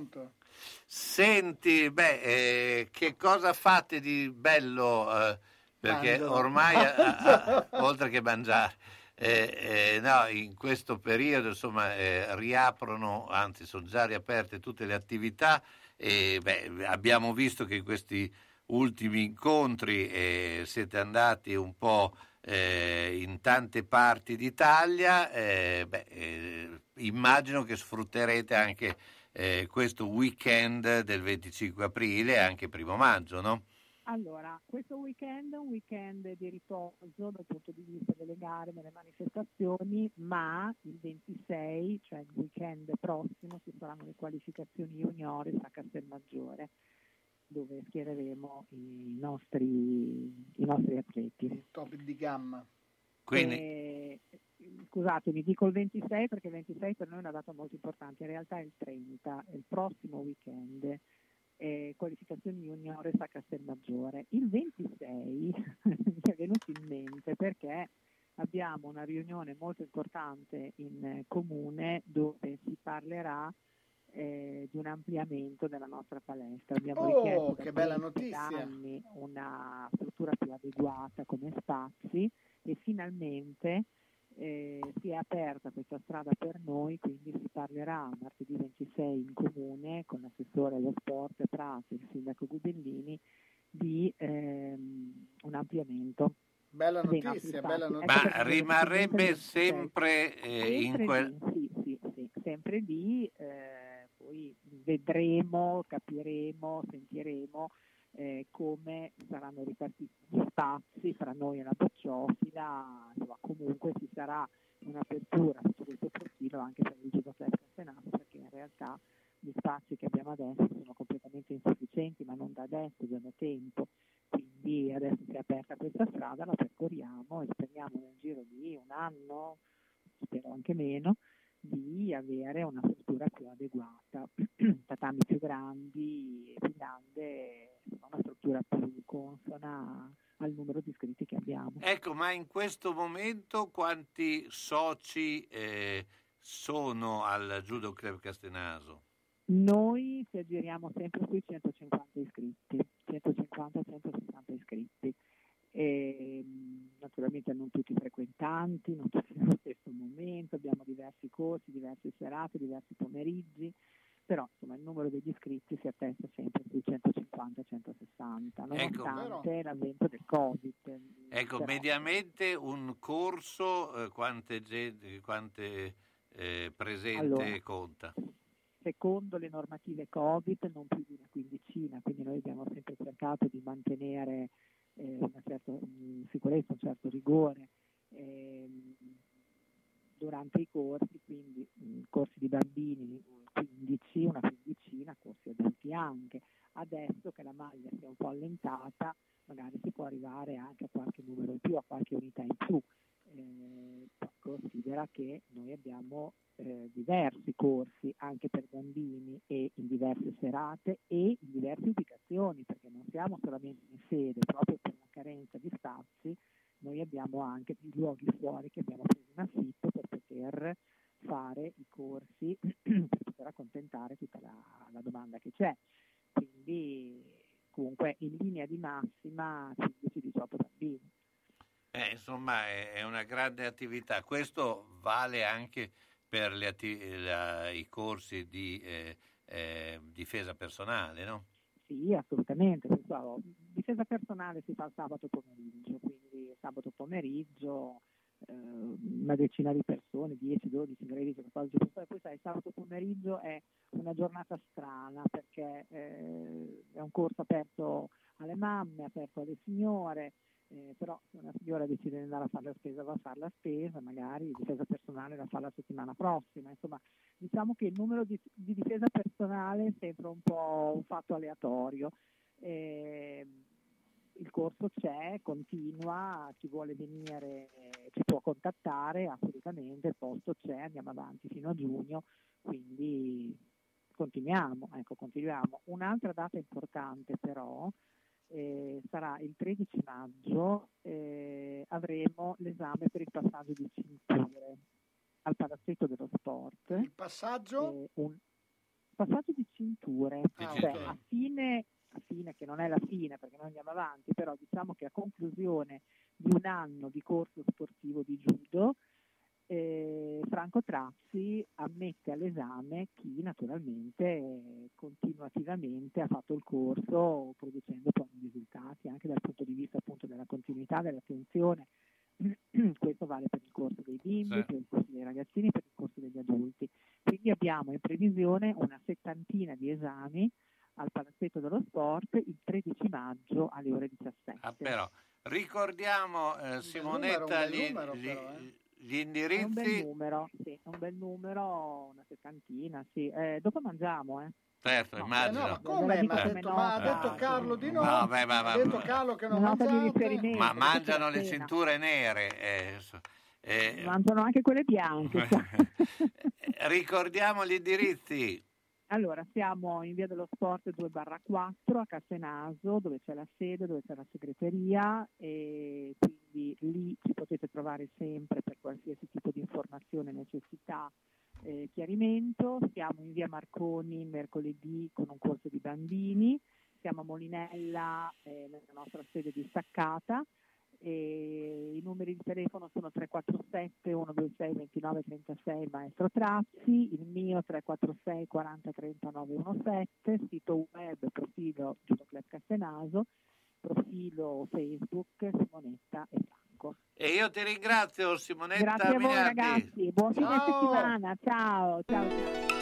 Senti, 0.86 1.90
beh, 1.90 2.20
eh, 2.20 2.88
che 2.90 3.16
cosa 3.16 3.52
fate 3.52 4.00
di 4.00 4.30
bello? 4.30 5.10
eh, 5.28 5.38
perché 5.78 6.18
Mangiano. 6.18 6.32
ormai, 6.34 6.76
a- 6.76 6.94
a- 6.94 7.66
oltre 7.82 8.08
che 8.10 8.20
mangiare, 8.20 8.74
eh, 9.14 9.94
eh, 9.96 10.00
no, 10.00 10.26
in 10.28 10.54
questo 10.54 10.98
periodo 10.98 11.48
insomma, 11.48 11.94
eh, 11.96 12.34
riaprono, 12.36 13.26
anzi 13.28 13.66
sono 13.66 13.86
già 13.86 14.04
riaperte 14.04 14.60
tutte 14.60 14.84
le 14.84 14.94
attività 14.94 15.62
e 15.96 16.38
beh, 16.42 16.86
abbiamo 16.86 17.32
visto 17.32 17.64
che 17.64 17.76
in 17.76 17.84
questi 17.84 18.32
ultimi 18.66 19.24
incontri 19.24 20.64
siete 20.66 20.98
andati 20.98 21.54
un 21.54 21.76
po' 21.76 22.16
in 22.44 23.38
tante 23.40 23.84
parti 23.84 24.36
d'Italia, 24.36 25.30
eh, 25.30 25.84
beh, 25.88 26.04
eh, 26.08 26.80
immagino 26.96 27.62
che 27.64 27.76
sfrutterete 27.76 28.54
anche 28.54 28.96
eh, 29.32 29.66
questo 29.70 30.06
weekend 30.06 31.00
del 31.02 31.22
25 31.22 31.84
aprile 31.84 32.34
e 32.34 32.38
anche 32.38 32.68
primo 32.68 32.96
maggio, 32.96 33.40
no? 33.40 33.64
Allora, 34.06 34.60
questo 34.66 34.96
weekend 34.96 35.54
è 35.54 35.56
un 35.58 35.68
weekend 35.68 36.32
di 36.36 36.48
riposo 36.48 37.30
dal 37.30 37.44
punto 37.46 37.70
di 37.70 37.82
vista 37.86 38.12
delle 38.16 38.36
gare, 38.36 38.72
delle 38.72 38.90
manifestazioni, 38.92 40.10
ma 40.14 40.74
il 40.82 40.98
26, 41.00 42.00
cioè 42.02 42.18
il 42.18 42.30
weekend 42.34 42.90
prossimo, 42.98 43.60
ci 43.62 43.72
saranno 43.78 44.04
le 44.04 44.14
qualificazioni 44.16 44.96
juniores 44.96 45.54
a 45.62 45.70
Castelmaggiore, 45.70 46.70
dove 47.46 47.80
schiereremo 47.86 48.66
i 48.70 49.16
nostri, 49.20 49.64
i 50.56 50.64
nostri 50.64 50.96
atleti. 50.98 51.66
Top 51.70 51.94
di 51.94 52.16
gamma. 52.16 52.66
Quindi- 53.22 53.54
Eh, 53.54 54.01
scusatemi, 54.88 55.42
dico 55.42 55.66
il 55.66 55.72
26 55.72 56.28
perché 56.28 56.46
il 56.48 56.52
26 56.54 56.94
per 56.94 57.06
noi 57.08 57.16
è 57.18 57.20
una 57.20 57.30
data 57.30 57.52
molto 57.52 57.74
importante, 57.74 58.22
in 58.22 58.28
realtà 58.30 58.58
è 58.58 58.62
il 58.62 58.72
30, 58.76 59.44
è 59.46 59.54
il 59.54 59.64
prossimo 59.68 60.18
weekend, 60.18 60.98
eh, 61.56 61.94
qualificazioni 61.96 62.62
juniores 62.62 63.14
a 63.20 63.26
Castelmaggiore. 63.28 64.26
Il 64.30 64.48
26 64.48 65.52
mi 65.84 66.20
è 66.22 66.34
venuto 66.36 66.70
in 66.70 66.86
mente 66.86 67.36
perché 67.36 67.90
abbiamo 68.36 68.88
una 68.88 69.04
riunione 69.04 69.54
molto 69.58 69.82
importante 69.82 70.72
in 70.76 71.22
comune 71.28 72.02
dove 72.04 72.58
si 72.64 72.76
parlerà 72.82 73.52
eh, 74.14 74.68
di 74.70 74.76
un 74.78 74.86
ampliamento 74.86 75.68
della 75.68 75.86
nostra 75.86 76.20
palestra. 76.20 76.76
Abbiamo 76.76 77.06
Oh, 77.06 77.14
richiesto 77.14 77.54
da 77.54 77.62
che 77.62 77.72
bella 77.72 77.94
30 77.94 78.06
notizia. 78.06 78.62
anni 78.62 79.02
una 79.14 79.88
struttura 79.94 80.32
più 80.36 80.52
adeguata 80.52 81.24
come 81.24 81.52
spazi 81.58 82.30
e 82.62 82.74
finalmente 82.76 83.84
eh, 84.36 84.80
si 85.00 85.10
è 85.10 85.14
aperta 85.14 85.70
questa 85.70 85.98
strada 86.02 86.30
per 86.36 86.60
noi, 86.64 86.98
quindi 86.98 87.32
si 87.32 87.48
parlerà 87.52 88.10
martedì 88.20 88.56
26 88.56 89.20
in 89.20 89.32
comune 89.32 90.04
con 90.06 90.20
l'assessore 90.20 90.76
allo 90.76 90.92
sport 90.98 91.42
Prati 91.48 91.94
e 91.94 91.96
il 91.96 92.08
sindaco 92.10 92.46
Gubellini 92.46 93.18
di 93.70 94.12
ehm, 94.16 95.26
un 95.42 95.54
ampliamento. 95.54 96.34
Bella 96.68 97.02
notizia, 97.02 97.60
bella 97.60 97.86
spazi. 97.86 97.92
notizia. 97.92 98.22
Ecco 98.22 98.36
Ma 98.36 98.42
rimarrebbe 98.42 99.22
il 99.24 99.28
26 99.28 99.66
sempre 99.66 100.40
eh, 100.40 100.82
in 100.82 101.04
quel... 101.04 101.38
lì, 101.54 101.70
sì, 101.84 101.98
sì, 102.00 102.10
sì, 102.14 102.30
sempre 102.42 102.78
lì, 102.78 103.30
eh, 103.36 104.08
poi 104.16 104.56
vedremo, 104.62 105.84
capiremo, 105.86 106.82
sentiremo 106.90 107.70
eh, 108.14 108.46
come 108.50 109.12
saranno 109.28 109.62
ripartiti 109.64 110.12
gli 110.26 110.42
spazi 110.48 111.14
fra 111.14 111.32
noi 111.32 111.60
e 111.60 111.62
la 111.62 111.74
bocciofila, 111.76 113.12
insomma, 113.14 113.36
comunque 113.40 113.92
ci 113.98 114.08
sarà 114.12 114.48
un'apertura 114.80 115.60
sotto 115.62 115.84
questo 115.84 116.08
profilo 116.10 116.58
anche 116.58 116.82
per 116.82 116.96
il 117.00 117.10
Club 117.10 117.34
Castenato 117.36 118.10
perché 118.10 118.38
in 118.38 118.50
realtà 118.50 118.98
gli 119.38 119.50
spazi 119.56 119.96
che 119.96 120.06
abbiamo 120.06 120.32
adesso 120.32 120.68
sono 120.68 120.92
completamente 120.94 121.52
insufficienti 121.52 122.24
ma 122.24 122.34
non 122.34 122.52
da 122.52 122.62
adesso, 122.62 123.06
già 123.08 123.18
da 123.18 123.32
tempo. 123.36 123.88
Quindi 124.28 124.92
adesso 124.92 125.18
si 125.26 125.32
è 125.32 125.38
aperta 125.38 125.76
questa 125.76 126.06
strada, 126.06 126.44
la 126.44 126.54
percorriamo 126.54 127.42
e 127.42 127.46
speriamo 127.50 127.98
nel 127.98 128.16
giro 128.20 128.42
di 128.44 128.76
un 128.76 128.90
anno, 128.90 129.58
spero 130.22 130.52
anche 130.52 130.74
meno, 130.74 131.16
di 131.62 132.12
avere 132.12 132.62
una 132.64 132.80
struttura 132.82 133.26
più 133.28 133.46
adeguata, 133.48 134.28
tatami 134.86 135.18
più 135.24 135.38
grandi, 135.38 136.54
più 136.58 136.72
grande, 136.74 137.80
una 137.84 138.18
struttura 138.20 138.60
più 138.68 139.02
consona 139.04 140.12
al 140.38 140.52
numero 140.52 140.80
di 140.80 140.90
iscritti 140.90 141.24
che 141.24 141.36
abbiamo. 141.36 141.72
Ecco, 141.78 142.14
ma 142.14 142.32
in 142.32 142.46
questo 142.46 142.92
momento 142.92 143.70
quanti 143.70 144.44
soci 144.48 145.42
eh, 145.46 146.04
sono 146.38 147.22
al 147.24 147.60
Judo 147.62 147.92
Club 147.92 148.18
Castenaso? 148.18 149.04
Noi 149.44 150.26
ci 150.30 150.38
aggiriamo 150.38 150.90
sempre 150.94 151.26
sui 151.28 151.42
150 151.46 152.20
iscritti, 152.20 152.78
150-160 153.06 154.54
iscritti. 154.54 155.14
E, 155.74 156.44
naturalmente 157.00 157.52
non 157.54 157.70
tutti 157.70 157.94
frequentanti, 157.94 158.94
non 158.94 159.08
tutti 159.08 159.32
nello 159.36 159.56
stesso 159.60 159.90
momento, 159.90 160.56
abbiamo 160.56 160.82
diversi 160.84 161.28
corsi, 161.30 161.70
diverse 161.70 162.12
serate, 162.18 162.58
diversi 162.58 162.94
pomeriggi, 162.94 163.72
però 164.24 164.46
insomma 164.52 164.76
il 164.76 164.82
numero 164.82 165.08
degli 165.08 165.28
iscritti 165.28 165.78
si 165.80 165.88
attesta 165.88 166.28
sempre 166.34 166.62
sui 166.68 166.82
150-160, 166.86 168.66
nonostante 168.66 169.62
l'avvento 169.62 170.08
del 170.08 170.24
Covid. 170.24 170.74
Ecco, 171.28 171.58
Però- 171.58 171.64
mediamente 171.64 172.54
un 172.54 172.96
corso 172.98 174.04
eh, 174.04 174.08
quante, 174.10 174.62
gente, 174.62 175.20
quante 175.20 175.94
eh, 176.34 176.72
presente 176.76 177.18
Allora. 177.18 177.60
conta? 177.62 178.14
secondo 178.82 179.38
le 179.38 179.48
normative 179.48 180.08
Covid 180.08 180.70
non 180.74 180.86
più 180.88 181.04
di 181.06 181.14
una 181.14 181.28
quindicina, 181.30 182.00
quindi 182.02 182.24
noi 182.24 182.38
abbiamo 182.38 182.64
sempre 182.72 182.96
cercato 182.96 183.46
di 183.50 183.60
mantenere 183.64 184.50
eh, 185.02 185.18
una 185.20 185.42
certa 185.44 185.72
mh, 185.72 186.26
sicurezza, 186.30 186.72
un 186.72 186.78
certo 186.78 187.08
rigore 187.08 187.68
ehm, 188.10 188.94
durante 190.16 190.60
i 190.60 190.68
corsi, 190.70 191.20
quindi 191.24 191.66
mh, 191.74 192.02
corsi 192.08 192.38
di 192.38 192.48
bambini 192.48 193.20
mh, 193.24 193.42
15, 193.52 194.24
una 194.26 194.40
quindicina, 194.40 195.16
corsi 195.18 195.50
adulti 195.50 195.92
anche. 195.92 196.40
Adesso 196.74 197.30
che 197.32 197.42
la 197.42 197.52
maglia 197.52 197.88
si 197.90 198.04
è 198.04 198.08
un 198.08 198.14
po' 198.14 198.28
allentata, 198.28 199.14
magari 199.46 199.78
si 199.82 199.90
può 199.90 200.04
arrivare 200.04 200.56
anche 200.56 200.84
a 200.84 200.88
qualche 200.90 201.22
numero 201.22 201.52
in 201.52 201.58
più, 201.58 201.76
a 201.76 201.84
qualche 201.86 202.14
unità 202.14 202.42
in 202.42 202.54
più. 202.56 202.80
Eh, 203.34 204.08
considera 204.38 205.06
che 205.10 205.42
noi 205.52 205.72
abbiamo 205.72 206.34
eh, 206.56 206.90
diversi 206.92 207.54
corsi 207.54 208.12
anche 208.18 208.48
per 208.48 208.64
bambini 208.68 209.40
e 209.46 209.70
in 209.74 209.86
diverse 209.86 210.34
serate 210.40 210.98
e 211.06 211.36
in 211.40 211.50
diverse 211.50 211.84
ubicazioni, 211.84 212.64
perché 212.64 212.88
non 212.90 213.04
siamo 213.10 213.38
solamente 213.42 213.86
in 213.88 213.98
sede, 214.08 214.40
proprio 214.44 214.78
per 214.82 214.94
la 214.98 215.06
carenza 215.10 215.58
di 215.58 215.70
spazi, 215.74 216.36
noi 216.78 217.00
abbiamo 217.00 217.40
anche 217.40 217.76
dei 217.78 217.92
luoghi 217.94 218.26
fuori 218.38 218.68
che 218.68 218.80
abbiamo 218.80 219.04
preso 219.06 219.30
in 219.32 219.40
affitto 219.40 219.90
per 219.90 220.06
poter 220.08 220.76
fare 221.24 221.72
i 221.76 221.86
corsi, 221.88 222.58
per 222.82 223.22
poter 223.22 223.46
accontentare 223.46 224.16
tutta 224.16 224.40
la, 224.40 224.88
la 224.92 225.00
domanda 225.00 225.38
che 225.38 225.52
c'è. 225.52 225.74
Quindi 226.32 227.22
comunque 227.70 228.16
in 228.18 228.36
linea 228.40 228.66
di 228.66 228.76
massima 228.76 229.72
15-18 229.76 230.56
bambini. 230.56 231.10
Eh, 231.94 232.12
insomma, 232.12 232.68
è 232.68 233.02
una 233.02 233.22
grande 233.24 233.66
attività. 233.66 234.22
Questo 234.22 234.86
vale 235.00 235.44
anche 235.44 235.92
per 236.28 236.52
atti- 236.52 237.18
la- 237.22 237.70
i 237.70 237.86
corsi 237.88 238.48
di 238.48 238.80
eh, 238.80 239.18
eh, 239.44 240.00
difesa 240.02 240.54
personale, 240.54 241.24
no? 241.24 241.46
Sì, 241.86 242.14
assolutamente. 242.14 242.88
Questo, 242.88 243.40
difesa 243.44 244.04
personale 244.04 244.62
si 244.64 244.72
fa 244.74 244.90
sabato 244.94 245.28
pomeriggio, 245.28 245.98
quindi 245.98 246.54
sabato 246.60 246.90
pomeriggio 246.94 248.02
eh, 248.46 248.52
una 248.52 249.36
decina 249.36 249.72
di 249.72 249.82
persone, 249.84 250.36
10, 250.38 250.68
12, 250.70 250.94
13, 251.06 251.42
14 251.50 251.76
persone. 251.78 252.06
Poi 252.06 252.18
sai, 252.20 252.38
sabato 252.42 252.70
pomeriggio 252.72 253.40
è 253.40 253.60
una 253.90 254.14
giornata 254.14 254.58
strana 254.70 255.22
perché 255.30 255.86
eh, 255.90 256.84
è 256.94 257.00
un 257.00 257.10
corso 257.10 257.42
aperto 257.42 258.08
alle 258.36 258.54
mamme, 258.54 259.04
aperto 259.04 259.40
alle 259.42 259.56
signore. 259.64 260.32
Eh, 260.72 260.94
però 260.96 261.20
se 261.30 261.38
una 261.38 261.52
signora 261.58 261.86
decide 261.86 262.16
di 262.16 262.24
andare 262.24 262.44
a 262.44 262.48
fare 262.48 262.64
la 262.64 262.74
spesa 262.78 263.02
va 263.02 263.12
a 263.12 263.20
fare 263.20 263.40
la 263.40 263.52
spesa, 263.58 264.00
magari 264.00 264.50
difesa 264.56 264.84
personale 264.84 265.36
la 265.36 265.46
fa 265.46 265.60
la 265.60 265.72
settimana 265.74 266.14
prossima, 266.14 266.70
insomma 266.70 266.98
diciamo 267.36 267.74
che 267.74 267.86
il 267.86 267.94
numero 267.94 268.24
di, 268.24 268.40
di 268.54 268.74
difesa 268.74 269.06
personale 269.10 269.88
è 269.88 269.92
sempre 269.98 270.28
un 270.28 270.40
po' 270.42 270.92
un 270.94 271.04
fatto 271.04 271.34
aleatorio. 271.34 272.10
Eh, 272.58 273.46
il 274.34 274.50
corso 274.50 274.88
c'è, 274.94 275.40
continua, 275.42 276.50
chi 276.56 276.66
vuole 276.68 276.94
venire 276.94 277.68
eh, 277.74 278.10
ci 278.10 278.22
può 278.24 278.40
contattare 278.40 279.26
assolutamente, 279.26 280.08
il 280.08 280.16
posto 280.16 280.54
c'è, 280.62 280.78
andiamo 280.78 281.10
avanti 281.10 281.48
fino 281.48 281.68
a 281.68 281.74
giugno, 281.74 282.24
quindi 282.62 283.54
continuiamo, 284.10 284.88
ecco, 284.94 285.14
continuiamo. 285.14 285.82
Un'altra 285.84 286.32
data 286.32 286.56
importante 286.56 287.36
però 287.38 287.90
eh, 288.52 289.00
sarà 289.08 289.38
il 289.40 289.54
13 289.56 289.98
maggio, 290.04 290.90
eh, 291.00 291.84
avremo 291.88 292.54
l'esame 292.58 293.08
per 293.10 293.22
il 293.22 293.30
passaggio 293.30 293.72
di 293.72 293.88
cinture 293.94 294.78
al 295.42 295.56
Palazzetto 295.56 296.06
dello 296.06 296.28
Sport. 296.32 296.90
Il 296.90 297.12
passaggio? 297.12 298.08
un 298.14 298.36
passaggio 299.16 299.52
di 299.52 299.66
cinture, 299.72 300.42
Di 300.42 300.64
cioè 300.64 300.68
cinture. 300.72 301.04
a 301.04 301.18
fine, 301.28 301.84
a 302.10 302.20
fine 302.26 302.54
che 302.54 302.66
non 302.66 302.80
è 302.80 302.88
la 302.88 303.00
fine 303.06 303.38
perché 303.38 303.56
noi 303.56 303.66
andiamo 303.66 303.90
avanti, 303.90 304.32
però 304.34 304.54
diciamo 304.54 304.94
che 304.94 305.06
a 305.06 305.10
conclusione 305.10 306.02
di 306.36 306.52
un 306.52 306.66
anno 306.66 307.08
di 307.08 307.22
corso 307.22 307.62
sportivo 307.66 308.22
di 308.22 308.38
judo, 308.38 308.96
eh, 309.72 310.40
Franco 310.50 310.82
Trazzi 310.82 311.64
ammette 311.76 312.30
all'esame 312.30 313.08
chi 313.14 313.40
naturalmente 313.40 314.24
eh, 314.24 314.90
continuativamente 314.94 316.20
ha 316.20 316.26
fatto 316.26 316.52
il 316.52 316.62
corso 316.62 317.54
producendo 317.56 318.10
poi 318.12 318.28
i 318.34 318.40
risultati 318.42 319.08
anche 319.08 319.28
dal 319.28 319.40
punto 319.40 319.64
di 319.64 319.72
vista 319.72 319.96
appunto 319.96 320.26
della 320.26 320.44
continuità, 320.44 321.00
dell'attenzione. 321.00 321.86
Questo 322.98 323.24
vale 323.26 323.46
per 323.48 323.60
il 323.64 323.70
corso 323.70 324.02
dei 324.04 324.18
bimbi, 324.22 324.56
Sì. 324.56 324.64
per 324.64 324.74
il 324.76 324.86
corso 324.88 325.10
dei 325.10 325.22
ragazzini, 325.22 325.70
per 325.70 325.82
il 325.84 325.92
corso 325.94 326.20
degli 326.20 326.38
adulti. 326.38 326.88
Quindi 327.22 327.50
abbiamo 327.50 327.92
in 327.92 328.00
previsione 328.00 328.74
una 328.76 329.00
settantina 329.06 329.74
di 329.74 329.90
esami 329.90 330.50
al 330.96 331.10
Palazzetto 331.10 331.60
dello 331.60 331.82
Sport 331.86 332.34
il 332.34 332.58
13 332.62 333.08
maggio 333.08 333.68
alle 333.68 333.90
ore 333.92 334.08
17. 334.08 334.58
Ah, 334.60 334.74
però, 334.74 335.08
ricordiamo, 335.42 336.58
eh, 336.58 336.82
Simonetta, 336.82 337.38
numero, 337.66 337.68
gli, 337.74 337.86
numero, 337.88 338.14
gli- 338.14 338.24
però, 338.26 338.56
eh. 338.58 338.80
Gli 339.04 339.16
È 339.16 339.22
un 339.22 339.32
bel 339.34 339.84
indirizzi. 339.84 340.04
numero, 340.04 340.48
sì, 340.62 340.78
un 340.84 340.98
bel 340.98 341.14
numero, 341.14 342.10
una 342.12 342.24
settantina, 342.28 343.04
sì. 343.12 343.28
Eh, 343.28 343.58
dopo 343.60 343.80
mangiamo, 343.80 344.42
eh. 344.42 344.50
Certo, 344.80 345.16
No, 345.18 345.24
immagino. 345.24 345.64
eh 345.64 345.68
no, 345.68 345.80
Come? 345.82 346.22
Ma 346.22 346.42
detto, 346.42 346.70
ma 346.70 346.94
ha 346.94 347.00
detto 347.00 347.28
Ah, 347.28 347.34
Carlo 347.34 347.74
di 347.76 347.90
no. 347.90 348.02
No, 348.02 348.26
beh, 348.26 348.44
ma- 348.46 348.58
ha 348.58 348.62
ma- 348.62 348.76
detto 348.76 348.98
Carlo 348.98 349.34
che 349.36 349.46
non 349.48 349.60
mangiate. 349.62 350.40
Ma 350.56 350.72
mangiano 350.72 351.28
le 351.30 351.44
cinture 351.44 351.98
nere. 351.98 352.58
eh, 352.58 352.98
eh, 353.60 354.02
Mangiano 354.04 354.42
anche 354.42 354.60
quelle 354.60 354.82
bianche. 354.82 355.46
sai. 355.48 355.68
ricordiamo 356.88 357.66
gli 357.66 357.72
indirizzi. 357.72 358.64
Allora, 359.12 359.46
siamo 359.52 360.02
in 360.04 360.14
via 360.14 360.26
dello 360.26 360.48
Sport 360.50 360.88
2 360.88 361.10
barra 361.10 361.38
4 361.42 362.00
a 362.00 362.06
Castenaso, 362.06 362.98
dove 362.98 363.18
c'è 363.22 363.34
la 363.34 363.46
sede, 363.58 363.86
dove 363.86 364.00
c'è 364.06 364.14
la 364.14 364.24
segreteria 364.30 365.28
e 365.36 366.16
quindi 366.18 366.74
lì 366.80 367.14
ci 367.22 367.34
potete 367.34 367.68
trovare 367.68 368.08
sempre 368.16 368.62
per 368.62 368.78
qualsiasi 368.80 369.28
tipo 369.30 369.50
di 369.50 369.60
informazione, 369.60 370.32
necessità, 370.32 371.12
eh, 371.62 371.90
chiarimento. 371.92 372.78
Siamo 372.94 373.22
in 373.22 373.34
via 373.34 373.48
Marconi 373.48 374.24
mercoledì 374.24 375.10
con 375.12 375.26
un 375.28 375.36
corso 375.38 375.68
di 375.68 375.78
bambini, 375.78 376.58
siamo 376.98 377.20
a 377.20 377.24
Molinella 377.24 378.32
eh, 378.44 378.66
nella 378.70 378.92
nostra 378.94 379.22
sede 379.30 379.52
distaccata. 379.52 380.42
E 381.04 381.94
I 381.96 382.00
numeri 382.02 382.36
di 382.36 382.42
telefono 382.44 382.88
sono 382.92 383.10
347 383.10 384.10
126 384.10 384.72
29 384.72 385.22
36 385.24 385.88
Maestro 385.90 386.28
Trazzi, 386.30 387.12
il 387.12 387.26
mio 387.26 387.62
346 387.66 388.46
40 388.46 388.92
39 388.92 389.56
17, 389.56 390.46
sito 390.48 390.86
web 390.92 391.18
profilo 391.32 391.96
Giudo 392.04 392.24
Club 392.28 392.44
Castenaso, 392.46 393.24
profilo 393.80 394.68
Facebook 394.70 395.26
Simonetta 395.38 396.28
e 396.30 396.38
Franco. 396.46 396.96
E 397.14 397.28
io 397.30 397.50
ti 397.50 397.62
ringrazio, 397.64 398.36
Simonetta 398.36 398.84
Grazie 398.84 399.08
a 399.08 399.18
voi 399.18 399.28
Minardi. 399.28 399.60
ragazzi, 399.60 400.12
buon 400.12 400.32
fine 400.34 400.46
Ciao. 400.46 400.66
settimana, 400.66 401.36
ciao, 401.42 402.02
ciao. 402.06 402.81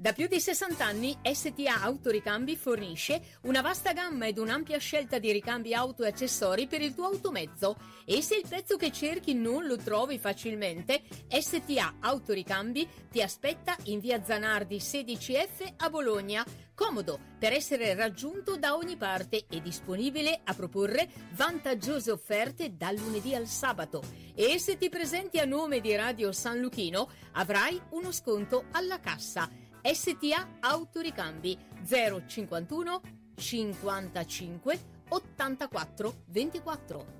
Da 0.00 0.14
più 0.14 0.28
di 0.28 0.40
60 0.40 0.82
anni 0.82 1.14
STA 1.30 1.82
Autoricambi 1.82 2.56
fornisce 2.56 3.36
una 3.42 3.60
vasta 3.60 3.92
gamma 3.92 4.26
ed 4.28 4.38
un'ampia 4.38 4.78
scelta 4.78 5.18
di 5.18 5.30
ricambi 5.30 5.74
auto 5.74 6.04
e 6.04 6.08
accessori 6.08 6.66
per 6.66 6.80
il 6.80 6.94
tuo 6.94 7.04
automezzo 7.04 7.76
e 8.06 8.22
se 8.22 8.36
il 8.36 8.46
pezzo 8.48 8.78
che 8.78 8.92
cerchi 8.92 9.34
non 9.34 9.66
lo 9.66 9.76
trovi 9.76 10.18
facilmente, 10.18 11.02
STA 11.28 11.96
Autoricambi 12.00 12.88
ti 13.10 13.20
aspetta 13.20 13.76
in 13.84 14.00
via 14.00 14.24
Zanardi 14.24 14.78
16F 14.78 15.74
a 15.76 15.90
Bologna, 15.90 16.46
comodo 16.74 17.18
per 17.38 17.52
essere 17.52 17.92
raggiunto 17.92 18.56
da 18.56 18.76
ogni 18.76 18.96
parte 18.96 19.44
e 19.50 19.60
disponibile 19.60 20.40
a 20.44 20.54
proporre 20.54 21.10
vantaggiose 21.32 22.10
offerte 22.10 22.74
dal 22.74 22.96
lunedì 22.96 23.34
al 23.34 23.46
sabato. 23.46 24.02
E 24.34 24.58
se 24.58 24.78
ti 24.78 24.88
presenti 24.88 25.36
a 25.36 25.44
nome 25.44 25.80
di 25.80 25.94
Radio 25.94 26.32
San 26.32 26.58
Luchino 26.58 27.06
avrai 27.32 27.78
uno 27.90 28.10
sconto 28.12 28.64
alla 28.70 28.98
cassa. 28.98 29.68
STA 29.82 30.46
Autoricambi 30.60 31.58
051 31.82 33.00
55 33.36 34.78
84 35.08 36.14
24. 36.26 37.19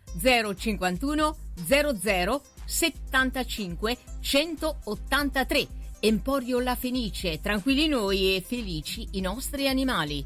051 0.19 1.35
00 1.65 2.41
75 2.65 3.97
183. 4.19 5.67
Emporio 5.99 6.59
La 6.59 6.75
Fenice, 6.75 7.39
tranquilli 7.39 7.87
noi 7.87 8.35
e 8.35 8.41
felici 8.41 9.07
i 9.11 9.21
nostri 9.21 9.67
animali. 9.67 10.25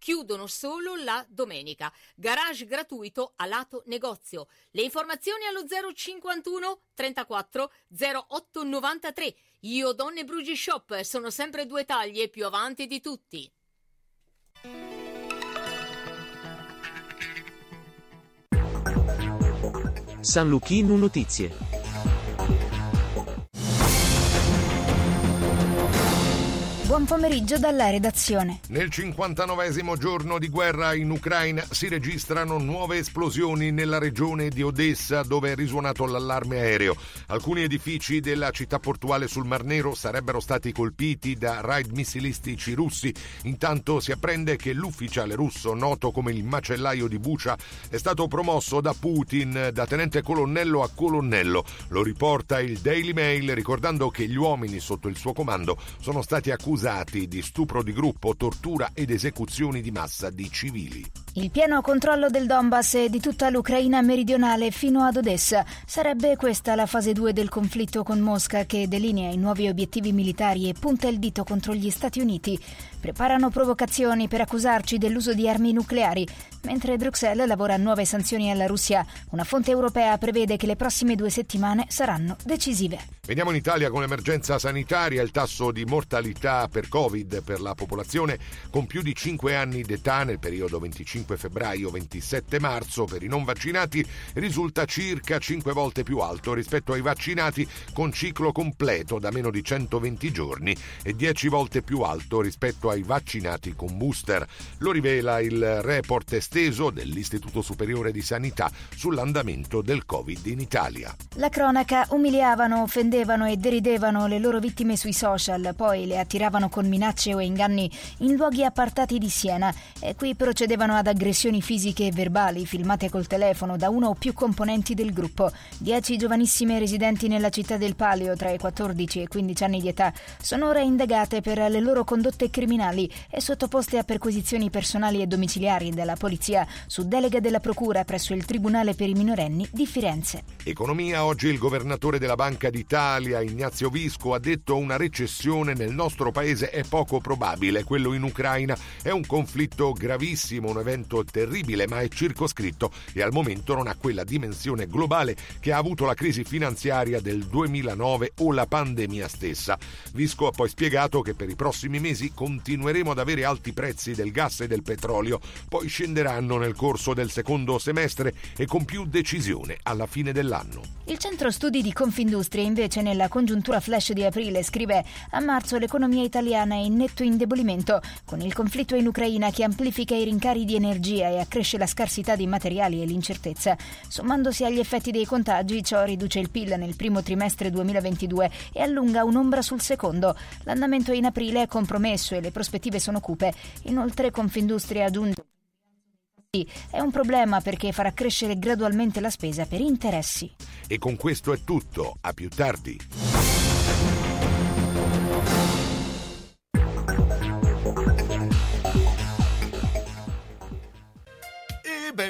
Chiudono 0.00 0.46
solo 0.46 0.96
la 0.96 1.22
domenica. 1.28 1.92
Garage 2.16 2.64
gratuito 2.64 3.34
a 3.36 3.44
lato 3.44 3.82
negozio. 3.84 4.48
Le 4.70 4.80
informazioni 4.80 5.44
allo 5.44 5.62
051 5.94 6.80
34 6.94 7.70
08 8.26 8.64
93. 8.64 9.34
Io 9.60 9.92
Donne 9.92 10.24
Brugi 10.24 10.56
Shop 10.56 11.02
sono 11.02 11.28
sempre 11.28 11.66
due 11.66 11.84
taglie 11.84 12.30
più 12.30 12.46
avanti 12.46 12.86
di 12.86 13.02
tutti. 13.02 13.52
San 20.20 20.48
Luchino 20.48 20.96
Notizie. 20.96 21.79
Buon 26.90 27.04
pomeriggio 27.04 27.56
dalla 27.56 27.88
redazione. 27.88 28.62
Nel 28.70 28.90
59 28.90 29.96
giorno 29.96 30.40
di 30.40 30.48
guerra 30.48 30.92
in 30.92 31.08
Ucraina 31.10 31.64
si 31.70 31.86
registrano 31.86 32.58
nuove 32.58 32.98
esplosioni 32.98 33.70
nella 33.70 33.98
regione 33.98 34.48
di 34.48 34.60
Odessa 34.60 35.22
dove 35.22 35.52
è 35.52 35.54
risuonato 35.54 36.04
l'allarme 36.04 36.58
aereo. 36.58 36.96
Alcuni 37.28 37.62
edifici 37.62 38.18
della 38.18 38.50
città 38.50 38.80
portuale 38.80 39.28
sul 39.28 39.44
Mar 39.44 39.62
Nero 39.62 39.94
sarebbero 39.94 40.40
stati 40.40 40.72
colpiti 40.72 41.36
da 41.36 41.60
raid 41.60 41.92
missilistici 41.92 42.72
russi. 42.72 43.14
Intanto 43.44 44.00
si 44.00 44.10
apprende 44.10 44.56
che 44.56 44.72
l'ufficiale 44.72 45.36
russo 45.36 45.74
noto 45.74 46.10
come 46.10 46.32
il 46.32 46.42
macellaio 46.42 47.06
di 47.06 47.20
Bucia 47.20 47.56
è 47.88 47.98
stato 47.98 48.26
promosso 48.26 48.80
da 48.80 48.96
Putin 48.98 49.70
da 49.72 49.86
tenente 49.86 50.22
colonnello 50.22 50.82
a 50.82 50.90
colonnello. 50.92 51.64
Lo 51.90 52.02
riporta 52.02 52.58
il 52.58 52.80
Daily 52.80 53.12
Mail 53.12 53.54
ricordando 53.54 54.10
che 54.10 54.26
gli 54.26 54.34
uomini 54.34 54.80
sotto 54.80 55.06
il 55.06 55.16
suo 55.16 55.32
comando 55.32 55.78
sono 56.00 56.20
stati 56.20 56.50
accusati 56.50 56.78
di 57.28 57.42
stupro 57.42 57.82
di 57.82 57.92
gruppo, 57.92 58.34
tortura 58.36 58.92
ed 58.94 59.10
esecuzioni 59.10 59.82
di 59.82 59.90
massa 59.90 60.30
di 60.30 60.50
civili. 60.50 61.04
Il 61.34 61.52
pieno 61.52 61.80
controllo 61.80 62.28
del 62.28 62.46
Donbass 62.46 62.94
e 62.94 63.08
di 63.08 63.20
tutta 63.20 63.50
l'Ucraina 63.50 64.02
meridionale 64.02 64.72
fino 64.72 65.04
ad 65.04 65.16
Odessa. 65.16 65.64
Sarebbe 65.86 66.34
questa 66.34 66.74
la 66.74 66.86
fase 66.86 67.12
2 67.12 67.32
del 67.32 67.48
conflitto 67.48 68.02
con 68.02 68.18
Mosca 68.18 68.64
che 68.64 68.88
delinea 68.88 69.30
i 69.30 69.36
nuovi 69.36 69.68
obiettivi 69.68 70.12
militari 70.12 70.68
e 70.68 70.74
punta 70.76 71.06
il 71.06 71.20
dito 71.20 71.44
contro 71.44 71.72
gli 71.72 71.88
Stati 71.90 72.18
Uniti. 72.18 72.58
Preparano 73.00 73.48
provocazioni 73.48 74.26
per 74.26 74.40
accusarci 74.40 74.98
dell'uso 74.98 75.32
di 75.32 75.48
armi 75.48 75.72
nucleari, 75.72 76.26
mentre 76.62 76.96
Bruxelles 76.96 77.46
lavora 77.46 77.74
a 77.74 77.78
nuove 77.78 78.04
sanzioni 78.04 78.50
alla 78.50 78.66
Russia. 78.66 79.06
Una 79.30 79.44
fonte 79.44 79.70
europea 79.70 80.18
prevede 80.18 80.56
che 80.56 80.66
le 80.66 80.76
prossime 80.76 81.14
due 81.14 81.30
settimane 81.30 81.86
saranno 81.88 82.36
decisive. 82.44 82.98
Veniamo 83.24 83.50
in 83.50 83.56
Italia 83.56 83.88
con 83.90 84.00
l'emergenza 84.00 84.58
sanitaria. 84.58 85.22
Il 85.22 85.30
tasso 85.30 85.70
di 85.70 85.84
mortalità 85.84 86.66
per 86.66 86.88
Covid 86.88 87.42
per 87.44 87.60
la 87.60 87.74
popolazione 87.74 88.38
con 88.68 88.86
più 88.86 89.00
di 89.00 89.14
5 89.14 89.54
anni 89.54 89.82
d'età 89.82 90.24
nel 90.24 90.40
periodo 90.40 90.80
25 90.80 91.19
febbraio-27 91.26 92.60
marzo 92.60 93.04
per 93.04 93.22
i 93.22 93.28
non 93.28 93.44
vaccinati 93.44 94.04
risulta 94.34 94.84
circa 94.84 95.38
5 95.38 95.72
volte 95.72 96.02
più 96.02 96.18
alto 96.18 96.54
rispetto 96.54 96.92
ai 96.92 97.00
vaccinati 97.00 97.68
con 97.92 98.12
ciclo 98.12 98.52
completo 98.52 99.18
da 99.18 99.30
meno 99.30 99.50
di 99.50 99.62
120 99.62 100.32
giorni 100.32 100.76
e 101.02 101.14
10 101.14 101.48
volte 101.48 101.82
più 101.82 102.00
alto 102.00 102.40
rispetto 102.40 102.90
ai 102.90 103.02
vaccinati 103.02 103.74
con 103.74 103.96
booster. 103.96 104.46
Lo 104.78 104.92
rivela 104.92 105.40
il 105.40 105.82
report 105.82 106.32
esteso 106.32 106.90
dell'Istituto 106.90 107.62
Superiore 107.62 108.12
di 108.12 108.22
Sanità 108.22 108.70
sull'andamento 108.94 109.82
del 109.82 110.04
Covid 110.06 110.46
in 110.46 110.60
Italia. 110.60 111.14
La 111.36 111.48
cronaca 111.48 112.06
umiliavano, 112.10 112.82
offendevano 112.82 113.46
e 113.46 113.56
deridevano 113.56 114.26
le 114.26 114.38
loro 114.38 114.58
vittime 114.58 114.96
sui 114.96 115.12
social, 115.12 115.74
poi 115.76 116.06
le 116.06 116.18
attiravano 116.18 116.68
con 116.68 116.88
minacce 116.88 117.34
o 117.34 117.40
inganni 117.40 117.90
in 118.18 118.34
luoghi 118.34 118.64
appartati 118.64 119.18
di 119.18 119.28
Siena 119.28 119.74
e 120.00 120.14
qui 120.14 120.34
procedevano 120.34 120.94
ad 120.94 121.06
aggressioni 121.10 121.60
fisiche 121.60 122.06
e 122.06 122.12
verbali 122.12 122.66
filmate 122.66 123.10
col 123.10 123.26
telefono 123.26 123.76
da 123.76 123.90
uno 123.90 124.08
o 124.08 124.14
più 124.14 124.32
componenti 124.32 124.94
del 124.94 125.12
gruppo. 125.12 125.50
Dieci 125.78 126.16
giovanissime 126.16 126.78
residenti 126.78 127.28
nella 127.28 127.50
città 127.50 127.76
del 127.76 127.96
Palio 127.96 128.34
tra 128.36 128.50
i 128.50 128.58
14 128.58 129.22
e 129.22 129.28
15 129.28 129.64
anni 129.64 129.80
di 129.80 129.88
età 129.88 130.12
sono 130.40 130.68
ora 130.68 130.80
indagate 130.80 131.40
per 131.40 131.58
le 131.58 131.80
loro 131.80 132.04
condotte 132.04 132.50
criminali 132.50 133.10
e 133.28 133.40
sottoposte 133.40 133.98
a 133.98 134.04
perquisizioni 134.04 134.70
personali 134.70 135.20
e 135.20 135.26
domiciliari 135.26 135.90
della 135.90 136.16
polizia 136.16 136.66
su 136.86 137.06
delega 137.06 137.40
della 137.40 137.60
procura 137.60 138.04
presso 138.04 138.32
il 138.32 138.44
Tribunale 138.44 138.94
per 138.94 139.08
i 139.08 139.14
minorenni 139.14 139.68
di 139.70 139.86
Firenze. 139.86 140.44
Economia, 140.64 141.24
oggi 141.24 141.48
il 141.48 141.58
governatore 141.58 142.18
della 142.18 142.36
Banca 142.36 142.70
d'Italia, 142.70 143.40
Ignazio 143.40 143.90
Visco, 143.90 144.34
ha 144.34 144.38
detto 144.38 144.76
una 144.76 144.96
recessione 144.96 145.74
nel 145.74 145.92
nostro 145.92 146.30
paese 146.30 146.70
è 146.70 146.84
poco 146.84 147.20
probabile. 147.20 147.84
Quello 147.84 148.12
in 148.12 148.22
Ucraina 148.22 148.76
è 149.02 149.10
un 149.10 149.26
conflitto 149.26 149.92
gravissimo, 149.92 150.70
un 150.70 150.78
evento 150.78 150.99
terribile, 151.06 151.86
ma 151.86 152.00
è 152.00 152.08
circoscritto 152.08 152.90
e 153.12 153.22
al 153.22 153.32
momento 153.32 153.74
non 153.74 153.86
ha 153.86 153.94
quella 153.94 154.24
dimensione 154.24 154.86
globale 154.86 155.36
che 155.60 155.72
ha 155.72 155.78
avuto 155.78 156.04
la 156.04 156.14
crisi 156.14 156.44
finanziaria 156.44 157.20
del 157.20 157.44
2009 157.44 158.32
o 158.38 158.52
la 158.52 158.66
pandemia 158.66 159.28
stessa. 159.28 159.78
Visco 160.12 160.46
ha 160.46 160.50
poi 160.50 160.68
spiegato 160.68 161.20
che 161.22 161.34
per 161.34 161.48
i 161.48 161.56
prossimi 161.56 162.00
mesi 162.00 162.32
continueremo 162.34 163.10
ad 163.10 163.18
avere 163.18 163.44
alti 163.44 163.72
prezzi 163.72 164.14
del 164.14 164.30
gas 164.30 164.60
e 164.60 164.66
del 164.66 164.82
petrolio, 164.82 165.40
poi 165.68 165.88
scenderanno 165.88 166.58
nel 166.58 166.74
corso 166.74 167.14
del 167.14 167.30
secondo 167.30 167.78
semestre 167.78 168.34
e 168.56 168.66
con 168.66 168.84
più 168.84 169.06
decisione 169.06 169.78
alla 169.82 170.06
fine 170.06 170.32
dell'anno. 170.32 170.98
Il 171.04 171.18
centro 171.18 171.50
studi 171.50 171.82
di 171.82 171.92
Confindustria 171.92 172.62
invece 172.62 173.02
nella 173.02 173.28
congiuntura 173.28 173.80
flash 173.80 174.12
di 174.12 174.24
aprile 174.24 174.62
scrive 174.62 175.04
a 175.30 175.40
marzo 175.40 175.76
l'economia 175.76 176.22
italiana 176.22 176.74
è 176.74 176.78
in 176.78 176.96
netto 176.96 177.22
indebolimento 177.22 178.00
con 178.24 178.40
il 178.40 178.54
conflitto 178.54 178.94
in 178.94 179.06
Ucraina 179.06 179.50
che 179.50 179.64
amplifica 179.64 180.14
i 180.14 180.24
rincari 180.24 180.64
di 180.64 180.76
energia 180.76 180.89
e 181.30 181.38
accresce 181.38 181.78
la 181.78 181.86
scarsità 181.86 182.36
di 182.36 182.46
materiali 182.46 183.02
e 183.02 183.06
l'incertezza. 183.06 183.76
Sommandosi 184.08 184.64
agli 184.64 184.78
effetti 184.78 185.10
dei 185.10 185.24
contagi 185.24 185.82
ciò 185.82 186.04
riduce 186.04 186.38
il 186.38 186.50
PIL 186.50 186.74
nel 186.78 186.96
primo 186.96 187.22
trimestre 187.22 187.70
2022 187.70 188.50
e 188.72 188.80
allunga 188.82 189.24
un'ombra 189.24 189.62
sul 189.62 189.80
secondo. 189.80 190.36
L'andamento 190.64 191.12
in 191.12 191.24
aprile 191.24 191.62
è 191.62 191.66
compromesso 191.66 192.34
e 192.34 192.40
le 192.40 192.50
prospettive 192.50 192.98
sono 192.98 193.20
cupe. 193.20 193.52
Inoltre 193.84 194.30
Confindustria 194.30 195.06
aggiunge 195.06 195.44
è 196.90 196.98
un 196.98 197.12
problema 197.12 197.60
perché 197.60 197.92
farà 197.92 198.12
crescere 198.12 198.58
gradualmente 198.58 199.20
la 199.20 199.30
spesa 199.30 199.66
per 199.66 199.80
interessi. 199.80 200.52
E 200.88 200.98
con 200.98 201.14
questo 201.14 201.52
è 201.52 201.60
tutto, 201.62 202.16
a 202.22 202.32
più 202.32 202.48
tardi. 202.48 202.98
E 212.10 212.12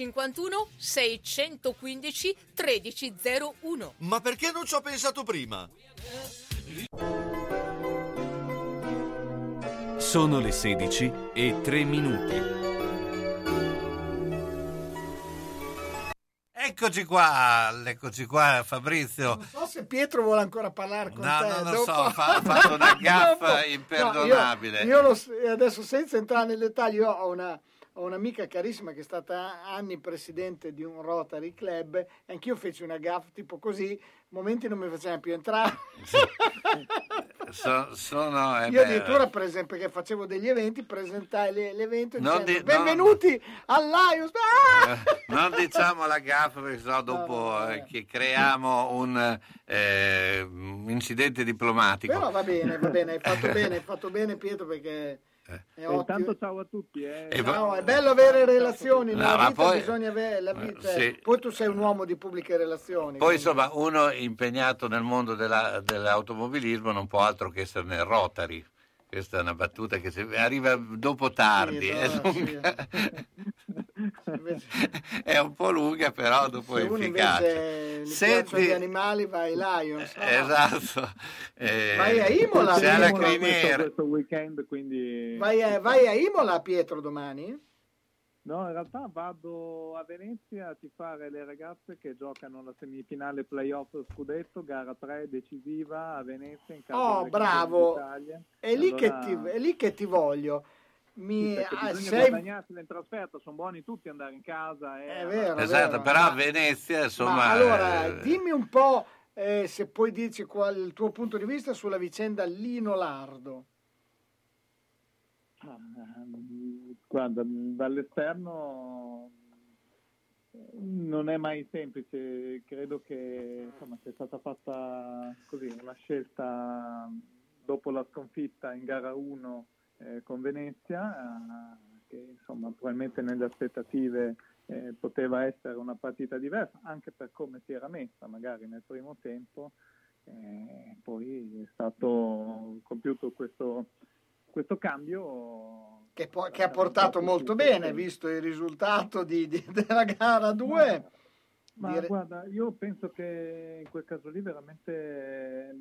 051 0.00 0.68
615 0.76 2.36
1301. 2.54 3.94
Ma 3.98 4.20
perché 4.20 4.50
non 4.52 4.66
ci 4.66 4.74
ho 4.74 4.80
pensato 4.82 5.22
prima? 5.22 5.66
Sono 9.96 10.38
le 10.38 10.52
16 10.52 11.12
e 11.32 11.60
3 11.62 11.84
minuti. 11.84 12.64
Eccoci 16.52 17.04
qua, 17.04 17.72
eccoci 17.86 18.26
qua 18.26 18.62
Fabrizio. 18.66 19.36
Non 19.36 19.46
so 19.50 19.66
se 19.66 19.86
Pietro 19.86 20.22
vuole 20.24 20.42
ancora 20.42 20.70
parlare 20.70 21.10
con 21.10 21.24
No, 21.24 21.38
te. 21.40 21.46
non 21.48 21.62
lo 21.64 21.70
dopo- 21.70 21.84
so, 21.84 22.10
fa- 22.10 22.34
ha 22.34 22.42
fatto 22.42 22.74
una 22.74 22.94
gaffa 23.00 23.64
imperdonabile. 23.64 24.84
No, 24.84 24.90
io, 24.90 24.96
io 24.96 25.02
lo 25.46 25.52
adesso 25.52 25.82
senza 25.82 26.18
entrare 26.18 26.46
nel 26.48 26.58
dettaglio, 26.58 27.02
io 27.04 27.10
ho 27.10 27.28
una, 27.30 27.58
ho 27.98 28.02
un'amica 28.04 28.46
carissima 28.46 28.92
che 28.92 29.00
è 29.00 29.02
stata 29.02 29.62
anni 29.64 29.98
presidente 29.98 30.72
di 30.72 30.82
un 30.84 31.00
Rotary 31.02 31.54
Club 31.54 31.94
e 31.96 32.32
anch'io 32.32 32.54
feci 32.56 32.82
una 32.82 32.98
gaffa 32.98 33.28
tipo 33.32 33.58
così, 33.58 33.98
momenti 34.30 34.68
non 34.68 34.78
mi 34.78 34.88
facevano 34.88 35.20
più 35.20 35.32
entrare. 35.32 35.74
So- 37.48 37.94
sono, 37.94 38.60
eh 38.60 38.70
Io 38.70 38.82
addirittura, 38.82 39.28
per 39.28 39.42
esempio, 39.42 39.76
che 39.76 39.88
facevo 39.88 40.26
degli 40.26 40.48
eventi, 40.48 40.82
presentai 40.82 41.52
le- 41.52 41.72
l'evento 41.74 42.18
Non 42.18 42.42
dicendo 42.44 42.44
di- 42.50 42.56
non- 42.74 42.84
benvenuti 42.84 43.42
all'Ios. 43.66 44.30
Ah! 44.34 44.94
Eh, 45.28 45.32
non 45.32 45.52
diciamo 45.56 46.06
la 46.06 46.18
gaffa 46.18 46.60
perché 46.60 46.78
sennò 46.80 47.02
dopo 47.02 47.68
eh, 47.68 47.84
che 47.84 48.04
creiamo 48.04 48.92
un 48.92 49.38
eh, 49.64 50.40
un 50.42 50.86
incidente 50.88 51.44
diplomatico. 51.44 52.12
Però 52.12 52.30
va 52.30 52.42
bene, 52.42 52.78
va 52.78 52.88
bene, 52.88 53.12
hai 53.12 53.20
fatto 53.20 53.48
bene, 53.52 53.76
hai 53.76 53.82
fatto 53.82 54.10
bene 54.10 54.36
Pietro 54.36 54.66
perché 54.66 55.20
è 55.46 55.60
E 55.80 55.86
ottimo. 55.86 56.00
intanto 56.00 56.36
ciao 56.36 56.58
a 56.58 56.64
tutti. 56.64 57.02
Eh. 57.02 57.28
E 57.30 57.42
va- 57.42 57.56
No, 57.56 57.74
è 57.74 57.82
bello 57.82 58.10
avere 58.10 58.44
relazioni, 58.44 59.12
No, 59.12 59.18
nella 59.18 59.36
ma 59.36 59.48
vita 59.48 59.62
poi- 59.62 59.78
bisogna 59.78 60.08
avere 60.10 60.40
la 60.40 60.52
vita. 60.54 60.88
sì. 60.88 61.18
Poi 61.22 61.38
tu 61.38 61.50
sei 61.50 61.68
un 61.68 61.78
uomo 61.78 62.04
di 62.04 62.16
pubbliche 62.16 62.56
relazioni. 62.56 63.18
Poi 63.18 63.28
quindi- 63.28 63.34
insomma 63.36 63.70
uno 63.72 64.10
impegnato 64.12 64.88
nel 64.88 65.02
mondo 65.02 65.34
della- 65.34 65.80
dell'automobilismo 65.80 66.92
non 66.92 67.06
può 67.06 67.20
altro 67.20 67.50
che 67.50 67.60
essere 67.62 67.84
nel 67.86 68.04
Rotary. 68.04 68.64
Questa 69.08 69.38
è 69.38 69.40
una 69.40 69.54
battuta 69.54 69.98
che 69.98 70.10
arriva 70.36 70.74
dopo 70.76 71.30
tardi, 71.32 71.86
Sì, 71.86 71.92
no, 71.92 72.20
lunga. 72.60 72.74
è 75.24 75.38
un 75.38 75.54
po' 75.54 75.70
lunga 75.70 76.10
però 76.12 76.48
dopo 76.48 76.76
Se 76.76 76.82
è 76.86 76.92
efficace. 76.92 78.06
Senti- 78.06 78.62
gli 78.62 78.70
animali 78.70 79.26
vai 79.26 79.54
Lions. 79.54 80.14
no? 80.16 80.22
Esatto. 80.22 81.10
Eh, 81.54 81.94
Vai 81.96 82.20
a 82.20 82.28
Imola, 82.28 82.74
c'è 82.74 82.98
la 82.98 83.08
Imola, 83.08 83.24
criniera. 83.28 83.82
questo 83.84 84.02
weekend, 84.04 84.66
quindi... 84.66 85.36
Vai, 85.38 85.62
a, 85.62 85.80
vai 85.80 86.06
a 86.06 86.12
Imola 86.12 86.60
Pietro 86.60 87.00
domani? 87.00 87.64
No, 88.42 88.60
in 88.66 88.72
realtà 88.72 89.08
vado 89.12 89.96
a 89.96 90.04
Venezia 90.04 90.68
a 90.68 90.74
tifare 90.76 91.30
le 91.30 91.44
ragazze 91.44 91.96
che 91.98 92.14
giocano 92.16 92.62
la 92.62 92.72
semifinale 92.78 93.42
playoff 93.42 93.88
scudetto, 94.12 94.62
gara 94.62 94.94
3 94.94 95.28
decisiva 95.28 96.14
a 96.14 96.22
Venezia 96.22 96.76
in 96.76 96.84
casa 96.84 97.00
Oh, 97.18 97.24
bravo. 97.24 97.98
È 98.60 98.72
lì, 98.76 98.90
Allora- 98.90 99.18
che 99.20 99.26
ti, 99.26 99.48
è 99.50 99.58
lì 99.58 99.74
che 99.74 99.94
ti 99.94 100.04
voglio. 100.04 100.64
Mi, 101.16 101.54
Perché 101.54 101.74
ah, 101.76 101.94
sei- 101.94 102.28
guadagnarsela 102.28 102.80
in 102.80 102.86
trasferta, 102.86 103.38
sono 103.38 103.56
buoni 103.56 103.82
tutti 103.82 104.08
andare 104.10 104.34
in 104.34 104.42
casa. 104.42 105.02
eh. 105.02 105.22
È 105.22 105.26
vero, 105.26 105.56
è 105.56 105.62
Esatto, 105.62 105.90
vero. 105.92 106.02
però 106.02 106.20
a 106.24 106.34
Venezia 106.34 107.04
insomma... 107.04 107.34
Ma 107.36 107.50
allora, 107.52 108.04
eh, 108.06 108.18
dimmi 108.20 108.50
un 108.50 108.68
po' 108.68 109.06
eh, 109.32 109.66
se 109.66 109.86
puoi 109.86 110.12
dirci 110.12 110.44
qual 110.44 110.76
il 110.76 110.92
tuo 110.92 111.10
punto 111.12 111.38
di 111.38 111.46
vista 111.46 111.72
sulla 111.72 111.96
vicenda 111.96 112.44
Lino 112.44 112.94
Lardo. 112.94 113.64
Ah, 115.60 115.76
Guarda, 117.06 117.42
dall'esterno 117.46 119.30
non 120.72 121.28
è 121.30 121.36
mai 121.38 121.66
semplice, 121.70 122.62
credo 122.66 123.00
che 123.02 123.68
insomma, 123.72 123.96
sia 124.02 124.12
stata 124.12 124.38
fatta 124.38 125.34
così 125.46 125.66
una 125.80 125.92
scelta 125.94 127.10
dopo 127.64 127.90
la 127.90 128.04
sconfitta 128.10 128.74
in 128.74 128.84
gara 128.84 129.14
1 129.14 129.66
eh, 129.98 130.22
con 130.22 130.40
Venezia, 130.40 131.14
eh, 131.14 132.04
che 132.08 132.16
insomma 132.38 132.70
probabilmente 132.70 133.22
nelle 133.22 133.44
aspettative 133.46 134.36
eh, 134.66 134.94
poteva 134.98 135.44
essere 135.44 135.74
una 135.74 135.94
partita 135.94 136.38
diversa, 136.38 136.78
anche 136.82 137.12
per 137.12 137.30
come 137.32 137.60
si 137.64 137.72
era 137.72 137.88
messa 137.88 138.26
magari 138.26 138.66
nel 138.66 138.82
primo 138.86 139.16
tempo, 139.20 139.72
eh, 140.24 140.96
poi 141.02 141.62
è 141.62 141.68
stato 141.72 142.80
compiuto 142.82 143.30
questo, 143.32 143.90
questo 144.50 144.76
cambio 144.76 146.08
Che, 146.12 146.28
po- 146.28 146.48
che 146.50 146.62
ha 146.62 146.70
portato 146.70 147.20
molto 147.22 147.54
bene, 147.54 147.92
visto 147.92 148.28
il 148.28 148.40
risultato 148.40 149.22
di- 149.22 149.46
di- 149.46 149.64
della 149.72 150.04
gara 150.04 150.52
2. 150.52 151.10
Ma 151.74 151.92
Dire- 151.92 152.06
guarda, 152.06 152.44
io 152.46 152.72
penso 152.72 153.10
che 153.10 153.82
in 153.84 153.90
quel 153.90 154.04
caso 154.04 154.30
lì 154.30 154.40
veramente 154.40 155.76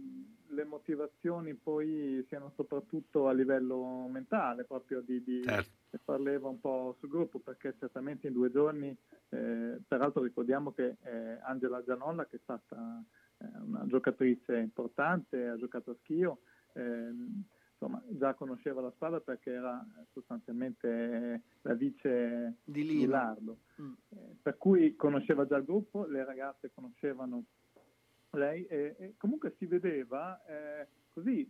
le 0.50 0.64
motivazioni 0.64 1.54
poi 1.54 2.24
siano 2.28 2.52
soprattutto 2.56 3.28
a 3.28 3.34
livello 3.34 4.08
mentale, 4.10 4.64
proprio 4.64 5.02
di, 5.02 5.24
di 5.24 5.44
Certo. 5.44 6.00
parleva 6.04 6.48
un 6.48 6.60
po' 6.60 6.96
sul 7.00 7.10
gruppo, 7.10 7.40
perché 7.40 7.76
certamente 7.80 8.28
in 8.28 8.34
due 8.34 8.52
giorni, 8.52 8.96
eh, 9.30 9.80
peraltro 9.88 10.22
ricordiamo 10.24 10.72
che 10.72 10.98
eh, 11.02 11.40
Angela 11.42 11.84
Gianolla, 11.84 12.26
che 12.26 12.38
è 12.38 12.40
stata 12.44 13.04
eh, 13.38 13.46
una 13.66 13.86
giocatrice 13.88 14.58
importante, 14.58 15.48
ha 15.48 15.58
giocato 15.58 15.92
a 15.92 15.96
schio, 16.02 16.40
ehm, 16.74 17.44
insomma 17.78 18.02
già 18.08 18.34
conosceva 18.34 18.82
la 18.82 18.92
squadra 18.92 19.20
perché 19.20 19.52
era 19.52 19.86
sostanzialmente 20.14 21.42
la 21.62 21.74
vice 21.74 22.56
Di 22.64 22.84
di. 22.84 23.06
Lardo. 23.06 23.58
Mm. 23.82 23.94
Eh, 24.10 24.36
per 24.42 24.58
cui 24.58 24.96
conosceva 24.96 25.46
già 25.46 25.58
il 25.58 25.66
gruppo, 25.66 26.06
le 26.06 26.24
ragazze 26.24 26.72
conoscevano 26.74 27.44
lei 28.36 28.66
e, 28.66 28.96
e 28.98 29.14
comunque 29.18 29.56
si 29.58 29.66
vedeva 29.66 30.44
eh, 30.46 30.88
così 31.10 31.50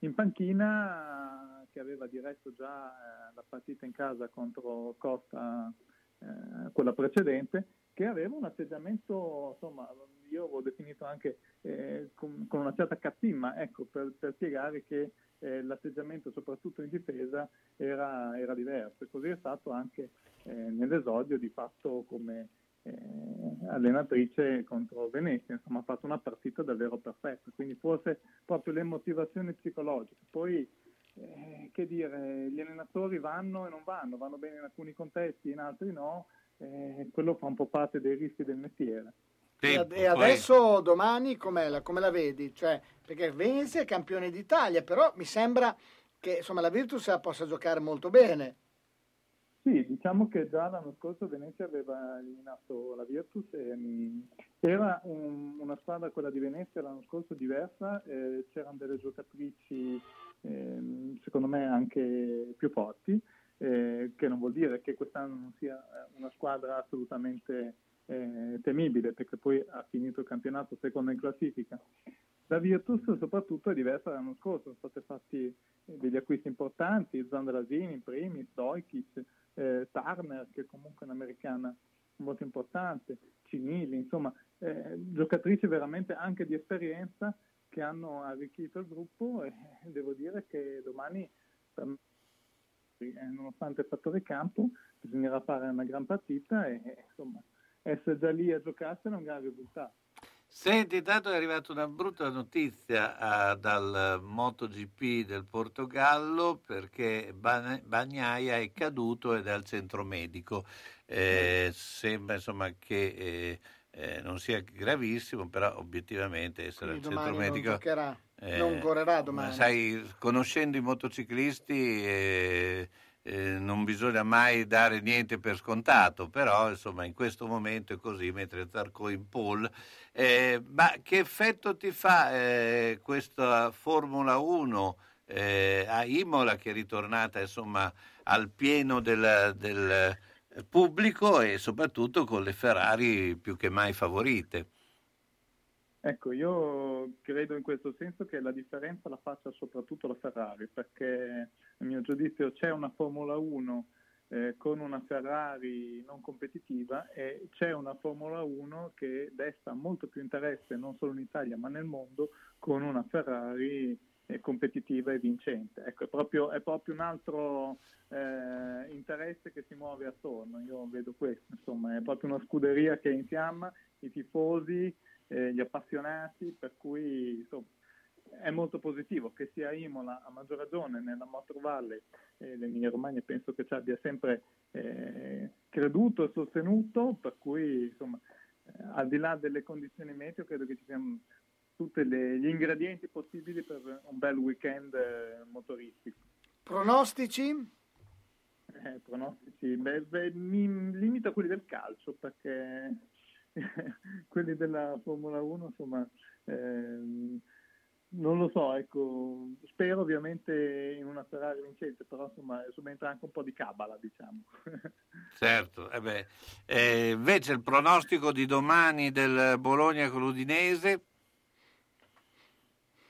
in 0.00 0.14
panchina 0.14 1.66
che 1.72 1.80
aveva 1.80 2.06
diretto 2.06 2.54
già 2.54 2.90
eh, 2.90 3.34
la 3.34 3.44
partita 3.48 3.84
in 3.84 3.92
casa 3.92 4.28
contro 4.28 4.94
Costa, 4.98 5.72
eh, 6.18 6.70
quella 6.72 6.92
precedente, 6.92 7.68
che 7.92 8.06
aveva 8.06 8.36
un 8.36 8.44
atteggiamento, 8.44 9.52
insomma, 9.54 9.88
io 10.30 10.44
avevo 10.44 10.60
definito 10.60 11.04
anche 11.04 11.38
eh, 11.62 12.10
con, 12.14 12.46
con 12.46 12.60
una 12.60 12.74
certa 12.74 12.96
cattima, 12.96 13.60
ecco, 13.60 13.84
per, 13.86 14.12
per 14.18 14.34
spiegare 14.34 14.84
che 14.84 15.12
eh, 15.38 15.62
l'atteggiamento, 15.62 16.30
soprattutto 16.32 16.82
in 16.82 16.90
difesa, 16.90 17.48
era, 17.76 18.38
era 18.38 18.54
diverso. 18.54 19.04
E 19.04 19.08
così 19.10 19.28
è 19.28 19.36
stato 19.36 19.70
anche 19.70 20.10
eh, 20.44 20.52
nell'esordio 20.52 21.38
di 21.38 21.48
fatto 21.48 22.04
come 22.06 22.48
allenatrice 23.68 24.64
contro 24.64 25.08
Venezia, 25.08 25.54
insomma 25.54 25.80
ha 25.80 25.82
fatto 25.82 26.06
una 26.06 26.18
partita 26.18 26.62
davvero 26.62 26.98
perfetta, 26.98 27.50
quindi 27.54 27.74
forse 27.74 28.20
proprio 28.44 28.74
le 28.74 28.82
motivazioni 28.82 29.52
psicologiche. 29.54 30.26
Poi 30.30 30.68
eh, 31.14 31.70
che 31.72 31.86
dire, 31.86 32.50
gli 32.50 32.60
allenatori 32.60 33.18
vanno 33.18 33.66
e 33.66 33.70
non 33.70 33.82
vanno, 33.84 34.16
vanno 34.16 34.36
bene 34.36 34.58
in 34.58 34.64
alcuni 34.64 34.92
contesti, 34.92 35.50
in 35.50 35.58
altri 35.58 35.92
no, 35.92 36.26
eh, 36.58 37.08
quello 37.12 37.34
fa 37.34 37.46
un 37.46 37.54
po' 37.54 37.66
parte 37.66 38.00
dei 38.00 38.16
rischi 38.16 38.44
del 38.44 38.56
mestiere. 38.56 39.14
E, 39.60 39.78
ad- 39.78 39.92
e 39.92 40.06
adesso 40.06 40.80
domani 40.80 41.36
com'è 41.36 41.68
la, 41.68 41.80
come 41.80 42.00
la 42.00 42.10
vedi? 42.10 42.54
Cioè, 42.54 42.80
perché 43.04 43.30
Venezia 43.32 43.80
è 43.80 43.86
campione 43.86 44.30
d'Italia, 44.30 44.82
però 44.82 45.12
mi 45.16 45.24
sembra 45.24 45.74
che 46.18 46.38
insomma, 46.38 46.60
la 46.60 46.70
Virtus 46.70 47.18
possa 47.22 47.46
giocare 47.46 47.80
molto 47.80 48.10
bene. 48.10 48.56
Sì, 49.66 49.82
diciamo 49.86 50.28
che 50.28 50.46
già 50.50 50.68
l'anno 50.68 50.92
scorso 50.98 51.26
Venezia 51.26 51.64
aveva 51.64 52.18
eliminato 52.18 52.94
la 52.96 53.04
Virtus 53.04 53.46
e 53.54 53.74
mh, 53.74 54.28
era 54.60 55.00
un- 55.04 55.58
una 55.58 55.74
squadra, 55.80 56.10
quella 56.10 56.28
di 56.28 56.38
Venezia, 56.38 56.82
l'anno 56.82 57.00
scorso 57.06 57.32
diversa, 57.32 58.02
eh, 58.04 58.44
c'erano 58.52 58.76
delle 58.76 58.98
giocatrici 58.98 59.98
ehm, 60.42 61.18
secondo 61.22 61.46
me 61.46 61.64
anche 61.64 62.52
più 62.58 62.68
forti, 62.68 63.18
eh, 63.56 64.12
che 64.14 64.28
non 64.28 64.38
vuol 64.38 64.52
dire 64.52 64.82
che 64.82 64.92
quest'anno 64.92 65.34
non 65.34 65.54
sia 65.56 65.78
eh, 65.78 66.10
una 66.18 66.28
squadra 66.32 66.76
assolutamente 66.84 67.76
eh, 68.04 68.60
temibile, 68.62 69.14
perché 69.14 69.38
poi 69.38 69.64
ha 69.66 69.82
finito 69.88 70.20
il 70.20 70.26
campionato 70.26 70.76
secondo 70.78 71.10
in 71.10 71.18
classifica. 71.18 71.80
La 72.46 72.58
Virtus 72.58 73.16
soprattutto 73.16 73.70
è 73.70 73.74
diversa 73.74 74.10
dall'anno 74.10 74.36
scorso, 74.38 74.74
sono 74.78 74.90
stati 74.90 75.06
fatti 75.06 75.46
eh, 75.46 75.96
degli 75.96 76.16
acquisti 76.16 76.48
importanti, 76.48 77.26
Zandrasini 77.28 77.94
in 77.94 78.02
primis, 78.02 78.46
Dojkic, 78.52 79.22
eh, 79.54 79.88
Turner 79.90 80.46
che 80.52 80.66
comunque 80.66 81.06
è 81.06 81.08
un'americana 81.08 81.74
molto 82.16 82.44
importante, 82.44 83.16
Cinili, 83.44 83.96
insomma 83.96 84.32
eh, 84.58 84.94
giocatrici 84.96 85.66
veramente 85.66 86.14
anche 86.14 86.44
di 86.44 86.54
esperienza 86.54 87.34
che 87.68 87.80
hanno 87.80 88.22
arricchito 88.22 88.78
il 88.78 88.86
gruppo 88.86 89.42
e 89.42 89.52
devo 89.84 90.12
dire 90.12 90.44
che 90.46 90.82
domani 90.84 91.28
eh, 91.76 93.26
nonostante 93.34 93.80
il 93.80 93.86
fattore 93.86 94.22
campo 94.22 94.68
bisognerà 95.00 95.40
fare 95.40 95.68
una 95.68 95.84
gran 95.84 96.04
partita 96.06 96.66
e 96.66 96.80
e, 96.84 97.04
insomma 97.08 97.42
essere 97.82 98.18
già 98.18 98.30
lì 98.30 98.52
a 98.52 98.60
giocarsela 98.60 99.14
è 99.14 99.18
un 99.18 99.24
gran 99.24 99.42
risultato. 99.42 100.03
Senti, 100.56 100.98
intanto 100.98 101.32
è 101.32 101.34
arrivata 101.34 101.72
una 101.72 101.88
brutta 101.88 102.28
notizia 102.28 103.18
ah, 103.18 103.54
dal 103.56 104.20
MotoGP 104.22 105.26
del 105.26 105.44
Portogallo 105.44 106.62
perché 106.64 107.34
Ba- 107.34 107.80
Bagnaia 107.84 108.58
è 108.58 108.70
caduto 108.72 109.34
ed 109.34 109.48
è 109.48 109.50
al 109.50 109.64
centro 109.64 110.04
medico. 110.04 110.64
Eh, 111.06 111.72
sembra 111.74 112.36
insomma 112.36 112.72
che 112.78 113.06
eh, 113.18 113.60
eh, 113.90 114.20
non 114.22 114.38
sia 114.38 114.60
gravissimo, 114.60 115.48
però 115.48 115.76
obiettivamente 115.76 116.64
essere 116.64 116.92
Quindi 116.92 117.08
al 117.08 117.12
centro 117.14 117.32
domani 117.32 117.36
non 117.36 117.52
medico... 117.52 117.70
giocherà, 117.72 118.20
eh, 118.36 118.56
non 118.56 118.78
correrà 118.78 119.16
ma 119.16 119.22
domani. 119.22 119.54
sai, 119.54 120.14
conoscendo 120.20 120.76
i 120.76 120.80
motociclisti 120.80 122.04
eh, 122.04 122.88
eh, 123.22 123.58
non 123.58 123.84
bisogna 123.84 124.22
mai 124.22 124.66
dare 124.66 125.00
niente 125.00 125.38
per 125.38 125.56
scontato, 125.56 126.28
però 126.28 126.70
insomma 126.70 127.04
in 127.04 127.12
questo 127.14 127.46
momento 127.46 127.92
è 127.92 127.96
così, 127.96 128.30
mentre 128.30 128.68
Zarco 128.70 129.08
in 129.08 129.28
pole. 129.28 129.72
Eh, 130.16 130.62
ma 130.68 130.94
che 131.02 131.18
effetto 131.18 131.76
ti 131.76 131.90
fa 131.90 132.32
eh, 132.32 133.00
questa 133.02 133.72
Formula 133.72 134.38
1 134.38 134.96
eh, 135.24 135.86
a 135.88 136.04
Imola 136.04 136.54
che 136.54 136.70
è 136.70 136.72
ritornata 136.72 137.40
insomma 137.40 137.92
al 138.22 138.48
pieno 138.48 139.00
del, 139.00 139.54
del 139.56 140.16
pubblico 140.68 141.40
e 141.40 141.58
soprattutto 141.58 142.24
con 142.24 142.44
le 142.44 142.52
Ferrari 142.52 143.34
più 143.34 143.56
che 143.56 143.68
mai 143.70 143.92
favorite? 143.92 144.68
Ecco, 145.98 146.30
io 146.30 147.14
credo 147.22 147.56
in 147.56 147.62
questo 147.62 147.92
senso 147.98 148.24
che 148.24 148.38
la 148.38 148.52
differenza 148.52 149.08
la 149.08 149.18
faccia 149.20 149.50
soprattutto 149.52 150.06
la 150.06 150.14
Ferrari, 150.14 150.68
perché 150.68 151.48
a 151.78 151.84
mio 151.84 152.02
giudizio 152.02 152.52
c'è 152.52 152.70
una 152.70 152.92
Formula 152.94 153.36
1 153.36 153.86
eh, 154.34 154.56
con 154.56 154.80
una 154.80 155.00
Ferrari 155.06 156.02
non 156.04 156.20
competitiva 156.20 157.08
e 157.12 157.46
c'è 157.52 157.72
una 157.72 157.94
Formula 157.94 158.42
1 158.42 158.90
che 158.96 159.30
desta 159.32 159.72
molto 159.74 160.08
più 160.08 160.20
interesse 160.20 160.74
non 160.74 160.96
solo 160.96 161.12
in 161.12 161.20
Italia 161.20 161.56
ma 161.56 161.68
nel 161.68 161.84
mondo 161.84 162.30
con 162.58 162.82
una 162.82 163.04
Ferrari 163.04 163.96
eh, 164.26 164.40
competitiva 164.40 165.12
e 165.12 165.20
vincente. 165.20 165.84
Ecco, 165.84 166.04
è 166.04 166.08
proprio, 166.08 166.50
è 166.50 166.60
proprio 166.60 166.94
un 166.94 167.00
altro 167.00 167.78
eh, 168.08 168.92
interesse 168.92 169.52
che 169.52 169.64
si 169.68 169.76
muove 169.76 170.06
attorno, 170.06 170.60
io 170.60 170.88
vedo 170.88 171.14
questo, 171.16 171.52
insomma, 171.52 171.96
è 171.96 172.00
proprio 172.00 172.34
una 172.34 172.42
scuderia 172.44 172.98
che 172.98 173.10
è 173.10 173.12
in 173.12 173.26
fiamma, 173.26 173.72
i 174.00 174.10
tifosi, 174.10 174.92
eh, 175.28 175.54
gli 175.54 175.60
appassionati, 175.60 176.56
per 176.58 176.72
cui 176.76 177.36
insomma, 177.38 177.66
è 178.40 178.50
molto 178.50 178.78
positivo 178.78 179.32
che 179.32 179.50
sia 179.52 179.72
Imola 179.72 180.22
a 180.24 180.30
maggior 180.30 180.58
ragione 180.58 181.00
nella 181.00 181.24
Motor 181.24 181.60
Valley 181.60 182.00
e 182.38 182.56
l'Emilia 182.56 182.90
Romagna 182.90 183.20
penso 183.24 183.52
che 183.54 183.64
ci 183.64 183.74
abbia 183.74 183.98
sempre 184.02 184.42
eh, 184.72 185.50
creduto 185.68 186.24
e 186.24 186.30
sostenuto, 186.32 187.16
per 187.20 187.36
cui 187.38 187.88
insomma, 187.88 188.18
eh, 188.64 188.72
al 188.94 189.08
di 189.08 189.16
là 189.16 189.36
delle 189.36 189.62
condizioni 189.62 190.12
meteo 190.14 190.44
credo 190.44 190.66
che 190.66 190.76
ci 190.76 190.84
siano 190.84 191.20
tutti 191.76 192.04
gli 192.04 192.46
ingredienti 192.46 193.08
possibili 193.08 193.62
per 193.62 193.80
un 194.04 194.18
bel 194.18 194.36
weekend 194.36 194.94
eh, 194.94 195.44
motoristico. 195.50 196.18
Pronostici? 196.62 197.72
Eh, 198.66 199.00
pronostici, 199.04 199.76
beh, 199.76 200.02
beh, 200.02 200.30
mi 200.32 200.92
limito 200.92 201.28
a 201.28 201.32
quelli 201.32 201.48
del 201.48 201.64
calcio 201.64 202.14
perché 202.14 202.94
quelli 204.28 204.56
della 204.56 204.98
Formula 205.02 205.40
1 205.40 205.66
insomma 205.66 206.08
ehm, 206.44 207.40
non 208.16 208.38
lo 208.38 208.48
so, 208.48 208.74
ecco, 208.74 209.48
spero 209.66 210.00
ovviamente 210.00 210.96
in 210.98 211.06
una 211.06 211.24
Ferrari 211.24 211.62
vincente, 211.62 212.04
però 212.04 212.26
insomma 212.26 212.62
subentra 212.72 213.10
anche 213.10 213.24
un 213.24 213.30
po' 213.30 213.42
di 213.42 213.52
cabala, 213.52 213.96
diciamo. 214.00 214.42
Certo, 215.38 215.90
eh 215.90 216.00
beh. 216.00 216.26
Eh, 216.66 217.10
invece 217.10 217.52
il 217.52 217.62
pronostico 217.62 218.32
di 218.32 218.46
domani 218.46 219.10
del 219.10 219.58
Bologna 219.58 220.10
con 220.10 220.20
l'Udinese, 220.20 221.04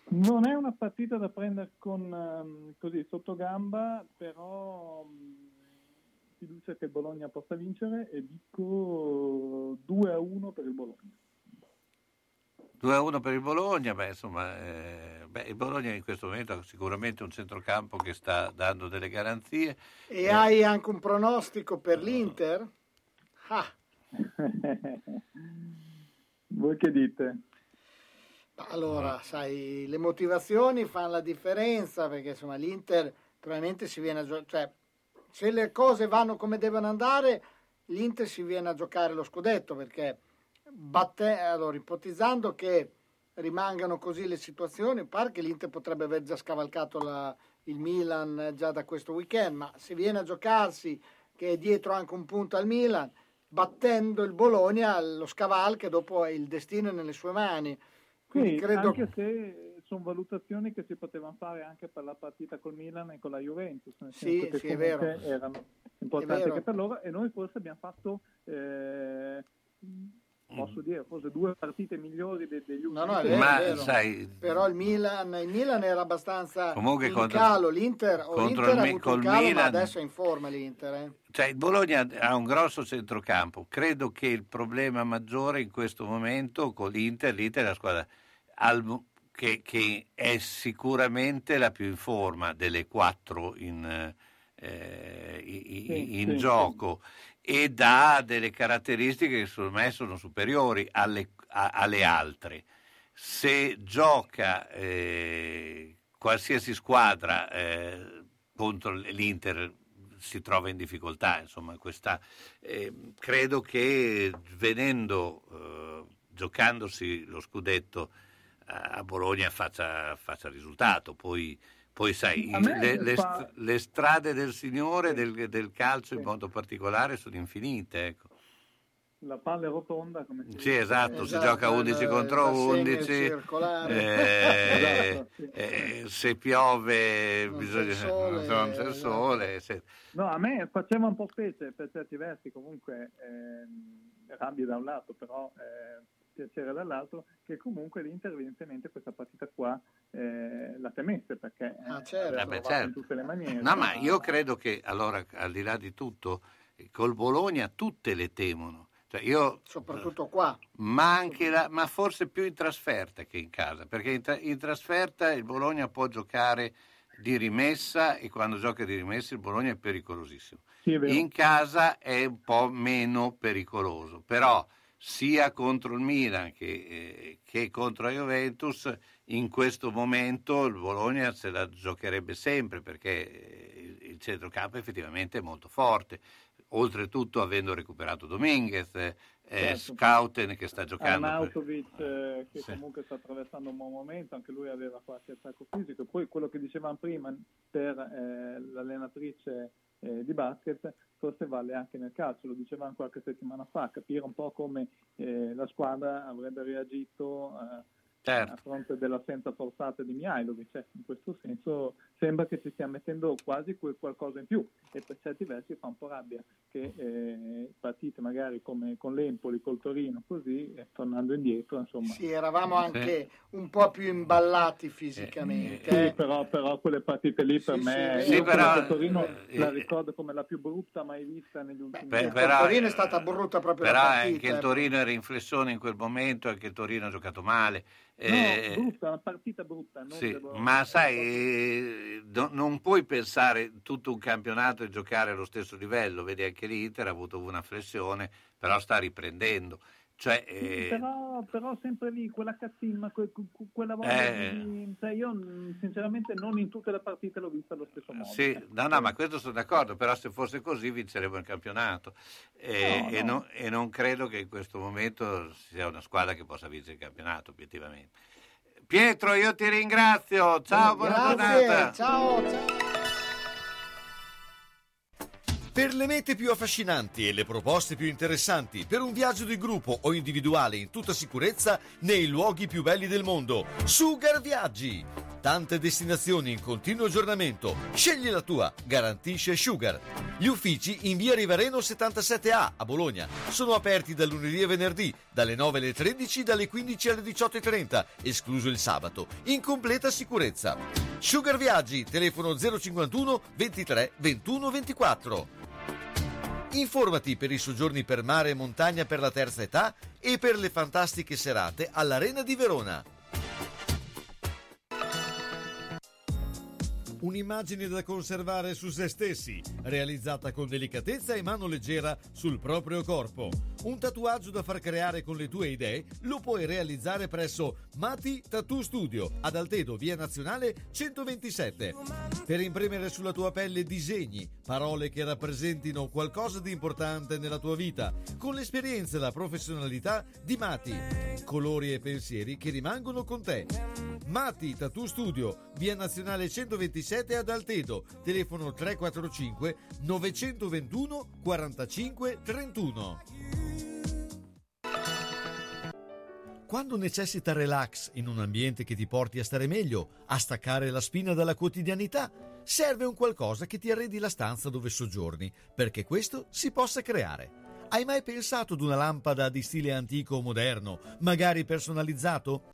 Non 0.07 0.47
è 0.47 0.55
una 0.55 0.73
partita 0.73 1.17
da 1.17 1.29
prendere 1.29 1.73
con 1.79 2.13
ehm, 2.13 2.75
così 2.79 3.05
sotto 3.09 3.35
gamba, 3.35 4.05
però 4.17 5.07
fiducia 6.39 6.77
che 6.77 6.85
il 6.85 6.91
Bologna 6.91 7.29
possa 7.29 7.55
vincere 7.55 8.11
e 8.11 8.25
dico 8.27 9.79
2 9.85 10.13
a 10.13 10.19
1 10.19 10.53
per 10.53 10.65
il 10.67 10.73
Bologna. 10.73 11.11
2-1 12.85 13.21
per 13.21 13.33
il 13.33 13.41
Bologna, 13.41 13.95
beh, 13.95 14.09
insomma, 14.09 14.59
eh, 14.59 15.25
beh, 15.27 15.45
il 15.45 15.55
Bologna 15.55 15.91
in 15.91 16.05
questo 16.05 16.27
momento 16.27 16.53
ha 16.53 16.63
sicuramente 16.63 17.23
un 17.23 17.31
centrocampo 17.31 17.97
che 17.97 18.13
sta 18.13 18.51
dando 18.55 18.89
delle 18.89 19.09
garanzie. 19.09 19.75
E 20.07 20.29
hai 20.29 20.63
anche 20.63 20.91
un 20.91 21.01
pronostico 21.01 21.79
per 21.79 22.03
l'Inter? 22.03 22.69
Ah, 23.49 23.73
Voi 26.49 26.77
che 26.77 26.91
dite? 26.91 27.39
allora, 28.69 29.19
sai, 29.23 29.87
le 29.89 29.99
motivazioni 29.99 30.85
fanno 30.85 31.09
la 31.13 31.21
differenza 31.21 32.09
perché 32.09 32.29
insomma 32.31 32.55
l'Inter 32.55 33.13
probabilmente 33.41 33.89
si 33.89 34.01
viene 34.01 34.21
a 34.21 34.25
giocare, 34.25 34.45
cioè 34.47 34.71
se 35.31 35.51
le 35.51 35.73
cose 35.73 36.07
vanno 36.07 36.37
come 36.37 36.59
devono 36.59 36.87
andare, 36.87 37.43
l'Inter 37.87 38.29
si 38.29 38.43
viene 38.43 38.69
a 38.69 38.75
giocare 38.75 39.15
lo 39.15 39.25
scudetto 39.25 39.75
perché 39.75 40.19
batte, 40.77 41.39
allora, 41.39 41.77
ipotizzando 41.77 42.55
che 42.55 42.93
rimangano 43.35 43.99
così 43.99 44.27
le 44.27 44.37
situazioni, 44.37 45.05
pare 45.07 45.31
che 45.31 45.41
l'Inter 45.41 45.69
potrebbe 45.69 46.05
aver 46.05 46.23
già 46.23 46.37
scavalcato 46.37 46.99
la- 46.99 47.35
il 47.65 47.79
Milan 47.79 48.53
già 48.55 48.73
da 48.73 48.85
questo 48.85 49.13
weekend, 49.13 49.57
ma 49.57 49.73
se 49.77 49.95
viene 49.95 50.19
a 50.19 50.23
giocarsi 50.23 51.01
che 51.35 51.51
è 51.53 51.57
dietro 51.57 51.93
anche 51.93 52.15
un 52.15 52.25
punto 52.25 52.57
al 52.57 52.67
Milan, 52.67 53.11
battendo 53.47 54.23
il 54.23 54.33
Bologna 54.33 55.01
lo 55.01 55.27
scavalca 55.27 55.87
e 55.87 55.91
dopo 55.91 56.27
il 56.27 56.47
destino 56.47 56.91
è 56.91 56.93
nelle 56.93 57.13
sue 57.13 57.33
mani. 57.33 57.77
Quindi 58.27 58.51
Sì, 58.51 58.57
credo 58.57 58.89
anche 58.89 59.09
se 59.15 59.75
sono 59.85 60.03
valutazioni 60.03 60.73
che 60.73 60.85
si 60.85 60.97
potevano 60.97 61.37
fare 61.39 61.63
anche 61.63 61.89
per 61.89 62.05
la 62.05 62.15
partita 62.15 62.59
col 62.59 62.75
Milan 62.75 63.13
e 63.13 63.19
con 63.19 63.31
la 63.31 63.39
Juventus, 63.39 63.95
nel 63.99 64.13
Sì, 64.13 64.51
sì, 64.53 64.69
è 64.69 64.77
vero. 64.77 65.03
erano 65.03 65.65
importanti 65.99 66.43
anche 66.43 66.63
per 66.63 66.75
loro 66.75 67.01
e 67.01 67.11
noi 67.11 67.31
forse 67.31 67.59
abbiamo 67.59 67.79
fatto 67.81 68.21
eh, 68.45 69.43
posso 70.55 70.81
dire 70.81 71.05
forse 71.09 71.31
due 71.31 71.55
partite 71.57 71.97
migliori 71.97 72.47
de- 72.49 72.65
degli 72.67 72.85
ultimi 72.85 72.93
No, 72.95 73.05
no, 73.05 73.19
è 73.19 73.23
vero, 73.23 73.37
Ma 73.39 73.61
è 73.61 73.65
vero. 73.65 73.77
sai, 73.83 74.29
Però 74.39 74.67
il 74.69 74.75
Milan, 74.75 75.35
il 75.35 75.49
Milan 75.49 75.83
era 75.85 76.01
abbastanza 76.01 76.73
Comunque 76.73 77.07
in 77.09 77.13
contro- 77.13 77.39
calo, 77.39 77.69
l'Inter, 77.69 78.21
o 78.21 78.25
contro 78.35 78.45
l'Inter 78.47 78.73
il 78.73 78.79
ha 78.79 78.83
Mi- 78.83 78.89
avuto 78.91 79.09
un 79.09 79.15
col 79.15 79.23
calo, 79.25 79.41
ma 79.43 79.47
Milan- 79.49 79.65
adesso 79.67 79.99
è 79.99 80.03
in 80.03 80.11
forma 80.11 80.49
l'Inter. 80.49 80.95
eh. 80.95 81.13
Cioè, 81.31 81.47
il 81.47 81.57
Bologna 81.57 82.07
ha 82.21 82.35
un 82.37 82.45
grosso 82.45 82.85
centrocampo. 82.85 83.67
Credo 83.69 84.11
che 84.13 84.29
il 84.29 84.45
problema 84.45 85.03
maggiore 85.05 85.61
in 85.61 85.71
questo 85.71 86.05
momento 86.05 86.73
con 86.73 86.91
l'Inter, 86.91 87.35
l'Inter 87.35 87.65
è 87.65 87.67
la 87.69 87.75
squadra 87.75 88.07
al- 88.57 89.01
che, 89.33 89.63
che 89.65 90.07
è 90.15 90.39
sicuramente 90.39 91.59
la 91.59 91.73
più 91.73 91.87
in 91.87 91.97
forma 91.97 92.53
delle 92.55 92.87
quattro 92.87 93.55
in, 93.57 93.85
eh, 94.55 95.43
i- 95.45 95.77
i- 95.79 95.87
Sì, 95.87 96.21
in 96.21 96.29
sì, 96.31 96.37
gioco 96.37 97.01
ed 97.47 97.79
ha 97.81 98.23
delle 98.23 98.49
caratteristiche 98.49 99.41
che 99.41 99.47
secondo 99.47 99.73
me 99.73 99.91
sono 99.91 100.17
superiori 100.17 100.89
alle, 100.91 101.33
a- 101.49 101.71
alle 101.75 102.03
altre. 102.03 102.65
Se 103.13 103.83
gioca 103.83 104.67
eh, 104.71 105.97
qualsiasi 106.17 106.73
squadra 106.73 107.51
eh, 107.51 108.25
contro 108.57 108.95
l'Inter 108.95 109.73
si 110.19 110.41
trova 110.41 110.71
in 110.71 110.79
difficoltà, 110.79 111.41
insomma, 111.41 111.77
questa, 111.77 112.19
eh, 112.61 113.13
credo 113.19 113.61
che 113.61 114.33
venendo, 114.57 115.43
eh, 115.53 116.15
giocandosi 116.31 117.27
lo 117.27 117.41
scudetto 117.41 118.11
a 118.67 119.05
Bologna 119.05 119.51
faccia, 119.51 120.17
faccia 120.17 120.49
risultato, 120.49 121.13
poi, 121.13 121.59
poi 121.95 122.13
sai, 122.13 122.51
le, 122.61 122.97
le 123.01 123.15
fa- 123.15 123.49
le 123.55 123.79
strade 123.79 124.35
del 124.35 124.53
Signore, 124.53 125.15
del, 125.15 125.49
del 125.49 125.71
calcio 125.71 126.15
in 126.15 126.23
modo 126.23 126.49
particolare, 126.49 127.17
sono 127.17 127.37
infinite. 127.37 128.07
Ecco. 128.07 128.29
La 129.21 129.39
palla 129.39 129.69
è 129.69 129.71
rotonda, 129.71 130.25
come 130.25 130.43
si 130.43 130.51
Sì, 130.51 130.57
dice. 130.71 130.81
esatto, 130.81 131.25
si 131.25 131.39
gioca 131.39 131.71
11 131.71 132.07
contro 132.09 132.51
11, 132.51 133.05
circolare. 133.07 133.95
eh, 133.95 135.15
Esatto, 135.15 135.31
sì. 135.37 135.51
eh, 135.53 136.05
se 136.09 136.35
piove 136.35 137.49
bisogna, 137.51 137.85
c'è 137.95 138.07
il 138.09 138.11
sole, 138.11 138.47
non 138.49 138.71
c'è 138.73 138.83
il 138.83 138.89
esatto. 138.89 138.93
sole. 138.93 139.61
se- 139.61 139.83
No, 140.11 140.29
a 140.29 140.37
me 140.39 140.69
faceva 140.71 141.07
un 141.07 141.15
po' 141.15 141.29
specie 141.31 141.71
per 141.73 141.91
certi 141.93 142.17
versi, 142.17 142.51
comunque 142.51 143.13
ehm, 143.25 144.11
rabbia 144.37 144.67
da 144.67 144.77
un 144.77 144.85
lato, 144.85 145.13
però 145.15 145.51
eh, 145.57 146.03
piacere 146.35 146.73
dall'altro, 146.73 147.25
che 147.47 147.57
comunque 147.57 148.03
l'Inter 148.03 148.33
evidentemente 148.33 148.91
questa 148.91 149.13
partita 149.13 149.47
qua 149.47 149.81
eh, 150.11 150.79
la 150.79 150.91
temesse 150.91 151.37
perché 151.37 151.65
eh, 151.67 151.91
Ah, 151.91 152.03
certo. 152.03 152.39
Eh 152.41 152.47
beh, 152.47 152.63
certo. 152.63 152.87
in 152.89 152.93
tutte 152.93 153.15
le 153.15 153.23
maniere. 153.23 153.61
No, 153.63 153.77
ma 153.77 153.95
io 153.95 154.19
credo 154.19 154.57
che 154.57 154.81
allora, 154.85 155.25
al 155.35 155.53
di 155.53 155.63
là 155.63 155.77
di 155.77 155.95
tutto, 155.95 156.43
col 156.91 157.15
Bologna 157.15 157.69
tutte 157.75 158.15
le 158.15 158.33
temono. 158.33 158.89
Cioè, 159.07 159.23
io, 159.23 159.61
Soprattutto 159.63 160.27
qua. 160.27 160.59
ma, 160.79 161.17
anche 161.17 161.49
la- 161.49 161.69
ma 161.71 161.87
forse 161.87 162.27
più 162.27 162.43
in 162.45 162.53
trasferta 162.55 163.23
che 163.25 163.39
in 163.39 163.49
casa, 163.49 163.87
perché 163.87 164.11
in, 164.11 164.23
tra- 164.23 164.39
in 164.39 164.59
trasferta 164.59 165.33
il 165.33 165.45
Bologna 165.45 165.87
può 165.89 166.09
giocare 166.09 166.75
di 167.19 167.37
rimessa 167.37 168.17
e 168.17 168.29
quando 168.29 168.59
gioca 168.59 168.85
di 168.85 168.97
rimessa 168.97 169.35
il 169.35 169.41
Bologna 169.41 169.71
è 169.71 169.77
pericolosissimo. 169.77 170.63
Sì. 170.83 170.99
In 171.17 171.29
casa 171.29 171.99
è 171.99 172.25
un 172.25 172.41
po' 172.41 172.69
meno 172.69 173.31
pericoloso, 173.39 174.21
però 174.21 174.67
sia 175.07 175.53
contro 175.53 175.93
il 175.93 176.01
Milan 176.01 176.51
che, 176.53 176.65
eh, 176.65 177.39
che 177.45 177.71
contro 177.71 178.05
la 178.05 178.11
Juventus 178.11 178.91
in 179.25 179.51
questo 179.51 179.91
momento 179.91 180.65
il 180.65 180.73
Bologna 180.73 181.31
se 181.33 181.51
la 181.51 181.69
giocherebbe 181.69 182.33
sempre 182.33 182.81
perché 182.81 183.31
eh, 183.31 183.97
il, 184.01 184.19
centrocampo 184.19 184.79
effettivamente 184.79 185.39
è 185.39 185.43
molto 185.43 185.69
forte. 185.69 186.21
Oltretutto 186.69 187.43
avendo 187.43 187.75
recuperato 187.75 188.27
Dominguez, 188.27 188.95
eh, 188.95 189.15
Certo. 189.47 189.95
Scouten 189.95 190.57
che 190.57 190.69
sta 190.69 190.85
giocando. 190.85 191.27
Arnautovic 191.27 192.01
eh, 192.01 192.47
che 192.51 192.61
Sì. 192.61 192.73
comunque 192.73 193.03
sta 193.03 193.17
attraversando 193.17 193.69
un 193.69 193.77
buon 193.77 193.93
momento, 193.93 194.35
anche 194.35 194.53
lui 194.53 194.71
aveva 194.71 195.03
qualche 195.05 195.33
attacco 195.33 195.67
fisico. 195.71 196.07
Poi 196.07 196.27
quello 196.29 196.49
che 196.49 196.59
dicevamo 196.59 196.97
prima 196.97 197.33
per 197.71 197.99
eh, 197.99 198.59
l'allenatrice 198.73 199.73
eh, 200.05 200.25
di 200.25 200.35
basket 200.35 200.95
forse 201.19 201.47
vale 201.47 201.73
anche 201.73 201.97
nel 201.97 202.13
calcio, 202.13 202.49
lo 202.49 202.55
dicevamo 202.55 202.93
qualche 202.95 203.23
settimana 203.25 203.67
fa, 203.71 203.89
capire 203.91 204.21
un 204.21 204.35
po' 204.35 204.51
come 204.51 204.89
eh, 205.17 205.55
la 205.55 205.67
squadra 205.67 206.27
avrebbe 206.27 206.63
reagito 206.63 207.59
eh, 207.61 207.83
Certo. 208.25 208.53
a 208.53 208.57
fronte 208.57 208.97
dell'assenza 208.97 209.53
forzata 209.53 210.03
di 210.03 210.13
Mihailovic. 210.13 210.71
Cioè, 210.71 210.85
in 210.93 211.05
questo 211.05 211.37
senso 211.43 211.97
sembra 212.25 212.47
che 212.47 212.59
ci 212.63 212.71
stia 212.71 212.87
mettendo 212.87 213.37
quasi 213.45 213.77
quel 213.77 213.97
qualcosa 214.01 214.39
in 214.41 214.47
più 214.47 214.67
e 214.91 215.03
per 215.03 215.19
certi 215.21 215.45
versi 215.45 215.77
fa 215.77 215.89
un 215.89 215.99
po' 215.99 216.09
rabbia 216.09 216.43
che 216.71 216.93
eh, 216.97 217.71
partite 217.79 218.21
magari 218.23 218.63
come 218.63 218.97
con 218.97 219.15
l'Empoli, 219.15 219.61
col 219.61 219.79
Torino, 219.81 220.23
così, 220.27 220.73
e 220.75 220.89
tornando 220.93 221.35
indietro, 221.35 221.79
insomma. 221.79 222.07
Sì, 222.15 222.31
eravamo 222.31 222.77
anche 222.77 223.29
un 223.51 223.69
po' 223.71 223.91
più 223.91 224.05
imballati 224.09 224.89
fisicamente. 224.89 225.91
eh. 225.91 226.09
Sì, 226.09 226.15
però, 226.15 226.47
però 226.49 226.79
quelle 226.81 227.01
partite 227.01 227.45
lì 227.45 227.61
per 227.61 227.77
Sì, 227.77 227.83
me, 227.85 228.23
sì, 228.23 228.31
io 228.31 228.37
sì, 228.39 228.43
quella 228.43 228.73
però, 228.73 228.87
Torino 228.87 229.25
eh, 229.27 229.59
la 229.59 229.69
eh, 229.69 229.71
ricordo 229.71 230.15
come 230.15 230.33
la 230.33 230.45
più 230.45 230.59
brutta 230.59 231.05
mai 231.05 231.25
vista 231.25 231.63
negli 231.63 231.81
ultimi 231.83 232.09
Beh, 232.11 232.23
anni. 232.23 232.33
però- 232.33 232.53
Il 232.55 232.59
Torino 232.69 232.87
è 232.87 232.91
stata 232.91 233.21
brutta 233.21 233.61
proprio 233.61 233.87
Però 233.87 233.99
la 233.99 234.09
partita. 234.09 234.33
anche 234.35 234.47
il 234.49 234.57
eh. 234.57 234.61
Torino 234.61 234.97
era 234.97 235.11
in 235.11 235.23
flessione 235.23 235.73
in 235.73 235.79
quel 235.79 235.95
momento, 235.97 236.49
anche 236.49 236.67
il 236.67 236.73
Torino 236.73 237.07
ha 237.07 237.11
giocato 237.11 237.43
male. 237.43 237.85
No, 238.17 238.25
Eh, 238.27 238.73
brutta, 238.75 239.09
una 239.09 239.19
partita 239.19 239.65
brutta. 239.65 240.01
non 240.01 240.11
Sì, 240.11 240.31
devo- 240.31 240.55
ma 240.55 240.85
sai, 240.85 242.14
no- 242.33 242.49
non 242.53 242.81
puoi 242.81 243.05
pensare 243.05 243.83
tutto 243.83 244.13
un 244.13 244.19
campionato 244.19 244.83
e 244.85 244.89
giocare 244.89 245.31
allo 245.33 245.45
stesso 245.45 245.77
livello. 245.77 246.23
Vedi 246.25 246.43
anche 246.43 246.67
l'Inter 246.67 247.07
ha 247.07 247.11
avuto 247.11 247.39
una 247.39 247.63
flessione, 247.63 248.31
però 248.59 248.79
sta 248.79 248.99
riprendendo. 248.99 249.81
Cioè, 250.17 250.45
eh, 250.47 250.87
però, 250.91 251.43
però 251.43 251.77
sempre 251.83 252.11
lì, 252.13 252.29
quella 252.29 252.57
cazzimma, 252.57 253.11
que- 253.11 253.33
que- 253.33 253.67
quella 253.73 253.97
voglia 253.97 254.29
Eh. 254.29 254.53
di... 254.53 254.95
Cioè 255.01 255.11
io 255.11 255.35
mh, 255.35 255.79
sinceramente 255.81 256.35
non 256.35 256.57
in 256.59 256.69
tutte 256.69 256.93
le 256.93 257.01
partite 257.01 257.41
l'ho 257.41 257.51
vista 257.51 257.75
allo 257.75 257.89
stesso 257.91 258.13
modo. 258.13 258.31
sì, 258.31 258.57
no, 258.71 258.87
no, 258.87 259.01
ma 259.01 259.13
questo 259.13 259.41
sono 259.41 259.55
d'accordo, 259.55 259.97
però 259.97 260.15
se 260.15 260.31
fosse 260.31 260.61
così 260.61 260.93
vinceremo 260.93 261.37
il 261.37 261.45
campionato. 261.45 262.15
Eh, 262.57 263.01
No, 263.03 263.09
e, 263.09 263.23
no. 263.23 263.33
non- 263.33 263.47
e 263.51 263.71
non 263.71 263.91
credo 263.91 264.29
che 264.29 264.39
in 264.39 264.49
questo 264.49 264.79
momento 264.79 265.53
sia 265.53 265.89
una 265.89 266.01
squadra 266.01 266.35
che 266.35 266.45
possa 266.45 266.69
vincere 266.69 266.93
il 266.93 267.01
campionato, 267.01 267.51
obiettivamente. 267.51 268.17
Pietro, 268.95 269.35
io 269.35 269.57
ti 269.57 269.69
ringrazio. 269.69 270.63
Ciao, 270.63 270.95
buona 270.95 271.35
Grazie, 271.35 271.67
giornata. 271.67 271.93
ciao, 271.93 272.49
ciao. 272.49 272.65
Per 275.73 275.95
le 275.95 276.07
mete 276.07 276.37
più 276.37 276.53
affascinanti 276.53 277.27
e 277.27 277.33
le 277.33 277.45
proposte 277.45 277.97
più 277.97 278.07
interessanti, 278.07 278.87
per 278.87 279.01
un 279.01 279.13
viaggio 279.13 279.45
di 279.45 279.59
gruppo 279.59 279.99
o 280.03 280.13
individuale 280.13 280.77
in 280.77 280.91
tutta 280.91 281.13
sicurezza 281.13 281.81
nei 282.03 282.29
luoghi 282.29 282.69
più 282.69 282.85
belli 282.85 283.09
del 283.09 283.25
mondo, 283.25 283.67
Sugar 283.83 284.41
Viaggi! 284.41 285.34
Tante 285.45 285.79
destinazioni 285.79 286.53
in 286.53 286.63
continuo 286.63 287.05
aggiornamento. 287.05 287.77
Scegli 287.93 288.31
la 288.31 288.41
tua, 288.41 288.73
garantisce 288.87 289.55
Sugar. 289.55 290.01
Gli 290.39 290.47
uffici 290.47 291.01
in 291.03 291.19
via 291.19 291.35
Rivareno 291.35 291.81
77A 291.81 292.73
a 292.77 292.85
Bologna 292.87 293.29
sono 293.51 293.75
aperti 293.75 294.15
da 294.15 294.25
lunedì 294.25 294.63
e 294.63 294.67
venerdì, 294.67 295.15
dalle 295.31 295.55
9 295.55 295.81
alle 295.81 295.93
13, 295.93 296.45
dalle 296.45 296.67
15 296.67 297.09
alle 297.11 297.21
18.30, 297.21 298.05
escluso 298.23 298.71
il 298.71 298.79
sabato, 298.79 299.27
in 299.43 299.61
completa 299.61 300.11
sicurezza. 300.11 300.79
Sugar 301.19 301.59
Viaggi, 301.59 302.05
telefono 302.05 302.57
051 302.57 303.43
23 303.55 304.13
21 304.17 304.71
24. 304.71 305.49
Informati 306.71 307.37
per 307.37 307.53
i 307.53 307.59
soggiorni 307.59 308.03
per 308.03 308.23
mare 308.23 308.49
e 308.49 308.55
montagna 308.55 309.05
per 309.05 309.21
la 309.21 309.31
terza 309.31 309.61
età 309.61 309.95
e 310.19 310.39
per 310.39 310.57
le 310.57 310.71
fantastiche 310.71 311.37
serate 311.37 311.91
all'Arena 311.93 312.43
di 312.43 312.57
Verona. 312.57 313.05
Un'immagine 317.25 317.89
da 317.89 318.03
conservare 318.03 318.75
su 318.75 318.91
se 318.91 319.09
stessi, 319.09 319.63
realizzata 319.85 320.53
con 320.53 320.69
delicatezza 320.69 321.33
e 321.33 321.41
mano 321.41 321.67
leggera 321.67 322.19
sul 322.33 322.59
proprio 322.59 323.03
corpo. 323.03 323.49
Un 323.85 323.99
tatuaggio 323.99 324.51
da 324.51 324.63
far 324.63 324.79
creare 324.79 325.23
con 325.23 325.37
le 325.37 325.49
tue 325.49 325.69
idee 325.69 326.05
lo 326.23 326.39
puoi 326.41 326.67
realizzare 326.67 327.27
presso 327.27 327.79
Mati 327.97 328.43
Tattoo 328.47 328.83
Studio 328.83 329.31
ad 329.41 329.57
Altedo, 329.57 329.97
via 329.97 330.17
Nazionale 330.17 330.89
127. 330.91 331.95
Per 332.45 332.61
imprimere 332.61 333.09
sulla 333.09 333.33
tua 333.33 333.53
pelle 333.53 333.85
disegni, 333.85 334.47
parole 334.63 335.09
che 335.09 335.25
rappresentino 335.25 336.09
qualcosa 336.09 336.61
di 336.61 336.73
importante 336.73 337.39
nella 337.39 337.59
tua 337.59 337.75
vita, 337.75 338.13
con 338.37 338.55
l'esperienza 338.55 339.17
e 339.17 339.21
la 339.21 339.33
professionalità 339.33 340.27
di 340.43 340.59
Mati. 340.59 340.95
Colori 341.45 341.95
e 341.95 342.01
pensieri 342.01 342.59
che 342.59 342.69
rimangono 342.69 343.25
con 343.25 343.43
te. 343.43 343.67
Mati 344.27 344.77
Tattoo 344.77 345.07
Studio, 345.07 345.71
via 345.79 345.95
Nazionale 345.95 346.51
127 346.51 347.13
ad 347.19 347.49
Altedo, 347.49 348.05
telefono 348.23 348.73
345 348.73 349.77
921 350.01 351.29
45 351.43 352.41
31. 352.43 353.23
Quando 356.67 356.97
necessita 356.97 357.53
relax 357.53 358.11
in 358.15 358.27
un 358.27 358.41
ambiente 358.41 358.83
che 358.83 358.97
ti 358.97 359.07
porti 359.07 359.39
a 359.39 359.45
stare 359.45 359.69
meglio, 359.69 360.25
a 360.27 360.39
staccare 360.39 360.91
la 360.91 361.01
spina 361.01 361.33
dalla 361.33 361.55
quotidianità, 361.55 362.33
serve 362.65 363.05
un 363.05 363.15
qualcosa 363.15 363.67
che 363.67 363.79
ti 363.79 363.93
arredi 363.93 364.19
la 364.19 364.29
stanza 364.29 364.71
dove 364.71 364.89
soggiorni, 364.89 365.53
perché 365.75 366.05
questo 366.05 366.47
si 366.51 366.73
possa 366.73 367.01
creare. 367.01 367.63
Hai 367.91 368.05
mai 368.05 368.25
pensato 368.25 368.75
ad 368.75 368.81
una 368.81 368.97
lampada 368.97 369.49
di 369.51 369.63
stile 369.63 369.93
antico 369.93 370.37
o 370.37 370.43
moderno, 370.43 370.99
magari 371.21 371.65
personalizzato? 371.65 372.71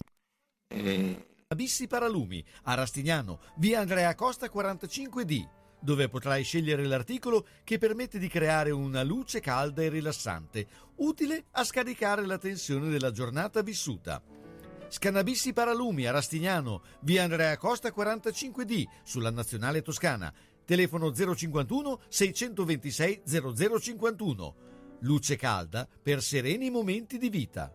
Abissi 1.52 1.88
Paralumi, 1.88 2.44
a 2.66 2.74
Rastignano, 2.74 3.40
via 3.56 3.80
Andrea 3.80 4.14
Costa 4.14 4.46
45D, 4.46 5.48
dove 5.80 6.08
potrai 6.08 6.44
scegliere 6.44 6.84
l'articolo 6.86 7.44
che 7.64 7.76
permette 7.76 8.20
di 8.20 8.28
creare 8.28 8.70
una 8.70 9.02
luce 9.02 9.40
calda 9.40 9.82
e 9.82 9.88
rilassante, 9.88 10.68
utile 10.98 11.46
a 11.50 11.64
scaricare 11.64 12.24
la 12.24 12.38
tensione 12.38 12.88
della 12.88 13.10
giornata 13.10 13.62
vissuta. 13.62 14.22
Scannabissi 14.86 15.52
Paralumi 15.52 16.06
a 16.06 16.12
Rastignano, 16.12 16.84
via 17.00 17.24
Andrea 17.24 17.56
Costa 17.56 17.88
45D, 17.88 18.84
sulla 19.02 19.32
Nazionale 19.32 19.82
Toscana, 19.82 20.32
telefono 20.64 21.12
051 21.12 22.02
626 22.06 23.22
0051. 23.26 24.54
Luce 25.00 25.34
calda 25.34 25.88
per 26.00 26.22
sereni 26.22 26.70
momenti 26.70 27.18
di 27.18 27.28
vita. 27.28 27.74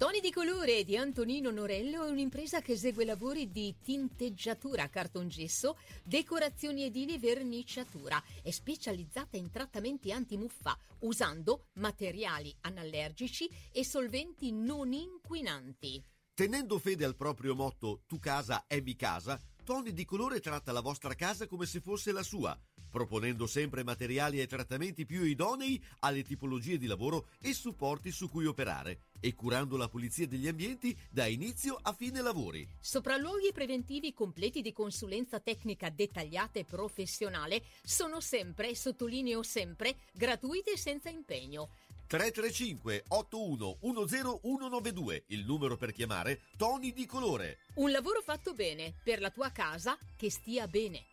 Toni 0.00 0.20
di 0.20 0.32
colore 0.32 0.82
di 0.82 0.96
Antonino 0.96 1.50
Norello 1.50 2.06
è 2.06 2.10
un'impresa 2.10 2.62
che 2.62 2.72
esegue 2.72 3.04
lavori 3.04 3.50
di 3.50 3.76
tinteggiatura, 3.82 4.88
cartongesso, 4.88 5.76
decorazioni 6.02 6.84
edili 6.84 7.16
e 7.16 7.18
verniciatura. 7.18 8.18
È 8.42 8.50
specializzata 8.50 9.36
in 9.36 9.50
trattamenti 9.50 10.10
antimuffa 10.10 10.74
usando 11.00 11.66
materiali 11.74 12.56
anallergici 12.62 13.46
e 13.70 13.84
solventi 13.84 14.52
non 14.52 14.94
inquinanti. 14.94 16.02
Tenendo 16.32 16.78
fede 16.78 17.04
al 17.04 17.14
proprio 17.14 17.54
motto 17.54 18.04
Tu 18.06 18.18
casa 18.18 18.64
è 18.66 18.80
mi 18.80 18.96
casa, 18.96 19.38
Tony 19.64 19.92
di 19.92 20.06
Colore 20.06 20.40
tratta 20.40 20.72
la 20.72 20.80
vostra 20.80 21.14
casa 21.14 21.46
come 21.46 21.66
se 21.66 21.82
fosse 21.82 22.10
la 22.10 22.22
sua, 22.22 22.58
proponendo 22.88 23.46
sempre 23.46 23.84
materiali 23.84 24.40
e 24.40 24.46
trattamenti 24.46 25.04
più 25.04 25.24
idonei 25.24 25.78
alle 25.98 26.22
tipologie 26.22 26.78
di 26.78 26.86
lavoro 26.86 27.28
e 27.38 27.52
supporti 27.52 28.10
su 28.10 28.30
cui 28.30 28.46
operare 28.46 29.09
e 29.20 29.34
curando 29.34 29.76
la 29.76 29.88
pulizia 29.88 30.26
degli 30.26 30.48
ambienti 30.48 30.96
da 31.10 31.26
inizio 31.26 31.78
a 31.80 31.92
fine 31.92 32.20
lavori. 32.22 32.66
Sopralluoghi 32.80 33.52
preventivi 33.52 34.12
completi 34.12 34.62
di 34.62 34.72
consulenza 34.72 35.38
tecnica 35.38 35.90
dettagliata 35.90 36.58
e 36.58 36.64
professionale 36.64 37.62
sono 37.82 38.20
sempre, 38.20 38.74
sottolineo 38.74 39.42
sempre, 39.42 39.96
gratuiti 40.12 40.70
e 40.70 40.78
senza 40.78 41.08
impegno. 41.10 41.68
335 42.10 43.04
81 43.06 43.76
10192, 43.82 45.24
il 45.28 45.44
numero 45.44 45.76
per 45.76 45.92
chiamare 45.92 46.40
Tony 46.56 46.92
di 46.92 47.06
Colore. 47.06 47.58
Un 47.74 47.92
lavoro 47.92 48.20
fatto 48.20 48.52
bene 48.52 48.94
per 49.04 49.20
la 49.20 49.30
tua 49.30 49.50
casa 49.50 49.96
che 50.16 50.28
stia 50.28 50.66
bene. 50.66 51.04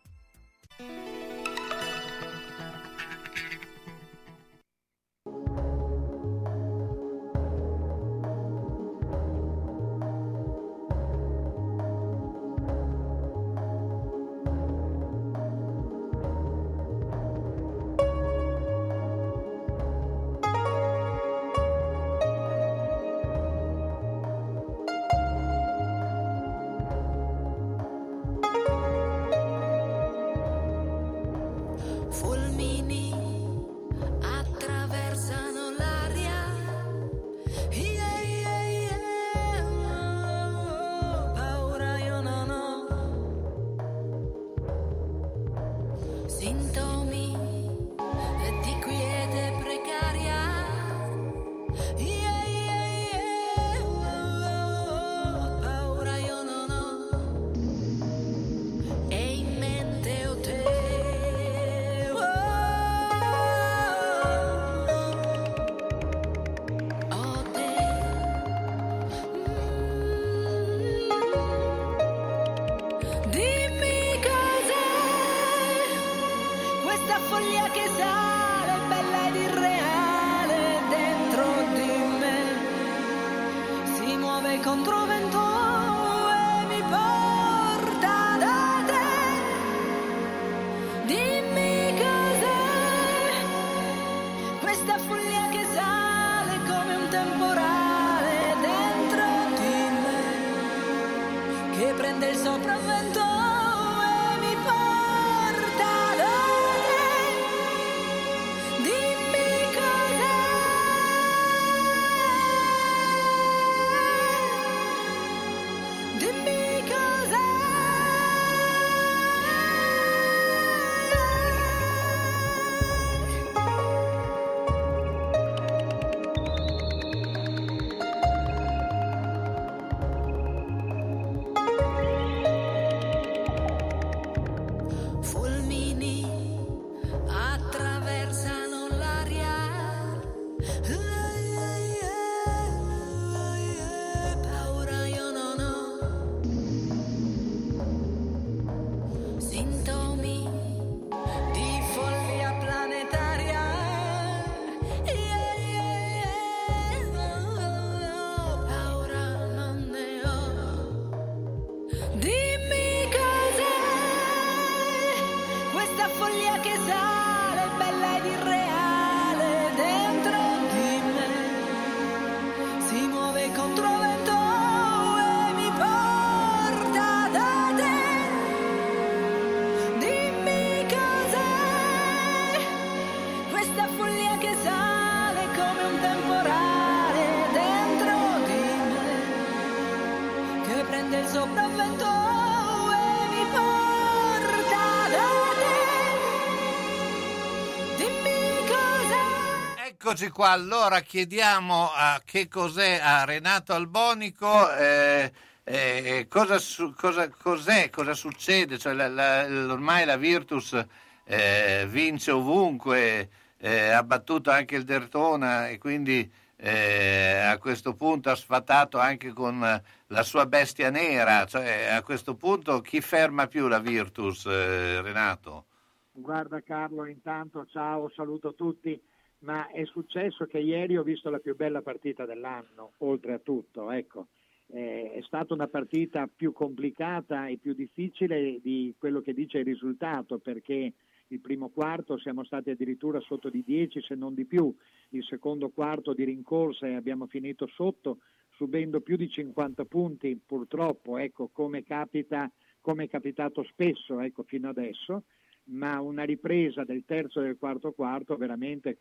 Eccoci 200.20 200.34
qua, 200.34 200.50
allora 200.50 200.98
chiediamo 200.98 201.92
a 201.94 202.20
che 202.24 202.48
cos'è 202.48 202.98
a 203.00 203.24
Renato 203.24 203.72
Albonico, 203.72 204.68
eh, 204.74 205.30
eh, 205.62 206.26
cosa, 206.28 206.58
su- 206.58 206.92
cosa- 206.92 207.28
cos'è, 207.28 207.88
cosa 207.88 208.14
succede, 208.14 208.78
cioè 208.78 208.94
la- 208.94 209.06
la- 209.06 209.44
ormai 209.72 210.04
la 210.04 210.16
Virtus 210.16 210.84
eh, 211.24 211.86
vince 211.88 212.32
ovunque, 212.32 213.28
eh, 213.58 213.90
ha 213.90 214.02
battuto 214.02 214.50
anche 214.50 214.74
il 214.74 214.82
Dertona 214.82 215.68
e 215.68 215.78
quindi 215.78 216.28
eh, 216.56 217.38
a 217.38 217.56
questo 217.58 217.94
punto 217.94 218.28
ha 218.30 218.34
sfatato 218.34 218.98
anche 218.98 219.32
con 219.32 219.62
eh, 219.62 219.80
la 220.08 220.22
sua 220.24 220.46
bestia 220.46 220.90
nera. 220.90 221.46
Cioè, 221.46 221.90
a 221.92 222.02
questo 222.02 222.34
punto 222.34 222.80
chi 222.80 223.00
ferma 223.00 223.46
più 223.46 223.68
la 223.68 223.78
Virtus, 223.78 224.46
eh, 224.46 225.00
Renato? 225.00 225.66
Guarda 226.10 226.60
Carlo, 226.62 227.06
intanto 227.06 227.64
ciao, 227.70 228.10
saluto 228.10 228.54
tutti, 228.54 229.00
ma 229.40 229.68
è 229.68 229.84
successo 229.84 230.46
che 230.46 230.58
ieri 230.58 230.96
ho 230.96 231.02
visto 231.02 231.30
la 231.30 231.38
più 231.38 231.54
bella 231.54 231.82
partita 231.82 232.24
dell'anno, 232.24 232.92
oltre 232.98 233.34
a 233.34 233.38
tutto, 233.38 233.90
ecco. 233.90 234.28
Eh, 234.70 235.12
è 235.12 235.22
stata 235.22 235.54
una 235.54 235.68
partita 235.68 236.28
più 236.34 236.52
complicata 236.52 237.46
e 237.46 237.56
più 237.56 237.72
difficile 237.72 238.58
di 238.60 238.94
quello 238.98 239.20
che 239.20 239.32
dice 239.32 239.58
il 239.58 239.64
risultato, 239.64 240.38
perché 240.38 240.92
il 241.28 241.40
primo 241.40 241.68
quarto 241.68 242.18
siamo 242.18 242.44
stati 242.44 242.70
addirittura 242.70 243.20
sotto 243.20 243.48
di 243.48 243.62
10 243.64 244.00
se 244.02 244.14
non 244.14 244.34
di 244.34 244.44
più, 244.44 244.74
il 245.10 245.24
secondo 245.24 245.68
quarto 245.70 246.12
di 246.12 246.24
rincorsa 246.24 246.86
e 246.86 246.94
abbiamo 246.94 247.26
finito 247.26 247.66
sotto 247.66 248.18
subendo 248.56 249.00
più 249.00 249.16
di 249.16 249.28
50 249.28 249.84
punti 249.84 250.40
purtroppo, 250.44 251.16
ecco, 251.16 251.48
come, 251.52 251.84
capita, 251.84 252.50
come 252.80 253.04
è 253.04 253.08
capitato 253.08 253.62
spesso 253.64 254.20
ecco, 254.20 254.42
fino 254.42 254.68
adesso, 254.68 255.24
ma 255.70 256.00
una 256.00 256.24
ripresa 256.24 256.84
del 256.84 257.04
terzo 257.04 257.40
e 257.40 257.44
del 257.44 257.58
quarto 257.58 257.92
quarto 257.92 258.36
veramente 258.36 258.98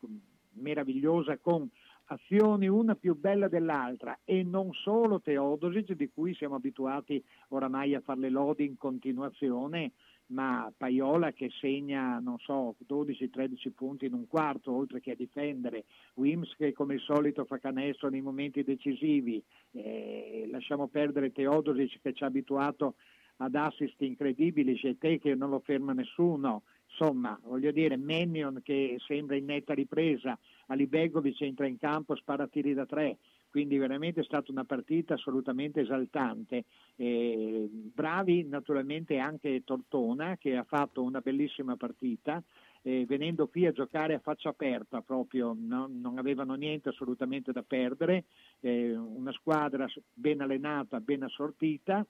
meravigliosa 0.54 1.38
con 1.38 1.70
azioni 2.06 2.68
una 2.68 2.96
più 2.96 3.18
bella 3.18 3.48
dell'altra. 3.48 4.20
E 4.24 4.44
non 4.44 4.72
solo 4.74 5.22
Teodosic 5.22 5.94
di 5.94 6.10
cui 6.10 6.34
siamo 6.36 6.56
abituati 6.56 7.24
oramai 7.50 7.96
a 7.96 8.02
fare 8.02 8.22
le 8.22 8.30
lodi 8.30 8.66
in 8.66 8.78
continuazione 8.78 9.92
ma 10.28 10.72
Paiola 10.76 11.32
che 11.32 11.50
segna, 11.60 12.20
non 12.20 12.38
so, 12.40 12.76
12-13 12.88 13.72
punti 13.74 14.06
in 14.06 14.14
un 14.14 14.28
quarto, 14.28 14.74
oltre 14.74 15.00
che 15.00 15.12
a 15.12 15.16
difendere, 15.16 15.86
Wims 16.16 16.54
che 16.58 16.74
come 16.74 16.96
al 16.96 17.00
solito 17.00 17.46
fa 17.46 17.60
canestro 17.60 18.10
nei 18.10 18.22
momenti 18.22 18.64
decisivi, 18.64 19.42
eh, 19.72 20.48
lasciamo 20.52 20.88
perdere 20.88 21.32
Teodosic 21.32 22.02
che 22.02 22.14
ci 22.14 22.24
ha 22.24 22.28
abituato 22.28 22.96
ad 23.38 23.56
assist 23.56 24.02
incredibili, 24.02 24.76
Gete 24.76 25.20
che 25.20 25.36
non 25.36 25.50
lo 25.50 25.60
ferma 25.60 25.94
nessuno, 25.94 26.64
insomma, 26.90 27.40
voglio 27.44 27.72
dire, 27.72 27.98
Mennion 27.98 28.62
che 28.64 28.98
sembra 29.06 29.36
in 29.36 29.46
netta 29.46 29.74
ripresa, 29.74 30.38
Alibegovic 30.68 31.42
entra 31.42 31.68
in 31.68 31.78
campo, 31.78 32.16
spara 32.16 32.48
tiri 32.48 32.74
da 32.74 32.86
tre, 32.86 33.18
quindi 33.50 33.78
veramente 33.78 34.22
è 34.22 34.24
stata 34.24 34.52
una 34.52 34.66
partita 34.66 35.14
assolutamente 35.14 35.82
esaltante. 35.82 36.66
Eh, 36.96 37.68
bravi 37.72 38.44
naturalmente 38.44 39.18
anche 39.18 39.64
Tortona 39.64 40.38
che 40.38 40.56
ha 40.56 40.64
fatto 40.64 41.02
una 41.04 41.22
bellissima 41.22 41.76
partita. 41.76 42.42
Eh, 42.84 43.06
venendo 43.06 43.48
qui 43.48 43.66
a 43.66 43.72
giocare 43.72 44.14
a 44.14 44.20
faccia 44.20 44.50
aperta 44.50 45.02
proprio, 45.02 45.56
no? 45.58 45.90
non 45.92 46.18
avevano 46.20 46.54
niente 46.54 46.90
assolutamente 46.90 47.52
da 47.52 47.64
perdere, 47.64 48.26
eh, 48.62 48.96
una 48.96 49.32
squadra 49.34 49.88
ben 50.14 50.42
allenata, 50.42 51.02
ben 51.02 51.24
assortita 51.24 52.06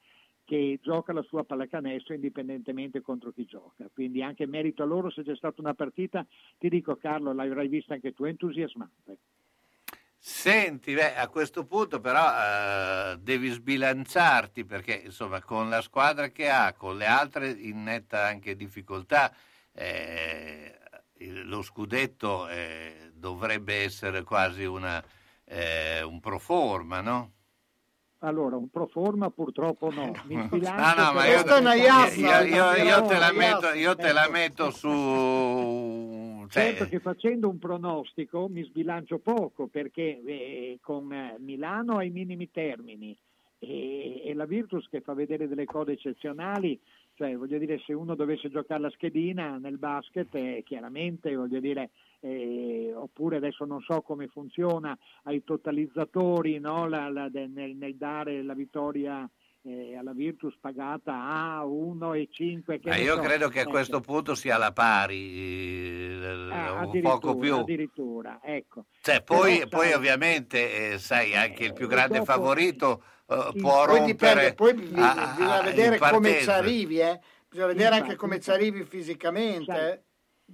che 0.47 0.79
gioca 0.81 1.11
la 1.11 1.23
sua 1.23 1.43
pallacanestro 1.43 2.13
indipendentemente 2.13 3.01
contro 3.01 3.33
chi 3.33 3.43
gioca. 3.43 3.89
Quindi 3.93 4.23
anche 4.23 4.47
merito 4.47 4.81
a 4.81 4.85
loro 4.85 5.11
se 5.11 5.21
c'è 5.21 5.35
stata 5.35 5.59
una 5.59 5.73
partita, 5.73 6.25
ti 6.57 6.69
dico 6.69 6.95
Carlo, 6.95 7.33
l'avrai 7.33 7.67
vista 7.67 7.95
anche 7.95 8.13
tu, 8.13 8.23
entusiasmante. 8.23 9.17
Senti, 10.17 10.93
beh, 10.93 11.15
a 11.15 11.27
questo 11.27 11.65
punto 11.65 11.99
però 11.99 12.25
eh, 12.29 13.17
devi 13.19 13.49
sbilanciarti 13.49 14.63
perché 14.63 14.93
insomma 15.05 15.41
con 15.41 15.69
la 15.69 15.81
squadra 15.81 16.29
che 16.29 16.49
ha, 16.49 16.71
con 16.73 16.97
le 16.97 17.05
altre 17.05 17.49
in 17.49 17.83
netta 17.83 18.25
anche 18.25 18.55
difficoltà, 18.55 19.33
eh, 19.73 20.79
lo 21.43 21.61
scudetto 21.61 22.47
eh, 22.47 23.11
dovrebbe 23.13 23.83
essere 23.83 24.23
quasi 24.23 24.63
una, 24.63 25.03
eh, 25.43 26.01
un 26.03 26.21
pro 26.21 26.39
forma, 26.39 27.01
no? 27.01 27.33
Allora, 28.21 28.55
un 28.55 28.69
pro 28.69 28.87
forma 28.87 29.29
purtroppo 29.29 29.91
no. 29.91 30.11
Mi 30.25 30.35
No, 30.35 30.45
sbilancio 30.47 31.01
no, 31.03 31.13
ma 31.13 31.25
io, 31.27 31.43
perché- 31.43 32.19
io- 32.19 32.41
io- 32.45 32.83
io 32.83 33.05
te 33.05 33.17
la 33.19 33.31
metto, 33.31 33.71
io 33.73 33.95
te 33.95 34.11
la 34.11 34.23
ecco. 34.23 34.31
metto 34.31 34.71
su... 34.71 36.45
cioè, 36.49 36.63
Certo 36.63 36.87
che 36.87 36.99
facendo 36.99 37.47
un 37.49 37.59
pronostico 37.59 38.47
mi 38.49 38.63
sbilancio 38.63 39.19
poco 39.19 39.67
perché 39.67 40.21
eh, 40.25 40.79
con 40.81 41.11
eh, 41.13 41.35
Milano 41.39 41.97
ai 41.97 42.09
minimi 42.09 42.49
termini 42.49 43.15
e, 43.59 44.21
e 44.25 44.33
la 44.33 44.45
Virtus 44.45 44.87
che 44.89 45.01
fa 45.01 45.13
vedere 45.13 45.47
delle 45.47 45.65
cose 45.65 45.91
eccezionali, 45.93 46.79
cioè 47.17 47.35
voglio 47.35 47.57
dire 47.57 47.81
se 47.85 47.93
uno 47.93 48.13
dovesse 48.13 48.47
giocare 48.49 48.79
la 48.79 48.89
schedina 48.91 49.57
nel 49.57 49.79
basket 49.79 50.33
eh, 50.35 50.61
chiaramente 50.63 51.35
voglio 51.35 51.59
dire 51.59 51.89
eh, 52.19 52.91
oppure 52.95 53.37
adesso 53.37 53.65
non 53.65 53.81
so 53.81 54.01
come 54.01 54.27
funziona 54.27 54.95
ai 55.23 55.43
totalizzatori 55.43 56.59
no, 56.59 56.87
la- 56.87 57.09
la- 57.09 57.29
de- 57.29 57.47
nel, 57.47 57.75
nel 57.75 57.95
dare 57.95 58.43
la 58.43 58.53
vittoria 58.53 59.27
eh, 59.63 59.97
alla 59.97 60.13
Virtus 60.13 60.55
pagata 60.61 61.13
a 61.27 61.65
1 61.65 62.13
e 62.13 62.27
5 62.31 62.79
che 62.79 62.89
io 63.01 63.15
so. 63.15 63.21
credo 63.21 63.49
che 63.49 63.57
a 63.59 63.61
Ecco. 63.63 63.71
questo 63.71 63.99
punto 63.99 64.33
sia 64.35 64.55
alla 64.55 64.71
pari, 64.71 65.33
eh, 65.35 66.49
Ah, 66.51 66.85
un 66.85 67.01
poco 67.01 67.35
più. 67.35 67.55
addirittura, 67.55 68.39
ecco. 68.41 68.85
Cioè, 69.01 69.21
poi, 69.23 69.57
Però, 69.57 69.67
poi 69.69 69.87
sai, 69.87 69.93
ovviamente, 69.93 70.93
eh, 70.93 70.97
sai, 70.99 71.35
anche 71.35 71.65
il 71.65 71.73
più 71.73 71.87
grande 71.87 72.19
dopo- 72.19 72.31
favorito 72.31 73.03
eh, 73.29 73.51
può 73.59 73.85
Poi 73.85 73.97
rompere 73.97 74.05
dipende, 74.05 74.53
poi 74.53 74.73
bi- 74.73 74.99
a- 75.01 75.33
bisogna 75.35 75.59
a- 75.59 75.61
vedere 75.63 75.97
come 75.97 76.39
ci 76.39 76.49
arrivi, 76.49 76.99
eh. 76.99 77.19
Bisogna 77.49 77.67
vedere 77.67 77.87
anche 77.87 77.97
Infatti, 77.99 78.17
come 78.17 78.39
ci 78.39 78.51
arrivi 78.51 78.83
fisicamente. 78.83 79.65
Sai, 79.73 79.91
eh. 79.91 80.01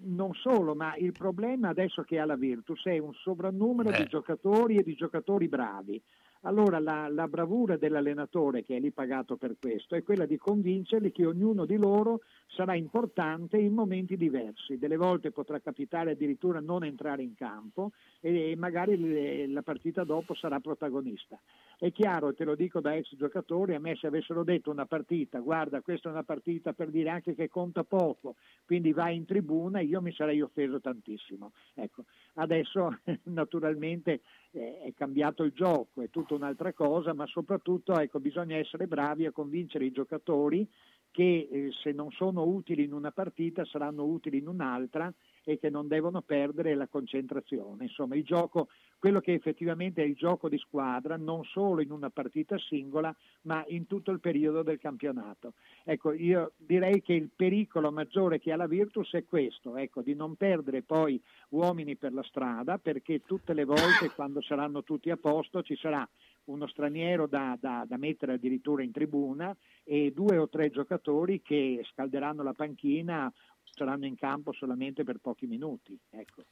non 0.05 0.33
solo, 0.33 0.73
ma 0.75 0.95
il 0.95 1.11
problema 1.11 1.69
adesso 1.69 2.01
che 2.03 2.19
ha 2.19 2.25
la 2.25 2.35
Virtus 2.35 2.83
è 2.85 2.97
un 2.97 3.13
sovrannumero 3.13 3.89
Eh. 3.91 3.97
di 3.97 4.07
giocatori 4.07 4.77
e 4.77 4.83
di 4.83 4.95
giocatori 4.95 5.47
bravi. 5.47 6.01
Allora 6.45 6.79
la, 6.79 7.07
la 7.07 7.27
bravura 7.29 7.77
dell'allenatore 7.77 8.63
che 8.63 8.75
è 8.75 8.79
lì 8.79 8.91
pagato 8.91 9.37
per 9.37 9.55
questo 9.57 9.95
è 9.95 10.03
quella 10.03 10.25
di 10.25 10.37
convincerli 10.37 11.11
che 11.11 11.25
ognuno 11.25 11.65
di 11.65 11.77
loro 11.77 12.21
sarà 12.47 12.75
importante 12.75 13.57
in 13.57 13.73
momenti 13.73 14.17
diversi. 14.17 14.77
Delle 14.77 14.97
volte 14.97 15.31
potrà 15.31 15.59
capitare 15.59 16.11
addirittura 16.11 16.59
non 16.59 16.83
entrare 16.83 17.23
in 17.23 17.33
campo 17.33 17.91
e 18.19 18.55
magari 18.57 18.97
le- 18.99 19.47
la 19.47 19.61
partita 19.61 20.03
dopo 20.03 20.33
sarà 20.33 20.59
protagonista. 20.59 21.39
È 21.77 21.91
chiaro, 21.91 22.33
te 22.33 22.43
lo 22.43 22.55
dico 22.55 22.81
da 22.81 22.95
ex 22.95 23.15
giocatore, 23.15 23.75
a 23.75 23.79
me 23.79 23.95
se 23.95 24.07
avessero 24.07 24.43
detto 24.43 24.69
una 24.69 24.85
partita, 24.85 25.39
guarda 25.39 25.81
questa 25.81 26.09
è 26.09 26.11
una 26.11 26.23
partita 26.23 26.73
per 26.73 26.89
dire 26.89 27.09
anche 27.09 27.35
che 27.35 27.49
conta 27.49 27.83
poco, 27.83 28.35
quindi 28.65 28.91
vai 28.91 29.15
in 29.15 29.25
tribuna, 29.25 29.79
io 29.79 30.01
mi 30.01 30.13
sarei 30.13 30.41
offeso 30.41 30.79
tantissimo. 30.79 31.51
Ecco, 31.73 32.03
adesso 32.35 32.99
naturalmente 33.23 34.21
è 34.53 34.93
cambiato 34.95 35.43
il 35.43 35.51
gioco, 35.51 36.01
è 36.01 36.09
tutta 36.09 36.35
un'altra 36.35 36.73
cosa, 36.73 37.13
ma 37.13 37.25
soprattutto 37.25 37.97
ecco, 37.97 38.19
bisogna 38.19 38.55
essere 38.55 38.85
bravi 38.85 39.25
a 39.25 39.31
convincere 39.31 39.85
i 39.85 39.91
giocatori 39.91 40.67
che 41.09 41.47
eh, 41.51 41.69
se 41.81 41.91
non 41.91 42.11
sono 42.11 42.43
utili 42.43 42.83
in 42.83 42.93
una 42.93 43.11
partita 43.11 43.65
saranno 43.65 44.03
utili 44.03 44.37
in 44.37 44.47
un'altra 44.47 45.11
e 45.43 45.59
che 45.59 45.69
non 45.69 45.87
devono 45.87 46.21
perdere 46.21 46.75
la 46.75 46.87
concentrazione. 46.87 47.85
Insomma, 47.85 48.15
il 48.15 48.23
gioco, 48.23 48.69
quello 48.97 49.19
che 49.19 49.33
effettivamente 49.33 50.01
è 50.01 50.05
il 50.05 50.15
gioco 50.15 50.49
di 50.49 50.57
squadra, 50.57 51.17
non 51.17 51.43
solo 51.43 51.81
in 51.81 51.91
una 51.91 52.09
partita 52.09 52.57
singola, 52.57 53.13
ma 53.41 53.63
in 53.67 53.87
tutto 53.87 54.11
il 54.11 54.19
periodo 54.19 54.63
del 54.63 54.79
campionato. 54.79 55.53
Ecco, 55.83 56.13
io 56.13 56.53
direi 56.57 57.01
che 57.01 57.13
il 57.13 57.29
pericolo 57.35 57.91
maggiore 57.91 58.39
che 58.39 58.51
ha 58.51 58.55
la 58.55 58.67
Virtus 58.67 59.13
è 59.13 59.25
questo, 59.25 59.75
ecco, 59.75 60.01
di 60.01 60.15
non 60.15 60.35
perdere 60.35 60.81
poi 60.81 61.21
uomini 61.49 61.95
per 61.95 62.13
la 62.13 62.23
strada, 62.23 62.77
perché 62.77 63.21
tutte 63.25 63.53
le 63.53 63.65
volte 63.65 64.09
quando 64.15 64.41
saranno 64.41 64.83
tutti 64.83 65.09
a 65.09 65.17
posto 65.17 65.61
ci 65.61 65.75
sarà 65.75 66.07
uno 66.45 66.67
straniero 66.67 67.27
da, 67.27 67.57
da- 67.59 67.85
da 67.87 67.97
mettere 67.97 68.33
addirittura 68.33 68.83
in 68.83 68.91
tribuna 68.91 69.55
e 69.83 70.11
due 70.11 70.37
o 70.37 70.49
tre 70.49 70.69
giocatori 70.69 71.41
che 71.41 71.81
scalderanno 71.91 72.43
la 72.43 72.53
panchina, 72.53 73.31
saranno 73.73 74.05
in 74.05 74.15
campo 74.15 74.53
solamente 74.53 75.03
per 75.03 75.17
pochi 75.17 75.47
minuti. 75.47 75.97
Ecco. 76.09 76.43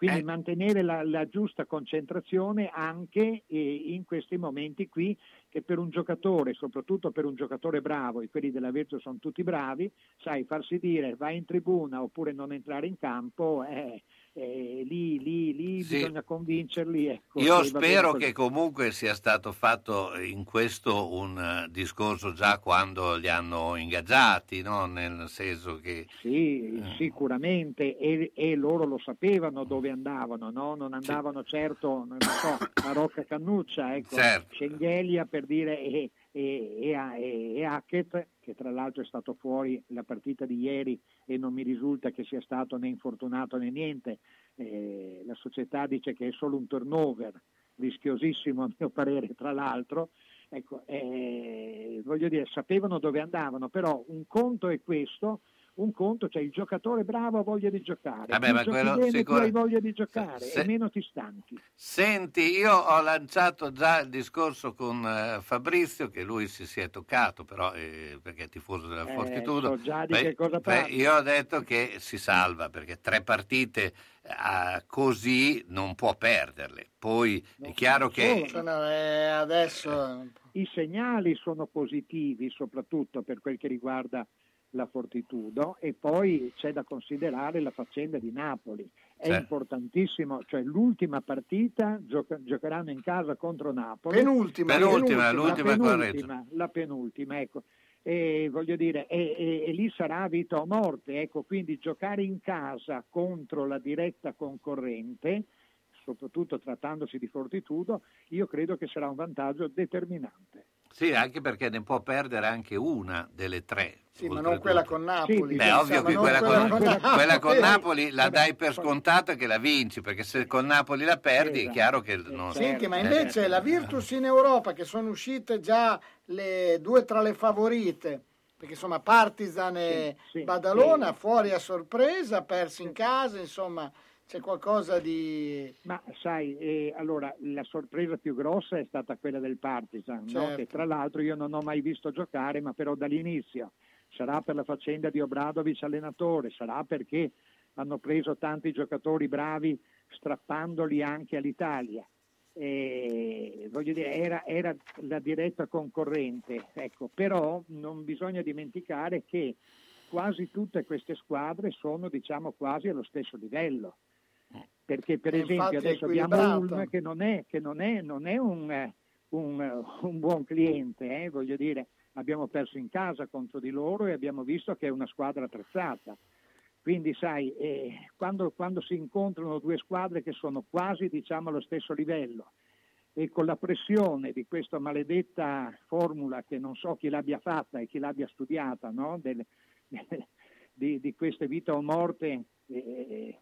Quindi 0.00 0.22
mantenere 0.22 0.80
la, 0.80 1.04
la 1.04 1.28
giusta 1.28 1.66
concentrazione 1.66 2.70
anche 2.72 3.42
eh, 3.46 3.74
in 3.88 4.04
questi 4.04 4.38
momenti 4.38 4.88
qui, 4.88 5.14
che 5.50 5.60
per 5.60 5.78
un 5.78 5.90
giocatore, 5.90 6.54
soprattutto 6.54 7.10
per 7.10 7.26
un 7.26 7.34
giocatore 7.34 7.82
bravo, 7.82 8.22
e 8.22 8.30
quelli 8.30 8.50
della 8.50 8.70
Virtus 8.70 9.02
sono 9.02 9.18
tutti 9.18 9.42
bravi, 9.42 9.92
sai, 10.16 10.44
farsi 10.44 10.78
dire 10.78 11.16
vai 11.16 11.36
in 11.36 11.44
tribuna 11.44 12.02
oppure 12.02 12.32
non 12.32 12.50
entrare 12.54 12.86
in 12.86 12.96
campo, 12.96 13.62
eh, 13.62 14.02
eh, 14.32 14.82
lì, 14.86 15.18
lì, 15.18 15.54
lì 15.54 15.82
Sì. 15.82 15.96
bisogna 15.96 16.22
convincerli. 16.22 17.06
Ecco, 17.06 17.40
Io 17.40 17.62
spero 17.64 18.12
che 18.12 18.32
comunque 18.32 18.90
sia 18.92 19.14
stato 19.14 19.52
fatto 19.52 20.16
in 20.18 20.44
questo 20.44 21.12
un 21.12 21.38
eh, 21.38 21.68
discorso 21.70 22.32
già 22.32 22.58
quando 22.58 23.16
li 23.16 23.28
hanno 23.28 23.76
ingaggiati, 23.76 24.62
no? 24.62 24.86
nel 24.86 25.28
senso 25.28 25.80
che... 25.80 26.06
Sì, 26.20 26.78
Eh. 26.78 26.94
sicuramente, 26.96 27.96
e, 27.98 28.32
e 28.34 28.54
loro 28.54 28.84
lo 28.84 28.98
sapevano 28.98 29.64
dove 29.64 29.90
andavano, 29.90 30.50
no? 30.50 30.74
non 30.74 30.94
andavano 30.94 31.42
certo, 31.42 32.04
non 32.08 32.18
so, 32.20 32.56
a 32.88 32.92
Rocca 32.92 33.24
Cannuccia, 33.24 33.96
ecco, 33.96 34.14
Certo. 34.16 34.54
Schengelia 34.54 35.24
per 35.24 35.46
dire, 35.46 35.80
e 35.80 36.10
e, 36.32 36.78
e, 36.80 36.90
e- 36.90 37.54
e 37.56 37.64
Hackett, 37.64 38.26
che 38.40 38.54
tra 38.54 38.70
l'altro 38.70 39.02
è 39.02 39.06
stato 39.06 39.34
fuori 39.34 39.82
la 39.88 40.02
partita 40.02 40.46
di 40.46 40.58
ieri 40.58 41.00
e 41.24 41.36
non 41.36 41.52
mi 41.52 41.62
risulta 41.62 42.10
che 42.10 42.24
sia 42.24 42.40
stato 42.40 42.76
né 42.76 42.88
infortunato 42.88 43.56
né 43.56 43.70
niente, 43.70 44.18
eh, 44.56 45.22
la 45.26 45.34
società 45.34 45.86
dice 45.86 46.12
che 46.14 46.28
è 46.28 46.32
solo 46.32 46.56
un 46.56 46.66
turnover, 46.66 47.40
rischiosissimo 47.76 48.64
a 48.64 48.70
mio 48.78 48.90
parere 48.90 49.34
tra 49.34 49.52
l'altro, 49.52 50.10
ecco, 50.48 50.82
eh, 50.86 52.02
voglio 52.04 52.28
dire, 52.28 52.46
sapevano 52.46 52.98
dove 52.98 53.20
andavano, 53.20 53.68
però 53.68 54.02
un 54.08 54.26
conto 54.26 54.68
è 54.68 54.80
questo, 54.82 55.40
un 55.74 55.92
conto 55.92 56.28
c'è 56.28 56.40
il 56.40 56.50
giocatore 56.50 57.04
bravo 57.04 57.38
ha 57.38 57.42
voglia 57.42 57.70
di 57.70 57.80
giocare, 57.80 58.26
Vabbè, 58.26 58.46
più 58.46 58.54
ma 58.54 58.64
quello 58.64 58.96
bene, 58.96 59.10
sicuro- 59.10 59.38
più 59.38 59.46
hai 59.46 59.50
voglia 59.50 59.80
di 59.80 59.92
giocare 59.92 60.40
Se- 60.44 60.60
e 60.60 60.66
meno 60.66 60.90
ti 60.90 61.00
stanchi. 61.02 61.58
Senti, 61.74 62.42
io 62.42 62.74
ho 62.74 63.00
lanciato 63.00 63.72
già 63.72 64.00
il 64.00 64.08
discorso 64.10 64.74
con 64.74 65.02
eh, 65.06 65.38
Fabrizio, 65.40 66.10
che 66.10 66.22
lui 66.22 66.48
si, 66.48 66.66
si 66.66 66.80
è 66.80 66.90
toccato, 66.90 67.44
però 67.44 67.72
eh, 67.72 68.18
perché 68.20 68.44
è 68.44 68.48
tifoso 68.48 68.86
della 68.88 69.06
Eh, 69.06 69.14
Fortitudo. 69.14 69.68
so 69.76 69.82
già 69.82 70.04
di 70.04 70.12
Beh, 70.12 70.20
che 70.22 70.34
cosa 70.34 70.60
beh, 70.60 70.86
io 70.90 71.14
ho 71.14 71.22
detto 71.22 71.62
che 71.62 71.94
si 71.98 72.18
salva, 72.18 72.68
perché 72.68 73.00
tre 73.00 73.22
partite 73.22 73.94
eh, 74.22 74.84
così 74.86 75.64
non 75.68 75.94
può 75.94 76.14
perderle. 76.16 76.88
Poi 76.98 77.42
è 77.60 77.72
chiaro 77.72 78.08
che... 78.08 78.46
Cioè, 78.48 78.60
no, 78.62 78.86
eh, 78.86 79.26
adesso 79.28 80.26
I 80.52 80.68
segnali 80.74 81.34
sono 81.36 81.66
positivi, 81.66 82.50
soprattutto 82.50 83.22
per 83.22 83.40
quel 83.40 83.56
che 83.56 83.68
riguarda 83.68 84.26
la 84.70 84.86
Fortitudo, 84.86 85.76
e 85.80 85.92
poi 85.94 86.52
c'è 86.56 86.72
da 86.72 86.84
considerare 86.84 87.60
la 87.60 87.70
faccenda 87.70 88.18
di 88.18 88.30
Napoli. 88.30 88.88
È 89.16 89.26
Certo. 89.26 89.40
importantissimo, 89.40 90.40
cioè 90.46 90.62
l'ultima 90.62 91.20
partita 91.20 92.00
gioca- 92.06 92.38
giocheranno 92.42 92.90
in 92.90 93.02
casa 93.02 93.34
contro 93.36 93.72
Napoli. 93.72 94.16
Penultima, 94.16 94.76
Penultima, 94.76 95.22
La 95.24 95.32
l'ultima 95.32 95.76
con 95.76 95.88
penultima, 95.98 96.44
la 96.50 96.68
penultima, 96.68 97.40
ecco. 97.40 97.62
E 98.02 98.48
voglio 98.50 98.76
dire, 98.76 99.06
e, 99.08 99.34
e- 99.36 99.64
e 99.66 99.72
lì 99.72 99.90
sarà 99.94 100.26
vita 100.28 100.56
o 100.56 100.66
morte, 100.66 101.20
ecco, 101.20 101.42
quindi 101.42 101.78
giocare 101.78 102.22
in 102.22 102.40
casa 102.40 103.04
contro 103.06 103.66
la 103.66 103.78
diretta 103.78 104.32
concorrente, 104.32 105.44
soprattutto 106.04 106.58
trattandosi 106.58 107.18
di 107.18 107.26
Fortitudo, 107.26 108.00
io 108.28 108.46
credo 108.46 108.76
che 108.76 108.86
sarà 108.86 109.08
un 109.08 109.16
vantaggio 109.16 109.68
determinante. 109.68 110.66
Sì, 110.92 111.12
anche 111.12 111.40
perché 111.40 111.70
ne 111.70 111.82
può 111.82 112.00
perdere 112.00 112.46
anche 112.46 112.76
una 112.76 113.28
delle 113.32 113.64
tre. 113.64 113.98
Sì, 114.12 114.28
ma 114.28 114.40
non 114.40 114.58
quella 114.58 114.84
con 114.84 115.04
Napoli. 115.04 115.56
Beh, 115.56 115.72
ovvio 115.72 116.02
che 116.02 116.14
quella 116.14 116.42
con, 116.42 116.68
quella 116.68 116.98
con 117.00 117.12
quella 117.14 117.38
con 117.38 117.56
Napoli. 117.56 117.60
Napoli 117.60 118.10
la 118.10 118.28
dai 118.28 118.54
per 118.54 118.74
scontato 118.74 119.34
che 119.34 119.46
la 119.46 119.56
vinci, 119.56 120.02
perché 120.02 120.24
se 120.24 120.46
con 120.46 120.66
Napoli 120.66 121.04
la 121.04 121.16
perdi 121.16 121.60
Esatto. 121.60 121.70
è 121.70 121.72
chiaro 121.72 122.00
che 122.00 122.16
non... 122.16 122.52
Senti, 122.52 122.86
ma 122.86 122.98
eh, 122.98 123.02
invece 123.02 123.48
la 123.48 123.60
Virtus 123.60 124.10
in 124.10 124.26
Europa, 124.26 124.74
che 124.74 124.84
sono 124.84 125.08
uscite 125.08 125.60
già 125.60 125.98
le 126.26 126.78
due 126.80 127.04
tra 127.06 127.22
le 127.22 127.32
favorite, 127.32 128.22
perché 128.58 128.74
insomma 128.74 129.00
Partizan 129.00 129.76
e 129.78 130.16
Sì, 130.30 130.38
sì, 130.40 130.44
Badalona 130.44 131.12
sì. 131.12 131.18
fuori 131.18 131.52
a 131.52 131.58
sorpresa, 131.58 132.42
persi 132.42 132.82
in 132.82 132.92
casa, 132.92 133.38
insomma 133.38 133.90
c'è 134.30 134.38
qualcosa 134.38 135.00
di... 135.00 135.74
Ma 135.82 136.00
sai, 136.20 136.56
eh, 136.56 136.94
allora 136.96 137.34
la 137.40 137.64
sorpresa 137.64 138.16
più 138.16 138.36
grossa 138.36 138.78
è 138.78 138.84
stata 138.86 139.16
quella 139.16 139.40
del 139.40 139.58
Partizan, 139.58 140.22
no? 140.26 140.40
Certo. 140.42 140.54
che 140.54 140.66
tra 140.66 140.84
l'altro 140.84 141.20
io 141.20 141.34
non 141.34 141.52
ho 141.52 141.60
mai 141.62 141.80
visto 141.80 142.12
giocare, 142.12 142.60
ma 142.60 142.72
però 142.72 142.94
dall'inizio 142.94 143.72
sarà 144.10 144.40
per 144.40 144.54
la 144.54 144.62
faccenda 144.62 145.10
di 145.10 145.20
Obradovic 145.20 145.82
allenatore, 145.82 146.50
sarà 146.50 146.84
perché 146.84 147.32
hanno 147.74 147.98
preso 147.98 148.36
tanti 148.36 148.70
giocatori 148.70 149.26
bravi 149.26 149.76
strappandoli 150.10 151.02
anche 151.02 151.36
all'Italia. 151.36 152.06
E, 152.52 153.68
voglio 153.72 153.92
dire, 153.92 154.12
era, 154.12 154.46
era 154.46 154.72
la 155.08 155.18
diretta 155.18 155.66
concorrente, 155.66 156.66
ecco, 156.74 157.10
però 157.12 157.60
non 157.66 158.04
bisogna 158.04 158.42
dimenticare 158.42 159.24
che 159.24 159.56
quasi 160.08 160.52
tutte 160.52 160.84
queste 160.84 161.16
squadre 161.16 161.72
sono 161.72 162.08
diciamo 162.08 162.52
quasi 162.52 162.86
allo 162.86 163.02
stesso 163.02 163.36
livello 163.36 163.96
perché 164.90 165.20
per 165.20 165.34
esempio 165.36 165.78
adesso 165.78 166.06
abbiamo. 166.06 166.58
Ulm 166.58 166.88
che 166.88 166.98
non 166.98 167.22
è, 167.22 167.44
che 167.46 167.60
non 167.60 167.80
è, 167.80 168.00
non 168.00 168.26
è 168.26 168.36
un, 168.38 168.92
un, 169.28 169.84
un 170.00 170.18
buon 170.18 170.42
cliente, 170.42 171.22
eh, 171.22 171.30
voglio 171.30 171.54
dire, 171.54 171.90
abbiamo 172.14 172.48
perso 172.48 172.76
in 172.76 172.88
casa 172.88 173.28
contro 173.28 173.60
di 173.60 173.70
loro 173.70 174.06
e 174.06 174.12
abbiamo 174.12 174.42
visto 174.42 174.74
che 174.74 174.88
è 174.88 174.90
una 174.90 175.06
squadra 175.06 175.44
attrezzata. 175.44 176.16
Quindi 176.82 177.14
sai, 177.14 177.54
eh, 177.54 178.10
quando, 178.16 178.50
quando 178.50 178.80
si 178.80 178.96
incontrano 178.96 179.60
due 179.60 179.76
squadre 179.76 180.24
che 180.24 180.32
sono 180.32 180.64
quasi 180.68 181.06
diciamo 181.06 181.50
allo 181.50 181.60
stesso 181.60 181.92
livello 181.92 182.50
e 183.12 183.28
con 183.28 183.44
la 183.44 183.54
pressione 183.54 184.32
di 184.32 184.44
questa 184.44 184.80
maledetta 184.80 185.72
formula 185.86 186.42
che 186.42 186.58
non 186.58 186.74
so 186.74 186.96
chi 186.96 187.08
l'abbia 187.08 187.38
fatta 187.38 187.78
e 187.78 187.86
chi 187.86 188.00
l'abbia 188.00 188.26
studiata, 188.26 188.90
no? 188.90 189.20
Del- 189.22 189.46
di, 190.72 190.98
di 190.98 191.14
queste 191.14 191.46
vita 191.46 191.74
o 191.74 191.80
morte 191.80 192.44
eh, 192.66 193.38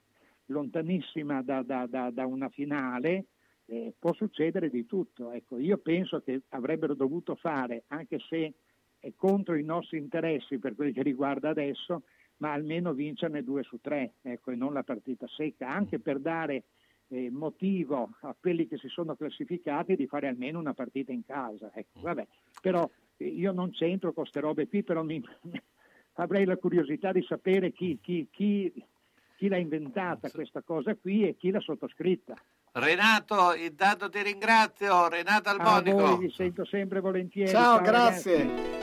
lontanissima 0.48 1.42
da, 1.42 1.62
da- 1.62 1.86
da- 1.86 2.10
da 2.10 2.26
una 2.26 2.48
finale, 2.48 3.26
eh, 3.66 3.92
può 3.98 4.12
succedere 4.14 4.70
di 4.70 4.86
tutto. 4.86 5.30
Ecco, 5.32 5.58
io 5.58 5.78
penso 5.78 6.20
che 6.20 6.42
avrebbero 6.50 6.94
dovuto 6.94 7.34
fare, 7.34 7.84
anche 7.88 8.18
se 8.28 8.52
è 8.98 9.12
contro 9.14 9.54
i 9.54 9.62
nostri 9.62 9.98
interessi 9.98 10.58
per 10.58 10.74
quel 10.74 10.92
che 10.92 11.02
riguarda 11.02 11.50
adesso, 11.50 12.02
ma 12.38 12.52
almeno 12.52 12.92
vincerne 12.92 13.42
due 13.42 13.62
su 13.62 13.78
tre, 13.80 14.14
ecco, 14.22 14.50
e 14.50 14.56
non 14.56 14.72
la 14.72 14.82
partita 14.82 15.26
secca, 15.28 15.68
anche 15.68 15.98
per 15.98 16.18
dare 16.18 16.64
eh, 17.08 17.30
motivo 17.30 18.10
a 18.20 18.34
quelli 18.38 18.66
che 18.66 18.76
si 18.76 18.88
sono 18.88 19.16
classificati 19.16 19.96
di 19.96 20.06
fare 20.06 20.28
almeno 20.28 20.58
una 20.58 20.74
partita 20.74 21.10
in 21.12 21.24
casa. 21.24 21.70
Ecco, 21.74 22.00
vabbè. 22.00 22.26
Però 22.60 22.88
eh, 23.16 23.26
io 23.26 23.52
non 23.52 23.70
c'entro 23.70 24.12
con 24.12 24.22
queste 24.24 24.40
robe 24.40 24.68
qui, 24.68 24.82
però 24.82 25.02
mi- 25.02 25.22
avrei 26.14 26.44
la 26.44 26.56
curiosità 26.56 27.12
di 27.12 27.22
sapere 27.22 27.72
chi, 27.72 27.98
chi- 28.00 28.28
chi- 28.30 28.72
chi 29.38 29.46
l'ha 29.46 29.56
inventata 29.56 30.30
questa 30.30 30.62
cosa 30.62 30.96
qui 30.96 31.26
e 31.26 31.36
chi 31.36 31.52
l'ha 31.52 31.60
sottoscritta. 31.60 32.34
Renato, 32.72 33.54
intanto 33.54 34.08
ti 34.08 34.20
ringrazio, 34.20 35.08
Renato 35.08 35.48
A 35.48 35.52
Albonico. 35.52 35.96
voi 35.96 36.18
vi 36.26 36.32
sento 36.34 36.64
sempre 36.66 36.98
volentieri. 36.98 37.48
Ciao, 37.48 37.76
ragazzi. 37.78 38.30
grazie. 38.30 38.76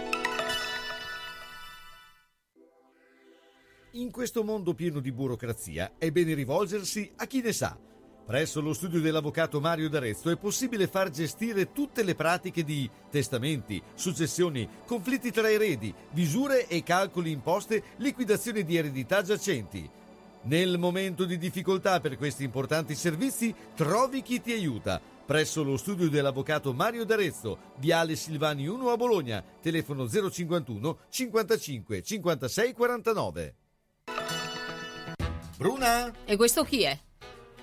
In 3.92 4.12
questo 4.12 4.44
mondo 4.46 4.74
pieno 4.74 5.02
di 5.02 5.12
burocrazia 5.12 5.94
è 5.98 6.10
bene 6.12 6.34
rivolgersi 6.34 7.12
a 7.18 7.26
chi 7.28 7.42
ne 7.42 7.52
sa. 7.52 7.78
Presso 8.26 8.62
lo 8.62 8.74
studio 8.74 9.02
dell'avvocato 9.02 9.60
Mario 9.60 9.90
D'Arezzo 9.90 10.30
è 10.30 10.38
possibile 10.38 10.88
far 10.88 11.10
gestire 11.10 11.74
tutte 11.74 12.02
le 12.02 12.16
pratiche 12.16 12.64
di 12.64 12.90
testamenti, 13.12 13.82
successioni, 13.94 14.68
conflitti 14.86 15.32
tra 15.32 15.50
eredi, 15.52 15.94
visure 16.12 16.68
e 16.68 16.82
calcoli 16.82 17.32
imposte, 17.32 17.84
liquidazione 17.98 18.64
di 18.64 18.78
eredità 18.78 19.22
giacenti. 19.22 20.04
Nel 20.46 20.78
momento 20.78 21.26
di 21.26 21.40
difficoltà 21.40 22.00
per 22.00 22.18
questi 22.18 22.44
importanti 22.44 22.94
servizi, 22.94 23.54
trovi 23.74 24.22
chi 24.22 24.42
ti 24.42 24.52
aiuta. 24.52 25.02
Presso 25.26 25.64
lo 25.64 25.76
studio 25.76 26.08
dell'avvocato 26.08 26.72
Mario 26.72 27.04
D'Arezzo, 27.04 27.58
Viale 27.78 28.16
Silvani 28.16 28.68
1 28.68 28.90
a 28.90 28.96
Bologna, 28.96 29.44
telefono 29.60 30.08
051 30.08 30.98
55 31.10 32.04
56 32.04 32.74
49. 32.74 33.56
Bruna? 35.58 36.14
E 36.26 36.36
questo 36.36 36.64
chi 36.64 36.84
è? 36.84 37.00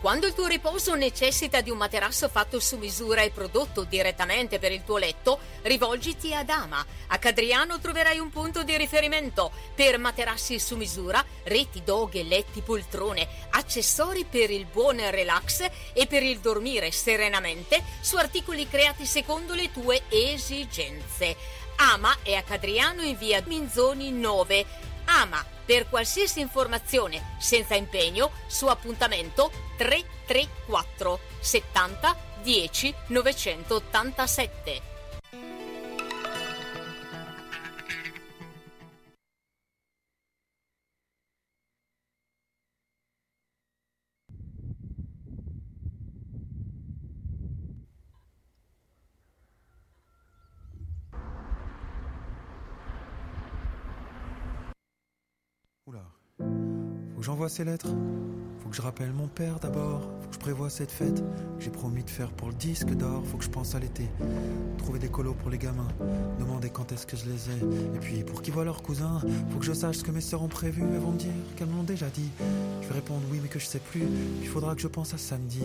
Quando 0.00 0.26
il 0.26 0.32
tuo 0.32 0.46
riposo 0.46 0.94
necessita 0.94 1.60
di 1.60 1.68
un 1.68 1.76
materasso 1.76 2.30
fatto 2.30 2.58
su 2.58 2.78
misura 2.78 3.20
e 3.20 3.28
prodotto 3.28 3.84
direttamente 3.84 4.58
per 4.58 4.72
il 4.72 4.82
tuo 4.82 4.96
letto, 4.96 5.38
rivolgiti 5.60 6.32
ad 6.34 6.48
Ama. 6.48 6.82
A 7.08 7.18
Cadriano 7.18 7.78
troverai 7.78 8.18
un 8.18 8.30
punto 8.30 8.62
di 8.62 8.78
riferimento 8.78 9.52
per 9.74 9.98
materassi 9.98 10.58
su 10.58 10.76
misura, 10.76 11.22
reti, 11.42 11.82
doghe, 11.84 12.22
letti, 12.22 12.62
poltrone, 12.62 13.28
accessori 13.50 14.24
per 14.24 14.50
il 14.50 14.64
buon 14.64 14.98
relax 15.10 15.68
e 15.92 16.06
per 16.06 16.22
il 16.22 16.38
dormire 16.38 16.90
serenamente 16.92 17.84
su 18.00 18.16
articoli 18.16 18.66
creati 18.66 19.04
secondo 19.04 19.52
le 19.52 19.70
tue 19.70 20.04
esigenze. 20.08 21.36
Ama 21.76 22.16
è 22.22 22.32
a 22.34 22.42
Cadriano 22.42 23.02
in 23.02 23.18
via 23.18 23.42
Minzoni 23.46 24.10
9. 24.12 24.89
Ama 25.12 25.44
per 25.64 25.88
qualsiasi 25.88 26.40
informazione 26.40 27.36
senza 27.38 27.74
impegno 27.74 28.30
su 28.46 28.66
appuntamento 28.66 29.50
334 29.76 31.20
70 31.40 32.16
10 32.42 32.94
987. 33.08 34.99
J'envoie 57.20 57.48
ces 57.48 57.64
lettres. 57.64 57.88
Faut 58.70 58.76
que 58.76 58.82
je 58.82 58.82
rappelle 58.82 59.12
mon 59.12 59.26
père 59.26 59.58
d'abord. 59.58 60.02
Faut 60.20 60.28
que 60.28 60.34
je 60.34 60.38
prévoie 60.38 60.70
cette 60.70 60.92
fête 60.92 61.24
j'ai 61.60 61.70
promis 61.70 62.02
de 62.02 62.08
faire 62.08 62.30
pour 62.30 62.48
le 62.48 62.54
disque 62.54 62.88
d'or. 62.94 63.22
Faut 63.26 63.36
que 63.36 63.44
je 63.44 63.50
pense 63.50 63.74
à 63.74 63.78
l'été. 63.78 64.08
Trouver 64.78 64.98
des 64.98 65.08
colos 65.08 65.34
pour 65.34 65.50
les 65.50 65.58
gamins. 65.58 65.88
Demander 66.38 66.70
quand 66.70 66.90
est-ce 66.90 67.06
que 67.06 67.16
je 67.18 67.26
les 67.26 67.50
ai. 67.50 67.58
Et 67.94 67.98
puis 68.00 68.24
pour 68.24 68.40
qu'ils 68.40 68.54
voient 68.54 68.64
leurs 68.64 68.82
cousins. 68.82 69.20
Faut 69.50 69.58
que 69.58 69.66
je 69.66 69.74
sache 69.74 69.98
ce 69.98 70.04
que 70.04 70.10
mes 70.10 70.22
sœurs 70.22 70.42
ont 70.42 70.48
prévu. 70.48 70.82
Elles 70.82 71.00
vont 71.00 71.12
me 71.12 71.18
dire 71.18 71.32
qu'elles 71.56 71.68
m'ont 71.68 71.82
déjà 71.82 72.06
dit. 72.08 72.30
Je 72.80 72.88
vais 72.88 72.94
répondre 72.94 73.20
oui, 73.30 73.40
mais 73.42 73.48
que 73.48 73.58
je 73.58 73.66
sais 73.66 73.78
plus. 73.78 74.02
Il 74.40 74.48
faudra 74.48 74.74
que 74.74 74.80
je 74.80 74.88
pense 74.88 75.12
à 75.12 75.18
samedi. 75.18 75.60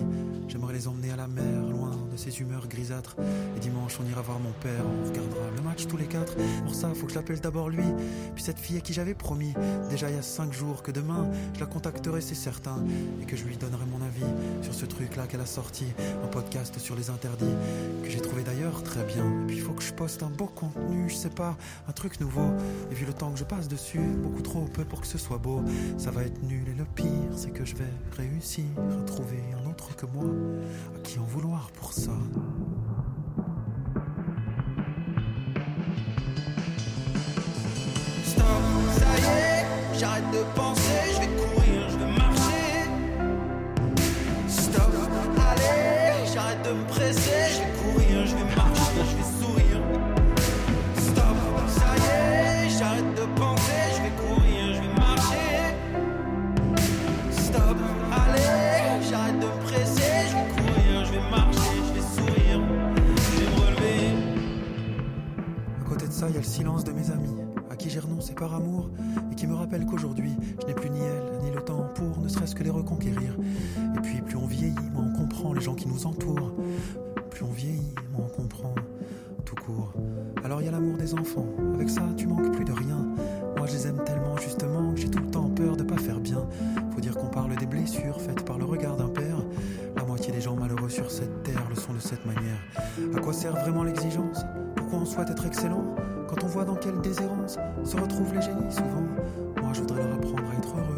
J'aimerais 0.50 0.74
les 0.74 0.88
emmener 0.90 1.12
à 1.12 1.16
la 1.16 1.28
mer, 1.28 1.64
loin 1.70 1.92
de 2.12 2.18
ces 2.18 2.42
humeurs 2.42 2.68
grisâtres. 2.68 3.16
Et 3.56 3.60
dimanche, 3.62 3.98
on 4.04 4.10
ira 4.10 4.22
voir 4.22 4.40
mon 4.40 4.52
père. 4.52 4.84
On 4.86 5.08
regardera 5.08 5.50
le 5.56 5.62
match 5.62 5.88
tous 5.88 5.98
les 5.98 6.08
quatre. 6.08 6.36
Pour 6.66 6.76
ça, 6.76 6.90
faut 6.94 7.06
que 7.06 7.14
je 7.14 7.18
l'appelle 7.18 7.40
d'abord 7.40 7.70
lui. 7.70 7.86
Puis 8.36 8.44
cette 8.44 8.60
fille 8.60 8.78
à 8.78 8.82
qui 8.82 8.92
j'avais 8.92 9.14
promis, 9.14 9.54
déjà 9.90 10.10
il 10.10 10.16
y 10.16 10.20
a 10.20 10.22
cinq 10.22 10.52
jours, 10.52 10.84
que 10.84 10.92
demain, 10.92 11.30
je 11.54 11.62
la 11.62 11.68
contacterai, 11.68 12.20
c'est 12.20 12.36
certain. 12.36 12.84
Et 13.22 13.26
que 13.26 13.36
je 13.36 13.44
lui 13.46 13.58
donnerai 13.58 13.86
mon 13.86 14.06
avis 14.06 14.32
sur 14.62 14.74
ce 14.74 14.86
truc-là 14.86 15.28
qu'elle 15.28 15.42
a 15.42 15.46
sorti. 15.46 15.86
Un 16.24 16.28
podcast 16.28 16.78
sur 16.80 16.96
les 16.96 17.10
interdits. 17.10 17.56
Que 18.04 18.10
j'ai 18.10 18.22
trouvé 18.22 18.44
d'ailleurs 18.44 18.84
très 18.84 19.04
bien. 19.04 19.26
Et 19.44 19.48
puis 19.48 19.58
il 19.58 19.62
faut 19.62 19.74
que 19.74 19.84
je 19.84 19.94
poste 19.94 20.24
un 20.24 20.30
beau 20.30 20.48
contenu, 20.48 21.10
je 21.10 21.16
sais 21.16 21.30
pas, 21.30 21.58
un 21.88 21.92
truc 21.92 22.20
nouveau. 22.20 22.50
Et 22.92 22.96
vu 22.96 23.06
le 23.06 23.14
temps 23.14 23.32
que 23.32 23.40
je 23.40 23.44
passe 23.44 23.68
dessus, 23.68 24.00
beaucoup 24.00 24.42
trop 24.42 24.66
peu 24.66 24.84
pour 24.86 25.02
que 25.02 25.08
ce 25.08 25.18
soit 25.18 25.38
beau. 25.38 25.64
Ça 25.98 26.12
va 26.12 26.24
être 26.24 26.42
nul 26.44 26.68
et 26.70 26.74
le 26.74 26.86
pire, 26.86 27.08
c'est 27.36 27.52
que 27.52 27.66
je 27.66 27.76
vais 27.76 27.92
réussir 28.18 28.66
à 28.78 29.04
trouver 29.04 29.44
un 29.62 29.70
autre 29.70 29.96
que 29.96 30.06
moi. 30.06 30.26
À 30.96 31.00
qui 31.00 31.20
en 31.20 31.24
vouloir 31.24 31.70
pour 31.72 31.94
ça 31.94 32.12
Stop, 38.24 38.46
ça 38.98 39.06
y 39.18 39.24
est, 39.24 39.66
j'arrête 40.00 40.24
de 40.32 40.44
penser, 40.56 40.82
je 41.14 41.20
vais 41.22 41.28
courir, 41.28 41.65
allez, 46.56 46.64
j'arrête 46.64 46.64
de 46.64 46.72
me 46.74 46.86
presser, 46.88 47.32
je 47.52 47.60
vais 47.60 47.72
courir, 47.82 48.26
je 48.26 48.36
vais 48.36 48.56
marcher, 48.56 49.02
je 49.10 49.16
vais 49.18 49.30
sourire. 49.40 49.82
Stop, 50.98 51.38
ça 51.68 51.96
y 51.96 52.00
est, 52.00 52.70
j'arrête 52.70 53.12
de 53.16 53.26
penser, 53.40 53.84
je 53.96 54.02
vais 54.02 54.16
courir, 54.16 54.74
je 54.74 54.82
vais 54.82 54.94
marcher. 54.96 55.50
Stop, 57.32 57.78
allez, 58.12 59.04
j'arrête 59.10 59.40
de 59.40 59.46
me 59.46 59.60
presser, 59.66 60.14
je 60.30 60.36
vais 60.36 60.48
courir, 60.56 61.06
je 61.06 61.12
vais 61.12 61.30
marcher, 61.30 61.76
je 61.88 61.94
vais 61.94 62.08
sourire, 62.16 62.62
je 63.16 63.32
vais 63.40 63.50
me 63.50 63.56
relever. 63.66 64.04
À 65.82 65.90
côté 65.90 66.08
de 66.08 66.14
ça, 66.14 66.26
il 66.30 66.34
y 66.34 66.38
a 66.38 66.42
le 66.42 66.46
silence 66.46 66.84
de 66.84 66.92
mes 66.92 67.12
amis, 67.12 67.36
à 67.70 67.76
qui 67.76 67.90
j'ai 67.90 68.00
renoncé 68.00 68.34
par 68.34 68.54
amour, 68.54 68.90
et 69.32 69.36
qui 69.36 69.48
me 69.48 69.56
rappellent 69.56 69.86
qu'aujourd'hui, 69.86 70.36
je 70.62 70.68
n'ai 70.68 70.74
plus 70.74 70.90
ni 70.90 71.00
elle, 71.00 71.40
ni 71.44 71.55
pour 71.96 72.20
ne 72.20 72.28
serait-ce 72.28 72.54
que 72.54 72.64
les 72.64 72.70
reconquérir. 72.70 73.36
Et 73.96 74.02
puis, 74.02 74.22
plus 74.22 74.38
on 74.38 74.46
vieillit, 74.46 74.76
moins 74.94 75.08
on 75.08 75.18
comprend 75.18 75.54
les 75.54 75.62
gens 75.62 75.76
qui 75.76 75.88
nous 75.88 76.06
entourent. 76.06 76.54
Plus 77.30 77.44
on 77.44 77.52
vieillit, 77.52 77.96
moins 78.14 78.28
on 78.28 78.42
comprend 78.42 78.76
tout 79.46 79.56
court. 79.56 79.94
Alors 80.44 80.62
il 80.62 80.66
y 80.66 80.68
a 80.68 80.72
l'amour 80.72 80.98
des 80.98 81.14
enfants, 81.14 81.46
avec 81.76 81.90
ça, 81.90 82.02
tu 82.18 82.28
manques 82.28 82.52
plus 82.52 82.66
de 82.66 82.72
rien. 82.72 82.98
Moi, 83.58 83.68
je 83.68 83.74
les 83.74 83.88
aime 83.88 84.04
tellement, 84.04 84.36
justement, 84.38 84.94
que 84.94 85.00
j'ai 85.00 85.10
tout 85.10 85.20
le 85.20 85.30
temps 85.30 85.50
peur 85.50 85.78
de 85.78 85.84
pas 85.84 85.98
faire 85.98 86.20
bien. 86.20 86.46
Faut 86.94 87.02
dire 87.02 87.16
qu'on 87.16 87.28
parle 87.28 87.56
des 87.56 87.66
blessures 87.66 88.20
faites 88.20 88.44
par 88.44 88.58
le 88.58 88.66
regard 88.66 88.98
d'un 88.98 89.08
père. 89.08 89.38
La 89.96 90.04
moitié 90.04 90.34
des 90.34 90.42
gens 90.42 90.56
malheureux 90.56 90.90
sur 90.90 91.10
cette 91.10 91.44
terre 91.44 91.64
le 91.70 91.76
sont 91.76 91.94
de 91.94 92.00
cette 92.00 92.26
manière. 92.26 92.60
À 93.16 93.20
quoi 93.20 93.34
sert 93.34 93.54
vraiment 93.54 93.84
l'exigence? 93.84 94.42
Pourquoi 94.76 95.00
on 95.00 95.06
souhaite 95.06 95.30
être 95.30 95.46
excellent? 95.46 95.96
Quand 96.28 96.44
on 96.44 96.48
voit 96.48 96.66
dans 96.66 96.76
quelle 96.76 97.00
déshérence 97.02 97.58
se 97.84 97.98
retrouvent 97.98 98.34
les 98.34 98.42
génies 98.42 98.72
souvent. 98.72 99.04
Moi, 99.62 99.72
je 99.74 99.82
voudrais 99.82 100.04
leur 100.04 100.16
apprendre 100.16 100.44
à 100.52 100.58
être 100.58 100.76
heureux 100.76 100.95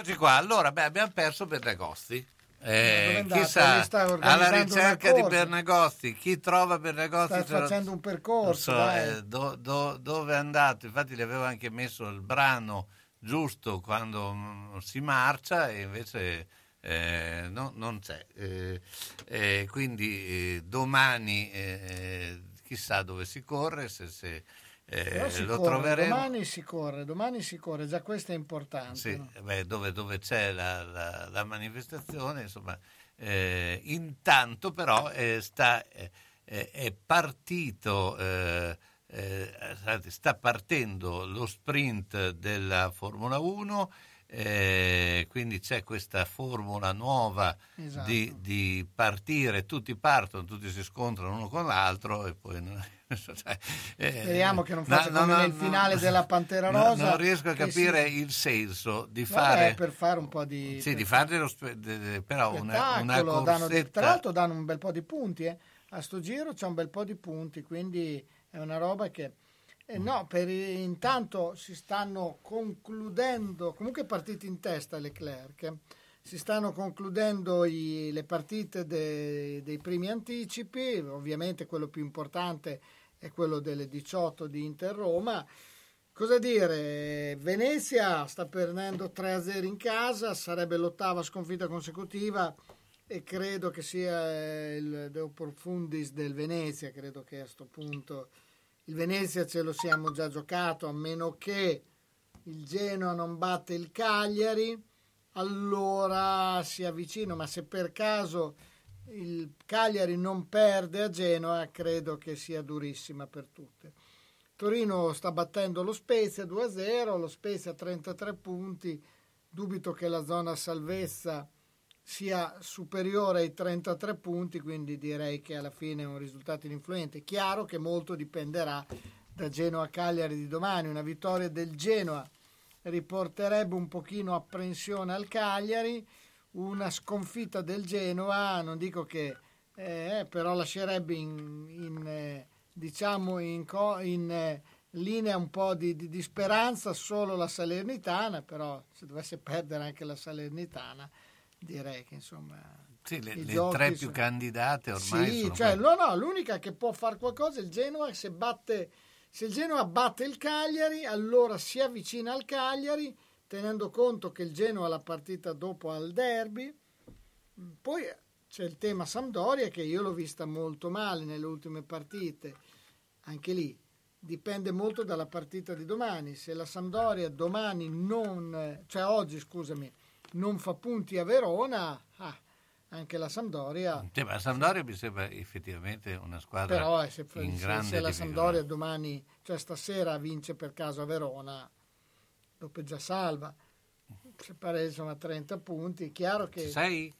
Eccoci 0.00 0.16
qua, 0.16 0.36
allora 0.36 0.72
beh, 0.72 0.84
abbiamo 0.84 1.10
perso 1.12 1.44
Bernagosti. 1.44 2.26
Eh, 2.62 3.16
andato? 3.18 3.42
chissà, 3.42 3.86
alla 4.20 4.48
ricerca 4.48 5.12
di. 5.12 5.22
Bernagosti, 5.24 6.14
chi 6.14 6.40
trova 6.40 6.78
Bernagosti? 6.78 7.42
Sta 7.42 7.58
lo- 7.58 7.60
facendo 7.60 7.92
un 7.92 8.00
percorso, 8.00 8.72
so, 8.72 8.90
eh, 8.92 9.22
do- 9.24 9.56
do- 9.56 9.98
dove 9.98 10.32
è 10.32 10.36
andato? 10.36 10.86
Infatti 10.86 11.14
gli 11.14 11.20
avevo 11.20 11.44
anche 11.44 11.68
messo 11.68 12.08
il 12.08 12.22
brano 12.22 12.88
giusto 13.18 13.80
quando 13.80 14.32
mm, 14.32 14.78
si 14.78 15.00
marcia 15.00 15.68
e 15.68 15.82
invece 15.82 16.48
eh, 16.80 17.48
no- 17.50 17.72
non 17.74 17.98
c'è. 17.98 18.24
Eh, 18.36 18.80
eh, 19.26 19.68
quindi 19.70 20.56
eh, 20.56 20.62
domani 20.64 21.50
eh, 21.50 22.40
chissà 22.64 23.02
dove 23.02 23.26
si 23.26 23.44
corre, 23.44 23.90
se, 23.90 24.06
se, 24.08 24.44
eh, 24.90 25.40
lo 25.44 25.56
corre, 25.56 25.70
troveremo. 25.70 26.14
domani 26.14 26.44
si 26.44 26.62
corre, 26.62 27.04
domani 27.04 27.42
si 27.42 27.56
corre, 27.56 27.86
già 27.86 28.02
questo 28.02 28.32
è 28.32 28.34
importante. 28.34 28.98
Sì, 28.98 29.16
no? 29.16 29.30
beh, 29.42 29.64
dove, 29.64 29.92
dove 29.92 30.18
c'è 30.18 30.50
la, 30.50 30.82
la- 30.82 31.28
la 31.30 31.44
manifestazione, 31.44 32.42
insomma, 32.42 32.76
eh, 33.16 33.80
intanto 33.84 34.72
però 34.72 35.10
eh, 35.10 35.38
sta, 35.40 35.86
eh, 35.88 36.10
eh, 36.44 36.70
è 36.70 36.92
partito, 36.92 38.16
eh, 38.18 38.76
sta 40.08 40.34
partendo 40.34 41.24
lo 41.24 41.46
sprint 41.46 42.30
della 42.30 42.90
Formula 42.92 43.38
1, 43.38 43.92
eh, 44.26 45.26
quindi 45.28 45.58
c'è 45.60 45.82
questa 45.84 46.24
formula 46.24 46.92
nuova 46.92 47.56
Esatto. 47.76 48.06
di, 48.08 48.34
di 48.38 48.88
partire, 48.92 49.66
tutti 49.66 49.96
partono, 49.96 50.44
tutti 50.44 50.68
si 50.70 50.82
scontrano 50.82 51.34
uno 51.34 51.48
con 51.48 51.66
l'altro 51.66 52.26
e 52.26 52.34
poi... 52.34 52.98
cioè, 53.34 53.58
eh, 53.96 54.10
Speriamo 54.22 54.62
che 54.62 54.74
non 54.74 54.84
no, 54.86 54.94
faccia 54.96 55.10
no, 55.10 55.20
come 55.20 55.32
no, 55.32 55.38
nel 55.40 55.52
no. 55.52 55.62
finale 55.64 55.96
della 55.96 56.24
Pantera 56.24 56.70
Rosa. 56.70 57.08
non 57.08 57.16
riesco 57.16 57.48
a 57.48 57.52
che 57.54 57.66
capire 57.66 58.08
si- 58.08 58.18
il 58.18 58.30
senso 58.30 59.06
di 59.10 59.24
Vabbè, 59.24 59.32
fare 59.32 59.74
per 59.74 59.90
fare 59.92 60.18
un 60.18 60.28
po' 60.28 60.44
di 60.44 60.80
sì, 60.80 60.94
di 60.94 61.04
fare 61.04 61.26
dello 61.26 61.48
spe- 61.48 62.22
però 62.26 62.54
una, 62.54 63.00
una 63.00 63.22
danno 63.22 63.66
di- 63.68 63.90
tra 63.90 64.06
l'altro 64.06 64.30
danno 64.32 64.54
un 64.54 64.64
bel 64.64 64.78
po' 64.78 64.92
di 64.92 65.02
punti, 65.02 65.44
eh. 65.44 65.56
a 65.90 66.00
sto 66.00 66.20
giro 66.20 66.52
c'è 66.52 66.66
un 66.66 66.74
bel 66.74 66.88
po' 66.88 67.04
di 67.04 67.14
punti, 67.16 67.62
quindi 67.62 68.24
è 68.50 68.58
una 68.58 68.76
roba 68.78 69.10
che... 69.10 69.32
eh, 69.86 69.98
no, 69.98 70.26
per 70.28 70.48
i- 70.48 70.82
intanto 70.82 71.54
si 71.56 71.74
stanno 71.74 72.38
concludendo, 72.42 73.72
comunque 73.74 74.02
è 74.02 74.06
partito 74.06 74.46
in 74.46 74.60
testa 74.60 74.98
Leclerc, 74.98 75.62
eh. 75.64 75.72
si 76.22 76.38
stanno 76.38 76.72
concludendo 76.72 77.64
i- 77.64 78.10
le 78.12 78.24
partite 78.24 78.86
de- 78.86 79.62
dei 79.64 79.78
primi 79.78 80.08
anticipi, 80.10 80.98
ovviamente 80.98 81.66
quello 81.66 81.88
più 81.88 82.02
importante 82.04 82.72
è 82.74 82.78
quello 83.28 83.58
delle 83.58 83.86
18 83.86 84.46
di 84.46 84.64
Inter-Roma. 84.64 85.46
Cosa 86.12 86.38
dire? 86.38 87.36
Venezia 87.36 88.26
sta 88.26 88.46
perdendo 88.46 89.12
3-0 89.14 89.64
in 89.64 89.76
casa, 89.76 90.34
sarebbe 90.34 90.76
l'ottava 90.76 91.22
sconfitta 91.22 91.68
consecutiva 91.68 92.54
e 93.06 93.22
credo 93.22 93.70
che 93.70 93.82
sia 93.82 94.74
il 94.76 95.08
Deo 95.10 95.28
Profundis 95.28 96.12
del 96.12 96.32
Venezia, 96.32 96.90
credo 96.90 97.22
che 97.22 97.36
a 97.36 97.40
questo 97.40 97.64
punto 97.64 98.30
il 98.84 98.94
Venezia 98.94 99.46
ce 99.46 99.62
lo 99.62 99.72
siamo 99.72 100.10
già 100.12 100.28
giocato, 100.28 100.86
a 100.86 100.92
meno 100.92 101.36
che 101.38 101.82
il 102.44 102.64
Genoa 102.64 103.12
non 103.12 103.38
batte 103.38 103.74
il 103.74 103.90
Cagliari, 103.90 104.80
allora 105.32 106.62
si 106.62 106.84
avvicina, 106.84 107.34
ma 107.34 107.46
se 107.46 107.64
per 107.64 107.92
caso 107.92 108.56
il 109.12 109.54
Cagliari 109.64 110.16
non 110.16 110.48
perde 110.48 111.02
a 111.02 111.10
Genoa, 111.10 111.68
credo 111.70 112.18
che 112.18 112.36
sia 112.36 112.62
durissima 112.62 113.26
per 113.26 113.46
tutte. 113.52 113.92
Torino 114.56 115.12
sta 115.12 115.32
battendo 115.32 115.82
lo 115.82 115.92
Spezia 115.92 116.44
2-0, 116.44 117.18
lo 117.18 117.28
Spezia 117.28 117.70
ha 117.70 117.74
33 117.74 118.34
punti, 118.34 119.02
dubito 119.48 119.92
che 119.92 120.08
la 120.08 120.22
zona 120.24 120.54
salvezza 120.54 121.48
sia 122.02 122.56
superiore 122.60 123.40
ai 123.40 123.54
33 123.54 124.16
punti, 124.16 124.60
quindi 124.60 124.98
direi 124.98 125.40
che 125.40 125.56
alla 125.56 125.70
fine 125.70 126.02
è 126.02 126.06
un 126.06 126.18
risultato 126.18 126.66
ininfluente. 126.66 127.24
Chiaro 127.24 127.64
che 127.64 127.78
molto 127.78 128.14
dipenderà 128.14 128.84
da 129.32 129.48
Genoa-Cagliari 129.48 130.34
di 130.34 130.48
domani, 130.48 130.88
una 130.88 131.02
vittoria 131.02 131.48
del 131.48 131.74
Genoa 131.76 132.28
riporterebbe 132.82 133.74
un 133.74 133.88
pochino 133.88 134.34
apprensione 134.34 135.14
al 135.14 135.28
Cagliari, 135.28 136.06
una 136.52 136.90
sconfitta 136.90 137.60
del 137.62 137.84
Genoa, 137.84 138.60
non 138.62 138.76
dico 138.78 139.04
che 139.04 139.36
eh, 139.74 140.26
però 140.28 140.54
lascerebbe 140.54 141.14
in, 141.14 141.66
in, 141.68 142.06
eh, 142.06 142.46
diciamo 142.72 143.38
in, 143.38 143.64
co- 143.64 144.00
in, 144.00 144.30
eh, 144.30 144.62
linea 144.94 145.36
un 145.36 145.48
po' 145.50 145.74
di, 145.74 145.94
di- 145.94 146.08
di 146.08 146.22
speranza 146.22 146.92
solo 146.92 147.36
la 147.36 147.46
Salernitana, 147.48 148.42
però 148.42 148.82
se 148.92 149.06
dovesse 149.06 149.38
perdere 149.38 149.84
anche 149.84 150.04
la 150.04 150.16
Salernitana 150.16 151.08
direi 151.58 152.04
che 152.04 152.14
insomma 152.14 152.58
Sì, 153.04 153.22
le, 153.22 153.36
le 153.36 153.68
tre 153.70 153.88
più 153.88 153.98
sono- 153.98 154.12
candidate 154.12 154.92
ormai 154.92 155.30
sì, 155.30 155.40
sono 155.42 155.54
cioè, 155.54 155.74
no, 155.76 155.94
no, 155.94 156.16
l'unica 156.16 156.58
che 156.58 156.72
può 156.72 156.92
fare 156.92 157.16
qualcosa 157.16 157.60
è 157.60 157.62
il 157.62 157.70
Genoa. 157.70 158.12
Se, 158.12 158.30
batte, 158.30 158.90
se 159.30 159.46
il 159.46 159.52
Genoa 159.52 159.84
batte 159.84 160.24
il 160.24 160.36
Cagliari, 160.36 161.04
allora 161.06 161.56
si 161.58 161.80
avvicina 161.80 162.32
al 162.32 162.44
Cagliari, 162.44 163.16
tenendo 163.50 163.90
conto 163.90 164.30
che 164.30 164.44
il 164.44 164.52
Genoa 164.52 164.86
ha 164.86 164.88
la 164.88 165.00
partita 165.00 165.52
dopo 165.52 165.90
al 165.90 166.12
derby. 166.12 166.72
Poi 167.82 168.02
c'è 168.48 168.62
il 168.62 168.78
tema 168.78 169.04
Sampdoria, 169.04 169.66
che 169.66 169.82
io 169.82 170.02
l'ho 170.02 170.12
vista 170.12 170.46
molto 170.46 170.88
male 170.88 171.24
nelle 171.24 171.46
ultime 171.46 171.82
partite. 171.82 172.54
Anche 173.22 173.52
lì 173.52 173.76
dipende 174.16 174.70
molto 174.70 175.02
dalla 175.02 175.26
partita 175.26 175.74
di 175.74 175.84
domani. 175.84 176.36
Se 176.36 176.54
la 176.54 176.64
Sampdoria 176.64 177.28
domani 177.28 177.88
non, 177.88 178.84
cioè 178.86 179.04
oggi, 179.04 179.40
scusami, 179.40 179.92
non 180.34 180.60
fa 180.60 180.74
punti 180.74 181.18
a 181.18 181.24
Verona, 181.24 182.00
ah, 182.18 182.38
anche 182.90 183.18
la 183.18 183.28
Sampdoria 183.28 183.96
ma 183.96 184.32
la 184.32 184.38
Sampdoria 184.38 184.84
mi 184.84 184.94
sembra 184.94 185.28
effettivamente 185.28 186.14
una 186.14 186.38
squadra 186.38 186.76
però 186.76 187.02
eh, 187.02 187.10
se, 187.10 187.26
in 187.34 187.58
se- 187.58 187.82
se 187.82 187.98
la. 187.98 188.12
Sampdoria 188.12 188.62
domani, 188.62 189.24
cioè 189.42 189.58
stasera 189.58 190.18
vince 190.18 190.54
per 190.54 190.72
caso 190.72 191.02
a 191.02 191.04
Verona, 191.04 191.68
già 192.84 192.98
salva. 192.98 193.52
Se 194.36 194.54
pare 194.54 194.84
insomma 194.86 195.14
30 195.14 195.58
punti, 195.58 196.06
è 196.06 196.12
chiaro 196.12 196.48
che 196.48 196.68
Sei? 196.68 197.12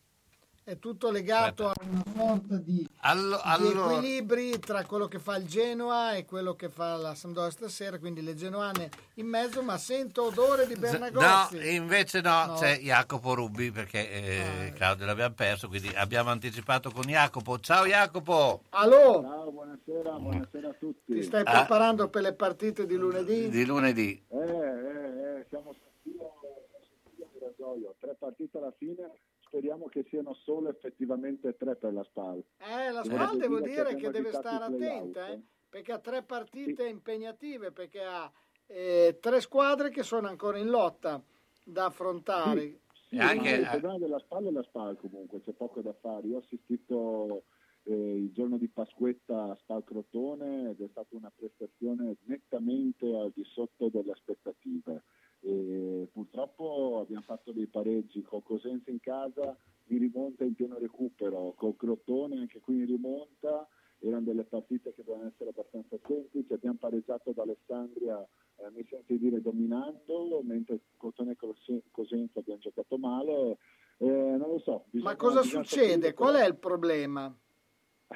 è 0.63 0.79
tutto 0.79 1.11
legato 1.11 1.69
a 1.69 1.73
una 1.81 2.03
sorta 2.17 2.57
di, 2.57 2.87
Allo- 3.01 3.37
di 3.37 3.43
allora- 3.45 3.93
equilibri 3.97 4.59
tra 4.59 4.85
quello 4.85 5.07
che 5.09 5.19
fa 5.19 5.37
il 5.37 5.47
Genoa 5.47 6.13
e 6.15 6.25
quello 6.25 6.55
che 6.55 6.69
fa 6.69 6.97
la 6.97 7.15
Sampdoria 7.15 7.51
stasera, 7.51 7.99
quindi 7.99 8.23
le 8.23 8.35
genoane 8.35 8.89
in 9.15 9.27
mezzo, 9.27 9.63
ma 9.63 9.77
sento 9.79 10.25
odore 10.25 10.67
di 10.67 10.75
No, 10.75 10.81
Bernagozzi. 10.81 11.75
invece 11.75 12.21
no, 12.21 12.47
No. 12.47 12.55
c'è 12.55 12.79
Jacopo 12.79 13.35
Rubbi 13.35 13.71
perché 13.71 14.11
eh, 14.11 14.73
Claudio 14.75 15.05
l'abbiamo 15.07 15.35
perso, 15.35 15.69
quindi 15.69 15.89
abbiamo 15.95 16.31
anticipato 16.31 16.91
con 16.91 17.03
Jacopo. 17.05 17.59
Ciao 17.59 17.85
Jacopo! 17.87 18.63
Allo, 18.71 19.21
Ciao, 19.23 19.51
buonasera, 19.51 20.19
buonasera 20.19 20.69
a 20.69 20.75
tutti. 20.79 21.13
ti 21.15 21.23
stai 21.23 21.43
Ah. 21.45 21.51
preparando 21.51 22.09
per 22.09 22.23
le 22.23 22.33
partite 22.35 22.87
di 22.87 22.95
lunedì? 22.95 23.49
Di 23.51 23.65
lunedì. 23.67 24.25
Eh, 24.29 24.37
eh, 24.39 25.20
eh, 25.41 25.47
siamo 25.49 25.75
Sassuolo 25.75 26.69
di 27.15 27.39
Rasoio, 27.39 27.95
tre 27.99 28.15
partite 28.19 28.59
alla 28.59 28.73
fine, 28.73 29.11
speriamo 29.41 29.87
che 29.87 30.05
siano 30.09 30.35
solo 30.35 30.69
effettivamente 30.69 31.57
tre 31.57 31.77
per 31.77 31.93
la 31.93 32.05
SPAL. 32.05 32.43
Eh, 32.59 32.91
la 32.91 33.03
Devo 33.03 33.15
SPAL 33.15 33.39
devo 33.39 33.61
dire 33.61 33.85
che 33.89 33.95
dire 33.95 33.97
che 33.97 34.11
deve 34.11 34.33
stare 34.33 34.65
attenta, 34.65 35.29
eh, 35.29 35.33
eh. 35.33 35.41
perché 35.69 35.93
ha 35.93 35.99
tre 35.99 36.23
partite 36.23 36.87
impegnative, 36.87 37.73
perché 37.73 38.03
ha 38.03 38.31
eh, 38.67 39.19
tre 39.21 39.41
squadre 39.41 39.91
che 39.91 40.03
sono 40.03 40.29
ancora 40.29 40.59
in 40.59 40.69
lotta 40.69 41.23
da 41.65 41.87
affrontare. 41.87 42.81
Sì, 43.09 43.17
ma 43.17 43.33
il 43.33 43.67
problema 43.69 43.99
della 43.99 44.19
SPAL 44.21 44.47
è 44.47 44.51
la 44.51 44.63
SPAL 44.63 44.97
comunque, 44.99 45.41
c'è 45.41 45.53
poco 45.53 45.81
da 45.81 45.93
fare. 45.95 46.27
Io 46.29 46.37
ho 46.37 46.41
assistito 46.41 47.43
eh, 47.85 47.93
il 47.93 48.33
giorno 48.33 48.57
di 48.57 48.69
Pasquetta 48.69 49.51
a 49.51 49.57
Spal 49.57 49.83
Crotone 49.85 50.71
ed 50.71 50.81
è 50.81 50.89
stata 50.91 51.17
una 51.17 51.33
prestazione 51.35 52.17
nettamente 52.25 53.07
al 53.17 53.33
di 53.35 53.45
sotto 53.45 53.89
delle 53.89 54.13
aspettative. 54.13 55.03
E 55.43 56.09
purtroppo 56.13 57.01
abbiamo 57.03 57.23
fatto 57.23 57.53
dei 57.53 57.67
pareggi 57.67 58.23
con 58.23 58.43
Cosenza 58.43 58.91
in 58.91 59.01
casa, 59.01 59.57
in 59.87 59.99
rimonta 59.99 60.45
in 60.45 60.55
pieno 60.55 60.79
recupero, 60.79 61.55
con 61.57 61.77
Crotone 61.77 62.39
anche 62.39 62.61
qui 62.61 62.77
in 62.81 62.87
rimonta, 62.87 63.67
erano 64.01 64.23
delle 64.25 64.45
partite 64.45 64.95
che 64.95 65.03
dovevano 65.05 65.31
essere 65.31 65.51
abbastanza 65.51 65.97
semplici, 66.07 66.53
abbiamo 66.53 66.77
pareggiato 66.79 67.31
ad 67.31 67.39
Alessandria, 67.39 68.21
eh, 68.57 68.71
mi 68.71 68.85
sento 68.89 69.13
di 69.13 69.19
dire 69.19 69.41
dominando, 69.41 70.41
mentre 70.43 70.81
Crotone 70.99 71.33
e 71.33 71.37
Cos- 71.37 71.83
Cosenza 71.91 72.41
abbiamo 72.41 72.61
giocato 72.61 72.97
male, 72.99 73.59
Eh, 74.03 74.07
non 74.07 74.49
lo 74.49 74.59
so. 74.61 74.85
bisogna- 74.89 75.11
Ma 75.11 75.17
cosa 75.17 75.43
succede? 75.43 76.15
Qual 76.15 76.35
è 76.35 76.47
il 76.47 76.57
problema? 76.57 77.31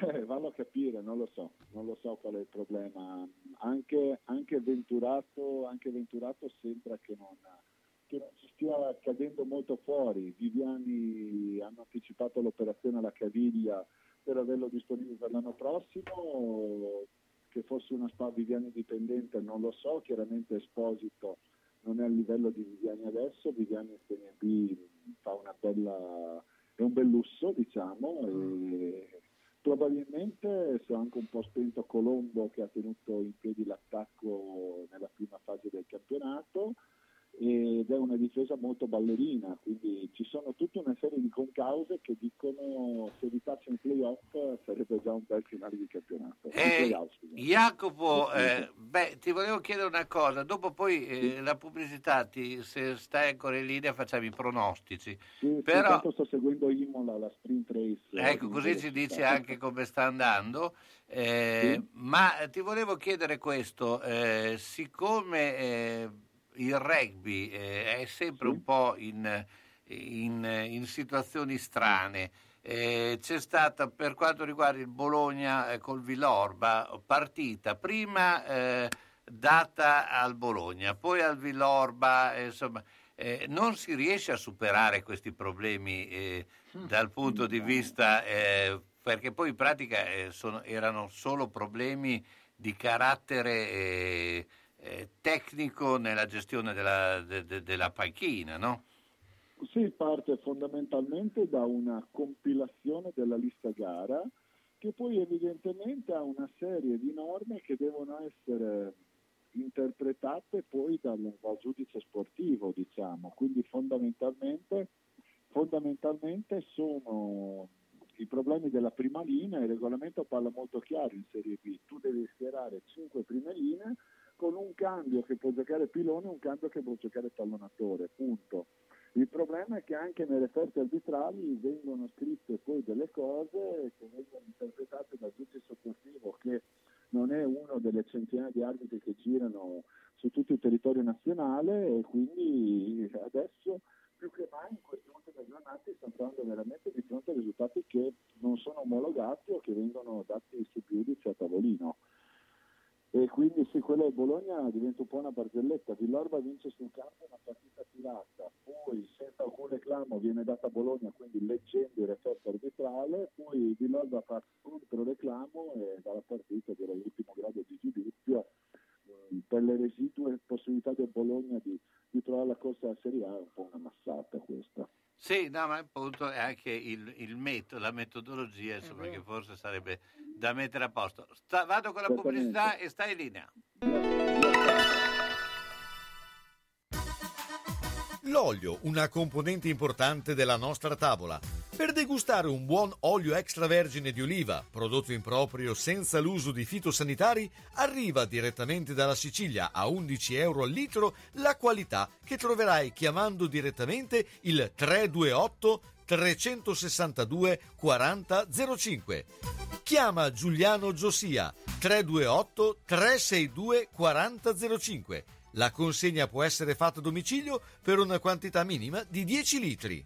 Eh, 0.01 0.25
vallo 0.25 0.47
a 0.47 0.53
capire, 0.53 1.01
non 1.01 1.17
lo 1.17 1.29
so, 1.33 1.51
non 1.71 1.85
lo 1.85 1.95
so 2.01 2.17
qual 2.17 2.35
è 2.35 2.39
il 2.39 2.47
problema. 2.47 3.27
Anche, 3.59 4.19
anche 4.25 4.59
Venturato, 4.59 5.65
anche 5.65 5.89
Venturato 5.89 6.49
sembra 6.61 6.97
che 7.01 7.15
non, 7.17 7.37
che 8.07 8.17
non 8.17 8.29
ci 8.35 8.49
stia 8.53 8.75
cadendo 9.01 9.45
molto 9.45 9.77
fuori. 9.83 10.33
Viviani 10.37 11.59
hanno 11.61 11.81
anticipato 11.81 12.41
l'operazione 12.41 12.97
alla 12.97 13.13
caviglia 13.13 13.85
per 14.21 14.37
averlo 14.37 14.67
disponibile 14.67 15.15
per 15.15 15.31
l'anno 15.31 15.53
prossimo. 15.53 17.05
Che 17.47 17.61
fosse 17.61 17.93
una 17.93 18.09
spa 18.09 18.29
Viviani 18.31 18.69
dipendente 18.71 19.39
non 19.39 19.61
lo 19.61 19.71
so, 19.71 20.01
chiaramente 20.01 20.57
Esposito 20.57 21.37
non 21.83 22.01
è 22.01 22.03
a 22.03 22.07
livello 22.07 22.49
di 22.49 22.63
Viviani 22.63 23.05
adesso, 23.05 23.51
Viviani 23.51 23.91
in 23.91 23.99
Serie 24.07 24.33
B 24.37 24.75
fa 25.21 25.33
una 25.33 25.55
bella, 25.57 26.43
è 26.73 26.81
un 26.81 26.91
bel 26.91 27.07
lusso 27.07 27.53
diciamo 27.55 28.19
e 28.27 29.14
probabilmente 29.65 30.79
si 30.85 30.91
è 30.91 30.95
anche 30.95 31.17
un 31.17 31.27
po' 31.27 31.41
spento 31.41 31.85
Colombo 31.85 32.51
che 32.53 32.61
ha 32.61 32.67
tenuto 32.67 33.21
in 33.21 33.31
piedi 33.39 33.65
l'attacco 33.65 34.85
nella 34.91 35.09
prima 35.11 35.39
fase 35.43 35.69
del 35.71 35.85
campionato 35.87 36.75
ed 37.37 37.89
è 37.91 37.97
una 37.97 38.15
difesa 38.15 38.55
molto 38.55 38.87
ballerina, 38.87 39.57
quindi 39.61 40.09
ci 40.13 40.23
sono 40.23 40.53
tutta 40.55 40.79
una 40.79 40.95
serie 40.99 41.19
di 41.19 41.29
concause 41.29 41.99
che 42.01 42.15
dicono 42.19 43.11
se 43.19 43.25
evitassimo 43.25 43.75
i 43.75 43.79
playoff 43.81 44.19
sarebbe 44.65 45.01
già 45.03 45.11
un 45.13 45.23
bel 45.27 45.43
finale 45.43 45.75
di 45.77 45.87
campionato. 45.87 46.49
Eh, 46.51 46.87
scusate. 46.87 47.13
Jacopo, 47.35 48.31
eh, 48.31 48.69
beh, 48.75 49.17
ti 49.19 49.31
volevo 49.31 49.59
chiedere 49.59 49.87
una 49.87 50.05
cosa, 50.05 50.43
dopo 50.43 50.71
poi 50.71 51.05
eh, 51.07 51.41
la 51.41 51.55
pubblicità, 51.55 52.23
ti- 52.25 52.61
se 52.63 52.95
stai 52.95 53.31
ancora 53.31 53.57
in 53.57 53.65
linea 53.65 53.93
facciamo 53.93 54.23
i 54.25 54.29
pronostici, 54.31 55.17
Sì, 55.39 55.47
sì, 55.47 55.61
però 55.61 55.79
intanto 55.95 56.11
sto 56.11 56.25
seguendo 56.25 56.69
Imola, 56.69 57.17
la 57.17 57.29
sprint 57.29 57.69
race. 57.71 57.99
ecco 58.11 58.45
eh, 58.45 58.49
così 58.49 58.69
di 58.75 58.79
ci 58.79 58.91
velocità. 58.91 59.29
anche 59.29 59.57
come 59.57 59.83
sta 59.85 60.03
andando, 60.03 60.75
Eh, 61.07 61.79
Sì. 61.79 61.87
ma 61.93 62.31
ti 62.49 62.61
volevo 62.61 62.95
chiedere 62.95 63.37
questo, 63.37 64.01
eh, 64.01 64.55
siccome 64.57 66.23
il 66.55 66.77
rugby 66.79 67.49
eh, 67.49 67.97
è 67.97 68.05
sempre 68.05 68.47
un 68.47 68.63
po' 68.63 68.95
in, 68.97 69.45
in- 69.87 70.65
in 70.69 70.85
situazioni 70.85 71.57
strane, 71.57 72.31
eh, 72.61 73.19
c'è 73.21 73.39
stata 73.39 73.87
per 73.87 74.13
quanto 74.15 74.43
riguarda 74.43 74.79
il 74.79 74.87
Bologna 74.87 75.71
eh, 75.71 75.77
col 75.77 76.01
Villorba 76.01 76.89
partita. 77.05 77.75
Prima 77.75 78.43
eh, 78.45 78.89
data 79.23 80.09
al 80.09 80.35
Bologna, 80.35 80.95
poi 80.95 81.21
al 81.21 81.37
Villorba, 81.37 82.35
eh, 82.35 82.45
insomma, 82.45 82.83
eh, 83.15 83.45
non 83.47 83.75
si 83.75 83.93
riesce 83.95 84.31
a 84.31 84.37
superare 84.37 85.03
questi 85.03 85.31
problemi 85.31 86.07
eh, 86.07 86.45
dal 86.71 87.11
punto 87.11 87.47
di 87.47 87.59
vista, 87.59 88.23
eh, 88.25 88.79
perché 89.01 89.31
poi 89.31 89.49
in 89.49 89.55
pratica 89.55 90.03
sono- 90.31 90.63
erano 90.63 91.07
solo 91.09 91.47
problemi 91.47 92.25
di 92.55 92.75
carattere 92.75 94.47
eh, 94.77 95.09
tecnico 95.21 95.97
nella 95.97 96.25
gestione 96.25 96.73
della, 96.73 97.21
de- 97.21 97.45
de- 97.45 97.63
della 97.63 97.91
panchina, 97.91 98.57
no? 98.57 98.83
Sì, 99.71 99.89
parte 99.89 100.37
fondamentalmente 100.37 101.47
da 101.47 101.63
una 101.63 102.05
compilazione 102.11 103.11
della 103.15 103.37
lista 103.37 103.69
gara 103.71 104.21
che 104.77 104.91
poi 104.91 105.19
evidentemente 105.19 106.13
ha 106.13 106.21
una 106.21 106.49
serie 106.57 106.99
di 106.99 107.13
norme 107.13 107.61
che 107.61 107.75
devono 107.77 108.19
essere 108.19 108.93
interpretate 109.51 110.63
poi 110.67 110.99
dal, 111.01 111.33
dal 111.39 111.57
giudice 111.59 111.99
sportivo, 112.01 112.73
diciamo. 112.75 113.31
Quindi 113.35 113.63
fondamentalmente, 113.63 114.89
fondamentalmente 115.47 116.61
sono 116.73 117.69
i 118.17 118.27
problemi 118.27 118.69
della 118.69 118.91
prima 118.91 119.23
linea, 119.23 119.59
il 119.59 119.67
regolamento 119.67 120.23
parla 120.23 120.49
molto 120.49 120.79
chiaro 120.79 121.13
in 121.13 121.23
Serie 121.31 121.57
B, 121.61 121.79
tu 121.85 121.99
devi 121.99 122.27
schierare 122.33 122.81
5 122.85 123.23
prime 123.23 123.53
linee 123.53 123.95
con 124.35 124.55
un 124.55 124.73
cambio 124.73 125.21
che 125.23 125.35
può 125.35 125.51
giocare 125.51 125.87
pilone 125.87 126.27
e 126.27 126.29
un 126.29 126.39
cambio 126.39 126.69
che 126.69 126.81
può 126.81 126.93
giocare 126.95 127.29
pallonatore, 127.29 128.09
punto. 128.15 128.65
Il 129.13 129.29
problema 129.29 129.77
è 129.77 129.83
che 129.83 129.95
anche 129.95 130.25
nelle 130.25 130.49
feste 130.49 130.81
arbitrali 130.81 131.57
vengono 131.61 132.09
scritte 132.15 132.57
poi 132.57 132.83
delle 132.83 133.09
cose 133.11 133.93
che 133.97 134.09
vengono 134.11 134.43
interpretate 134.45 135.15
dal 135.17 135.31
giudice 135.37 135.61
sportivo 135.73 136.35
che 136.39 136.63
non 137.09 137.31
è 137.31 137.45
uno 137.45 137.77
delle 137.77 138.03
centinaia 138.03 138.49
di 138.51 138.61
arbitri 138.61 138.99
che 138.99 139.15
girano 139.15 139.83
su 140.15 140.29
tutto 140.31 140.51
il 140.51 140.59
territorio 140.59 141.01
nazionale 141.01 141.99
e 141.99 142.01
quindi 142.01 143.09
adesso 143.23 143.79
più 144.17 144.29
che 144.31 144.49
mai 144.51 144.67
in 144.71 144.81
queste 144.81 145.09
ultime 145.13 145.45
giornate 145.47 145.93
stanno 145.95 146.13
trovando 146.13 146.43
veramente 146.43 146.91
di 146.93 147.01
fronte 147.01 147.31
a 147.31 147.35
risultati 147.35 147.83
che 147.87 148.13
non 148.39 148.57
sono 148.57 148.81
omologati 148.81 149.51
o 149.51 149.59
che 149.61 149.73
vengono 149.73 150.25
dati 150.27 150.61
su 150.71 150.81
giudice 150.83 151.29
a 151.29 151.33
tavolino. 151.33 151.97
E 153.11 153.29
quindi 153.29 153.65
sì, 153.71 153.79
quella 153.79 154.05
di 154.05 154.11
Bologna 154.11 154.69
diventa 154.71 155.01
un 155.01 155.07
po' 155.07 155.17
una 155.17 155.31
barzelletta. 155.31 155.93
Villorba 155.93 156.39
vince 156.39 156.69
sul 156.71 156.91
campo 156.91 157.25
una 157.27 157.39
partita 157.41 157.83
tirata, 157.91 158.51
poi 158.63 159.07
senza 159.17 159.43
alcun 159.43 159.69
reclamo 159.69 160.19
viene 160.19 160.43
data 160.43 160.67
a 160.67 160.69
Bologna, 160.69 161.11
quindi 161.11 161.45
leggendo 161.45 162.01
il 162.01 162.07
referto 162.07 162.49
arbitrale, 162.49 163.31
poi 163.35 163.73
Villorba 163.79 164.19
fa 164.21 164.43
contro 164.61 165.03
reclamo 165.03 165.73
e 165.75 165.99
dalla 166.03 166.23
partita 166.25 166.73
direi 166.73 166.97
l'ultimo 166.97 167.33
grado 167.37 167.63
di 167.65 167.79
giudizio 167.81 168.47
mh, 169.29 169.37
per 169.47 169.63
le 169.63 169.77
residue 169.77 170.39
possibilità 170.45 170.91
del 170.91 171.07
Bologna 171.07 171.57
di, 171.63 171.79
di 172.09 172.21
trovare 172.21 172.47
la 172.49 172.55
corsa 172.55 172.87
alla 172.87 172.97
Serie 173.01 173.25
A 173.25 173.37
è 173.37 173.39
un 173.39 173.53
po' 173.53 173.69
una 173.71 173.81
massata 173.81 174.37
questa. 174.39 174.87
Sì, 175.17 175.49
no, 175.49 175.67
ma 175.67 175.77
appunto 175.77 176.29
è 176.29 176.37
anche 176.37 176.69
il, 176.69 177.13
il 177.17 177.35
metodo, 177.35 177.81
la 177.81 177.91
metodologia, 177.91 178.75
insomma, 178.75 179.07
che 179.07 179.21
forse 179.21 179.55
sarebbe 179.55 179.99
da 180.37 180.53
mettere 180.53 180.83
a 180.83 180.89
posto. 180.89 181.27
Sta- 181.33 181.65
vado 181.65 181.91
con 181.93 182.01
la 182.01 182.09
pubblicità 182.09 182.77
e 182.77 182.89
stai 182.89 183.11
in 183.13 183.17
linea. 183.17 183.51
L'olio, 188.27 188.79
una 188.81 189.07
componente 189.07 189.67
importante 189.67 190.33
della 190.33 190.55
nostra 190.55 190.95
tavola. 190.95 191.39
Per 191.75 191.93
degustare 191.93 192.47
un 192.47 192.65
buon 192.65 192.91
olio 193.01 193.35
extravergine 193.35 194.11
di 194.11 194.21
oliva, 194.21 194.65
prodotto 194.67 195.13
in 195.13 195.21
proprio 195.21 195.75
senza 195.75 196.19
l'uso 196.19 196.51
di 196.51 196.65
fitosanitari, 196.65 197.49
arriva 197.73 198.25
direttamente 198.25 198.95
dalla 198.95 199.13
Sicilia 199.13 199.69
a 199.71 199.87
11 199.87 200.35
euro 200.37 200.63
al 200.63 200.71
litro 200.71 201.13
la 201.33 201.55
qualità 201.55 202.09
che 202.23 202.37
troverai 202.37 202.93
chiamando 202.93 203.45
direttamente 203.45 204.25
il 204.41 204.71
328 204.73 205.81
362 206.05 207.59
4005. 207.75 209.25
Chiama 209.83 210.31
Giuliano 210.31 210.93
Giosia 210.93 211.53
328 211.77 212.77
362 212.85 213.89
4005. 213.91 215.25
La 215.57 215.71
consegna 215.71 216.27
può 216.27 216.43
essere 216.43 216.75
fatta 216.75 216.99
a 216.99 217.01
domicilio 217.01 217.61
per 217.81 217.99
una 217.99 218.19
quantità 218.19 218.63
minima 218.63 219.03
di 219.07 219.23
10 219.23 219.59
litri. 219.59 220.05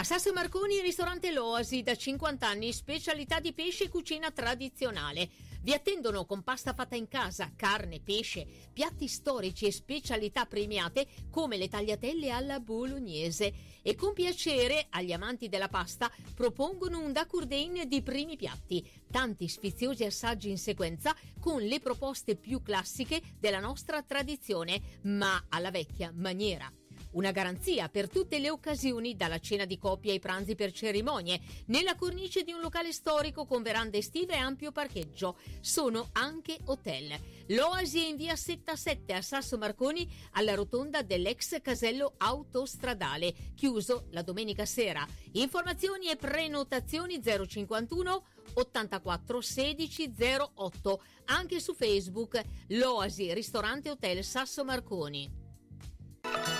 A 0.00 0.02
Sasso 0.02 0.32
Marconi, 0.32 0.80
ristorante 0.80 1.30
L'Oasi, 1.30 1.82
da 1.82 1.94
50 1.94 2.48
anni, 2.48 2.72
specialità 2.72 3.38
di 3.38 3.52
pesce 3.52 3.84
e 3.84 3.88
cucina 3.90 4.30
tradizionale. 4.30 5.28
Vi 5.60 5.74
attendono 5.74 6.24
con 6.24 6.42
pasta 6.42 6.72
fatta 6.72 6.96
in 6.96 7.06
casa, 7.06 7.52
carne, 7.54 8.00
pesce, 8.00 8.46
piatti 8.72 9.06
storici 9.08 9.66
e 9.66 9.72
specialità 9.72 10.46
premiate 10.46 11.06
come 11.30 11.58
le 11.58 11.68
tagliatelle 11.68 12.30
alla 12.30 12.60
bolognese. 12.60 13.52
E 13.82 13.94
con 13.94 14.14
piacere, 14.14 14.86
agli 14.88 15.12
amanti 15.12 15.50
della 15.50 15.68
pasta, 15.68 16.10
propongono 16.34 16.98
un 16.98 17.12
dacurdain 17.12 17.86
di 17.86 18.00
primi 18.00 18.36
piatti. 18.36 18.82
Tanti 19.10 19.48
sfiziosi 19.48 20.04
assaggi 20.04 20.48
in 20.48 20.56
sequenza 20.56 21.14
con 21.38 21.60
le 21.60 21.78
proposte 21.78 22.36
più 22.36 22.62
classiche 22.62 23.20
della 23.38 23.60
nostra 23.60 24.02
tradizione, 24.02 24.80
ma 25.02 25.44
alla 25.50 25.70
vecchia 25.70 26.10
maniera. 26.14 26.72
Una 27.12 27.32
garanzia 27.32 27.88
per 27.88 28.08
tutte 28.08 28.38
le 28.38 28.50
occasioni, 28.50 29.16
dalla 29.16 29.40
cena 29.40 29.64
di 29.64 29.78
coppia 29.78 30.12
ai 30.12 30.20
pranzi 30.20 30.54
per 30.54 30.70
cerimonie, 30.70 31.40
nella 31.66 31.96
cornice 31.96 32.44
di 32.44 32.52
un 32.52 32.60
locale 32.60 32.92
storico 32.92 33.46
con 33.46 33.62
verande 33.62 33.98
estive 33.98 34.34
e 34.34 34.38
ampio 34.38 34.70
parcheggio. 34.70 35.36
Sono 35.60 36.10
anche 36.12 36.56
hotel. 36.66 37.12
L'Oasi 37.48 38.04
è 38.04 38.06
in 38.06 38.16
via 38.16 38.36
77 38.36 39.12
a 39.12 39.22
Sasso 39.22 39.58
Marconi, 39.58 40.08
alla 40.32 40.54
rotonda 40.54 41.02
dell'ex 41.02 41.60
casello 41.60 42.14
autostradale, 42.16 43.34
chiuso 43.56 44.06
la 44.10 44.22
domenica 44.22 44.64
sera. 44.64 45.04
Informazioni 45.32 46.10
e 46.10 46.16
prenotazioni 46.16 47.20
051 47.20 48.24
84 48.54 49.40
16 49.40 50.14
08, 50.54 51.02
anche 51.24 51.58
su 51.58 51.74
Facebook 51.74 52.40
L'Oasi 52.68 53.34
Ristorante 53.34 53.90
Hotel 53.90 54.22
Sasso 54.22 54.64
Marconi. 54.64 56.59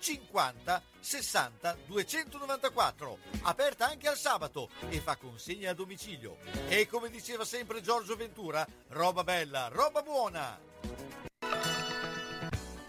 50 0.00 0.82
60 0.98 1.76
294. 1.86 3.18
Aperta 3.42 3.86
anche 3.86 4.08
al 4.08 4.16
sabato 4.16 4.70
e 4.88 5.00
fa 5.00 5.16
consegna 5.16 5.70
a 5.70 5.74
domicilio. 5.74 6.38
E 6.68 6.86
come 6.86 7.10
diceva 7.10 7.44
sempre 7.44 7.80
Giorgio 7.80 8.16
Ventura, 8.16 8.66
roba 8.88 9.22
bella, 9.22 9.68
roba 9.68 10.02
buona. 10.02 11.29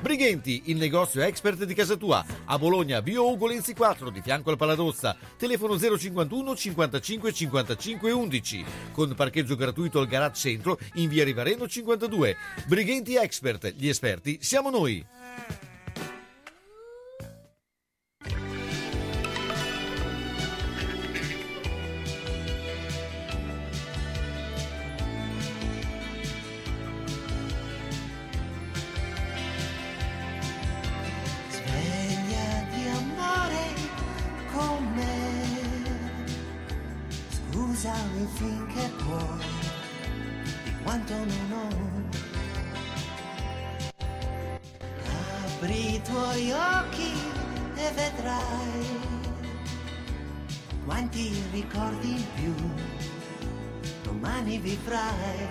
Brighenti, 0.00 0.62
il 0.66 0.76
negozio 0.76 1.22
expert 1.22 1.64
di 1.64 1.74
casa 1.74 1.96
tua, 1.96 2.24
a 2.44 2.58
Bologna, 2.58 3.00
Vio 3.00 3.28
Ugo 3.28 3.46
Lenzi 3.46 3.74
4, 3.74 4.10
di 4.10 4.20
fianco 4.20 4.50
al 4.50 4.56
Paladozza, 4.56 5.16
telefono 5.36 5.78
051 5.78 6.54
55 6.54 7.32
55 7.32 8.10
11, 8.12 8.64
con 8.92 9.14
parcheggio 9.14 9.56
gratuito 9.56 9.98
al 9.98 10.06
garage 10.06 10.50
centro 10.50 10.78
in 10.94 11.08
via 11.08 11.24
Rivareno 11.24 11.66
52. 11.66 12.36
Brighenti 12.66 13.16
Expert, 13.16 13.72
gli 13.76 13.88
esperti 13.88 14.38
siamo 14.42 14.70
noi. 14.70 15.04
Salvi 38.16 38.26
finché 38.34 38.90
puoi 39.04 39.44
di 40.64 40.72
quanto 40.82 41.14
non 41.14 41.52
ho. 41.52 41.68
Apri 45.44 45.94
i 45.94 46.02
tuoi 46.02 46.52
occhi 46.52 47.12
e 47.74 47.90
vedrai 47.92 49.00
quanti 50.84 51.42
ricordi 51.52 52.10
in 52.10 52.24
più 52.34 52.54
domani 54.02 54.58
vivrai. 54.58 55.48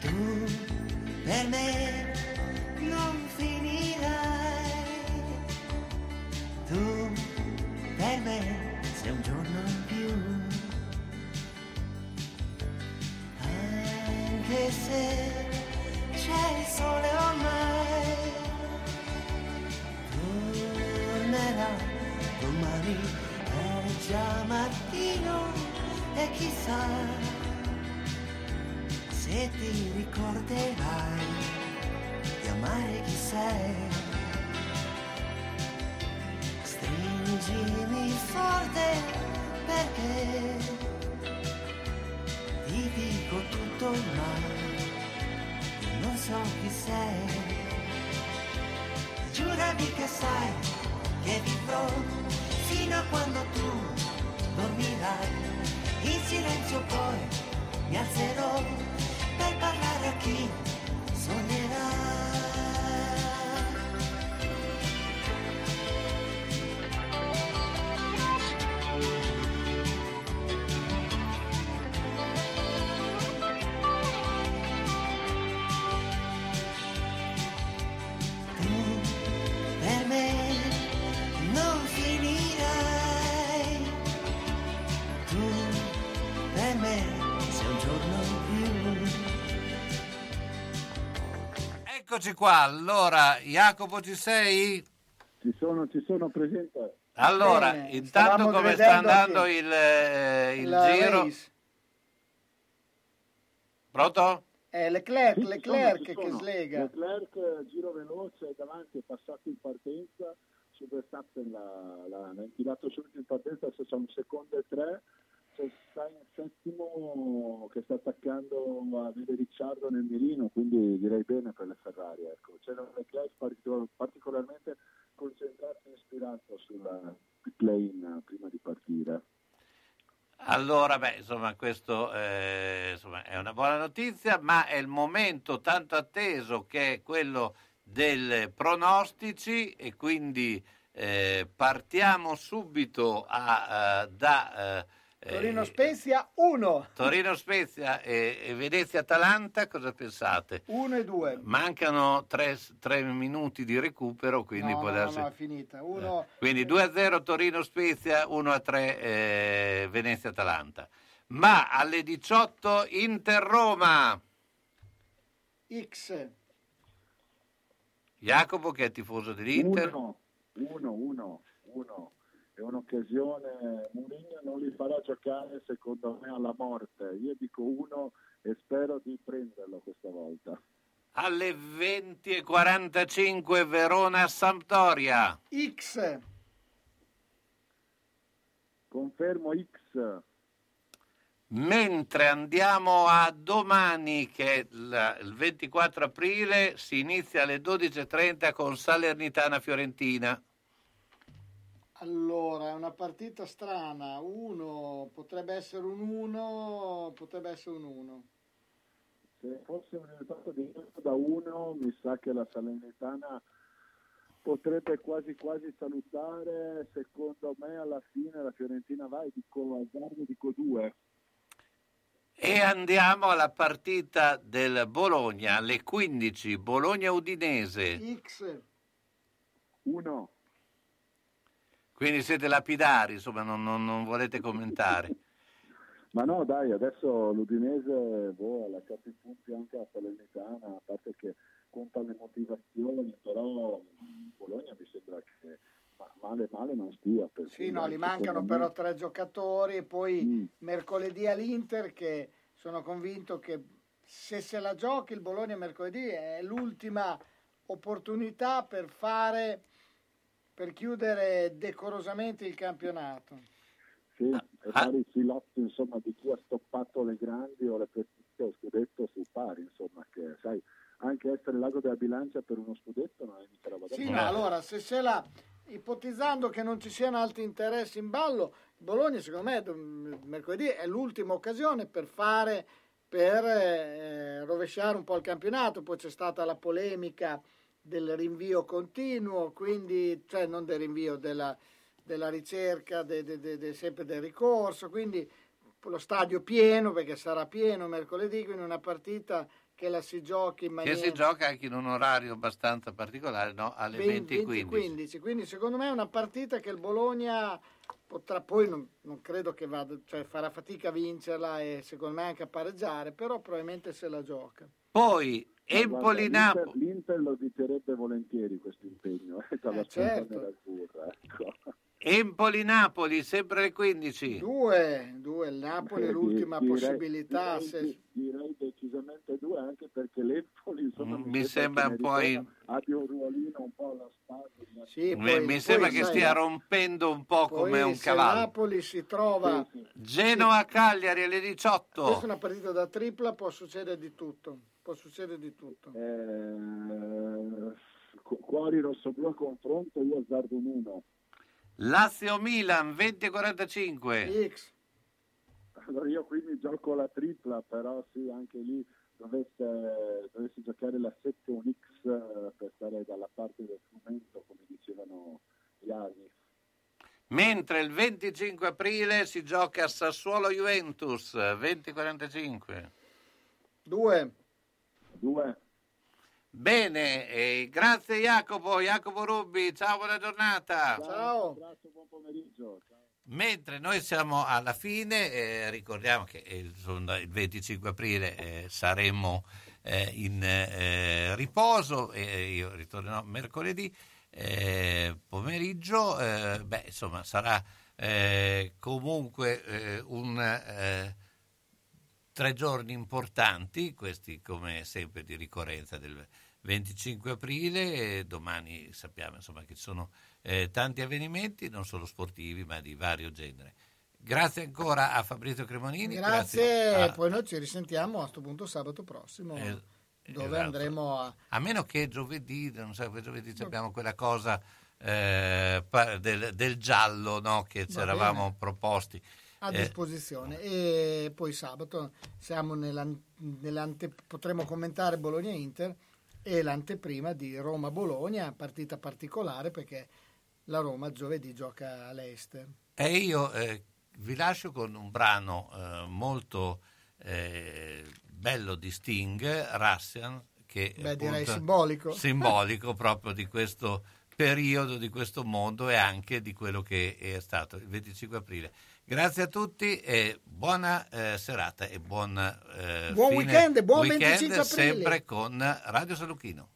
Tu 0.00 0.44
per 1.24 1.48
me 1.48 2.12
non 2.78 3.27
se 14.70 15.46
c'è 16.12 16.58
il 16.58 16.66
sole 16.66 17.08
ormai, 17.08 18.32
tornerà 20.10 21.70
domani, 22.40 22.96
è 23.44 24.08
già 24.08 24.44
mattino 24.46 25.52
e 26.14 26.30
chissà 26.32 26.86
se 29.08 29.50
ti 29.58 29.92
ricorderai 29.96 31.26
di 32.42 32.48
amare 32.48 33.02
chi 33.04 33.16
sei. 33.16 34.07
Io 43.80 43.92
non 46.00 46.16
so 46.16 46.36
chi 46.60 46.70
sei. 46.70 47.66
Giurami 49.32 49.92
che 49.92 50.06
sai 50.06 50.52
che 51.22 51.40
vivrò 51.44 51.86
fino 52.68 52.96
a 52.96 53.04
quando 53.10 53.40
tu 53.52 53.70
dormirai. 54.56 55.28
In 56.02 56.20
silenzio 56.26 56.82
poi 56.88 57.18
mi 57.88 57.96
alzerò 57.96 58.62
per 59.36 59.56
parlare 59.58 60.06
a 60.08 60.16
chi 60.18 60.50
Eccoci 92.18 92.34
qua, 92.34 92.62
allora 92.62 93.36
Jacopo 93.44 94.00
ci 94.00 94.16
sei? 94.16 94.84
Ci 95.38 95.54
sono, 95.56 95.86
ci 95.86 96.02
sono 96.04 96.28
presente. 96.28 96.96
Allora, 97.12 97.70
Bene, 97.70 97.90
intanto 97.90 98.50
come 98.50 98.72
sta 98.72 98.96
andando 98.96 99.46
il, 99.46 99.70
eh, 99.70 100.56
il 100.56 100.66
giro? 100.66 101.22
race. 101.22 101.52
Pronto? 103.92 104.42
È 104.68 104.90
Leclerc, 104.90 105.38
Sì, 105.38 105.46
Leclerc 105.46 105.92
sono, 105.92 106.04
che 106.04 106.12
sono. 106.14 106.38
slega. 106.38 106.80
Leclerc, 106.80 107.36
eh, 107.36 107.66
giro 107.68 107.92
veloce, 107.92 108.52
davanti 108.56 108.98
è 108.98 109.02
passato 109.06 109.48
in 109.48 109.60
partenza, 109.60 110.34
su 110.72 110.88
Verstappen 110.90 111.52
l'ha, 111.52 112.04
l'ha, 112.08 112.42
infilato 112.42 112.90
subito 112.90 113.16
in 113.16 113.26
partenza, 113.26 113.68
c'è 113.70 113.94
un 113.94 114.08
secondo 114.08 114.58
e 114.58 114.64
tre, 114.66 115.02
c'è 115.58 115.68
sta 115.90 116.06
in 116.06 116.24
settimo 116.36 117.68
che 117.72 117.82
sta 117.82 117.94
attaccando 117.94 118.86
a 119.04 119.10
Vede 119.12 119.34
Ricciardo 119.34 119.90
nel 119.90 120.04
mirino, 120.04 120.48
quindi 120.50 120.96
direi 121.00 121.24
bene 121.24 121.52
per 121.52 121.66
le 121.66 121.76
Ferrari. 121.82 122.24
Ecco. 122.26 122.58
C'era 122.60 122.82
un 122.82 122.92
Leclerc 122.94 123.32
particol- 123.36 123.88
particolarmente 123.96 124.76
concentrato 125.16 125.80
e 125.88 125.94
ispirato 125.94 126.56
sulla 126.58 127.12
pit 127.40 127.60
lane 127.62 128.22
prima 128.24 128.48
di 128.48 128.58
partire. 128.58 129.22
Allora, 130.42 130.98
beh, 130.98 131.16
insomma, 131.16 131.56
questo 131.56 132.12
eh, 132.14 132.90
insomma, 132.92 133.24
è 133.24 133.36
una 133.36 133.52
buona 133.52 133.76
notizia, 133.76 134.38
ma 134.40 134.64
è 134.66 134.76
il 134.76 134.86
momento 134.86 135.60
tanto 135.60 135.96
atteso 135.96 136.66
che 136.66 136.92
è 136.92 137.02
quello 137.02 137.56
dei 137.82 138.48
pronostici 138.50 139.70
e 139.72 139.96
quindi 139.96 140.64
eh, 140.92 141.50
partiamo 141.52 142.36
subito 142.36 143.24
a, 143.28 144.04
eh, 144.04 144.08
da 144.12 144.78
eh, 144.78 144.86
Torino 145.18 145.62
eh, 145.62 145.64
Spezia 145.64 146.30
1, 146.34 146.88
Torino 146.94 147.34
Spezia 147.34 148.00
e, 148.00 148.38
e 148.40 148.54
Venezia 148.54 149.00
Atalanta, 149.00 149.66
cosa 149.66 149.92
pensate? 149.92 150.62
1 150.66 150.96
e 150.96 151.04
2. 151.04 151.40
Mancano 151.42 152.24
tre, 152.26 152.56
tre 152.78 153.02
minuti 153.02 153.64
di 153.64 153.80
recupero, 153.80 154.44
quindi 154.44 154.72
no, 154.72 154.78
può 154.78 154.88
no, 154.88 154.94
darsi... 154.94 155.18
no, 155.18 155.26
è 155.26 155.30
finita. 155.32 155.82
Uno, 155.82 156.26
Quindi 156.38 156.64
2-0 156.64 157.22
Torino 157.24 157.62
Spezia, 157.62 158.26
1-3 158.26 158.74
eh, 158.74 159.88
Venezia 159.90 160.30
Atalanta. 160.30 160.88
Ma 161.28 161.68
alle 161.68 162.04
18 162.04 162.86
Inter 162.90 163.42
Roma. 163.42 164.20
X, 165.68 166.28
Jacopo 168.18 168.70
che 168.70 168.86
è 168.86 168.90
tifoso 168.92 169.32
dell'Inter. 169.32 169.94
Uno, 169.94 170.18
uno, 170.54 170.92
uno, 170.92 171.42
uno. 171.62 172.12
È 172.58 172.60
un'occasione, 172.60 173.88
Mourinho 173.92 174.40
non 174.42 174.58
li 174.58 174.70
farà 174.72 175.00
giocare 175.00 175.62
secondo 175.64 176.18
me 176.20 176.28
alla 176.28 176.52
morte. 176.58 177.16
Io 177.22 177.36
dico 177.38 177.62
uno 177.62 178.14
e 178.42 178.56
spero 178.58 178.98
di 178.98 179.16
prenderlo 179.24 179.78
questa 179.78 180.10
volta. 180.10 180.60
Alle 181.12 181.52
20.45 181.52 183.64
Verona 183.64 184.26
Sampdoria. 184.26 185.40
X, 185.48 186.18
Confermo 188.88 189.52
X. 189.54 190.20
Mentre 191.50 192.26
andiamo 192.26 193.06
a 193.06 193.32
domani, 193.32 194.28
che 194.32 194.54
è 194.54 194.66
il 194.68 195.16
il 195.22 195.34
24 195.34 196.06
aprile, 196.06 196.76
si 196.76 196.98
inizia 196.98 197.44
alle 197.44 197.58
12.30 197.58 198.52
con 198.52 198.76
Salernitana 198.76 199.60
Fiorentina. 199.60 200.42
Allora 202.00 202.70
è 202.70 202.74
una 202.74 202.92
partita 202.92 203.46
strana. 203.46 204.18
1 204.20 205.10
potrebbe 205.12 205.54
essere 205.54 205.84
un 205.84 206.00
1, 206.00 207.12
potrebbe 207.14 207.50
essere 207.50 207.76
un 207.76 207.84
1. 207.84 208.24
Se 209.40 209.60
fosse 209.64 209.96
un 209.96 210.06
risultato 210.06 210.50
diverso 210.50 211.00
da 211.00 211.12
uno, 211.12 211.76
mi 211.78 211.92
sa 212.00 212.18
che 212.18 212.32
la 212.32 212.46
Salernitana 212.50 213.40
potrebbe 214.42 214.98
quasi 214.98 215.34
quasi 215.34 215.72
salutare. 215.78 216.88
Secondo 216.92 217.54
me 217.58 217.76
alla 217.76 218.00
fine 218.12 218.42
la 218.42 218.52
Fiorentina 218.52 219.06
va 219.06 219.22
e 219.22 219.30
dico 219.32 219.80
azzardo 219.80 220.24
dico 220.24 220.52
due. 220.56 220.96
E 222.40 222.60
andiamo 222.60 223.26
alla 223.26 223.50
partita 223.50 224.36
del 224.36 224.86
Bologna 224.88 225.56
alle 225.56 225.82
15, 225.82 226.56
Bologna-Udinese. 226.58 227.98
X, 228.20 228.62
Uno. 229.82 230.30
Quindi 231.98 232.22
siete 232.22 232.46
lapidari, 232.46 233.14
insomma, 233.14 233.42
non, 233.42 233.60
non- 233.64 233.84
non 233.84 234.04
volete 234.04 234.38
commentare. 234.38 235.08
Ma 236.12 236.22
no, 236.22 236.44
dai, 236.44 236.70
adesso 236.70 237.32
l'Udinese 237.32 238.30
boh, 238.36 238.68
la 238.70 238.80
cazzo 238.86 239.08
i 239.08 239.16
punti 239.20 239.52
anche 239.52 239.78
a 239.78 239.86
Salernitana, 239.92 240.66
a 240.66 240.80
parte 240.84 241.14
che 241.16 241.34
conta 241.68 242.00
le 242.02 242.14
motivazioni, 242.16 243.18
però 243.20 243.80
Bologna 244.36 244.76
mi 244.78 244.86
sembra 244.92 245.20
che 245.40 245.58
ma- 245.96 246.12
male 246.22 246.48
male 246.52 246.74
non 246.76 246.92
stia. 246.92 247.26
per 247.26 247.50
Sì, 247.50 247.72
no, 247.72 247.88
gli 247.88 247.96
mancano 247.96 248.44
però 248.44 248.66
me- 248.68 248.72
tre 248.72 248.94
giocatori 248.94 249.74
e 249.78 249.82
poi 249.82 250.24
Mm. 250.24 250.44
mercoledì 250.58 251.26
all'Inter 251.26 251.92
che 251.92 252.30
sono 252.54 252.80
convinto 252.82 253.40
che 253.40 253.60
se 254.04 254.40
se 254.40 254.60
la 254.60 254.76
giochi 254.76 255.14
il 255.14 255.20
Bologna 255.20 255.56
mercoledì 255.56 256.06
è 256.06 256.38
l'ultima 256.42 257.18
opportunità 257.66 258.64
per 258.64 258.88
fare 258.88 259.64
per 260.58 260.72
chiudere 260.72 261.52
decorosamente 261.56 262.44
il 262.44 262.56
campionato. 262.56 263.38
Sì, 264.16 264.28
e 264.28 264.70
fare 264.72 264.96
il 264.96 265.06
filotto 265.08 265.60
insomma 265.60 266.00
di 266.02 266.12
chi 266.14 266.28
ha 266.32 266.36
stoppato 266.44 267.04
le 267.04 267.16
grandi 267.16 267.68
o 267.68 267.78
le 267.78 267.86
prestizia 267.86 268.44
o 268.44 268.52
scudetto 268.58 269.08
sul 269.12 269.24
pari, 269.30 269.62
insomma, 269.62 270.04
che 270.10 270.36
sai, 270.42 270.60
anche 270.96 271.30
essere 271.30 271.58
l'ago 271.58 271.78
della 271.78 271.94
bilancia 271.94 272.42
per 272.42 272.58
uno 272.58 272.74
scudetto 272.74 273.24
non 273.24 273.36
è 273.36 273.46
mica 273.48 273.68
roba 273.68 273.86
da 273.86 273.94
Sì, 273.94 274.10
no, 274.10 274.18
allora 274.18 274.60
se 274.60 274.80
se 274.80 275.00
la 275.00 275.24
ipotizzando 275.66 276.48
che 276.48 276.64
non 276.64 276.80
ci 276.80 276.90
siano 276.90 277.18
altri 277.18 277.44
interessi 277.44 278.00
in 278.00 278.10
ballo, 278.10 278.52
Bologna 278.78 279.20
secondo 279.20 279.50
me 279.50 279.62
mercoledì 280.24 280.66
è 280.66 280.88
l'ultima 280.88 281.34
occasione 281.34 281.86
per 281.86 282.06
fare, 282.06 282.66
per 283.08 283.44
eh, 283.44 284.44
rovesciare 284.44 284.96
un 284.96 285.04
po' 285.04 285.14
il 285.14 285.22
campionato, 285.22 285.82
poi 285.82 285.96
c'è 285.96 286.10
stata 286.10 286.44
la 286.44 286.56
polemica 286.56 287.40
del 287.88 288.16
rinvio 288.16 288.64
continuo, 288.64 289.50
quindi, 289.52 290.22
cioè 290.28 290.46
non 290.46 290.64
del 290.64 290.78
rinvio, 290.78 291.16
della, 291.16 291.56
della 292.02 292.28
ricerca, 292.28 293.02
de- 293.02 293.24
de- 293.24 293.58
de- 293.58 293.74
sempre 293.74 294.04
del 294.04 294.20
ricorso, 294.20 294.88
quindi 294.90 295.28
lo 295.82 295.98
stadio 295.98 296.42
pieno, 296.42 296.92
perché 296.92 297.16
sarà 297.16 297.46
pieno 297.46 297.88
mercoledì, 297.88 298.44
quindi 298.44 298.62
una 298.62 298.78
partita 298.78 299.48
che 299.74 299.88
la 299.88 300.02
si 300.02 300.22
giochi 300.22 300.64
in 300.64 300.70
Che 300.70 300.74
maniera... 300.76 300.98
si 300.98 301.12
gioca 301.12 301.46
anche 301.46 301.66
in 301.66 301.72
un 301.72 301.86
orario 301.86 302.32
abbastanza 302.32 302.92
particolare, 302.92 303.52
no? 303.52 303.74
alle 303.76 303.98
20.15. 303.98 304.66
20-15. 304.66 305.20
Quindi 305.20 305.46
secondo 305.46 305.76
me 305.76 305.86
è 305.86 305.92
una 305.92 306.08
partita 306.08 306.58
che 306.58 306.68
il 306.70 306.78
Bologna 306.80 307.58
potrà, 308.04 308.40
poi 308.40 308.68
non, 308.68 308.88
non 309.02 309.20
credo 309.20 309.54
che 309.54 309.66
vada, 309.66 309.96
cioè 310.04 310.24
farà 310.24 310.50
fatica 310.50 310.88
a 310.88 310.92
vincerla 310.92 311.60
e 311.60 311.80
secondo 311.84 312.16
me 312.16 312.24
anche 312.24 312.42
a 312.42 312.48
pareggiare, 312.48 313.12
però 313.12 313.38
probabilmente 313.38 313.92
se 313.92 314.08
la 314.08 314.22
gioca. 314.22 314.68
Poi 314.90 315.46
Ma 315.70 315.78
guarda, 315.80 315.80
Empoli-Napoli. 315.80 316.78
L'Inter, 316.78 316.94
l'Inter 316.94 317.20
lo 317.20 317.34
diterebbe 317.34 317.94
volentieri 317.94 318.58
questo 318.58 318.86
impegno, 318.86 319.42
eh, 319.50 319.58
dalla 319.60 319.80
Eh, 319.80 319.86
certo. 319.86 320.34
nerazzurra, 320.34 321.06
ecco. 321.06 321.54
Empoli-Napoli, 322.00 323.24
sempre 323.24 323.58
alle 323.58 323.72
15. 323.72 324.38
Due, 324.38 325.14
due, 325.16 325.48
il 325.48 325.56
Napoli 325.56 326.06
è 326.06 326.12
l'ultima 326.12 326.60
Direi- 326.60 326.72
possibilità. 326.80 327.58
Direi, 327.58 327.68
se- 327.68 327.98
direi 328.12 328.54
decisamente 328.56 329.36
due, 329.40 329.58
anche 329.58 329.88
perché 329.92 330.22
l'Empoli 330.22 330.84
insomma, 330.84 331.18
Mi 331.18 331.42
sembra 331.44 331.88
un 331.88 331.96
po' 331.96 332.20
in- 332.20 332.46
abbia 332.66 332.96
un 332.96 333.06
ruolino 333.06 333.52
un 333.58 333.70
po' 333.74 333.90
alla 333.90 334.08
spalla. 334.22 334.86
Sì, 334.86 335.14
Mi- 335.16 335.32
poi- 335.38 335.44
mi 335.46 335.58
sembra 335.58 335.88
poi, 335.88 335.96
che 335.96 336.02
sai, 336.04 336.12
stia 336.14 336.32
rompendo 336.32 337.10
un 337.10 337.24
po' 337.26 337.48
come 337.48 337.82
un 337.82 337.98
cavallo. 337.98 338.38
Napoli 338.40 338.80
si 338.80 339.04
trova... 339.04 339.66
Genoa-Cagliari 339.92 341.24
alle 341.24 341.40
18. 341.40 342.02
Questa 342.04 342.22
è 342.22 342.24
una 342.26 342.38
partita 342.38 342.70
da 342.70 342.86
tripla, 342.86 343.34
può 343.34 343.50
succedere 343.50 343.98
di 343.98 344.14
tutto. 344.14 344.58
Può 344.82 344.94
succedere 344.94 345.38
di 345.40 345.54
tutto. 345.56 345.92
Eh, 345.94 347.72
cu- 348.22 348.38
cuori 348.40 348.78
rosso-blu 348.80 349.26
a 349.26 349.34
confronto, 349.34 350.00
io 350.00 350.18
azzardo 350.18 350.56
un 350.56 350.64
1. 350.66 351.02
Lazio-Milan 351.80 352.94
20-45. 352.94 354.48
X. 354.48 354.72
Allora 355.86 356.08
io 356.08 356.24
qui 356.24 356.42
mi 356.42 356.58
gioco 356.58 356.94
la 356.94 357.08
tripla, 357.08 357.62
però 357.62 358.04
sì, 358.12 358.28
anche 358.30 358.58
lì 358.58 358.84
dovesse, 359.16 360.28
dovesse 360.32 360.60
giocare 360.62 360.98
la 360.98 361.14
7 361.22 361.50
un 361.50 361.72
X 361.72 362.04
eh, 362.04 362.52
per 362.56 362.72
stare 362.74 363.04
dalla 363.04 363.28
parte 363.32 363.64
del 363.64 363.80
frumento, 363.88 364.44
come 364.46 364.60
dicevano 364.66 365.40
gli 365.78 365.90
anni. 365.90 366.28
Mentre 367.28 367.80
il 367.80 367.92
25 367.92 368.66
aprile 368.66 369.26
si 369.26 369.44
gioca 369.44 369.84
a 369.84 369.88
Sassuolo-Juventus 369.88 371.34
20-45. 371.34 372.90
Due. 373.82 374.34
Due. 375.12 375.58
Bene, 376.50 377.28
e 377.28 377.68
grazie 377.70 378.20
Jacopo, 378.20 378.80
Jacopo 378.80 379.24
Rubbi, 379.24 379.74
ciao, 379.74 379.98
buona 379.98 380.18
giornata. 380.18 380.98
Ciao. 381.00 381.54
Grazie, 381.54 381.90
buon 381.90 382.08
pomeriggio. 382.08 382.78
Ciao. 382.88 382.96
Mentre 383.30 383.78
noi 383.78 384.00
siamo 384.00 384.44
alla 384.44 384.72
fine, 384.72 385.30
eh, 385.30 385.70
ricordiamo 385.70 386.24
che 386.24 386.38
eh, 386.38 386.58
insomma, 386.60 387.18
il 387.18 387.28
25 387.28 387.90
aprile 387.90 388.36
eh, 388.36 388.66
saremo 388.68 389.44
eh, 389.82 390.10
in 390.14 390.42
eh, 390.42 391.36
riposo 391.36 392.10
e 392.12 392.52
io 392.52 392.74
ritornerò 392.74 393.22
mercoledì 393.22 393.94
eh, 394.30 395.16
pomeriggio. 395.28 396.18
eh, 396.18 396.64
beh, 396.64 396.84
insomma, 396.86 397.22
sarà 397.24 397.62
eh, 397.94 398.72
comunque 398.78 399.62
eh, 399.64 400.00
un 400.06 400.40
eh, 400.40 401.14
tre 402.38 402.52
giorni 402.52 402.92
importanti, 402.92 403.94
questi 403.94 404.40
come 404.40 404.84
sempre 404.84 405.24
di 405.24 405.34
ricorrenza 405.34 405.98
del 405.98 406.24
25 406.60 407.32
aprile, 407.32 408.24
domani 408.28 408.92
sappiamo 408.92 409.34
insomma, 409.34 409.64
che 409.64 409.74
ci 409.74 409.82
sono 409.82 410.12
eh, 410.42 410.70
tanti 410.70 411.00
avvenimenti, 411.00 411.68
non 411.68 411.84
solo 411.84 412.06
sportivi 412.06 412.62
ma 412.64 412.80
di 412.80 412.94
vario 412.94 413.32
genere. 413.32 413.74
Grazie 414.16 414.62
ancora 414.62 415.14
a 415.14 415.24
Fabrizio 415.24 415.64
Cremonini. 415.64 416.14
Grazie, 416.14 416.94
a- 416.94 417.10
poi 417.10 417.28
noi 417.28 417.44
ci 417.44 417.58
risentiamo 417.58 418.18
a 418.18 418.20
questo 418.20 418.40
punto 418.40 418.66
sabato 418.66 419.02
prossimo, 419.02 419.56
Eh, 419.56 419.76
dove 420.22 420.46
esatto. 420.46 420.60
andremo 420.60 421.18
a... 421.18 421.34
A 421.48 421.58
meno 421.58 421.86
che 421.86 422.06
giovedì, 422.06 422.70
non 422.70 422.94
so, 422.94 423.10
che 423.10 423.20
giovedì 423.20 423.52
abbiamo 423.64 423.90
quella 423.90 424.14
cosa 424.14 424.62
eh, 424.96 425.84
del, 426.20 426.54
del 426.54 426.76
giallo 426.76 427.40
no, 427.40 427.64
che 427.64 427.88
ci 427.88 427.96
Va 427.96 428.02
eravamo 428.02 428.54
proposti. 428.56 429.20
A 429.60 429.70
Eh, 429.72 429.76
disposizione 429.82 430.60
e 430.60 431.32
poi 431.34 431.52
sabato 431.52 432.12
siamo 432.38 432.74
nell'an- 432.74 433.20
nell'ante- 433.60 434.12
potremo 434.26 434.64
commentare 434.64 435.18
Bologna-Inter 435.18 435.94
e 436.42 436.62
l'anteprima 436.62 437.32
di 437.32 437.56
Roma-Bologna, 437.56 438.52
partita 438.52 438.96
particolare 438.98 439.70
perché 439.70 440.08
la 440.64 440.78
Roma 440.80 441.10
giovedì 441.10 441.52
gioca 441.54 442.08
all'Ester. 442.08 442.68
E 442.94 443.16
io 443.16 443.50
eh, 443.52 443.82
vi 444.18 444.34
lascio 444.36 444.70
con 444.70 444.94
un 444.94 445.10
brano 445.10 445.70
eh, 445.74 446.06
molto 446.08 446.80
eh, 447.22 448.04
bello 448.22 448.74
di 448.76 448.90
Sting, 448.90 449.42
Russian, 449.76 450.40
che 450.66 450.94
Beh, 450.98 451.16
direi 451.16 451.44
simbolico. 451.46 452.12
simbolico 452.16 452.94
proprio 452.94 453.32
di 453.32 453.46
questo 453.46 454.04
periodo, 454.36 454.98
di 454.98 455.08
questo 455.08 455.42
mondo 455.42 455.88
e 455.88 455.96
anche 455.96 456.40
di 456.40 456.52
quello 456.52 456.80
che 456.82 457.16
è 457.18 457.40
stato 457.40 457.76
il 457.76 457.88
25 457.88 458.36
aprile. 458.36 458.72
Grazie 459.08 459.44
a 459.44 459.46
tutti 459.46 459.96
e 460.00 460.38
buona 460.44 461.08
eh, 461.08 461.38
serata 461.38 461.86
e 461.86 461.98
buon, 461.98 462.36
eh, 462.36 463.12
Buon 463.14 463.30
fine 463.30 463.42
weekend 463.42 463.80
buon 463.80 464.00
weekend 464.00 464.20
25 464.20 464.58
aprile. 464.58 464.92
sempre 464.92 465.24
con 465.24 465.80
Radio 465.86 466.14
Saluchino. 466.14 466.68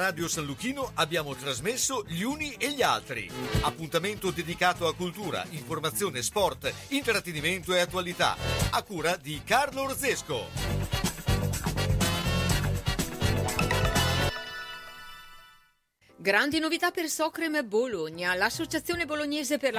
Radio 0.00 0.28
San 0.28 0.46
Luchino 0.46 0.92
abbiamo 0.94 1.34
trasmesso 1.34 2.06
Gli 2.08 2.22
Uni 2.22 2.54
e 2.54 2.72
gli 2.72 2.80
Altri. 2.80 3.30
Appuntamento 3.60 4.30
dedicato 4.30 4.86
a 4.88 4.94
cultura, 4.94 5.44
informazione, 5.50 6.22
sport, 6.22 6.72
intrattenimento 6.88 7.74
e 7.74 7.80
attualità. 7.80 8.34
A 8.70 8.82
cura 8.82 9.16
di 9.16 9.42
Carlo 9.44 9.82
Orzesco. 9.82 10.88
Grandi 16.16 16.58
novità 16.58 16.90
per 16.90 17.08
Socrem 17.08 17.66
Bologna. 17.66 18.34
L'associazione 18.34 19.06
bolognese 19.06 19.56
per 19.56 19.72
la 19.72 19.78